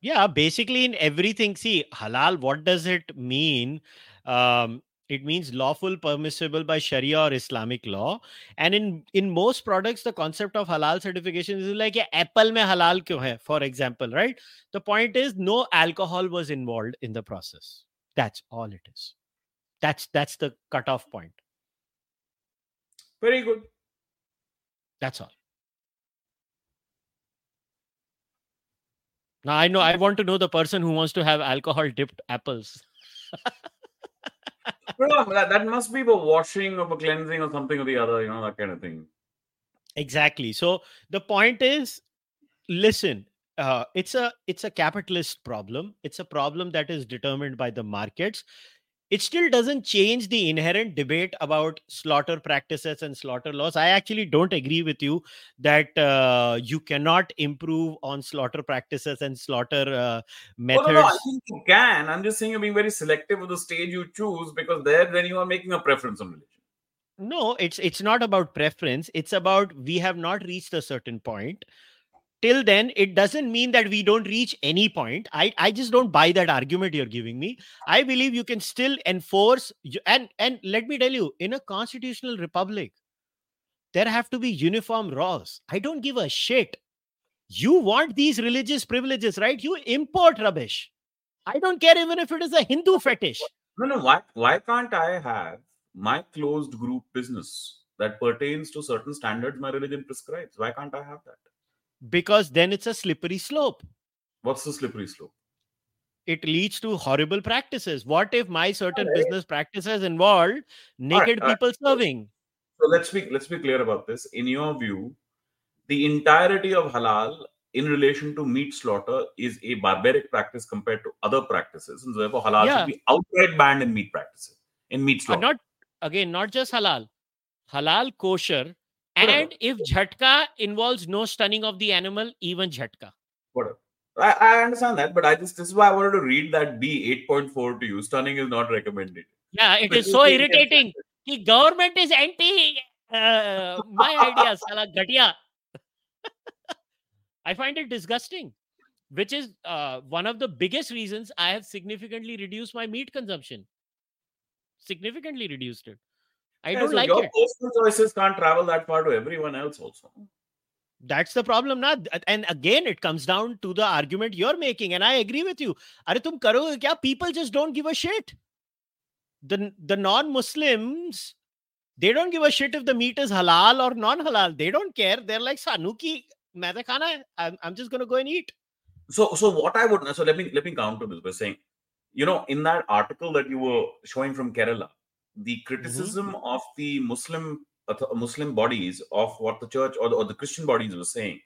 Yeah 0.04 0.26
basically 0.38 0.84
in 0.86 0.94
everything 1.10 1.54
see 1.56 1.76
halal 2.00 2.40
what 2.40 2.64
does 2.64 2.86
it 2.86 3.16
mean? 3.16 3.80
Um 4.26 4.82
it 5.14 5.24
means 5.28 5.52
lawful 5.60 5.96
permissible 6.04 6.64
by 6.64 6.78
sharia 6.78 7.18
or 7.22 7.32
islamic 7.38 7.86
law. 7.94 8.20
And 8.58 8.74
in 8.74 9.04
in 9.12 9.30
most 9.38 9.64
products 9.64 10.02
the 10.02 10.12
concept 10.20 10.56
of 10.56 10.68
halal 10.68 11.02
certification 11.06 11.58
is 11.58 11.74
like 11.82 11.96
yeah, 12.00 12.06
apple 12.12 12.52
mein 12.58 12.70
halal 12.72 13.04
kyun 13.10 13.20
hai? 13.26 13.34
For 13.50 13.62
example 13.62 14.16
right? 14.20 14.40
The 14.72 14.80
point 14.80 15.16
is 15.24 15.36
no 15.36 15.66
alcohol 15.72 16.32
was 16.38 16.50
involved 16.50 16.96
in 17.02 17.12
the 17.12 17.22
process. 17.22 17.84
That's 18.16 18.42
all 18.50 18.78
it 18.80 18.92
is. 18.94 19.14
That's 19.82 20.08
that's 20.18 20.36
the 20.36 20.54
cutoff 20.70 21.10
point. 21.10 21.32
Very 23.20 23.42
good. 23.42 23.62
that's 25.04 25.20
all 25.20 25.32
now 29.44 29.56
i 29.56 29.68
know 29.68 29.80
i 29.80 29.96
want 29.96 30.16
to 30.16 30.24
know 30.24 30.38
the 30.38 30.48
person 30.48 30.82
who 30.82 30.90
wants 30.90 31.12
to 31.12 31.24
have 31.24 31.40
alcohol 31.40 31.88
dipped 31.90 32.20
apples. 32.28 32.82
No, 34.98 35.24
that, 35.24 35.48
that 35.48 35.66
must 35.66 35.92
be 35.92 36.02
the 36.02 36.16
washing 36.16 36.78
of 36.78 36.92
a 36.92 36.96
cleansing 36.96 37.40
or 37.42 37.50
something 37.50 37.78
or 37.80 37.84
the 37.84 37.96
other, 37.96 38.22
you 38.22 38.28
know, 38.28 38.42
that 38.42 38.56
kind 38.56 38.70
of 38.70 38.80
thing. 38.80 39.06
exactly. 39.96 40.52
So 40.52 40.82
the 41.10 41.20
point 41.20 41.62
is 41.62 42.00
listen 42.68 43.26
uh, 43.58 43.84
it's 43.94 44.14
a 44.14 44.32
it's 44.46 44.64
a 44.64 44.70
capitalist 44.70 45.44
problem. 45.44 45.94
It's 46.02 46.18
a 46.18 46.24
problem 46.24 46.70
that 46.72 46.90
is 46.90 47.06
determined 47.06 47.56
by 47.56 47.70
the 47.70 47.82
markets 47.82 48.44
it 49.14 49.22
still 49.22 49.48
doesn't 49.54 49.84
change 49.84 50.28
the 50.28 50.48
inherent 50.50 50.94
debate 50.94 51.34
about 51.40 51.80
slaughter 51.88 52.38
practices 52.48 53.02
and 53.06 53.16
slaughter 53.16 53.52
laws 53.60 53.76
i 53.76 53.88
actually 53.98 54.24
don't 54.34 54.52
agree 54.58 54.82
with 54.88 55.02
you 55.06 55.22
that 55.68 55.96
uh, 56.06 56.58
you 56.62 56.80
cannot 56.92 57.32
improve 57.48 57.96
on 58.02 58.22
slaughter 58.30 58.62
practices 58.62 59.22
and 59.22 59.38
slaughter 59.38 59.84
uh, 60.04 60.20
Oh, 60.76 60.82
methods 60.82 60.88
no, 60.88 60.92
no, 60.92 61.06
I 61.06 61.18
think 61.24 61.42
you 61.46 61.62
can. 61.66 62.08
I'm 62.08 62.22
just 62.24 62.38
saying 62.38 62.50
you're 62.52 62.60
being 62.60 62.74
very 62.74 62.90
selective 62.90 63.40
of 63.40 63.48
the 63.48 63.56
stage 63.56 63.90
you 63.90 64.06
choose 64.12 64.52
because 64.56 64.82
there, 64.84 65.10
then 65.10 65.26
you 65.26 65.38
are 65.38 65.46
making 65.46 65.72
a 65.72 65.78
preference 65.80 66.20
on 66.20 66.28
religion. 66.28 66.48
no 67.18 67.54
it's 67.60 67.78
it's 67.78 68.02
not 68.02 68.22
about 68.22 68.54
preference 68.54 69.08
it's 69.14 69.32
about 69.32 69.72
we 69.76 69.98
have 69.98 70.16
not 70.16 70.42
reached 70.44 70.74
a 70.74 70.82
certain 70.82 71.20
point 71.20 71.64
till 72.44 72.62
then 72.62 72.90
it 72.96 73.14
doesn't 73.14 73.50
mean 73.50 73.70
that 73.74 73.88
we 73.88 74.02
don't 74.08 74.28
reach 74.32 74.54
any 74.70 74.88
point 74.88 75.28
i 75.32 75.44
i 75.66 75.70
just 75.78 75.92
don't 75.96 76.12
buy 76.16 76.30
that 76.38 76.50
argument 76.54 76.94
you're 76.98 77.12
giving 77.14 77.38
me 77.44 77.50
i 77.96 78.02
believe 78.02 78.34
you 78.38 78.44
can 78.44 78.60
still 78.60 78.96
enforce 79.06 79.72
and 80.06 80.28
and 80.38 80.60
let 80.76 80.86
me 80.92 80.98
tell 81.04 81.18
you 81.20 81.32
in 81.48 81.54
a 81.54 81.60
constitutional 81.74 82.36
republic 82.36 82.92
there 83.94 84.08
have 84.16 84.28
to 84.30 84.38
be 84.46 84.50
uniform 84.50 85.10
laws 85.20 85.60
i 85.70 85.78
don't 85.78 86.06
give 86.08 86.16
a 86.16 86.28
shit 86.28 86.76
you 87.48 87.74
want 87.90 88.16
these 88.16 88.40
religious 88.48 88.84
privileges 88.94 89.38
right 89.46 89.64
you 89.68 89.76
import 89.98 90.38
rubbish 90.48 90.78
i 91.46 91.58
don't 91.66 91.80
care 91.80 91.98
even 92.06 92.18
if 92.18 92.32
it 92.38 92.42
is 92.48 92.52
a 92.62 92.64
hindu 92.72 92.98
fetish 93.08 93.42
No, 93.82 93.86
no. 93.90 93.96
Why, 93.98 94.22
why 94.34 94.58
can't 94.60 94.92
I 94.94 95.18
have 95.20 95.58
my 95.94 96.22
closed 96.34 96.74
group 96.82 97.02
business 97.12 97.80
that 97.98 98.20
pertains 98.20 98.70
to 98.74 98.82
certain 98.88 99.14
standards 99.18 99.58
my 99.64 99.70
religion 99.70 100.04
prescribes? 100.04 100.58
Why 100.58 100.70
can't 100.76 100.94
I 100.94 101.02
have 101.02 101.24
that? 101.26 101.53
Because 102.10 102.50
then 102.50 102.72
it's 102.72 102.86
a 102.86 102.94
slippery 102.94 103.38
slope 103.38 103.82
What's 104.42 104.64
the 104.64 104.72
slippery 104.72 105.06
slope? 105.06 105.32
it 106.26 106.44
leads 106.44 106.80
to 106.80 106.96
horrible 106.96 107.40
practices. 107.42 108.06
What 108.06 108.32
if 108.32 108.48
my 108.48 108.72
certain 108.72 109.06
Alright. 109.06 109.14
business 109.14 109.44
practices 109.44 110.02
involved 110.02 110.62
naked 110.98 111.40
alright. 111.40 111.58
people 111.58 111.72
serving? 111.82 112.28
So 112.80 112.88
let's 112.88 113.10
be 113.10 113.28
let's 113.30 113.46
be 113.46 113.58
clear 113.58 113.82
about 113.82 114.06
this. 114.06 114.24
In 114.32 114.46
your 114.46 114.78
view, 114.78 115.14
the 115.88 116.06
entirety 116.06 116.74
of 116.74 116.92
halal 116.92 117.44
in 117.74 117.86
relation 117.86 118.34
to 118.36 118.46
meat 118.46 118.72
slaughter 118.74 119.24
is 119.36 119.58
a 119.62 119.74
barbaric 119.74 120.30
practice 120.30 120.64
compared 120.64 121.02
to 121.04 121.12
other 121.22 121.42
practices, 121.42 122.04
and 122.04 122.14
therefore 122.18 122.42
halal 122.42 122.66
Yeah. 122.66 122.78
should 122.78 122.92
be 122.92 123.02
outright 123.08 123.58
banned 123.58 123.82
in 123.82 123.92
meat 123.94 124.12
practices 124.12 124.56
in 124.90 125.04
meat 125.04 125.22
Uh, 125.22 125.24
slaughter. 125.26 125.40
not 125.40 125.56
again, 126.02 126.32
not 126.32 126.50
just 126.52 126.72
halal, 126.72 127.08
halal 127.72 128.16
kosher. 128.16 128.74
And 129.16 129.54
if 129.60 129.78
jhatka 129.78 130.46
involves 130.58 131.06
no 131.06 131.24
stunning 131.24 131.64
of 131.64 131.78
the 131.78 131.92
animal, 131.92 132.32
even 132.40 132.70
jhatka. 132.70 133.12
Whatever. 133.52 133.78
I, 134.16 134.36
I 134.40 134.62
understand 134.64 134.98
that, 134.98 135.14
but 135.14 135.24
I 135.24 135.34
just 135.34 135.56
this 135.56 135.68
is 135.68 135.74
why 135.74 135.88
I 135.88 135.92
wanted 135.92 136.12
to 136.12 136.20
read 136.20 136.52
that 136.54 136.80
B 136.80 137.10
eight 137.10 137.26
point 137.26 137.50
four 137.50 137.78
to 137.78 137.86
you. 137.86 138.02
Stunning 138.02 138.36
is 138.36 138.48
not 138.48 138.70
recommended. 138.70 139.24
Yeah, 139.52 139.76
it 139.76 139.88
But 139.88 139.98
is 139.98 140.10
so 140.10 140.24
irritating. 140.24 140.92
The 141.26 141.38
government 141.38 141.96
is 141.96 142.10
anti 142.10 142.76
uh, 143.12 143.80
my 143.92 144.32
idea, 144.36 144.56
sala 144.68 144.86
ghatiya. 144.88 145.32
I 147.44 147.54
find 147.54 147.78
it 147.78 147.88
disgusting, 147.88 148.52
which 149.10 149.32
is 149.32 149.50
uh, 149.64 150.00
one 150.08 150.26
of 150.26 150.38
the 150.38 150.48
biggest 150.48 150.90
reasons 150.90 151.30
I 151.38 151.50
have 151.50 151.64
significantly 151.64 152.36
reduced 152.36 152.74
my 152.74 152.86
meat 152.86 153.12
consumption. 153.12 153.66
Significantly 154.78 155.48
reduced 155.48 155.88
it. 155.88 155.98
I 156.64 156.70
Yeah, 156.70 156.80
don't 156.80 156.90
so 156.90 156.96
like 156.96 157.08
your 157.08 157.24
it. 157.24 157.30
personal 157.32 157.72
choices 157.84 158.12
can't 158.12 158.36
travel 158.36 158.64
that 158.64 158.86
far 158.86 159.04
to 159.04 159.12
everyone 159.12 159.54
else 159.54 159.78
also. 159.78 160.10
That's 161.06 161.34
the 161.34 161.44
problem, 161.44 161.80
na. 161.80 161.96
And 162.26 162.46
again, 162.48 162.86
it 162.86 163.00
comes 163.00 163.26
down 163.26 163.58
to 163.62 163.74
the 163.74 163.84
argument 163.84 164.34
you're 164.34 164.56
making, 164.56 164.94
and 164.94 165.04
I 165.04 165.14
agree 165.14 165.42
with 165.42 165.60
you. 165.60 165.76
Are 166.06 166.14
tum 166.18 166.38
karoge 166.40 166.78
kya? 166.78 167.00
People 167.02 167.30
just 167.32 167.52
don't 167.52 167.74
give 167.74 167.86
a 167.86 167.94
shit. 167.94 168.34
The 169.42 169.72
the 169.84 169.96
non-Muslims, 169.96 171.34
they 171.98 172.12
don't 172.14 172.30
give 172.30 172.42
a 172.42 172.50
shit 172.50 172.74
if 172.74 172.86
the 172.86 172.94
meat 172.94 173.18
is 173.18 173.30
halal 173.30 173.82
or 173.86 173.94
non-halal. 173.94 174.56
They 174.56 174.70
don't 174.70 174.96
care. 174.96 175.18
They're 175.18 175.40
like 175.40 175.58
sanuki. 175.58 176.24
main 176.54 176.74
to 176.74 176.84
khana. 176.84 177.22
I'm, 177.36 177.58
I'm 177.62 177.74
just 177.74 177.90
gonna 177.90 178.06
go 178.06 178.16
and 178.16 178.28
eat. 178.28 178.52
So 179.10 179.34
so 179.34 179.50
what 179.50 179.76
I 179.76 179.84
would 179.86 180.08
so 180.16 180.24
let 180.24 180.36
me 180.38 180.50
let 180.54 180.64
me 180.64 180.74
counter 180.74 181.06
this 181.06 181.20
by 181.20 181.32
saying, 181.32 181.56
you 182.14 182.24
know, 182.24 182.44
in 182.48 182.62
that 182.62 182.84
article 182.88 183.32
that 183.34 183.50
you 183.50 183.58
were 183.58 183.84
showing 184.04 184.32
from 184.32 184.54
Kerala, 184.54 184.88
the 185.36 185.60
criticism 185.66 186.34
of 186.36 186.60
the 186.76 187.00
Muslim 187.00 187.64
Muslim 188.14 188.54
bodies 188.54 189.02
of 189.12 189.34
what 189.38 189.60
the 189.60 189.68
church 189.68 189.94
or 190.00 190.08
the, 190.08 190.16
or 190.16 190.24
the 190.24 190.34
Christian 190.34 190.64
bodies 190.66 190.94
were 190.96 191.04
saying 191.04 191.40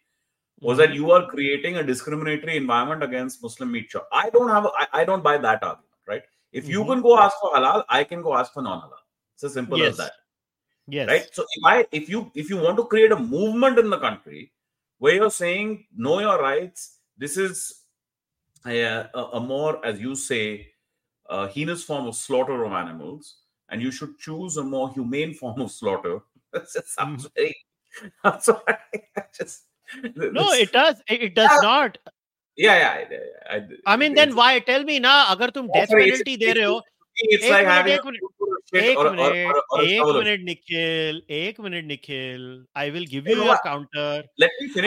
was 0.61 0.79
that 0.79 0.95
you 0.95 1.11
are 1.11 1.27
creating 1.27 1.77
a 1.77 1.83
discriminatory 1.83 2.57
environment 2.57 3.03
against 3.03 3.43
Muslim 3.43 3.73
meat 3.73 3.91
shop. 3.91 4.09
I 4.13 4.31
don't 4.31 4.49
have 4.49 4.67
I, 4.67 4.87
I 4.93 5.05
don't 5.05 5.23
buy 5.23 5.39
that 5.39 5.63
argument, 5.63 5.95
right? 6.07 6.23
If 6.53 6.69
you 6.69 6.85
Mhm. 6.85 6.89
can 6.89 7.03
go 7.03 7.19
ask 7.19 7.37
for 7.41 7.53
halal, 7.55 7.85
I 7.89 8.05
can 8.05 8.23
go 8.23 8.35
ask 8.35 8.53
for 8.53 8.63
non-halal. 8.63 9.03
It's 9.35 9.45
as 9.45 9.55
simple 9.55 9.79
Yes. 9.79 9.93
as 9.93 9.97
that. 9.99 10.13
Yes. 10.91 11.09
right 11.09 11.29
so 11.37 11.43
if 11.57 11.65
i 11.71 11.87
if 11.93 12.09
you 12.09 12.33
if 12.35 12.49
you 12.51 12.57
want 12.57 12.79
to 12.79 12.85
create 12.93 13.13
a 13.13 13.19
movement 13.33 13.79
in 13.79 13.91
the 13.91 13.99
country 14.05 14.53
where 14.99 15.15
you're 15.17 15.31
saying 15.31 15.85
know 15.95 16.19
your 16.21 16.39
rights 16.41 17.01
this 17.19 17.37
is 17.37 17.83
a, 18.67 18.79
a, 18.83 19.23
a 19.35 19.41
more 19.41 19.85
as 19.85 20.01
you 20.01 20.15
say 20.15 20.67
uh, 21.29 21.47
heinous 21.49 21.85
form 21.85 22.07
of 22.07 22.17
slaughter 22.17 22.65
of 22.65 22.73
animals 22.73 23.35
and 23.71 23.83
you 23.83 23.91
should 23.91 24.13
choose 24.27 24.57
a 24.57 24.65
more 24.75 24.87
humane 24.93 25.33
form 25.41 25.61
of 25.67 25.71
slaughter 25.73 26.15
that 26.53 26.69
just 26.75 26.93
sounds 26.99 27.27
very 27.37 27.55
i'm 28.25 28.41
sorry 28.41 28.77
I 29.17 29.25
just 29.41 29.65
No, 30.15 30.47
this- 30.51 30.59
it 30.63 30.73
does. 30.73 30.97
It, 31.09 31.35
does 31.37 31.53
Yeah. 31.53 31.67
not. 31.67 31.99
yeah 32.59 32.77
yeah 32.81 32.93
I, 32.95 33.57
I, 33.57 33.61
I 33.93 33.97
mean, 34.01 34.15
then 34.19 34.35
why? 34.39 34.49
Tell 34.67 34.83
me 34.89 34.99
ना 35.01 35.13
अगर 35.35 35.51
तुम 35.59 35.69
death 35.77 35.93
it's- 35.95 36.03
penalty 36.03 36.37
दे 36.45 36.53
रहे 36.59 36.65
हो 36.65 36.81
it's 37.35 37.47
like 37.51 37.67
having 37.67 37.93
एक 37.93 38.05
minute, 38.07 38.19
एक 38.75 40.03
minute 40.17 40.41
Nikhil 40.45 41.23
एक 41.39 41.61
minute 41.61 41.85
Nikhil 41.85 42.43
I 42.77 42.91
will 42.91 43.07
give 43.11 43.29
you 43.29 43.37
your 43.45 43.57
counter 43.65 44.29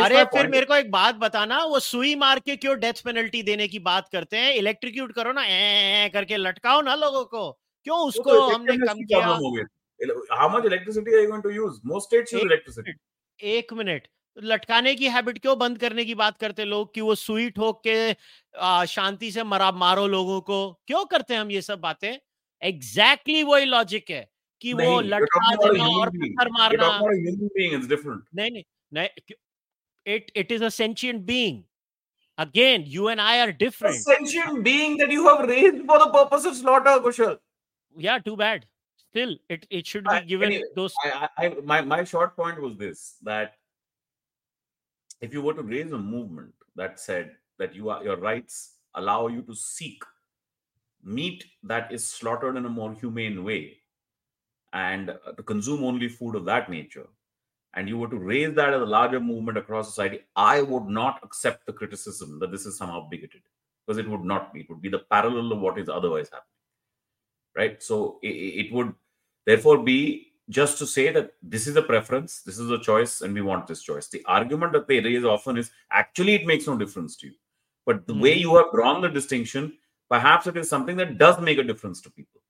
अरे 0.04 0.24
फिर 0.36 0.48
मेरे 0.50 0.66
को 0.66 0.76
एक 0.76 0.92
बात 0.92 1.16
बताना 1.24 1.64
वो 1.74 1.80
सुई 1.88 2.14
मार 2.24 2.40
के 2.46 2.56
क्यों 2.56 2.78
डेथ 2.80 3.02
पेनल्टी 3.06 3.42
देने 3.50 3.68
की 3.68 3.80
बात 3.90 4.10
करते 4.12 4.38
हैं 4.38 4.54
इलेक्ट्रिक्यूट 4.62 5.12
करो 5.16 5.32
ना 5.40 5.46
ए 5.48 6.10
करके 6.14 6.38
लटकाओ 6.38 6.82
ना 6.90 6.96
लोगों 6.96 7.26
को 7.34 7.44
क्यों 7.86 8.00
उसको 8.08 8.40
हमने 8.48 8.78
कम 8.78 9.04
किया? 9.04 9.20
How 10.38 10.50
much 10.50 10.66
electricity 10.66 11.16
are 11.16 11.24
you 11.24 11.38
to 11.42 11.50
use 11.52 11.80
most 11.86 12.10
states 12.10 12.34
use 12.34 12.46
electricity 12.46 12.94
एक 13.40 13.74
मिनट 13.74 14.08
तो 14.38 14.42
लटकाने 14.42 14.94
की 14.96 15.08
हैबिट 15.10 15.38
क्यों 15.40 15.58
बंद 15.60 15.78
करने 15.78 16.04
की 16.06 16.16
बात 16.16 16.38
करते 16.38 16.66
लोग 16.66 16.94
कि 16.94 17.02
वो 17.02 17.16
सुई 17.16 17.50
ठोक 17.52 17.82
के 17.88 17.96
शांति 18.88 19.32
से 19.32 19.44
मरा 19.44 19.72
मारो 19.78 20.06
लोगों 20.08 20.40
को? 20.42 20.60
क्यों 20.88 21.04
करते 21.06 21.34
हैं 21.34 21.42
हम 21.42 21.52
ये 21.52 21.62
सब 21.62 21.80
बातें? 21.80 22.14
एग्जैक्टली 22.62 23.44
वही 23.44 23.66
लॉजिक 23.66 24.10
है 24.10 24.28
कि 24.62 24.74
वो 24.74 25.00
लटका 25.02 25.56
देना 25.56 25.88
और 25.98 26.10
पत्थर 26.10 26.50
मारना। 26.52 26.88
It 30.06 30.32
it 30.36 30.52
is 30.52 30.64
at 30.64 31.16
being 31.26 31.62
again 32.38 32.84
you 32.88 33.10
and 33.10 33.20
I 33.20 33.40
are 33.40 33.52
different 33.60 33.96
being 34.64 35.02
you 35.14 35.28
have 35.28 35.46
for 35.88 35.98
the 36.00 36.08
of 36.16 36.54
slaughter 36.54 37.00
kosher 37.00 37.38
yeah 37.98 38.20
too 38.20 38.36
bad. 38.38 38.66
Still 39.10 39.38
it 39.50 39.66
it 39.70 39.86
should 39.88 40.06
be 40.06 40.10
I- 40.10 40.22
given 40.22 40.48
anyway, 40.48 40.64
those 40.76 40.94
I, 41.04 41.30
I, 41.38 41.46
I, 41.46 41.56
my, 41.64 41.82
my 41.82 42.04
short 42.04 42.36
point 42.36 42.62
was 42.62 42.78
this 42.78 43.16
that 43.24 43.56
if 45.20 45.34
you 45.34 45.42
were 45.42 45.54
to 45.54 45.64
raise 45.64 45.92
a 45.92 45.98
movement 45.98 46.54
that 46.76 47.00
said 47.00 47.32
that 47.58 47.76
you 47.76 47.90
are 47.90 48.04
your 48.04 48.18
rights 48.18 48.76
allow 48.96 49.28
you 49.28 49.42
to 49.44 49.56
seek 49.56 50.04
meat 51.04 51.46
that 51.64 51.92
is 51.92 52.08
slaughtered 52.08 52.56
in 52.58 52.66
a 52.66 52.70
more 52.70 52.94
humane 52.94 53.44
way 53.44 53.78
and 54.74 55.10
uh, 55.10 55.32
to 55.34 55.44
consume 55.44 55.84
only 55.84 56.08
food 56.08 56.36
of 56.36 56.46
that 56.46 56.70
nature 56.70 57.08
and 57.74 57.88
you 57.88 57.98
were 57.98 58.08
to 58.08 58.18
raise 58.18 58.54
that 58.56 58.74
as 58.74 58.82
a 58.82 58.86
larger 58.86 59.20
movement 59.20 59.58
across 59.58 59.90
society 59.90 60.22
i 60.36 60.62
would 60.62 60.86
not 60.86 61.20
accept 61.24 61.66
the 61.66 61.74
criticism 61.74 62.40
that 62.40 62.52
this 62.52 62.66
is 62.66 62.78
somehow 62.78 63.08
bigoted 63.10 63.42
because 63.86 63.98
it 63.98 64.10
would 64.10 64.24
not 64.24 64.54
be. 64.54 64.62
It 64.62 64.70
would 64.70 64.82
be 64.82 64.90
the 64.90 65.00
parallel 65.00 65.52
of 65.52 65.60
what 65.60 65.78
is 65.78 65.90
otherwise 65.90 66.30
happening 66.30 66.61
right 67.56 67.82
so 67.84 68.20
i- 68.24 68.28
i- 68.46 68.54
it 68.64 68.72
would 68.74 68.94
therefore 69.46 69.78
be 69.84 70.00
just 70.50 70.78
to 70.80 70.86
say 70.88 71.12
that 71.12 71.34
this 71.42 71.66
is 71.68 71.76
a 71.78 71.82
preference, 71.82 72.42
this 72.42 72.60
is 72.60 72.70
a 72.72 72.80
choice, 72.80 73.22
and 73.22 73.34
we 73.34 73.42
want 73.42 73.68
this 73.68 73.82
choice. 73.84 74.08
The 74.10 74.24
argument 74.26 74.74
that 74.74 74.88
they 74.88 75.00
raise 75.00 75.24
often 75.24 75.58
is 75.58 75.72
actually 75.92 76.34
it 76.36 76.46
makes 76.46 76.68
no 76.68 76.78
difference 76.78 77.16
to 77.18 77.28
you. 77.28 77.36
But 77.86 78.06
the 78.08 78.14
way 78.24 78.36
Mhm. 78.36 78.42
you 78.42 78.56
have 78.58 78.72
drawn 78.74 79.02
the 79.02 79.10
distinction, 79.10 79.78
perhaps 80.10 80.48
it 80.48 80.58
is 80.58 80.68
something 80.70 80.98
that 80.98 81.18
does 81.18 81.40
make 81.40 81.58
a 81.58 81.64
difference 81.64 82.02
to 82.02 82.12
people. 82.12 82.42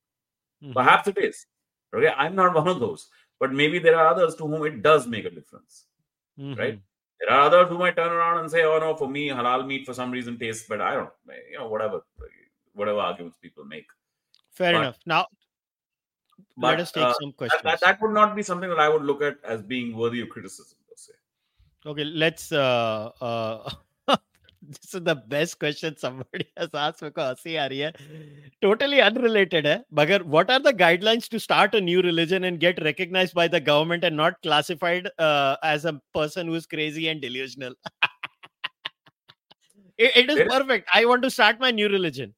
Mhm. 0.63 0.73
Perhaps 0.73 1.07
it 1.09 1.17
is. 1.19 1.45
Okay, 1.93 2.13
I'm 2.23 2.35
not 2.35 2.55
one 2.61 2.67
of 2.67 2.79
those, 2.79 3.09
but 3.39 3.53
maybe 3.53 3.77
there 3.79 3.97
are 3.99 4.07
others 4.07 4.35
to 4.35 4.47
whom 4.47 4.65
it 4.65 4.81
does 4.81 5.07
make 5.07 5.25
a 5.25 5.29
difference. 5.39 5.85
right? 6.37 6.75
Mhm. 6.77 6.81
There 7.19 7.29
are 7.31 7.41
others 7.47 7.69
who 7.69 7.77
might 7.77 7.95
turn 7.97 8.11
around 8.11 8.39
and 8.39 8.49
say, 8.49 8.63
"Oh 8.63 8.79
no, 8.79 8.95
for 8.95 9.07
me, 9.15 9.23
halal 9.29 9.67
meat 9.67 9.85
for 9.85 9.93
some 9.93 10.11
reason 10.11 10.37
tastes 10.39 10.67
better." 10.67 10.81
I 10.91 10.95
don't, 10.95 11.13
you 11.51 11.57
know, 11.59 11.67
whatever, 11.73 12.01
whatever 12.73 12.99
arguments 12.99 13.37
people 13.37 13.65
make. 13.65 13.85
Fair 14.61 14.73
but, 14.73 14.81
enough. 14.81 14.99
Now, 15.05 15.25
but, 16.57 16.71
let 16.71 16.79
us 16.81 16.91
take 16.91 17.03
uh, 17.03 17.13
some 17.19 17.31
questions. 17.31 17.61
That, 17.63 17.79
that, 17.81 18.01
would 18.01 18.11
not 18.11 18.35
be 18.35 18.43
something 18.43 18.69
that 18.69 18.79
I 18.79 18.89
would 18.89 19.03
look 19.03 19.21
at 19.23 19.37
as 19.43 19.61
being 19.61 19.95
worthy 19.95 20.21
of 20.21 20.29
criticism, 20.29 20.77
per 20.87 20.95
se. 20.95 21.13
Okay, 21.85 22.03
let's. 22.03 22.51
Uh, 22.51 23.09
uh, 23.19 23.71
this 24.61 24.93
is 24.93 25.01
the 25.03 25.15
best 25.15 25.57
question 25.57 25.97
somebody 25.97 26.45
has 26.57 26.69
asked 26.73 26.99
because 26.99 27.39
see 27.39 27.57
totally 28.61 29.01
unrelated 29.01 29.65
hai. 29.65 29.79
But 29.91 30.25
what 30.25 30.51
are 30.51 30.59
the 30.59 30.73
guidelines 30.73 31.27
to 31.29 31.39
start 31.39 31.73
a 31.73 31.81
new 31.81 32.01
religion 32.01 32.43
and 32.43 32.59
get 32.59 32.83
recognized 32.83 33.33
by 33.33 33.47
the 33.47 33.59
government 33.59 34.03
and 34.03 34.15
not 34.15 34.39
classified 34.43 35.09
uh, 35.17 35.55
as 35.63 35.85
a 35.85 35.99
person 36.13 36.47
who 36.47 36.53
is 36.53 36.67
crazy 36.67 37.07
and 37.07 37.19
delusional? 37.19 37.73
it, 39.97 40.11
it 40.15 40.29
is 40.29 40.47
perfect. 40.47 40.87
Is... 40.87 41.01
I 41.01 41.05
want 41.05 41.23
to 41.23 41.31
start 41.31 41.59
my 41.59 41.71
new 41.71 41.89
religion 41.89 42.35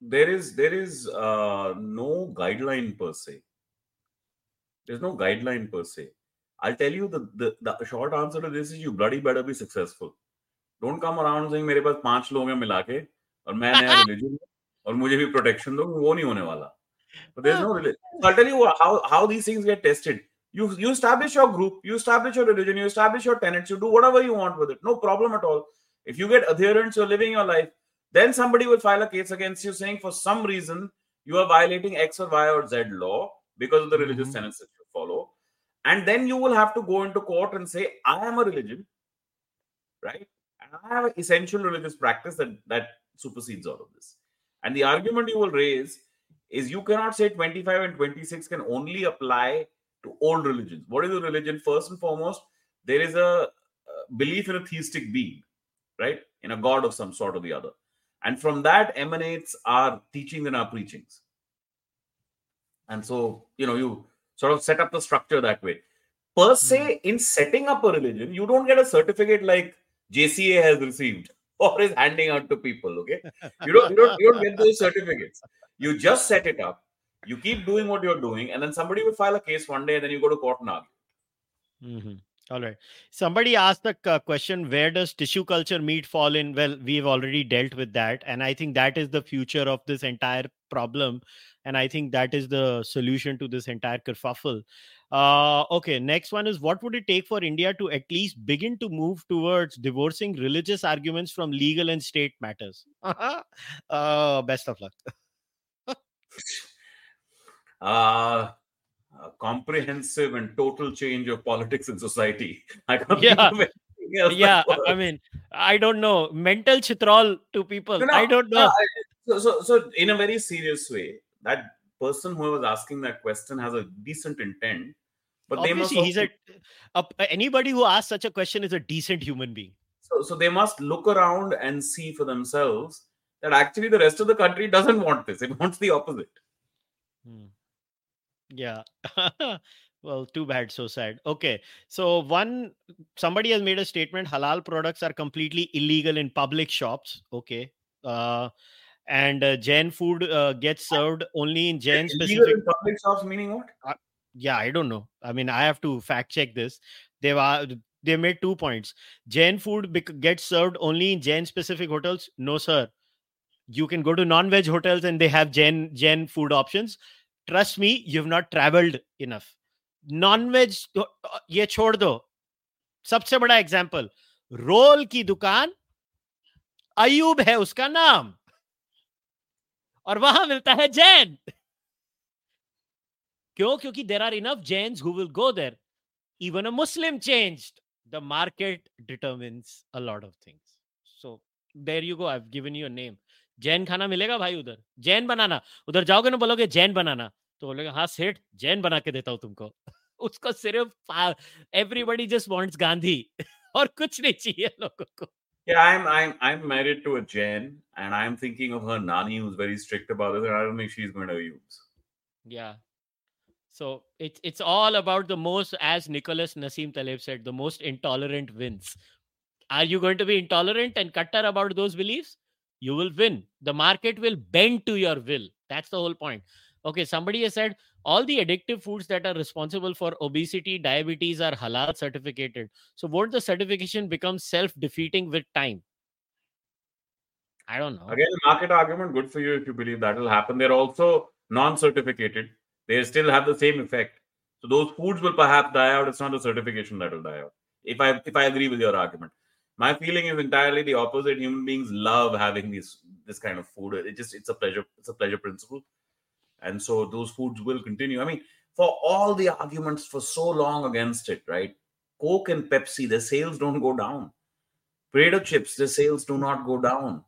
There 0.00 0.30
is 0.30 0.54
there 0.56 0.74
is 0.74 1.08
uh, 1.08 1.74
no 1.78 2.32
guideline 2.34 2.98
per 2.98 3.12
se. 3.12 3.42
There's 4.86 5.00
no 5.00 5.16
guideline 5.16 5.70
per 5.70 5.84
se. 5.84 6.08
I'll 6.60 6.76
tell 6.76 6.92
you 6.92 7.08
the, 7.08 7.28
the 7.34 7.56
the 7.60 7.84
short 7.84 8.14
answer 8.14 8.40
to 8.40 8.50
this 8.50 8.72
is 8.72 8.78
you 8.78 8.92
bloody 8.92 9.20
better 9.20 9.42
be 9.42 9.54
successful. 9.54 10.16
Don't 10.80 11.00
come 11.00 11.20
around 11.20 11.50
saying 11.50 11.66
मेरे 11.66 11.80
पास 11.80 11.96
पांच 12.04 12.32
लोग 12.32 12.48
हैं 12.48 12.56
मिला 12.56 12.80
के 12.90 12.98
और 13.46 13.54
मैं 13.54 13.72
नया 13.80 14.02
religion 14.02 14.38
और 14.86 14.94
मुझे 14.94 15.16
भी 15.16 15.26
प्रोटेक्शन 15.32 15.76
दो 15.76 15.84
वो 15.84 16.14
नहीं 16.14 16.24
होने 16.24 16.40
वाला. 16.40 16.70
But 17.34 17.44
there's 17.44 17.60
no 17.60 17.72
religion. 17.74 17.96
I'll 18.22 18.34
tell 18.34 18.48
you 18.48 18.64
how 18.80 19.02
how 19.08 19.26
these 19.26 19.44
things 19.44 19.64
get 19.64 19.82
tested. 19.82 20.20
You 20.52 20.70
you 20.78 20.90
establish 20.90 21.34
your 21.34 21.48
group, 21.52 21.80
you 21.84 21.94
establish 21.94 22.36
your 22.36 22.46
religion, 22.46 22.76
you 22.76 22.86
establish 22.86 23.24
your 23.24 23.38
tenets, 23.38 23.70
you 23.70 23.78
do 23.78 23.90
whatever 23.96 24.22
you 24.22 24.34
want 24.34 24.58
with 24.58 24.70
it. 24.70 24.82
No 24.90 24.96
problem 24.96 25.38
at 25.38 25.44
all. 25.44 25.62
If 26.04 26.18
you 26.18 26.28
get 26.28 26.48
adherents, 26.54 26.96
you're 26.96 27.06
living 27.06 27.32
your 27.32 27.44
life. 27.44 27.70
Then 28.11 28.33
somebody 28.33 28.67
will 28.67 28.79
file 28.79 29.01
a 29.03 29.07
case 29.07 29.31
against 29.31 29.63
you 29.63 29.73
saying 29.73 29.99
for 29.99 30.11
some 30.11 30.43
reason 30.45 30.89
you 31.25 31.37
are 31.37 31.47
violating 31.47 31.97
X 31.97 32.19
or 32.19 32.29
Y 32.29 32.49
or 32.49 32.67
Z 32.67 32.85
law 32.89 33.31
because 33.57 33.83
of 33.83 33.89
the 33.89 33.97
religious 33.97 34.29
Mhm. 34.29 34.33
tenets 34.33 34.59
that 34.59 34.69
you 34.79 34.85
follow. 34.93 35.31
And 35.85 36.07
then 36.07 36.27
you 36.27 36.37
will 36.37 36.53
have 36.53 36.73
to 36.73 36.81
go 36.81 37.03
into 37.03 37.21
court 37.21 37.53
and 37.53 37.69
say, 37.69 37.95
I 38.05 38.25
am 38.25 38.39
a 38.39 38.43
religion, 38.43 38.85
right? 40.03 40.27
And 40.61 40.71
I 40.83 40.87
have 40.95 41.05
an 41.05 41.13
essential 41.17 41.61
religious 41.61 41.95
practice 41.95 42.35
that, 42.35 42.57
that 42.67 42.89
supersedes 43.15 43.67
all 43.67 43.75
of 43.81 43.93
this. 43.93 44.17
And 44.63 44.75
the 44.75 44.83
argument 44.83 45.29
you 45.29 45.39
will 45.39 45.51
raise 45.51 46.01
is 46.49 46.71
you 46.71 46.81
cannot 46.81 47.15
say 47.15 47.29
25 47.29 47.81
and 47.81 47.95
26 47.95 48.47
can 48.47 48.61
only 48.61 49.03
apply 49.03 49.67
to 50.03 50.17
old 50.21 50.45
religions. 50.45 50.85
What 50.87 51.05
is 51.05 51.11
a 51.11 51.19
religion? 51.19 51.59
First 51.63 51.89
and 51.89 51.99
foremost, 51.99 52.41
there 52.85 53.01
is 53.01 53.15
a 53.15 53.49
belief 54.15 54.47
in 54.49 54.55
a 54.55 54.65
theistic 54.65 55.11
being, 55.11 55.43
right? 55.99 56.21
In 56.43 56.51
a 56.51 56.57
god 56.57 56.85
of 56.85 56.93
some 56.93 57.11
sort 57.13 57.35
or 57.35 57.39
the 57.41 57.51
other. 57.53 57.71
And 58.23 58.39
from 58.39 58.63
that 58.63 58.93
emanates 58.95 59.55
our 59.65 60.01
teachings 60.11 60.47
and 60.47 60.55
our 60.55 60.65
preachings. 60.65 61.21
And 62.89 63.05
so, 63.05 63.43
you 63.57 63.67
know, 63.67 63.75
you 63.75 64.05
sort 64.35 64.53
of 64.53 64.61
set 64.61 64.79
up 64.79 64.91
the 64.91 65.01
structure 65.01 65.41
that 65.41 65.61
way. 65.61 65.81
Per 66.35 66.55
se, 66.55 67.01
in 67.03 67.19
setting 67.19 67.67
up 67.67 67.83
a 67.83 67.91
religion, 67.91 68.33
you 68.33 68.45
don't 68.45 68.67
get 68.67 68.79
a 68.79 68.85
certificate 68.85 69.43
like 69.43 69.75
JCA 70.13 70.61
has 70.61 70.79
received 70.79 71.31
or 71.59 71.81
is 71.81 71.93
handing 71.97 72.29
out 72.29 72.49
to 72.49 72.57
people. 72.57 72.99
Okay. 72.99 73.21
You 73.65 73.73
don't, 73.73 73.89
you 73.91 73.95
don't, 73.95 74.15
you 74.19 74.31
don't 74.31 74.43
get 74.43 74.57
those 74.57 74.77
certificates. 74.77 75.41
You 75.77 75.97
just 75.97 76.27
set 76.27 76.47
it 76.47 76.59
up. 76.59 76.83
You 77.25 77.37
keep 77.37 77.65
doing 77.65 77.87
what 77.87 78.03
you're 78.03 78.21
doing, 78.21 78.51
and 78.51 78.61
then 78.61 78.71
somebody 78.71 79.03
will 79.03 79.13
file 79.13 79.35
a 79.35 79.39
case 79.39 79.67
one 79.67 79.85
day, 79.85 79.95
and 79.95 80.03
then 80.03 80.11
you 80.11 80.21
go 80.21 80.29
to 80.29 80.37
court 80.37 80.59
and 80.61 80.69
argue. 80.69 80.89
Mhm. 81.83 82.21
All 82.49 82.61
right. 82.61 82.77
Somebody 83.11 83.57
asked 83.57 83.83
the 83.83 83.93
question 84.25 84.69
where 84.69 84.89
does 84.89 85.13
tissue 85.13 85.43
culture 85.43 85.79
meat 85.79 86.05
fall 86.05 86.35
in? 86.35 86.53
Well, 86.53 86.77
we've 86.81 87.05
already 87.05 87.43
dealt 87.43 87.75
with 87.75 87.91
that. 87.93 88.23
And 88.25 88.41
I 88.41 88.53
think 88.53 88.73
that 88.75 88.97
is 88.97 89.09
the 89.09 89.21
future 89.21 89.63
of 89.63 89.81
this 89.85 90.03
entire 90.03 90.45
problem. 90.69 91.21
And 91.65 91.77
I 91.77 91.89
think 91.89 92.13
that 92.13 92.33
is 92.33 92.47
the 92.47 92.83
solution 92.83 93.37
to 93.39 93.49
this 93.49 93.67
entire 93.67 93.97
kerfuffle. 93.97 94.63
Uh, 95.11 95.63
okay. 95.71 95.99
Next 95.99 96.31
one 96.31 96.47
is 96.47 96.61
what 96.61 96.81
would 96.83 96.95
it 96.95 97.07
take 97.07 97.27
for 97.27 97.43
India 97.43 97.73
to 97.73 97.91
at 97.91 98.03
least 98.09 98.45
begin 98.45 98.77
to 98.79 98.87
move 98.87 99.27
towards 99.27 99.75
divorcing 99.75 100.33
religious 100.33 100.85
arguments 100.85 101.33
from 101.33 101.51
legal 101.51 101.89
and 101.89 102.01
state 102.01 102.33
matters? 102.39 102.85
uh, 103.89 104.41
best 104.43 104.69
of 104.69 104.79
luck. 104.79 104.93
Uh, 107.79 108.49
a 109.23 109.31
comprehensive 109.39 110.35
and 110.35 110.55
total 110.57 110.91
change 110.95 111.27
of 111.27 111.43
politics 111.45 111.89
in 111.89 111.97
society. 111.99 112.63
I 112.87 112.97
can't 112.97 113.21
Yeah. 113.21 113.35
think 113.49 113.53
of 113.53 113.59
anything 113.59 114.19
else 114.19 114.33
yeah. 114.35 114.63
I 114.87 114.93
mean, 114.95 115.19
I 115.51 115.77
don't 115.77 115.99
know. 115.99 116.31
Mental 116.31 116.79
chitral 116.79 117.37
to 117.53 117.63
people. 117.63 117.99
No, 117.99 118.05
no, 118.05 118.13
I 118.13 118.25
don't 118.25 118.49
no, 118.49 118.65
know. 118.65 118.67
I- 118.67 119.03
So, 119.29 119.39
so, 119.39 119.61
so, 119.61 119.91
in 119.97 120.09
a 120.11 120.15
very 120.15 120.39
serious 120.39 120.89
way, 120.89 121.19
that 121.43 121.65
person 121.99 122.33
who 122.37 122.51
was 122.53 122.63
asking 122.63 123.01
that 123.01 123.21
question 123.21 123.57
has 123.59 123.73
a 123.73 123.83
decent 124.03 124.39
intent, 124.39 124.95
but 125.49 125.61
they 125.63 125.73
must 125.73 125.91
Obviously, 125.97 126.05
he's 126.05 126.17
a, 126.95 127.03
a 127.19 127.31
anybody 127.31 127.71
who 127.71 127.83
asks 127.83 128.07
such 128.07 128.23
a 128.23 128.31
question 128.31 128.63
is 128.63 128.71
a 128.71 128.79
decent 128.79 129.21
human 129.21 129.53
being. 129.53 129.73
so, 130.01 130.21
so 130.21 130.35
they 130.35 130.47
must 130.47 130.79
look 130.79 131.07
around 131.07 131.55
and 131.59 131.83
see 131.83 132.13
for 132.13 132.23
themselves 132.23 133.01
that 133.41 133.51
actually 133.51 133.89
the 133.89 133.99
rest 133.99 134.21
of 134.21 134.27
the 134.27 134.35
country 134.43 134.67
doesn't 134.77 135.01
want 135.01 135.25
this; 135.27 135.41
it 135.41 135.59
wants 135.59 135.77
the 135.79 135.89
opposite. 135.89 136.39
Hmm. 137.27 137.47
Yeah. 138.49 138.83
well, 140.03 140.25
too 140.25 140.45
bad. 140.45 140.71
So 140.71 140.87
sad. 140.87 141.19
Okay. 141.25 141.61
So, 141.87 142.19
one, 142.19 142.71
somebody 143.15 143.51
has 143.51 143.61
made 143.61 143.79
a 143.79 143.85
statement 143.85 144.27
halal 144.27 144.63
products 144.63 145.03
are 145.03 145.13
completely 145.13 145.69
illegal 145.73 146.17
in 146.17 146.29
public 146.29 146.69
shops. 146.69 147.21
Okay. 147.31 147.71
Uh, 148.03 148.49
and 149.07 149.43
uh, 149.43 149.57
Jain 149.57 149.91
food 149.91 150.23
uh, 150.23 150.53
gets 150.53 150.87
served 150.87 151.23
only 151.33 151.69
in 151.69 151.79
Jain 151.79 152.05
Illegal 152.05 152.27
specific. 152.27 152.53
in 152.55 152.63
public 152.63 152.99
shops 153.01 153.23
meaning 153.23 153.53
what? 153.53 153.97
Yeah, 154.33 154.57
I 154.57 154.69
don't 154.69 154.89
know. 154.89 155.07
I 155.23 155.31
mean, 155.31 155.49
I 155.49 155.63
have 155.63 155.81
to 155.81 155.99
fact 156.01 156.31
check 156.31 156.53
this. 156.53 156.79
They've 157.21 157.37
uh, 157.37 157.65
they 158.03 158.15
made 158.17 158.39
two 158.41 158.55
points. 158.55 158.93
Jain 159.27 159.57
food 159.57 159.91
bec- 159.91 160.19
gets 160.19 160.43
served 160.43 160.77
only 160.79 161.13
in 161.13 161.21
Jain 161.21 161.45
specific 161.45 161.89
hotels. 161.89 162.29
No, 162.37 162.57
sir. 162.57 162.87
You 163.67 163.87
can 163.87 164.01
go 164.01 164.15
to 164.15 164.23
non-veg 164.23 164.67
hotels 164.67 165.03
and 165.03 165.19
they 165.19 165.27
have 165.27 165.51
Jain 165.51 165.95
Jain 165.95 166.27
food 166.27 166.53
options 166.53 166.97
Trust 167.48 167.78
me, 167.78 167.90
you've 168.06 168.26
not 168.26 168.50
traveled 168.50 169.00
enough. 169.18 169.46
Non-veg 170.08 170.74
तो, 170.94 171.00
अ, 171.00 171.46
ये 171.50 171.66
छोड़ 171.66 171.96
दो 171.96 172.12
सबसे 173.06 173.38
बड़ा 173.38 173.56
example 173.58 174.10
role 174.52 175.04
की 175.06 175.22
दुकान 175.24 175.74
अयूब 176.96 177.40
है 177.40 177.56
उसका 177.58 177.88
नाम 177.88 178.34
और 180.06 180.18
वहां 180.18 180.46
मिलता 180.46 180.74
है 180.74 180.88
जैन 180.88 181.36
क्यों 183.56 183.76
क्योंकि 183.78 184.02
there 184.04 184.22
are 184.22 184.34
enough 184.34 184.58
Jains 184.58 185.02
who 185.02 185.12
will 185.12 185.28
go 185.40 185.52
there 185.52 185.78
even 186.40 186.66
a 186.66 186.70
muslim 186.76 187.18
changed 187.24 187.80
the 188.12 188.20
market 188.30 188.88
determines 189.10 189.72
a 189.94 190.00
lot 190.00 190.24
of 190.28 190.32
things 190.46 190.72
so 191.20 191.40
there 191.74 192.02
you 192.06 192.16
go 192.16 192.26
i've 192.30 192.48
given 192.56 192.78
you 192.78 192.86
a 192.86 192.94
name 192.94 193.18
Jain 193.59 193.85
खाना 193.85 194.07
मिलेगा 194.07 194.37
भाई 194.37 194.55
उधर 194.55 194.77
जैन 195.07 195.27
बनाना 195.27 195.61
उधर 195.89 196.03
जाओगे 196.11 196.29
ना 196.29 196.37
बोलोगे 196.37 196.67
जैन 196.77 196.93
बनाना 196.93 197.31
तो 197.61 197.67
बोलेगा 197.67 197.91
हाँ 197.91 198.07
सेठ 198.07 198.39
जैन 198.63 198.81
बना 198.81 198.99
के 198.99 199.11
देता 199.11 199.31
हूँ 199.31 199.39
तुमको 199.41 199.73
उसको 200.27 200.51
सिर्फ़ 200.51 201.13
एवरीबडी 201.81 202.27
जस्ट 202.27 202.49
वांट्स 202.49 202.77
गांधी 202.79 203.17
और 203.75 203.87
कुछ 203.97 204.21
नहीं 204.21 204.33
चाहिए 204.33 204.75
लोगों 204.81 205.05
को 205.17 205.33
Yeah, 205.67 205.79
I'm 205.83 206.05
I'm 206.07 206.33
I'm 206.47 206.61
married 206.71 206.99
to 207.05 207.13
a 207.17 207.21
Jain, 207.21 207.63
and 208.01 208.15
I'm 208.15 208.35
thinking 208.41 208.75
of 208.75 208.85
her 208.89 208.99
nani 208.99 209.39
who's 209.39 209.55
very 209.61 209.75
strict 209.77 210.11
about 210.15 210.37
it. 210.37 210.45
And 210.45 210.55
I 210.55 210.61
don't 210.67 210.77
think 210.81 210.91
she's 210.91 211.11
going 211.11 211.27
to 211.27 211.39
use. 211.39 211.79
Yeah. 212.45 212.75
So 213.79 213.89
it's 214.27 214.39
it's 214.43 214.61
all 214.61 214.95
about 214.99 215.27
the 215.27 215.37
most, 215.37 215.75
as 215.89 216.07
Nicholas 216.17 216.53
Nassim 216.65 216.93
Taleb 216.93 217.19
said, 217.25 217.43
the 217.43 217.55
most 217.57 217.81
intolerant 217.81 218.55
wins. 218.55 218.95
Are 219.69 219.83
you 219.83 219.99
going 219.99 220.17
to 220.19 220.25
be 220.25 220.37
intolerant 220.37 221.03
and 221.03 221.13
cutter 221.19 221.43
about 221.51 221.75
those 221.75 221.95
beliefs? 221.95 222.37
You 222.79 222.95
will 222.95 223.11
win. 223.17 223.43
The 223.61 223.73
market 223.73 224.19
will 224.19 224.35
bend 224.35 224.85
to 224.85 224.95
your 224.95 225.19
will. 225.19 225.47
That's 225.69 225.89
the 225.89 225.97
whole 225.97 226.13
point. 226.13 226.43
Okay, 226.85 227.05
somebody 227.05 227.43
has 227.43 227.53
said 227.55 227.75
all 228.05 228.23
the 228.23 228.37
addictive 228.37 228.81
foods 228.83 229.07
that 229.07 229.25
are 229.25 229.33
responsible 229.33 229.93
for 229.93 230.15
obesity, 230.21 230.77
diabetes 230.77 231.41
are 231.41 231.51
halal 231.51 231.97
certificated. 231.97 232.69
So 232.95 233.07
won't 233.07 233.31
the 233.31 233.41
certification 233.41 234.07
become 234.07 234.39
self-defeating 234.39 235.29
with 235.29 235.43
time? 235.53 235.81
I 237.67 237.79
don't 237.79 237.95
know. 237.95 238.07
Again, 238.07 238.27
market 238.45 238.71
argument, 238.71 239.13
good 239.13 239.29
for 239.29 239.41
you 239.41 239.55
if 239.55 239.67
you 239.67 239.73
believe 239.73 239.99
that 239.99 240.15
will 240.15 240.29
happen. 240.29 240.57
They're 240.57 240.71
also 240.71 241.29
non-certificated. 241.49 242.49
They 242.87 243.03
still 243.03 243.29
have 243.29 243.45
the 243.45 243.57
same 243.57 243.81
effect. 243.81 244.19
So 244.61 244.69
those 244.69 244.91
foods 244.95 245.21
will 245.21 245.33
perhaps 245.33 245.73
die 245.73 245.91
out. 245.91 246.07
It's 246.07 246.19
not 246.19 246.31
the 246.31 246.39
certification 246.39 246.97
that 246.99 247.11
will 247.11 247.23
die 247.23 247.39
out. 247.39 247.53
If 247.83 247.99
I 247.99 248.21
if 248.25 248.35
I 248.35 248.45
agree 248.45 248.69
with 248.69 248.79
your 248.79 248.95
argument. 248.95 249.31
My 249.77 249.93
feeling 249.93 250.25
is 250.25 250.39
entirely 250.39 250.81
the 250.81 250.95
opposite. 250.95 251.37
Human 251.37 251.63
beings 251.63 251.89
love 251.91 252.37
having 252.37 252.71
this 252.71 252.97
this 253.25 253.39
kind 253.39 253.59
of 253.59 253.67
food. 253.67 253.93
It 253.93 254.17
just 254.17 254.33
it's 254.33 254.49
a 254.49 254.53
pleasure, 254.53 254.85
it's 254.97 255.09
a 255.09 255.13
pleasure 255.13 255.37
principle. 255.37 255.81
And 256.61 256.81
so 256.81 257.05
those 257.05 257.29
foods 257.29 257.61
will 257.61 257.83
continue. 257.83 258.21
I 258.21 258.25
mean 258.25 258.41
for 258.75 258.97
all 259.03 259.35
the 259.35 259.49
arguments 259.49 260.05
for 260.05 260.21
so 260.21 260.49
long 260.49 260.85
against 260.85 261.29
it 261.29 261.43
right? 261.47 261.75
Coke 262.19 262.49
and 262.49 262.63
pepsi 262.63 263.07
their 263.07 263.19
sales 263.19 263.59
don't 263.59 263.79
go 263.79 263.95
down. 263.95 264.31
Potato 265.13 265.39
chips 265.39 265.75
their 265.75 265.87
sales 265.87 266.25
do 266.25 266.37
not 266.37 266.65
go 266.65 266.81
down. 266.81 267.23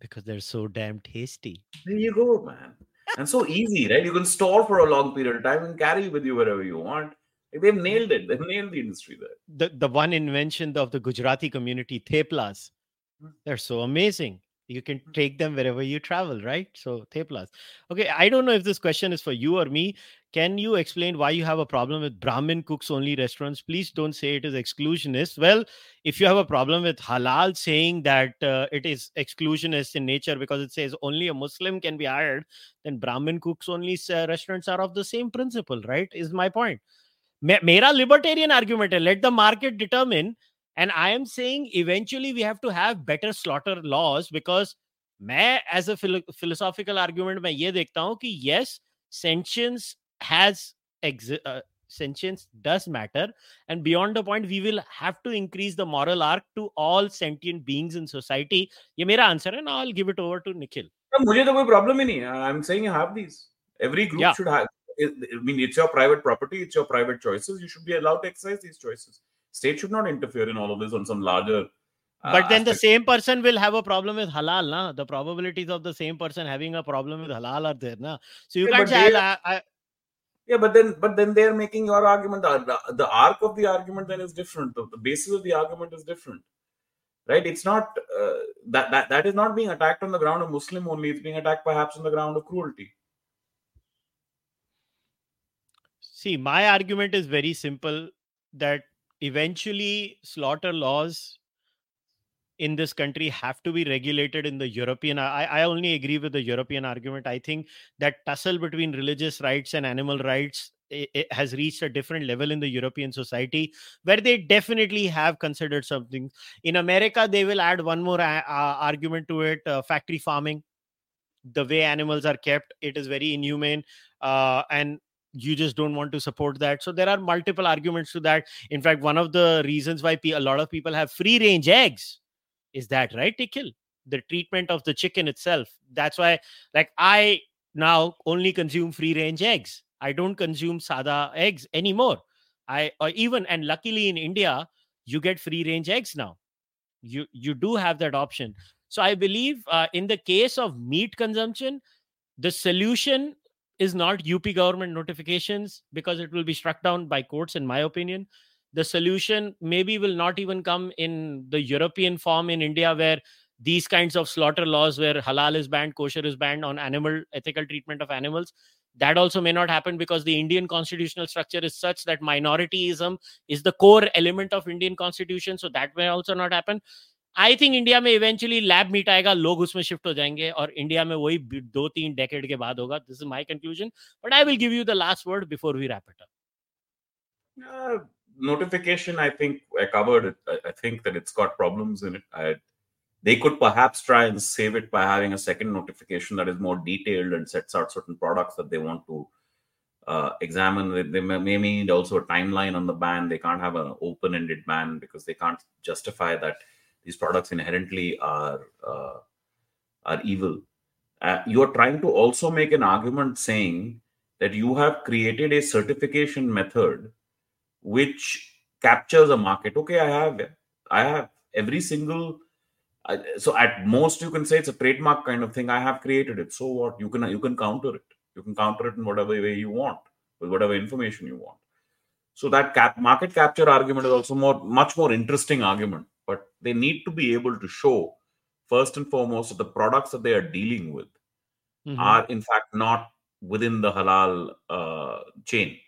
Because 0.00 0.24
they're 0.24 0.40
so 0.40 0.66
damn 0.66 1.00
tasty. 1.00 1.62
There 1.84 1.96
you 1.96 2.14
go 2.14 2.42
man. 2.42 2.72
And 3.18 3.28
so 3.28 3.46
easy 3.46 3.86
right? 3.88 4.04
You 4.04 4.12
can 4.12 4.24
store 4.24 4.64
for 4.64 4.78
a 4.78 4.90
long 4.90 5.14
period 5.14 5.36
of 5.36 5.42
time 5.42 5.64
and 5.64 5.78
carry 5.78 6.08
with 6.08 6.24
you 6.24 6.36
wherever 6.36 6.62
you 6.62 6.78
want 6.78 7.12
they've 7.60 7.74
nailed 7.74 8.12
it. 8.12 8.28
They've 8.28 8.40
nailed 8.40 8.72
the 8.72 8.80
industry 8.80 9.18
there. 9.18 9.68
The, 9.68 9.76
the 9.76 9.88
one 9.88 10.12
invention 10.12 10.76
of 10.76 10.90
the 10.90 11.00
gujarati 11.00 11.50
community 11.50 12.00
theplas. 12.00 12.70
Hmm. 13.20 13.28
they're 13.44 13.56
so 13.56 13.80
amazing. 13.80 14.40
You 14.68 14.82
can 14.82 14.98
mm. 14.98 15.14
take 15.14 15.38
them 15.38 15.54
wherever 15.54 15.82
you 15.82 16.00
travel 16.00 16.42
right? 16.42 16.68
So 16.74 17.06
theplas. 17.14 17.48
Okay 17.90 18.08
i 18.08 18.28
don't 18.28 18.44
know 18.44 18.52
if 18.52 18.64
this 18.64 18.78
question 18.78 19.12
is 19.12 19.22
for 19.22 19.32
you 19.32 19.58
or 19.58 19.66
me. 19.66 19.96
Can 20.32 20.58
you 20.58 20.74
explain 20.74 21.16
why 21.16 21.30
you 21.30 21.44
have 21.44 21.58
a 21.58 21.64
problem 21.64 22.02
with 22.02 22.20
brahmin 22.20 22.62
cooks 22.64 22.90
only 22.90 23.14
restaurants? 23.16 23.62
Please 23.62 23.90
don't 23.90 24.12
say 24.12 24.36
it 24.36 24.44
is 24.44 24.54
exclusionist. 24.54 25.38
Well 25.38 25.64
if 26.04 26.20
you 26.20 26.26
have 26.26 26.36
a 26.36 26.44
problem 26.44 26.82
with 26.82 26.98
halal 26.98 27.56
saying 27.56 28.02
that 28.02 28.34
uh, 28.42 28.66
it 28.72 28.86
is 28.86 29.10
exclusionist 29.16 29.94
in 29.94 30.04
nature 30.04 30.36
because 30.36 30.60
it 30.60 30.72
says 30.72 30.94
only 31.02 31.28
a 31.28 31.34
muslim 31.34 31.80
can 31.80 31.96
be 31.96 32.04
hired 32.04 32.44
then 32.84 32.98
brahmin 32.98 33.40
cooks 33.40 33.68
only 33.68 33.98
uh, 34.12 34.26
restaurants 34.26 34.68
are 34.68 34.80
of 34.80 34.94
the 34.94 35.04
same 35.04 35.30
principle 35.30 35.80
right? 35.82 36.08
Is 36.12 36.32
my 36.32 36.48
point 36.48 36.80
मेरा 37.42 37.90
libertarian 37.90 38.50
argument 38.52 38.92
है 38.92 38.98
let 38.98 39.22
the 39.22 39.26
market 39.34 39.74
determine 39.74 40.34
and 40.76 40.90
I 40.92 41.12
am 41.12 41.24
saying 41.26 41.66
eventually 41.74 42.32
we 42.32 42.42
have 42.42 42.56
to 42.62 42.70
have 42.70 42.94
better 43.04 43.32
slaughter 43.32 43.82
laws 43.86 44.28
because 44.32 44.74
मैं 45.20 45.60
as 45.74 45.90
a 45.90 45.94
philosophical 45.94 46.98
argument 46.98 47.40
मैं 47.40 47.50
ये 47.50 47.72
देखता 47.72 48.00
हूँ 48.00 48.16
कि 48.16 48.38
yes 48.44 48.80
sentience 49.12 49.96
has 50.20 50.70
sentience 51.90 52.46
does 52.56 52.84
matter 52.88 53.32
and 53.68 53.82
beyond 53.82 54.18
the 54.18 54.24
point 54.24 54.46
we 54.46 54.60
will 54.60 54.80
have 55.00 55.14
to 55.24 55.30
increase 55.32 55.76
the 55.76 55.80
moral 55.88 56.22
arc 56.22 56.42
to 56.56 56.70
all 56.78 57.08
sentient 57.10 57.60
beings 57.64 57.96
in 57.96 58.06
society 58.06 58.68
ये 58.98 59.04
मेरा 59.04 59.26
answer 59.26 59.54
है 59.54 59.62
ना 59.62 59.74
I 59.74 59.92
give 59.92 60.10
it 60.10 60.20
over 60.20 60.38
to 60.38 60.52
Nikhil 60.58 60.90
मुझे 61.12 61.44
तो 61.44 61.52
कोई 61.52 61.64
problem 61.64 62.00
ही 62.00 62.06
नहीं 62.06 62.22
I 62.22 62.50
am 62.50 62.60
saying 62.62 62.86
have 62.88 63.12
this 63.14 63.38
every 63.80 64.06
group 64.06 64.34
should 64.36 64.48
have 64.48 64.66
I 65.00 65.10
mean 65.42 65.60
it's 65.60 65.76
your 65.76 65.88
private 65.88 66.22
property 66.22 66.62
it's 66.62 66.74
your 66.74 66.84
private 66.84 67.20
choices 67.20 67.60
you 67.60 67.68
should 67.68 67.84
be 67.84 67.96
allowed 67.96 68.18
to 68.18 68.28
exercise 68.28 68.60
these 68.60 68.78
choices. 68.78 69.20
State 69.52 69.80
should 69.80 69.90
not 69.90 70.08
interfere 70.08 70.48
in 70.48 70.56
all 70.56 70.72
of 70.72 70.80
this 70.80 70.92
on 70.92 71.06
some 71.06 71.20
larger 71.20 71.66
uh, 72.24 72.32
but 72.32 72.48
then 72.48 72.62
aspect. 72.62 72.64
the 72.64 72.74
same 72.74 73.04
person 73.04 73.42
will 73.42 73.58
have 73.58 73.74
a 73.74 73.82
problem 73.82 74.16
with 74.16 74.30
halal 74.30 74.70
na? 74.70 74.92
The 74.92 75.06
probabilities 75.06 75.68
of 75.68 75.82
the 75.82 75.94
same 75.94 76.16
person 76.18 76.46
having 76.46 76.74
a 76.74 76.82
problem 76.82 77.20
with 77.20 77.30
halal 77.30 77.66
are 77.66 77.74
there 77.74 77.96
na? 77.98 78.18
So 78.48 78.58
you 78.58 78.68
yeah, 78.68 78.76
can't 78.76 78.88
say 78.88 79.14
I, 79.14 79.36
I, 79.44 79.62
yeah 80.46 80.56
but 80.56 80.72
then 80.74 80.94
but 80.98 81.16
then 81.16 81.34
they're 81.34 81.54
making 81.54 81.86
your 81.86 82.06
argument 82.06 82.42
the, 82.42 82.78
the, 82.94 83.08
arc 83.08 83.42
of 83.42 83.56
the 83.56 83.66
argument 83.66 84.08
then 84.08 84.20
is 84.20 84.32
different 84.32 84.74
the, 84.74 84.86
the, 84.90 84.98
basis 84.98 85.32
of 85.32 85.42
the 85.42 85.52
argument 85.52 85.92
is 85.92 86.04
different 86.04 86.42
right? 87.28 87.44
It's 87.46 87.64
not 87.64 87.96
uh, 88.18 88.34
that, 88.68 88.90
that 88.92 89.08
that 89.08 89.26
is 89.26 89.34
not 89.34 89.56
being 89.56 89.70
attacked 89.70 90.02
on 90.02 90.12
the 90.12 90.18
ground 90.18 90.42
of 90.42 90.50
muslim 90.50 90.88
only 90.88 91.10
it's 91.10 91.20
being 91.20 91.36
attacked 91.36 91.64
perhaps 91.64 91.96
on 91.96 92.04
the 92.04 92.10
ground 92.10 92.36
of 92.36 92.44
cruelty 92.46 92.92
see 96.26 96.36
my 96.36 96.68
argument 96.68 97.14
is 97.14 97.26
very 97.26 97.54
simple 97.54 98.08
that 98.52 98.82
eventually 99.20 100.18
slaughter 100.24 100.72
laws 100.72 101.38
in 102.58 102.74
this 102.74 102.92
country 102.92 103.28
have 103.28 103.62
to 103.62 103.72
be 103.72 103.84
regulated 103.84 104.46
in 104.46 104.56
the 104.58 104.68
European. 104.68 105.18
I, 105.18 105.44
I 105.44 105.62
only 105.64 105.92
agree 105.94 106.18
with 106.18 106.32
the 106.32 106.42
European 106.42 106.84
argument. 106.84 107.26
I 107.26 107.38
think 107.38 107.68
that 107.98 108.16
tussle 108.26 108.58
between 108.58 108.92
religious 108.92 109.40
rights 109.40 109.74
and 109.74 109.84
animal 109.84 110.18
rights 110.18 110.72
it, 110.88 111.10
it 111.14 111.32
has 111.32 111.52
reached 111.54 111.82
a 111.82 111.88
different 111.88 112.24
level 112.26 112.50
in 112.50 112.60
the 112.60 112.68
European 112.68 113.12
society 113.12 113.72
where 114.04 114.20
they 114.20 114.38
definitely 114.38 115.06
have 115.06 115.38
considered 115.38 115.84
something. 115.84 116.30
In 116.64 116.76
America, 116.76 117.28
they 117.30 117.44
will 117.44 117.60
add 117.60 117.80
one 117.84 118.02
more 118.02 118.20
a- 118.20 118.44
a- 118.48 118.78
argument 118.90 119.28
to 119.28 119.42
it 119.42 119.60
uh, 119.66 119.82
factory 119.82 120.18
farming. 120.18 120.62
The 121.52 121.64
way 121.64 121.82
animals 121.82 122.24
are 122.24 122.36
kept, 122.36 122.74
it 122.80 122.96
is 122.96 123.06
very 123.06 123.34
inhumane. 123.34 123.84
Uh, 124.20 124.62
and 124.70 124.98
you 125.36 125.54
just 125.56 125.76
don't 125.76 125.94
want 125.94 126.12
to 126.12 126.20
support 126.20 126.58
that. 126.60 126.82
So 126.82 126.92
there 126.92 127.08
are 127.08 127.18
multiple 127.18 127.66
arguments 127.66 128.12
to 128.12 128.20
that. 128.20 128.46
In 128.70 128.82
fact 128.82 129.02
one 129.02 129.18
of 129.18 129.32
the 129.32 129.62
reasons 129.64 130.02
why 130.02 130.18
a 130.24 130.40
lot 130.40 130.60
of 130.60 130.70
people 130.70 130.94
have 130.94 131.10
free 131.12 131.38
range 131.38 131.68
eggs 131.68 132.20
is 132.72 132.88
that 132.88 133.14
right? 133.14 133.34
Nikhil 133.38 133.70
the 134.06 134.20
treatment 134.28 134.70
of 134.70 134.82
the 134.84 134.94
chicken 134.94 135.28
itself. 135.28 135.68
That's 135.92 136.18
why 136.18 136.38
like 136.74 136.90
i 136.98 137.40
now 137.74 138.14
only 138.24 138.52
consume 138.52 138.92
free 138.92 139.14
range 139.14 139.42
eggs. 139.42 139.82
I 140.00 140.12
don't 140.12 140.34
consume 140.34 140.80
sada 140.80 141.32
eggs 141.34 141.66
anymore. 141.74 142.18
I 142.68 142.92
or 143.00 143.10
even 143.10 143.46
and 143.46 143.66
luckily 143.66 144.08
in 144.08 144.16
india 144.16 144.68
you 145.04 145.20
get 145.20 145.40
free 145.40 145.64
range 145.64 145.88
eggs 145.88 146.14
now. 146.16 146.38
You 147.02 147.26
you 147.32 147.54
do 147.54 147.76
have 147.76 147.98
that 147.98 148.14
option. 148.14 148.54
So 148.88 149.02
i 149.02 149.14
believe 149.14 149.62
uh, 149.68 149.88
in 149.92 150.06
the 150.06 150.16
case 150.16 150.58
of 150.58 150.78
meat 150.78 151.16
consumption 151.16 151.80
the 152.38 152.50
solution 152.50 153.34
is 153.78 153.94
not 153.94 154.22
UP 154.28 154.42
government 154.54 154.92
notifications 154.92 155.82
because 155.92 156.18
it 156.20 156.32
will 156.32 156.44
be 156.44 156.54
struck 156.54 156.82
down 156.82 157.06
by 157.06 157.22
courts, 157.22 157.56
in 157.56 157.66
my 157.66 157.80
opinion. 157.80 158.26
The 158.72 158.84
solution 158.84 159.54
maybe 159.60 159.98
will 159.98 160.14
not 160.14 160.38
even 160.38 160.62
come 160.62 160.92
in 160.98 161.46
the 161.48 161.60
European 161.60 162.18
form 162.18 162.50
in 162.50 162.62
India, 162.62 162.94
where 162.94 163.20
these 163.60 163.88
kinds 163.88 164.16
of 164.16 164.28
slaughter 164.28 164.66
laws, 164.66 164.98
where 164.98 165.14
halal 165.14 165.54
is 165.56 165.68
banned, 165.68 165.94
kosher 165.94 166.20
is 166.20 166.36
banned 166.36 166.64
on 166.64 166.78
animal 166.78 167.22
ethical 167.32 167.64
treatment 167.66 168.02
of 168.02 168.10
animals. 168.10 168.52
That 168.98 169.18
also 169.18 169.40
may 169.40 169.52
not 169.52 169.70
happen 169.70 169.98
because 169.98 170.24
the 170.24 170.38
Indian 170.38 170.66
constitutional 170.66 171.26
structure 171.26 171.58
is 171.58 171.76
such 171.76 172.04
that 172.04 172.22
minorityism 172.22 173.18
is 173.48 173.62
the 173.62 173.72
core 173.72 174.08
element 174.14 174.52
of 174.52 174.68
Indian 174.68 174.96
constitution. 174.96 175.58
So 175.58 175.68
that 175.70 175.94
may 175.96 176.08
also 176.08 176.34
not 176.34 176.52
happen. 176.52 176.80
I 177.39 177.55
think 177.55 177.75
India 177.75 177.99
में 178.01 178.11
eventually 178.11 178.59
lab 178.59 178.89
meat 178.91 179.09
आएगा 179.09 179.33
लोग 179.33 179.59
उसमें 179.59 179.81
shift 179.83 180.07
हो 180.07 180.13
जाएंगे 180.13 180.49
और 180.49 180.71
India 180.71 181.03
में 181.05 181.15
वही 181.15 181.37
दो 181.77 181.87
तीन 181.89 182.15
डेकेड 182.15 182.47
के 182.47 182.55
बाद 182.63 182.79
होगा 182.79 182.97
this 182.97 183.21
is 183.21 183.27
my 183.27 183.43
conclusion 183.43 183.91
but 184.25 184.33
I 184.33 184.43
will 184.43 184.57
give 184.63 184.71
you 184.73 184.83
the 184.83 184.97
last 185.03 185.27
word 185.27 185.47
before 185.49 185.77
we 185.77 185.87
wrap 185.87 186.03
it 186.09 186.21
up 186.21 186.27
notification 188.49 189.17
i 189.19 189.29
think 189.39 189.79
i 189.81 189.85
covered 189.93 190.25
it 190.27 190.51
i 190.69 190.71
think 190.77 191.01
that 191.07 191.17
it's 191.19 191.33
got 191.39 191.57
problems 191.57 192.03
in 192.09 192.15
it 192.19 192.23
I, 192.33 192.55
they 193.23 193.35
could 193.41 193.59
perhaps 193.59 194.01
try 194.01 194.21
and 194.25 194.41
save 194.41 194.75
it 194.75 194.89
by 194.95 195.03
having 195.03 195.33
a 195.33 195.37
second 195.37 195.73
notification 195.73 196.37
that 196.37 196.49
is 196.53 196.59
more 196.67 196.77
detailed 196.85 197.33
and 197.33 197.49
sets 197.49 197.75
out 197.75 197.91
certain 197.91 198.17
products 198.23 198.55
that 198.55 198.69
they 198.69 198.77
want 198.77 199.05
to 199.07 199.27
uh, 200.07 200.29
examine 200.41 201.11
they 201.11 201.21
may, 201.21 201.37
may 201.37 201.57
need 201.57 201.91
also 201.91 202.17
a 202.17 202.25
timeline 202.33 202.75
on 202.75 202.87
the 202.87 202.93
ban 202.93 203.29
they 203.29 203.37
can't 203.37 203.61
have 203.61 203.75
an 203.75 203.93
open-ended 204.01 204.65
ban 204.65 204.97
because 204.97 205.25
they 205.25 205.37
can't 205.43 205.63
justify 205.83 206.35
that 206.35 206.57
these 207.06 207.16
products 207.16 207.52
inherently 207.52 208.18
are 208.18 208.60
uh, 208.86 209.18
are 210.04 210.20
evil. 210.22 210.60
Uh, 211.22 211.38
you 211.46 211.62
are 211.62 211.72
trying 211.72 212.00
to 212.00 212.10
also 212.10 212.50
make 212.50 212.72
an 212.72 212.82
argument 212.82 213.38
saying 213.38 214.00
that 214.40 214.52
you 214.52 214.74
have 214.74 215.04
created 215.04 215.52
a 215.52 215.62
certification 215.62 216.52
method 216.52 217.12
which 217.80 218.54
captures 218.82 219.30
a 219.30 219.36
market. 219.36 219.76
Okay, 219.76 220.00
I 220.00 220.10
have, 220.10 220.40
I 220.90 221.04
have 221.04 221.28
every 221.54 221.80
single. 221.80 222.40
so 223.38 223.56
at 223.56 223.86
most, 223.86 224.20
you 224.20 224.30
can 224.30 224.44
say 224.44 224.58
it's 224.58 224.68
a 224.68 224.72
trademark 224.72 225.24
kind 225.24 225.44
of 225.44 225.54
thing. 225.54 225.70
I 225.70 225.80
have 225.80 226.00
created 226.00 226.40
it. 226.40 226.52
So 226.52 226.66
what? 226.66 227.00
You 227.00 227.08
can 227.08 227.28
you 227.30 227.38
can 227.38 227.56
counter 227.56 227.94
it. 227.94 228.08
You 228.34 228.42
can 228.42 228.54
counter 228.54 228.88
it 228.88 228.96
in 228.96 229.04
whatever 229.04 229.40
way 229.40 229.54
you 229.54 229.70
want 229.70 230.00
with 230.40 230.50
whatever 230.50 230.74
information 230.74 231.26
you 231.28 231.36
want. 231.36 231.58
So 232.34 232.50
that 232.50 232.74
cap 232.74 232.98
market 232.98 233.32
capture 233.32 233.70
argument 233.70 234.06
is 234.06 234.12
also 234.12 234.34
more 234.34 234.62
much 234.62 234.96
more 234.96 235.12
interesting 235.12 235.62
argument. 235.62 236.06
They 236.62 236.72
need 236.72 237.04
to 237.04 237.10
be 237.10 237.34
able 237.34 237.58
to 237.58 237.68
show 237.68 238.16
first 238.68 238.96
and 238.96 239.08
foremost 239.08 239.50
that 239.50 239.58
the 239.58 239.64
products 239.64 240.10
that 240.10 240.22
they 240.22 240.34
are 240.34 240.42
dealing 240.42 240.92
with 240.92 241.08
Mhm. 241.86 241.98
are 241.98 242.24
in 242.26 242.40
fact 242.42 242.74
not 242.74 243.10
within 243.40 243.80
the 243.80 243.92
halal 243.92 244.54
uh, 244.68 245.20
chain. 245.44 245.78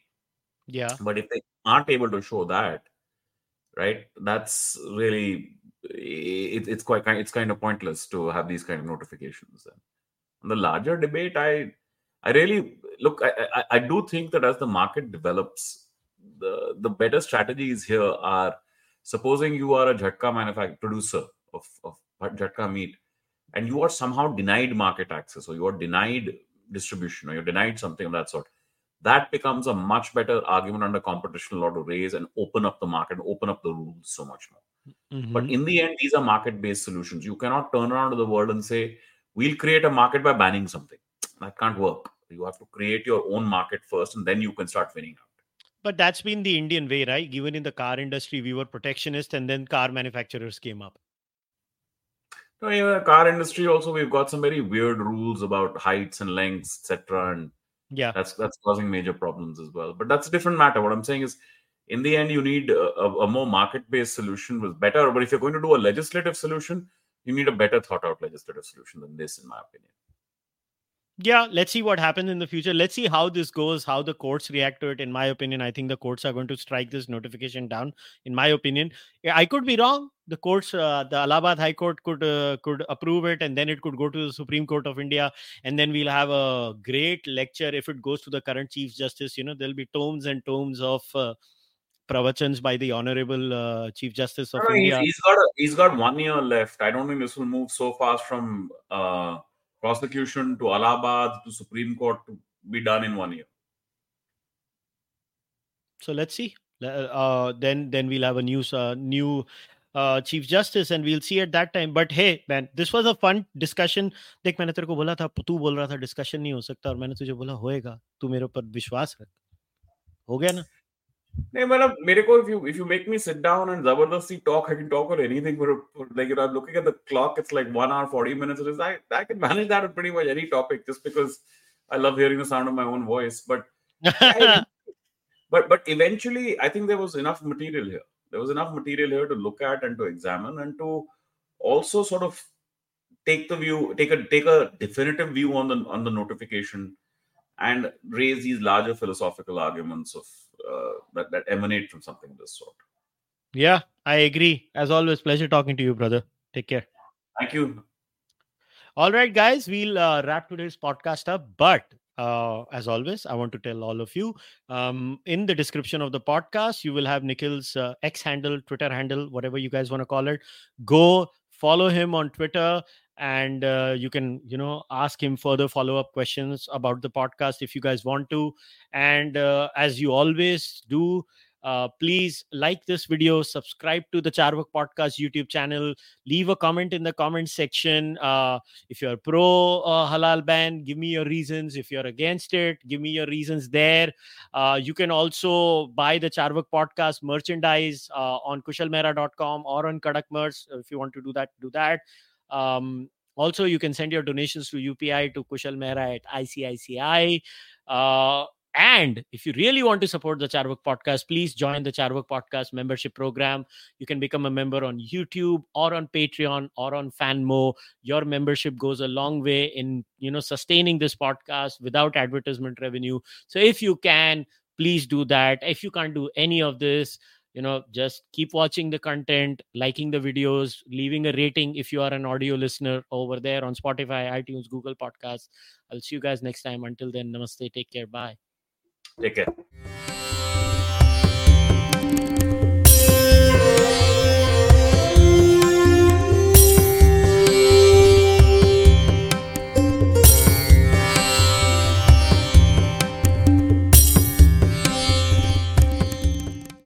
yeah. 0.66 0.94
But 1.00 1.18
if 1.18 1.28
they 1.30 1.42
aren't 1.64 1.88
able 1.90 2.10
to 2.10 2.20
show 2.22 2.44
that, 2.44 2.86
right, 3.76 4.06
that's 4.22 4.78
really 4.90 5.54
it, 5.82 6.68
it's 6.68 6.82
quite 6.84 7.04
kind 7.04 7.18
it's 7.18 7.32
kind 7.32 7.50
of 7.50 7.60
pointless 7.60 8.06
to 8.08 8.28
have 8.28 8.48
these 8.48 8.64
kind 8.64 8.80
of 8.80 8.86
notifications. 8.86 9.64
Then, 9.64 9.74
on 10.42 10.48
the 10.50 10.56
larger 10.56 10.96
debate, 10.96 11.36
I 11.36 11.72
I 12.22 12.30
really 12.32 12.78
look. 13.00 13.22
I, 13.22 13.32
I 13.54 13.64
I 13.76 13.78
do 13.78 14.06
think 14.08 14.30
that 14.32 14.44
as 14.44 14.58
the 14.58 14.66
market 14.66 15.10
develops, 15.10 15.86
the 16.38 16.74
the 16.78 16.90
better 16.90 17.20
strategies 17.20 17.84
here 17.84 18.02
are 18.02 18.56
supposing 19.14 19.54
you 19.62 19.72
are 19.80 19.88
a 19.90 19.96
jhatka 20.02 20.30
manufacturer 20.38 20.78
producer 20.84 21.24
of 21.58 21.66
of 21.90 21.96
jhatka 22.42 22.68
meat, 22.76 22.96
and 23.54 23.72
you 23.72 23.82
are 23.86 23.90
somehow 24.02 24.26
denied 24.42 24.76
market 24.84 25.18
access 25.18 25.48
or 25.48 25.54
you 25.60 25.66
are 25.72 25.76
denied 25.86 26.30
distribution 26.78 27.30
or 27.30 27.34
you're 27.34 27.50
denied 27.50 27.78
something 27.84 28.06
of 28.08 28.12
that 28.16 28.30
sort 28.36 28.48
that 29.06 29.30
becomes 29.34 29.68
a 29.68 29.74
much 29.74 30.08
better 30.18 30.36
argument 30.54 30.84
under 30.84 31.00
competition 31.00 31.60
law 31.60 31.70
to 31.76 31.82
raise 31.90 32.14
and 32.18 32.26
open 32.44 32.66
up 32.70 32.80
the 32.80 32.86
market 32.94 33.18
and 33.18 33.26
open 33.34 33.48
up 33.52 33.62
the 33.66 33.72
rules 33.80 34.08
so 34.18 34.24
much 34.30 34.48
more. 34.52 34.62
But 35.36 35.44
Mhm. 35.44 35.52
in 35.56 35.64
the 35.68 35.76
end, 35.82 35.96
these 36.00 36.14
are 36.18 36.24
market 36.28 36.60
based 36.64 36.84
solutions. 36.88 37.28
You 37.30 37.36
cannot 37.44 37.70
turn 37.76 37.92
around 37.92 38.10
to 38.14 38.16
the 38.22 38.26
world 38.34 38.50
and 38.54 38.64
say, 38.70 38.82
we'll 39.34 39.56
create 39.62 39.84
a 39.84 39.90
market 40.00 40.24
by 40.28 40.34
banning 40.42 40.66
something. 40.74 40.98
That 41.40 41.56
can't 41.62 41.78
work. 41.78 42.10
You 42.38 42.44
have 42.48 42.58
to 42.58 42.66
create 42.78 43.06
your 43.06 43.22
own 43.36 43.46
market 43.56 43.84
first 43.94 44.16
and 44.16 44.26
then 44.30 44.42
you 44.48 44.52
can 44.52 44.68
start 44.74 44.94
winning 44.98 45.16
out. 45.22 45.27
But 45.82 45.96
that's 45.96 46.22
been 46.22 46.42
the 46.42 46.58
Indian 46.58 46.88
way, 46.88 47.04
right? 47.04 47.30
Given 47.30 47.54
in 47.54 47.62
the 47.62 47.72
car 47.72 47.98
industry, 48.00 48.42
we 48.42 48.52
were 48.52 48.64
protectionist, 48.64 49.34
and 49.34 49.48
then 49.48 49.66
car 49.66 49.90
manufacturers 49.92 50.58
came 50.58 50.82
up. 50.82 50.98
No, 52.60 52.70
even 52.70 52.92
the 52.94 53.00
car 53.00 53.28
industry 53.28 53.68
also, 53.68 53.92
we've 53.92 54.10
got 54.10 54.28
some 54.30 54.40
very 54.40 54.60
weird 54.60 54.98
rules 54.98 55.42
about 55.42 55.78
heights 55.78 56.20
and 56.20 56.34
lengths, 56.34 56.80
etc. 56.90 57.32
And 57.32 57.52
Yeah. 57.90 58.10
that's 58.10 58.32
that's 58.32 58.58
causing 58.64 58.90
major 58.90 59.12
problems 59.12 59.60
as 59.60 59.70
well. 59.70 59.92
But 59.94 60.08
that's 60.08 60.26
a 60.26 60.30
different 60.32 60.58
matter. 60.58 60.82
What 60.82 60.92
I'm 60.92 61.04
saying 61.04 61.22
is, 61.22 61.36
in 61.86 62.02
the 62.02 62.16
end, 62.16 62.30
you 62.32 62.42
need 62.42 62.70
a, 62.70 62.80
a- 63.00 63.26
more 63.28 63.46
market-based 63.46 64.12
solution 64.12 64.60
with 64.60 64.80
better. 64.80 65.10
But 65.12 65.22
if 65.22 65.30
you're 65.30 65.40
going 65.40 65.54
to 65.54 65.60
do 65.62 65.76
a 65.76 65.78
legislative 65.78 66.36
solution, 66.36 66.88
you 67.24 67.32
need 67.34 67.46
a 67.48 67.52
better 67.52 67.80
thought-out 67.80 68.20
legislative 68.20 68.64
solution 68.64 69.00
than 69.00 69.16
this, 69.16 69.38
in 69.38 69.46
my 69.48 69.60
opinion. 69.60 69.90
Yeah 71.18 71.46
let's 71.50 71.72
see 71.72 71.82
what 71.82 71.98
happens 71.98 72.30
in 72.30 72.38
the 72.38 72.46
future. 72.46 72.72
Let's 72.72 72.94
see 72.94 73.06
how 73.06 73.28
this 73.28 73.50
goes 73.50 73.84
how 73.84 74.02
the 74.02 74.14
courts 74.14 74.50
react 74.50 74.80
to 74.80 74.88
it. 74.88 75.00
In 75.00 75.10
my 75.10 75.26
opinion 75.26 75.60
i 75.60 75.70
think 75.70 75.88
the 75.88 75.96
courts 75.96 76.24
are 76.24 76.32
going 76.32 76.46
to 76.48 76.56
strike 76.56 76.90
this 76.90 77.08
notification 77.08 77.68
down 77.68 77.92
in 78.24 78.34
my 78.34 78.48
opinion. 78.48 78.92
I 79.32 79.44
could 79.46 79.64
be 79.64 79.76
wrong. 79.76 80.10
The 80.28 80.36
courts 80.36 80.74
uh, 80.74 81.04
the 81.10 81.16
allahabad 81.16 81.58
high 81.58 81.72
court 81.72 82.02
could 82.02 82.22
uh, 82.22 82.58
could 82.62 82.84
approve 82.88 83.24
it 83.24 83.42
and 83.42 83.56
then 83.56 83.68
it 83.68 83.80
could 83.80 83.96
go 83.96 84.08
to 84.10 84.26
the 84.26 84.32
supreme 84.32 84.66
court 84.66 84.86
of 84.86 85.00
india 85.00 85.32
and 85.64 85.78
then 85.78 85.90
we'll 85.90 86.10
have 86.10 86.28
a 86.30 86.74
great 86.82 87.26
lecture 87.26 87.70
if 87.74 87.88
it 87.88 88.02
goes 88.02 88.20
to 88.22 88.30
the 88.30 88.40
current 88.42 88.70
chief 88.70 88.94
justice. 88.94 89.38
You 89.38 89.44
know 89.44 89.54
there'll 89.58 89.74
be 89.74 89.88
tomes 89.94 90.26
and 90.26 90.44
tomes 90.44 90.80
of 90.80 91.02
uh, 91.14 91.34
pravachans 92.08 92.62
by 92.62 92.76
the 92.76 92.92
honorable 92.92 93.52
uh, 93.52 93.90
chief 93.90 94.12
justice 94.14 94.54
of 94.54 94.62
No, 94.68 94.74
india. 94.74 95.00
he's 95.00 95.20
got 95.20 95.36
a, 95.36 95.48
he's 95.56 95.74
got 95.74 95.96
one 95.96 96.18
year 96.18 96.40
left. 96.40 96.80
I 96.80 96.90
don't 96.90 97.06
think 97.08 97.20
this 97.20 97.36
will 97.36 97.46
move 97.46 97.70
so 97.70 97.92
fast 97.92 98.24
from 98.24 98.70
uh, 98.90 99.38
prosecution 99.80 100.56
to 100.58 100.72
Allahabad 100.72 101.38
to 101.44 101.52
Supreme 101.52 101.96
Court 101.96 102.18
to 102.26 102.38
be 102.70 102.80
done 102.80 103.04
in 103.04 103.16
one 103.16 103.32
year. 103.32 103.46
so 106.00 106.12
let's 106.12 106.34
see 106.34 106.54
uh, 106.82 107.52
then 107.58 107.90
then 107.90 108.06
we'll 108.08 108.22
have 108.22 108.36
a 108.36 108.42
new 108.42 108.62
uh, 108.72 108.94
new 108.94 109.44
uh, 109.94 110.20
chief 110.20 110.46
justice 110.46 110.90
and 110.90 111.04
we'll 111.04 111.20
see 111.20 111.40
at 111.40 111.52
that 111.52 111.72
time 111.72 111.92
but 111.92 112.12
hey 112.12 112.44
man 112.48 112.68
this 112.74 112.92
was 112.92 113.06
a 113.06 113.14
fun 113.14 113.44
discussion 113.56 114.10
देख 114.44 114.60
मैंने 114.60 114.72
तेरे 114.72 114.86
को 114.86 114.96
बोला 114.96 115.14
था 115.14 115.26
तू 115.46 115.58
बोल 115.58 115.76
रहा 115.76 115.86
था 115.86 115.96
डिस्कशन 115.96 116.40
नहीं 116.40 116.52
हो 116.52 116.60
सकता 116.60 116.90
और 116.90 116.96
मैंने 116.96 117.14
तुझे 117.14 117.32
बोला 117.32 117.52
होएगा 117.52 117.98
तू 118.20 118.28
मेरे 118.28 118.44
ऊपर 118.44 118.64
विश्वास 118.78 119.16
रख 119.20 119.28
हो 120.28 120.38
गया 120.38 120.52
ना 120.52 120.64
नहीं 121.55 121.65
मतलब 121.65 121.95
मेरे 122.05 122.21
को 122.29 122.37
if 122.41 122.49
you 122.51 122.57
if 122.71 122.77
you 122.79 122.85
make 122.91 123.07
me 123.13 123.17
sit 123.23 123.41
down 123.45 123.69
and 123.73 123.85
zabardasti 123.87 124.37
talk 124.49 124.69
I 124.69 124.75
can 124.79 124.89
talk 124.89 125.11
on 125.15 125.19
anything 125.25 125.57
for, 125.57 125.67
for 125.93 126.07
like 126.19 126.29
you 126.29 126.35
know 126.35 126.43
I'm 126.47 126.53
looking 126.53 126.75
at 126.75 126.85
the 126.85 126.93
clock 127.11 127.37
it's 127.39 127.51
like 127.51 127.71
one 127.77 127.91
hour 127.91 128.07
40 128.07 128.33
minutes 128.33 128.61
it 128.61 128.67
is 128.67 128.79
I, 128.79 128.97
I 129.11 129.23
can 129.23 129.39
manage 129.39 129.67
that 129.69 129.83
on 129.83 129.93
pretty 129.93 130.11
much 130.11 130.27
any 130.27 130.47
topic 130.47 130.85
just 130.85 131.03
because 131.03 131.39
I 131.89 131.97
love 131.97 132.17
hearing 132.17 132.37
the 132.39 132.45
sound 132.45 132.67
of 132.67 132.75
my 132.75 132.83
own 132.83 133.05
voice 133.05 133.41
but 133.41 133.65
I- 134.31 134.63
but 135.49 135.69
but 135.69 135.83
eventually 135.87 136.59
I 136.59 136.69
think 136.69 136.87
there 136.87 136.97
was 136.97 137.15
enough 137.15 137.41
material 137.41 137.85
here 137.85 138.05
there 138.31 138.39
was 138.39 138.49
enough 138.49 138.73
material 138.73 139.09
here 139.09 139.27
to 139.27 139.35
look 139.35 139.61
at 139.61 139.83
and 139.83 139.97
to 139.97 140.05
examine 140.05 140.59
and 140.59 140.77
to 140.79 141.05
also 141.59 142.03
sort 142.03 142.23
of 142.23 142.43
take 143.25 143.47
the 143.49 143.55
view 143.55 143.93
take 143.97 144.11
a 144.11 144.23
take 144.27 144.45
a 144.45 144.71
definitive 144.79 145.29
view 145.29 145.55
on 145.57 145.67
the 145.67 145.77
on 145.97 146.03
the 146.03 146.11
notification 146.11 146.95
and 147.59 147.91
raise 148.09 148.43
these 148.43 148.61
larger 148.61 148.95
philosophical 148.95 149.59
arguments 149.59 150.15
of 150.15 150.25
uh, 150.25 150.46
that, 151.14 151.30
that 151.30 151.44
emanate 151.48 151.90
from 151.90 152.02
something 152.02 152.30
of 152.30 152.38
this 152.38 152.58
sort. 152.58 152.74
yeah 153.54 153.80
i 154.06 154.14
agree 154.16 154.70
as 154.74 154.90
always 154.90 155.20
pleasure 155.20 155.48
talking 155.48 155.76
to 155.76 155.82
you 155.82 155.94
brother 155.94 156.22
take 156.52 156.66
care 156.66 156.86
Thank 157.38 157.52
you. 157.52 157.84
All 158.96 159.12
right, 159.12 159.32
guys, 159.32 159.68
we'll 159.68 159.96
uh, 159.96 160.22
wrap 160.22 160.48
today's 160.48 160.76
podcast 160.76 161.28
up. 161.28 161.48
But 161.56 161.84
uh, 162.18 162.64
as 162.72 162.88
always, 162.88 163.26
I 163.26 163.34
want 163.34 163.52
to 163.52 163.58
tell 163.60 163.84
all 163.84 164.00
of 164.00 164.14
you 164.16 164.34
um, 164.68 165.20
in 165.26 165.46
the 165.46 165.54
description 165.54 166.02
of 166.02 166.10
the 166.10 166.20
podcast, 166.20 166.82
you 166.82 166.92
will 166.92 167.06
have 167.06 167.22
Nikhil's 167.22 167.76
uh, 167.76 167.94
X 168.02 168.22
handle, 168.22 168.60
Twitter 168.62 168.92
handle, 168.92 169.30
whatever 169.30 169.56
you 169.56 169.70
guys 169.70 169.88
want 169.92 170.00
to 170.00 170.06
call 170.06 170.26
it. 170.26 170.40
Go 170.84 171.28
follow 171.50 171.88
him 171.88 172.12
on 172.12 172.30
Twitter 172.30 172.82
and 173.18 173.64
uh, 173.64 173.94
you 173.96 174.10
can 174.10 174.40
you 174.46 174.56
know 174.56 174.82
ask 174.90 175.22
him 175.22 175.36
further 175.36 175.68
follow-up 175.68 176.12
questions 176.12 176.68
about 176.72 177.02
the 177.02 177.10
podcast 177.10 177.56
if 177.60 177.74
you 177.74 177.80
guys 177.80 178.04
want 178.04 178.30
to. 178.30 178.54
And 178.92 179.36
uh, 179.36 179.68
as 179.76 180.00
you 180.00 180.12
always 180.12 180.82
do 180.88 181.24
uh, 181.64 181.88
please 182.00 182.44
like 182.52 182.84
this 182.86 183.06
video 183.06 183.42
subscribe 183.42 184.04
to 184.12 184.20
the 184.20 184.30
charvak 184.30 184.66
podcast 184.74 185.18
youtube 185.18 185.48
channel 185.48 185.92
leave 186.24 186.48
a 186.50 186.56
comment 186.56 186.92
in 186.92 187.02
the 187.02 187.12
comment 187.12 187.50
section 187.50 188.16
uh, 188.18 188.60
if 188.88 189.02
you're 189.02 189.16
pro 189.16 189.80
uh, 189.80 190.08
halal 190.08 190.44
ban 190.44 190.84
give 190.84 190.96
me 190.96 191.08
your 191.08 191.24
reasons. 191.24 191.76
If 191.76 191.90
you're 191.90 192.06
against 192.06 192.54
it 192.54 192.78
give 192.86 193.00
me 193.00 193.10
your 193.10 193.26
reasons 193.26 193.68
there. 193.68 194.12
Uh, 194.54 194.78
you 194.80 194.94
can 194.94 195.10
also 195.10 195.88
buy 195.88 196.18
the 196.18 196.30
charvak 196.30 196.66
podcast 196.72 197.22
merchandise 197.22 198.08
on 198.14 198.62
kushalmehra.com 198.62 199.64
or 199.66 199.86
on 199.86 200.00
kadak 200.00 200.24
merch 200.30 200.66
if 200.70 200.90
you 200.90 200.98
want 200.98 201.12
to 201.14 201.22
do 201.22 201.32
that 201.32 201.50
do 201.60 201.70
that 201.70 202.00
um, 202.50 203.08
also 203.36 203.64
you 203.64 203.78
can 203.78 203.94
send 203.94 204.12
your 204.12 204.22
donations 204.22 204.70
to 204.70 204.76
upi 204.76 205.32
to 205.34 205.44
kushal 205.44 205.76
mehra 205.76 206.16
at 206.16 206.24
icici 206.42 207.40
uh, 207.86 208.44
and 208.78 209.24
if 209.32 209.44
you 209.44 209.52
really 209.56 209.82
want 209.82 210.00
to 210.02 210.06
support 210.06 210.38
the 210.38 210.46
Charvak 210.46 210.78
podcast, 210.86 211.26
please 211.26 211.52
join 211.52 211.82
the 211.82 211.90
Charvak 211.90 212.28
podcast 212.28 212.72
membership 212.72 213.12
program. 213.12 213.66
You 213.98 214.06
can 214.06 214.20
become 214.20 214.46
a 214.46 214.50
member 214.50 214.84
on 214.84 215.00
YouTube 215.00 215.64
or 215.74 215.94
on 215.94 216.06
Patreon 216.08 216.70
or 216.76 216.94
on 216.94 217.10
Fanmo. 217.10 217.74
Your 218.02 218.24
membership 218.24 218.76
goes 218.78 219.00
a 219.00 219.08
long 219.08 219.42
way 219.42 219.64
in 219.64 220.04
you 220.18 220.30
know 220.30 220.38
sustaining 220.38 220.98
this 220.98 221.16
podcast 221.16 221.80
without 221.80 222.16
advertisement 222.16 222.80
revenue. 222.80 223.18
So 223.48 223.58
if 223.58 223.82
you 223.82 223.96
can, 223.96 224.46
please 224.78 225.08
do 225.08 225.24
that. 225.24 225.58
If 225.62 225.82
you 225.82 225.90
can't 225.90 226.14
do 226.14 226.30
any 226.36 226.62
of 226.62 226.78
this, 226.78 227.18
you 227.54 227.62
know, 227.62 227.82
just 227.92 228.22
keep 228.32 228.52
watching 228.52 228.90
the 228.90 228.98
content, 228.98 229.62
liking 229.74 230.10
the 230.10 230.20
videos, 230.20 230.76
leaving 230.86 231.26
a 231.26 231.32
rating 231.32 231.74
if 231.76 231.92
you 231.92 232.02
are 232.02 232.12
an 232.12 232.24
audio 232.24 232.54
listener 232.54 233.02
over 233.10 233.40
there 233.40 233.64
on 233.64 233.74
Spotify, 233.74 234.30
iTunes, 234.30 234.68
Google 234.68 234.94
Podcasts. 234.94 235.48
I'll 235.90 236.00
see 236.00 236.14
you 236.16 236.20
guys 236.20 236.42
next 236.42 236.62
time. 236.62 236.84
Until 236.84 237.10
then, 237.10 237.32
namaste. 237.32 237.72
Take 237.72 237.90
care. 237.90 238.06
Bye. 238.06 238.36
Take 239.20 239.36
care. 239.36 239.48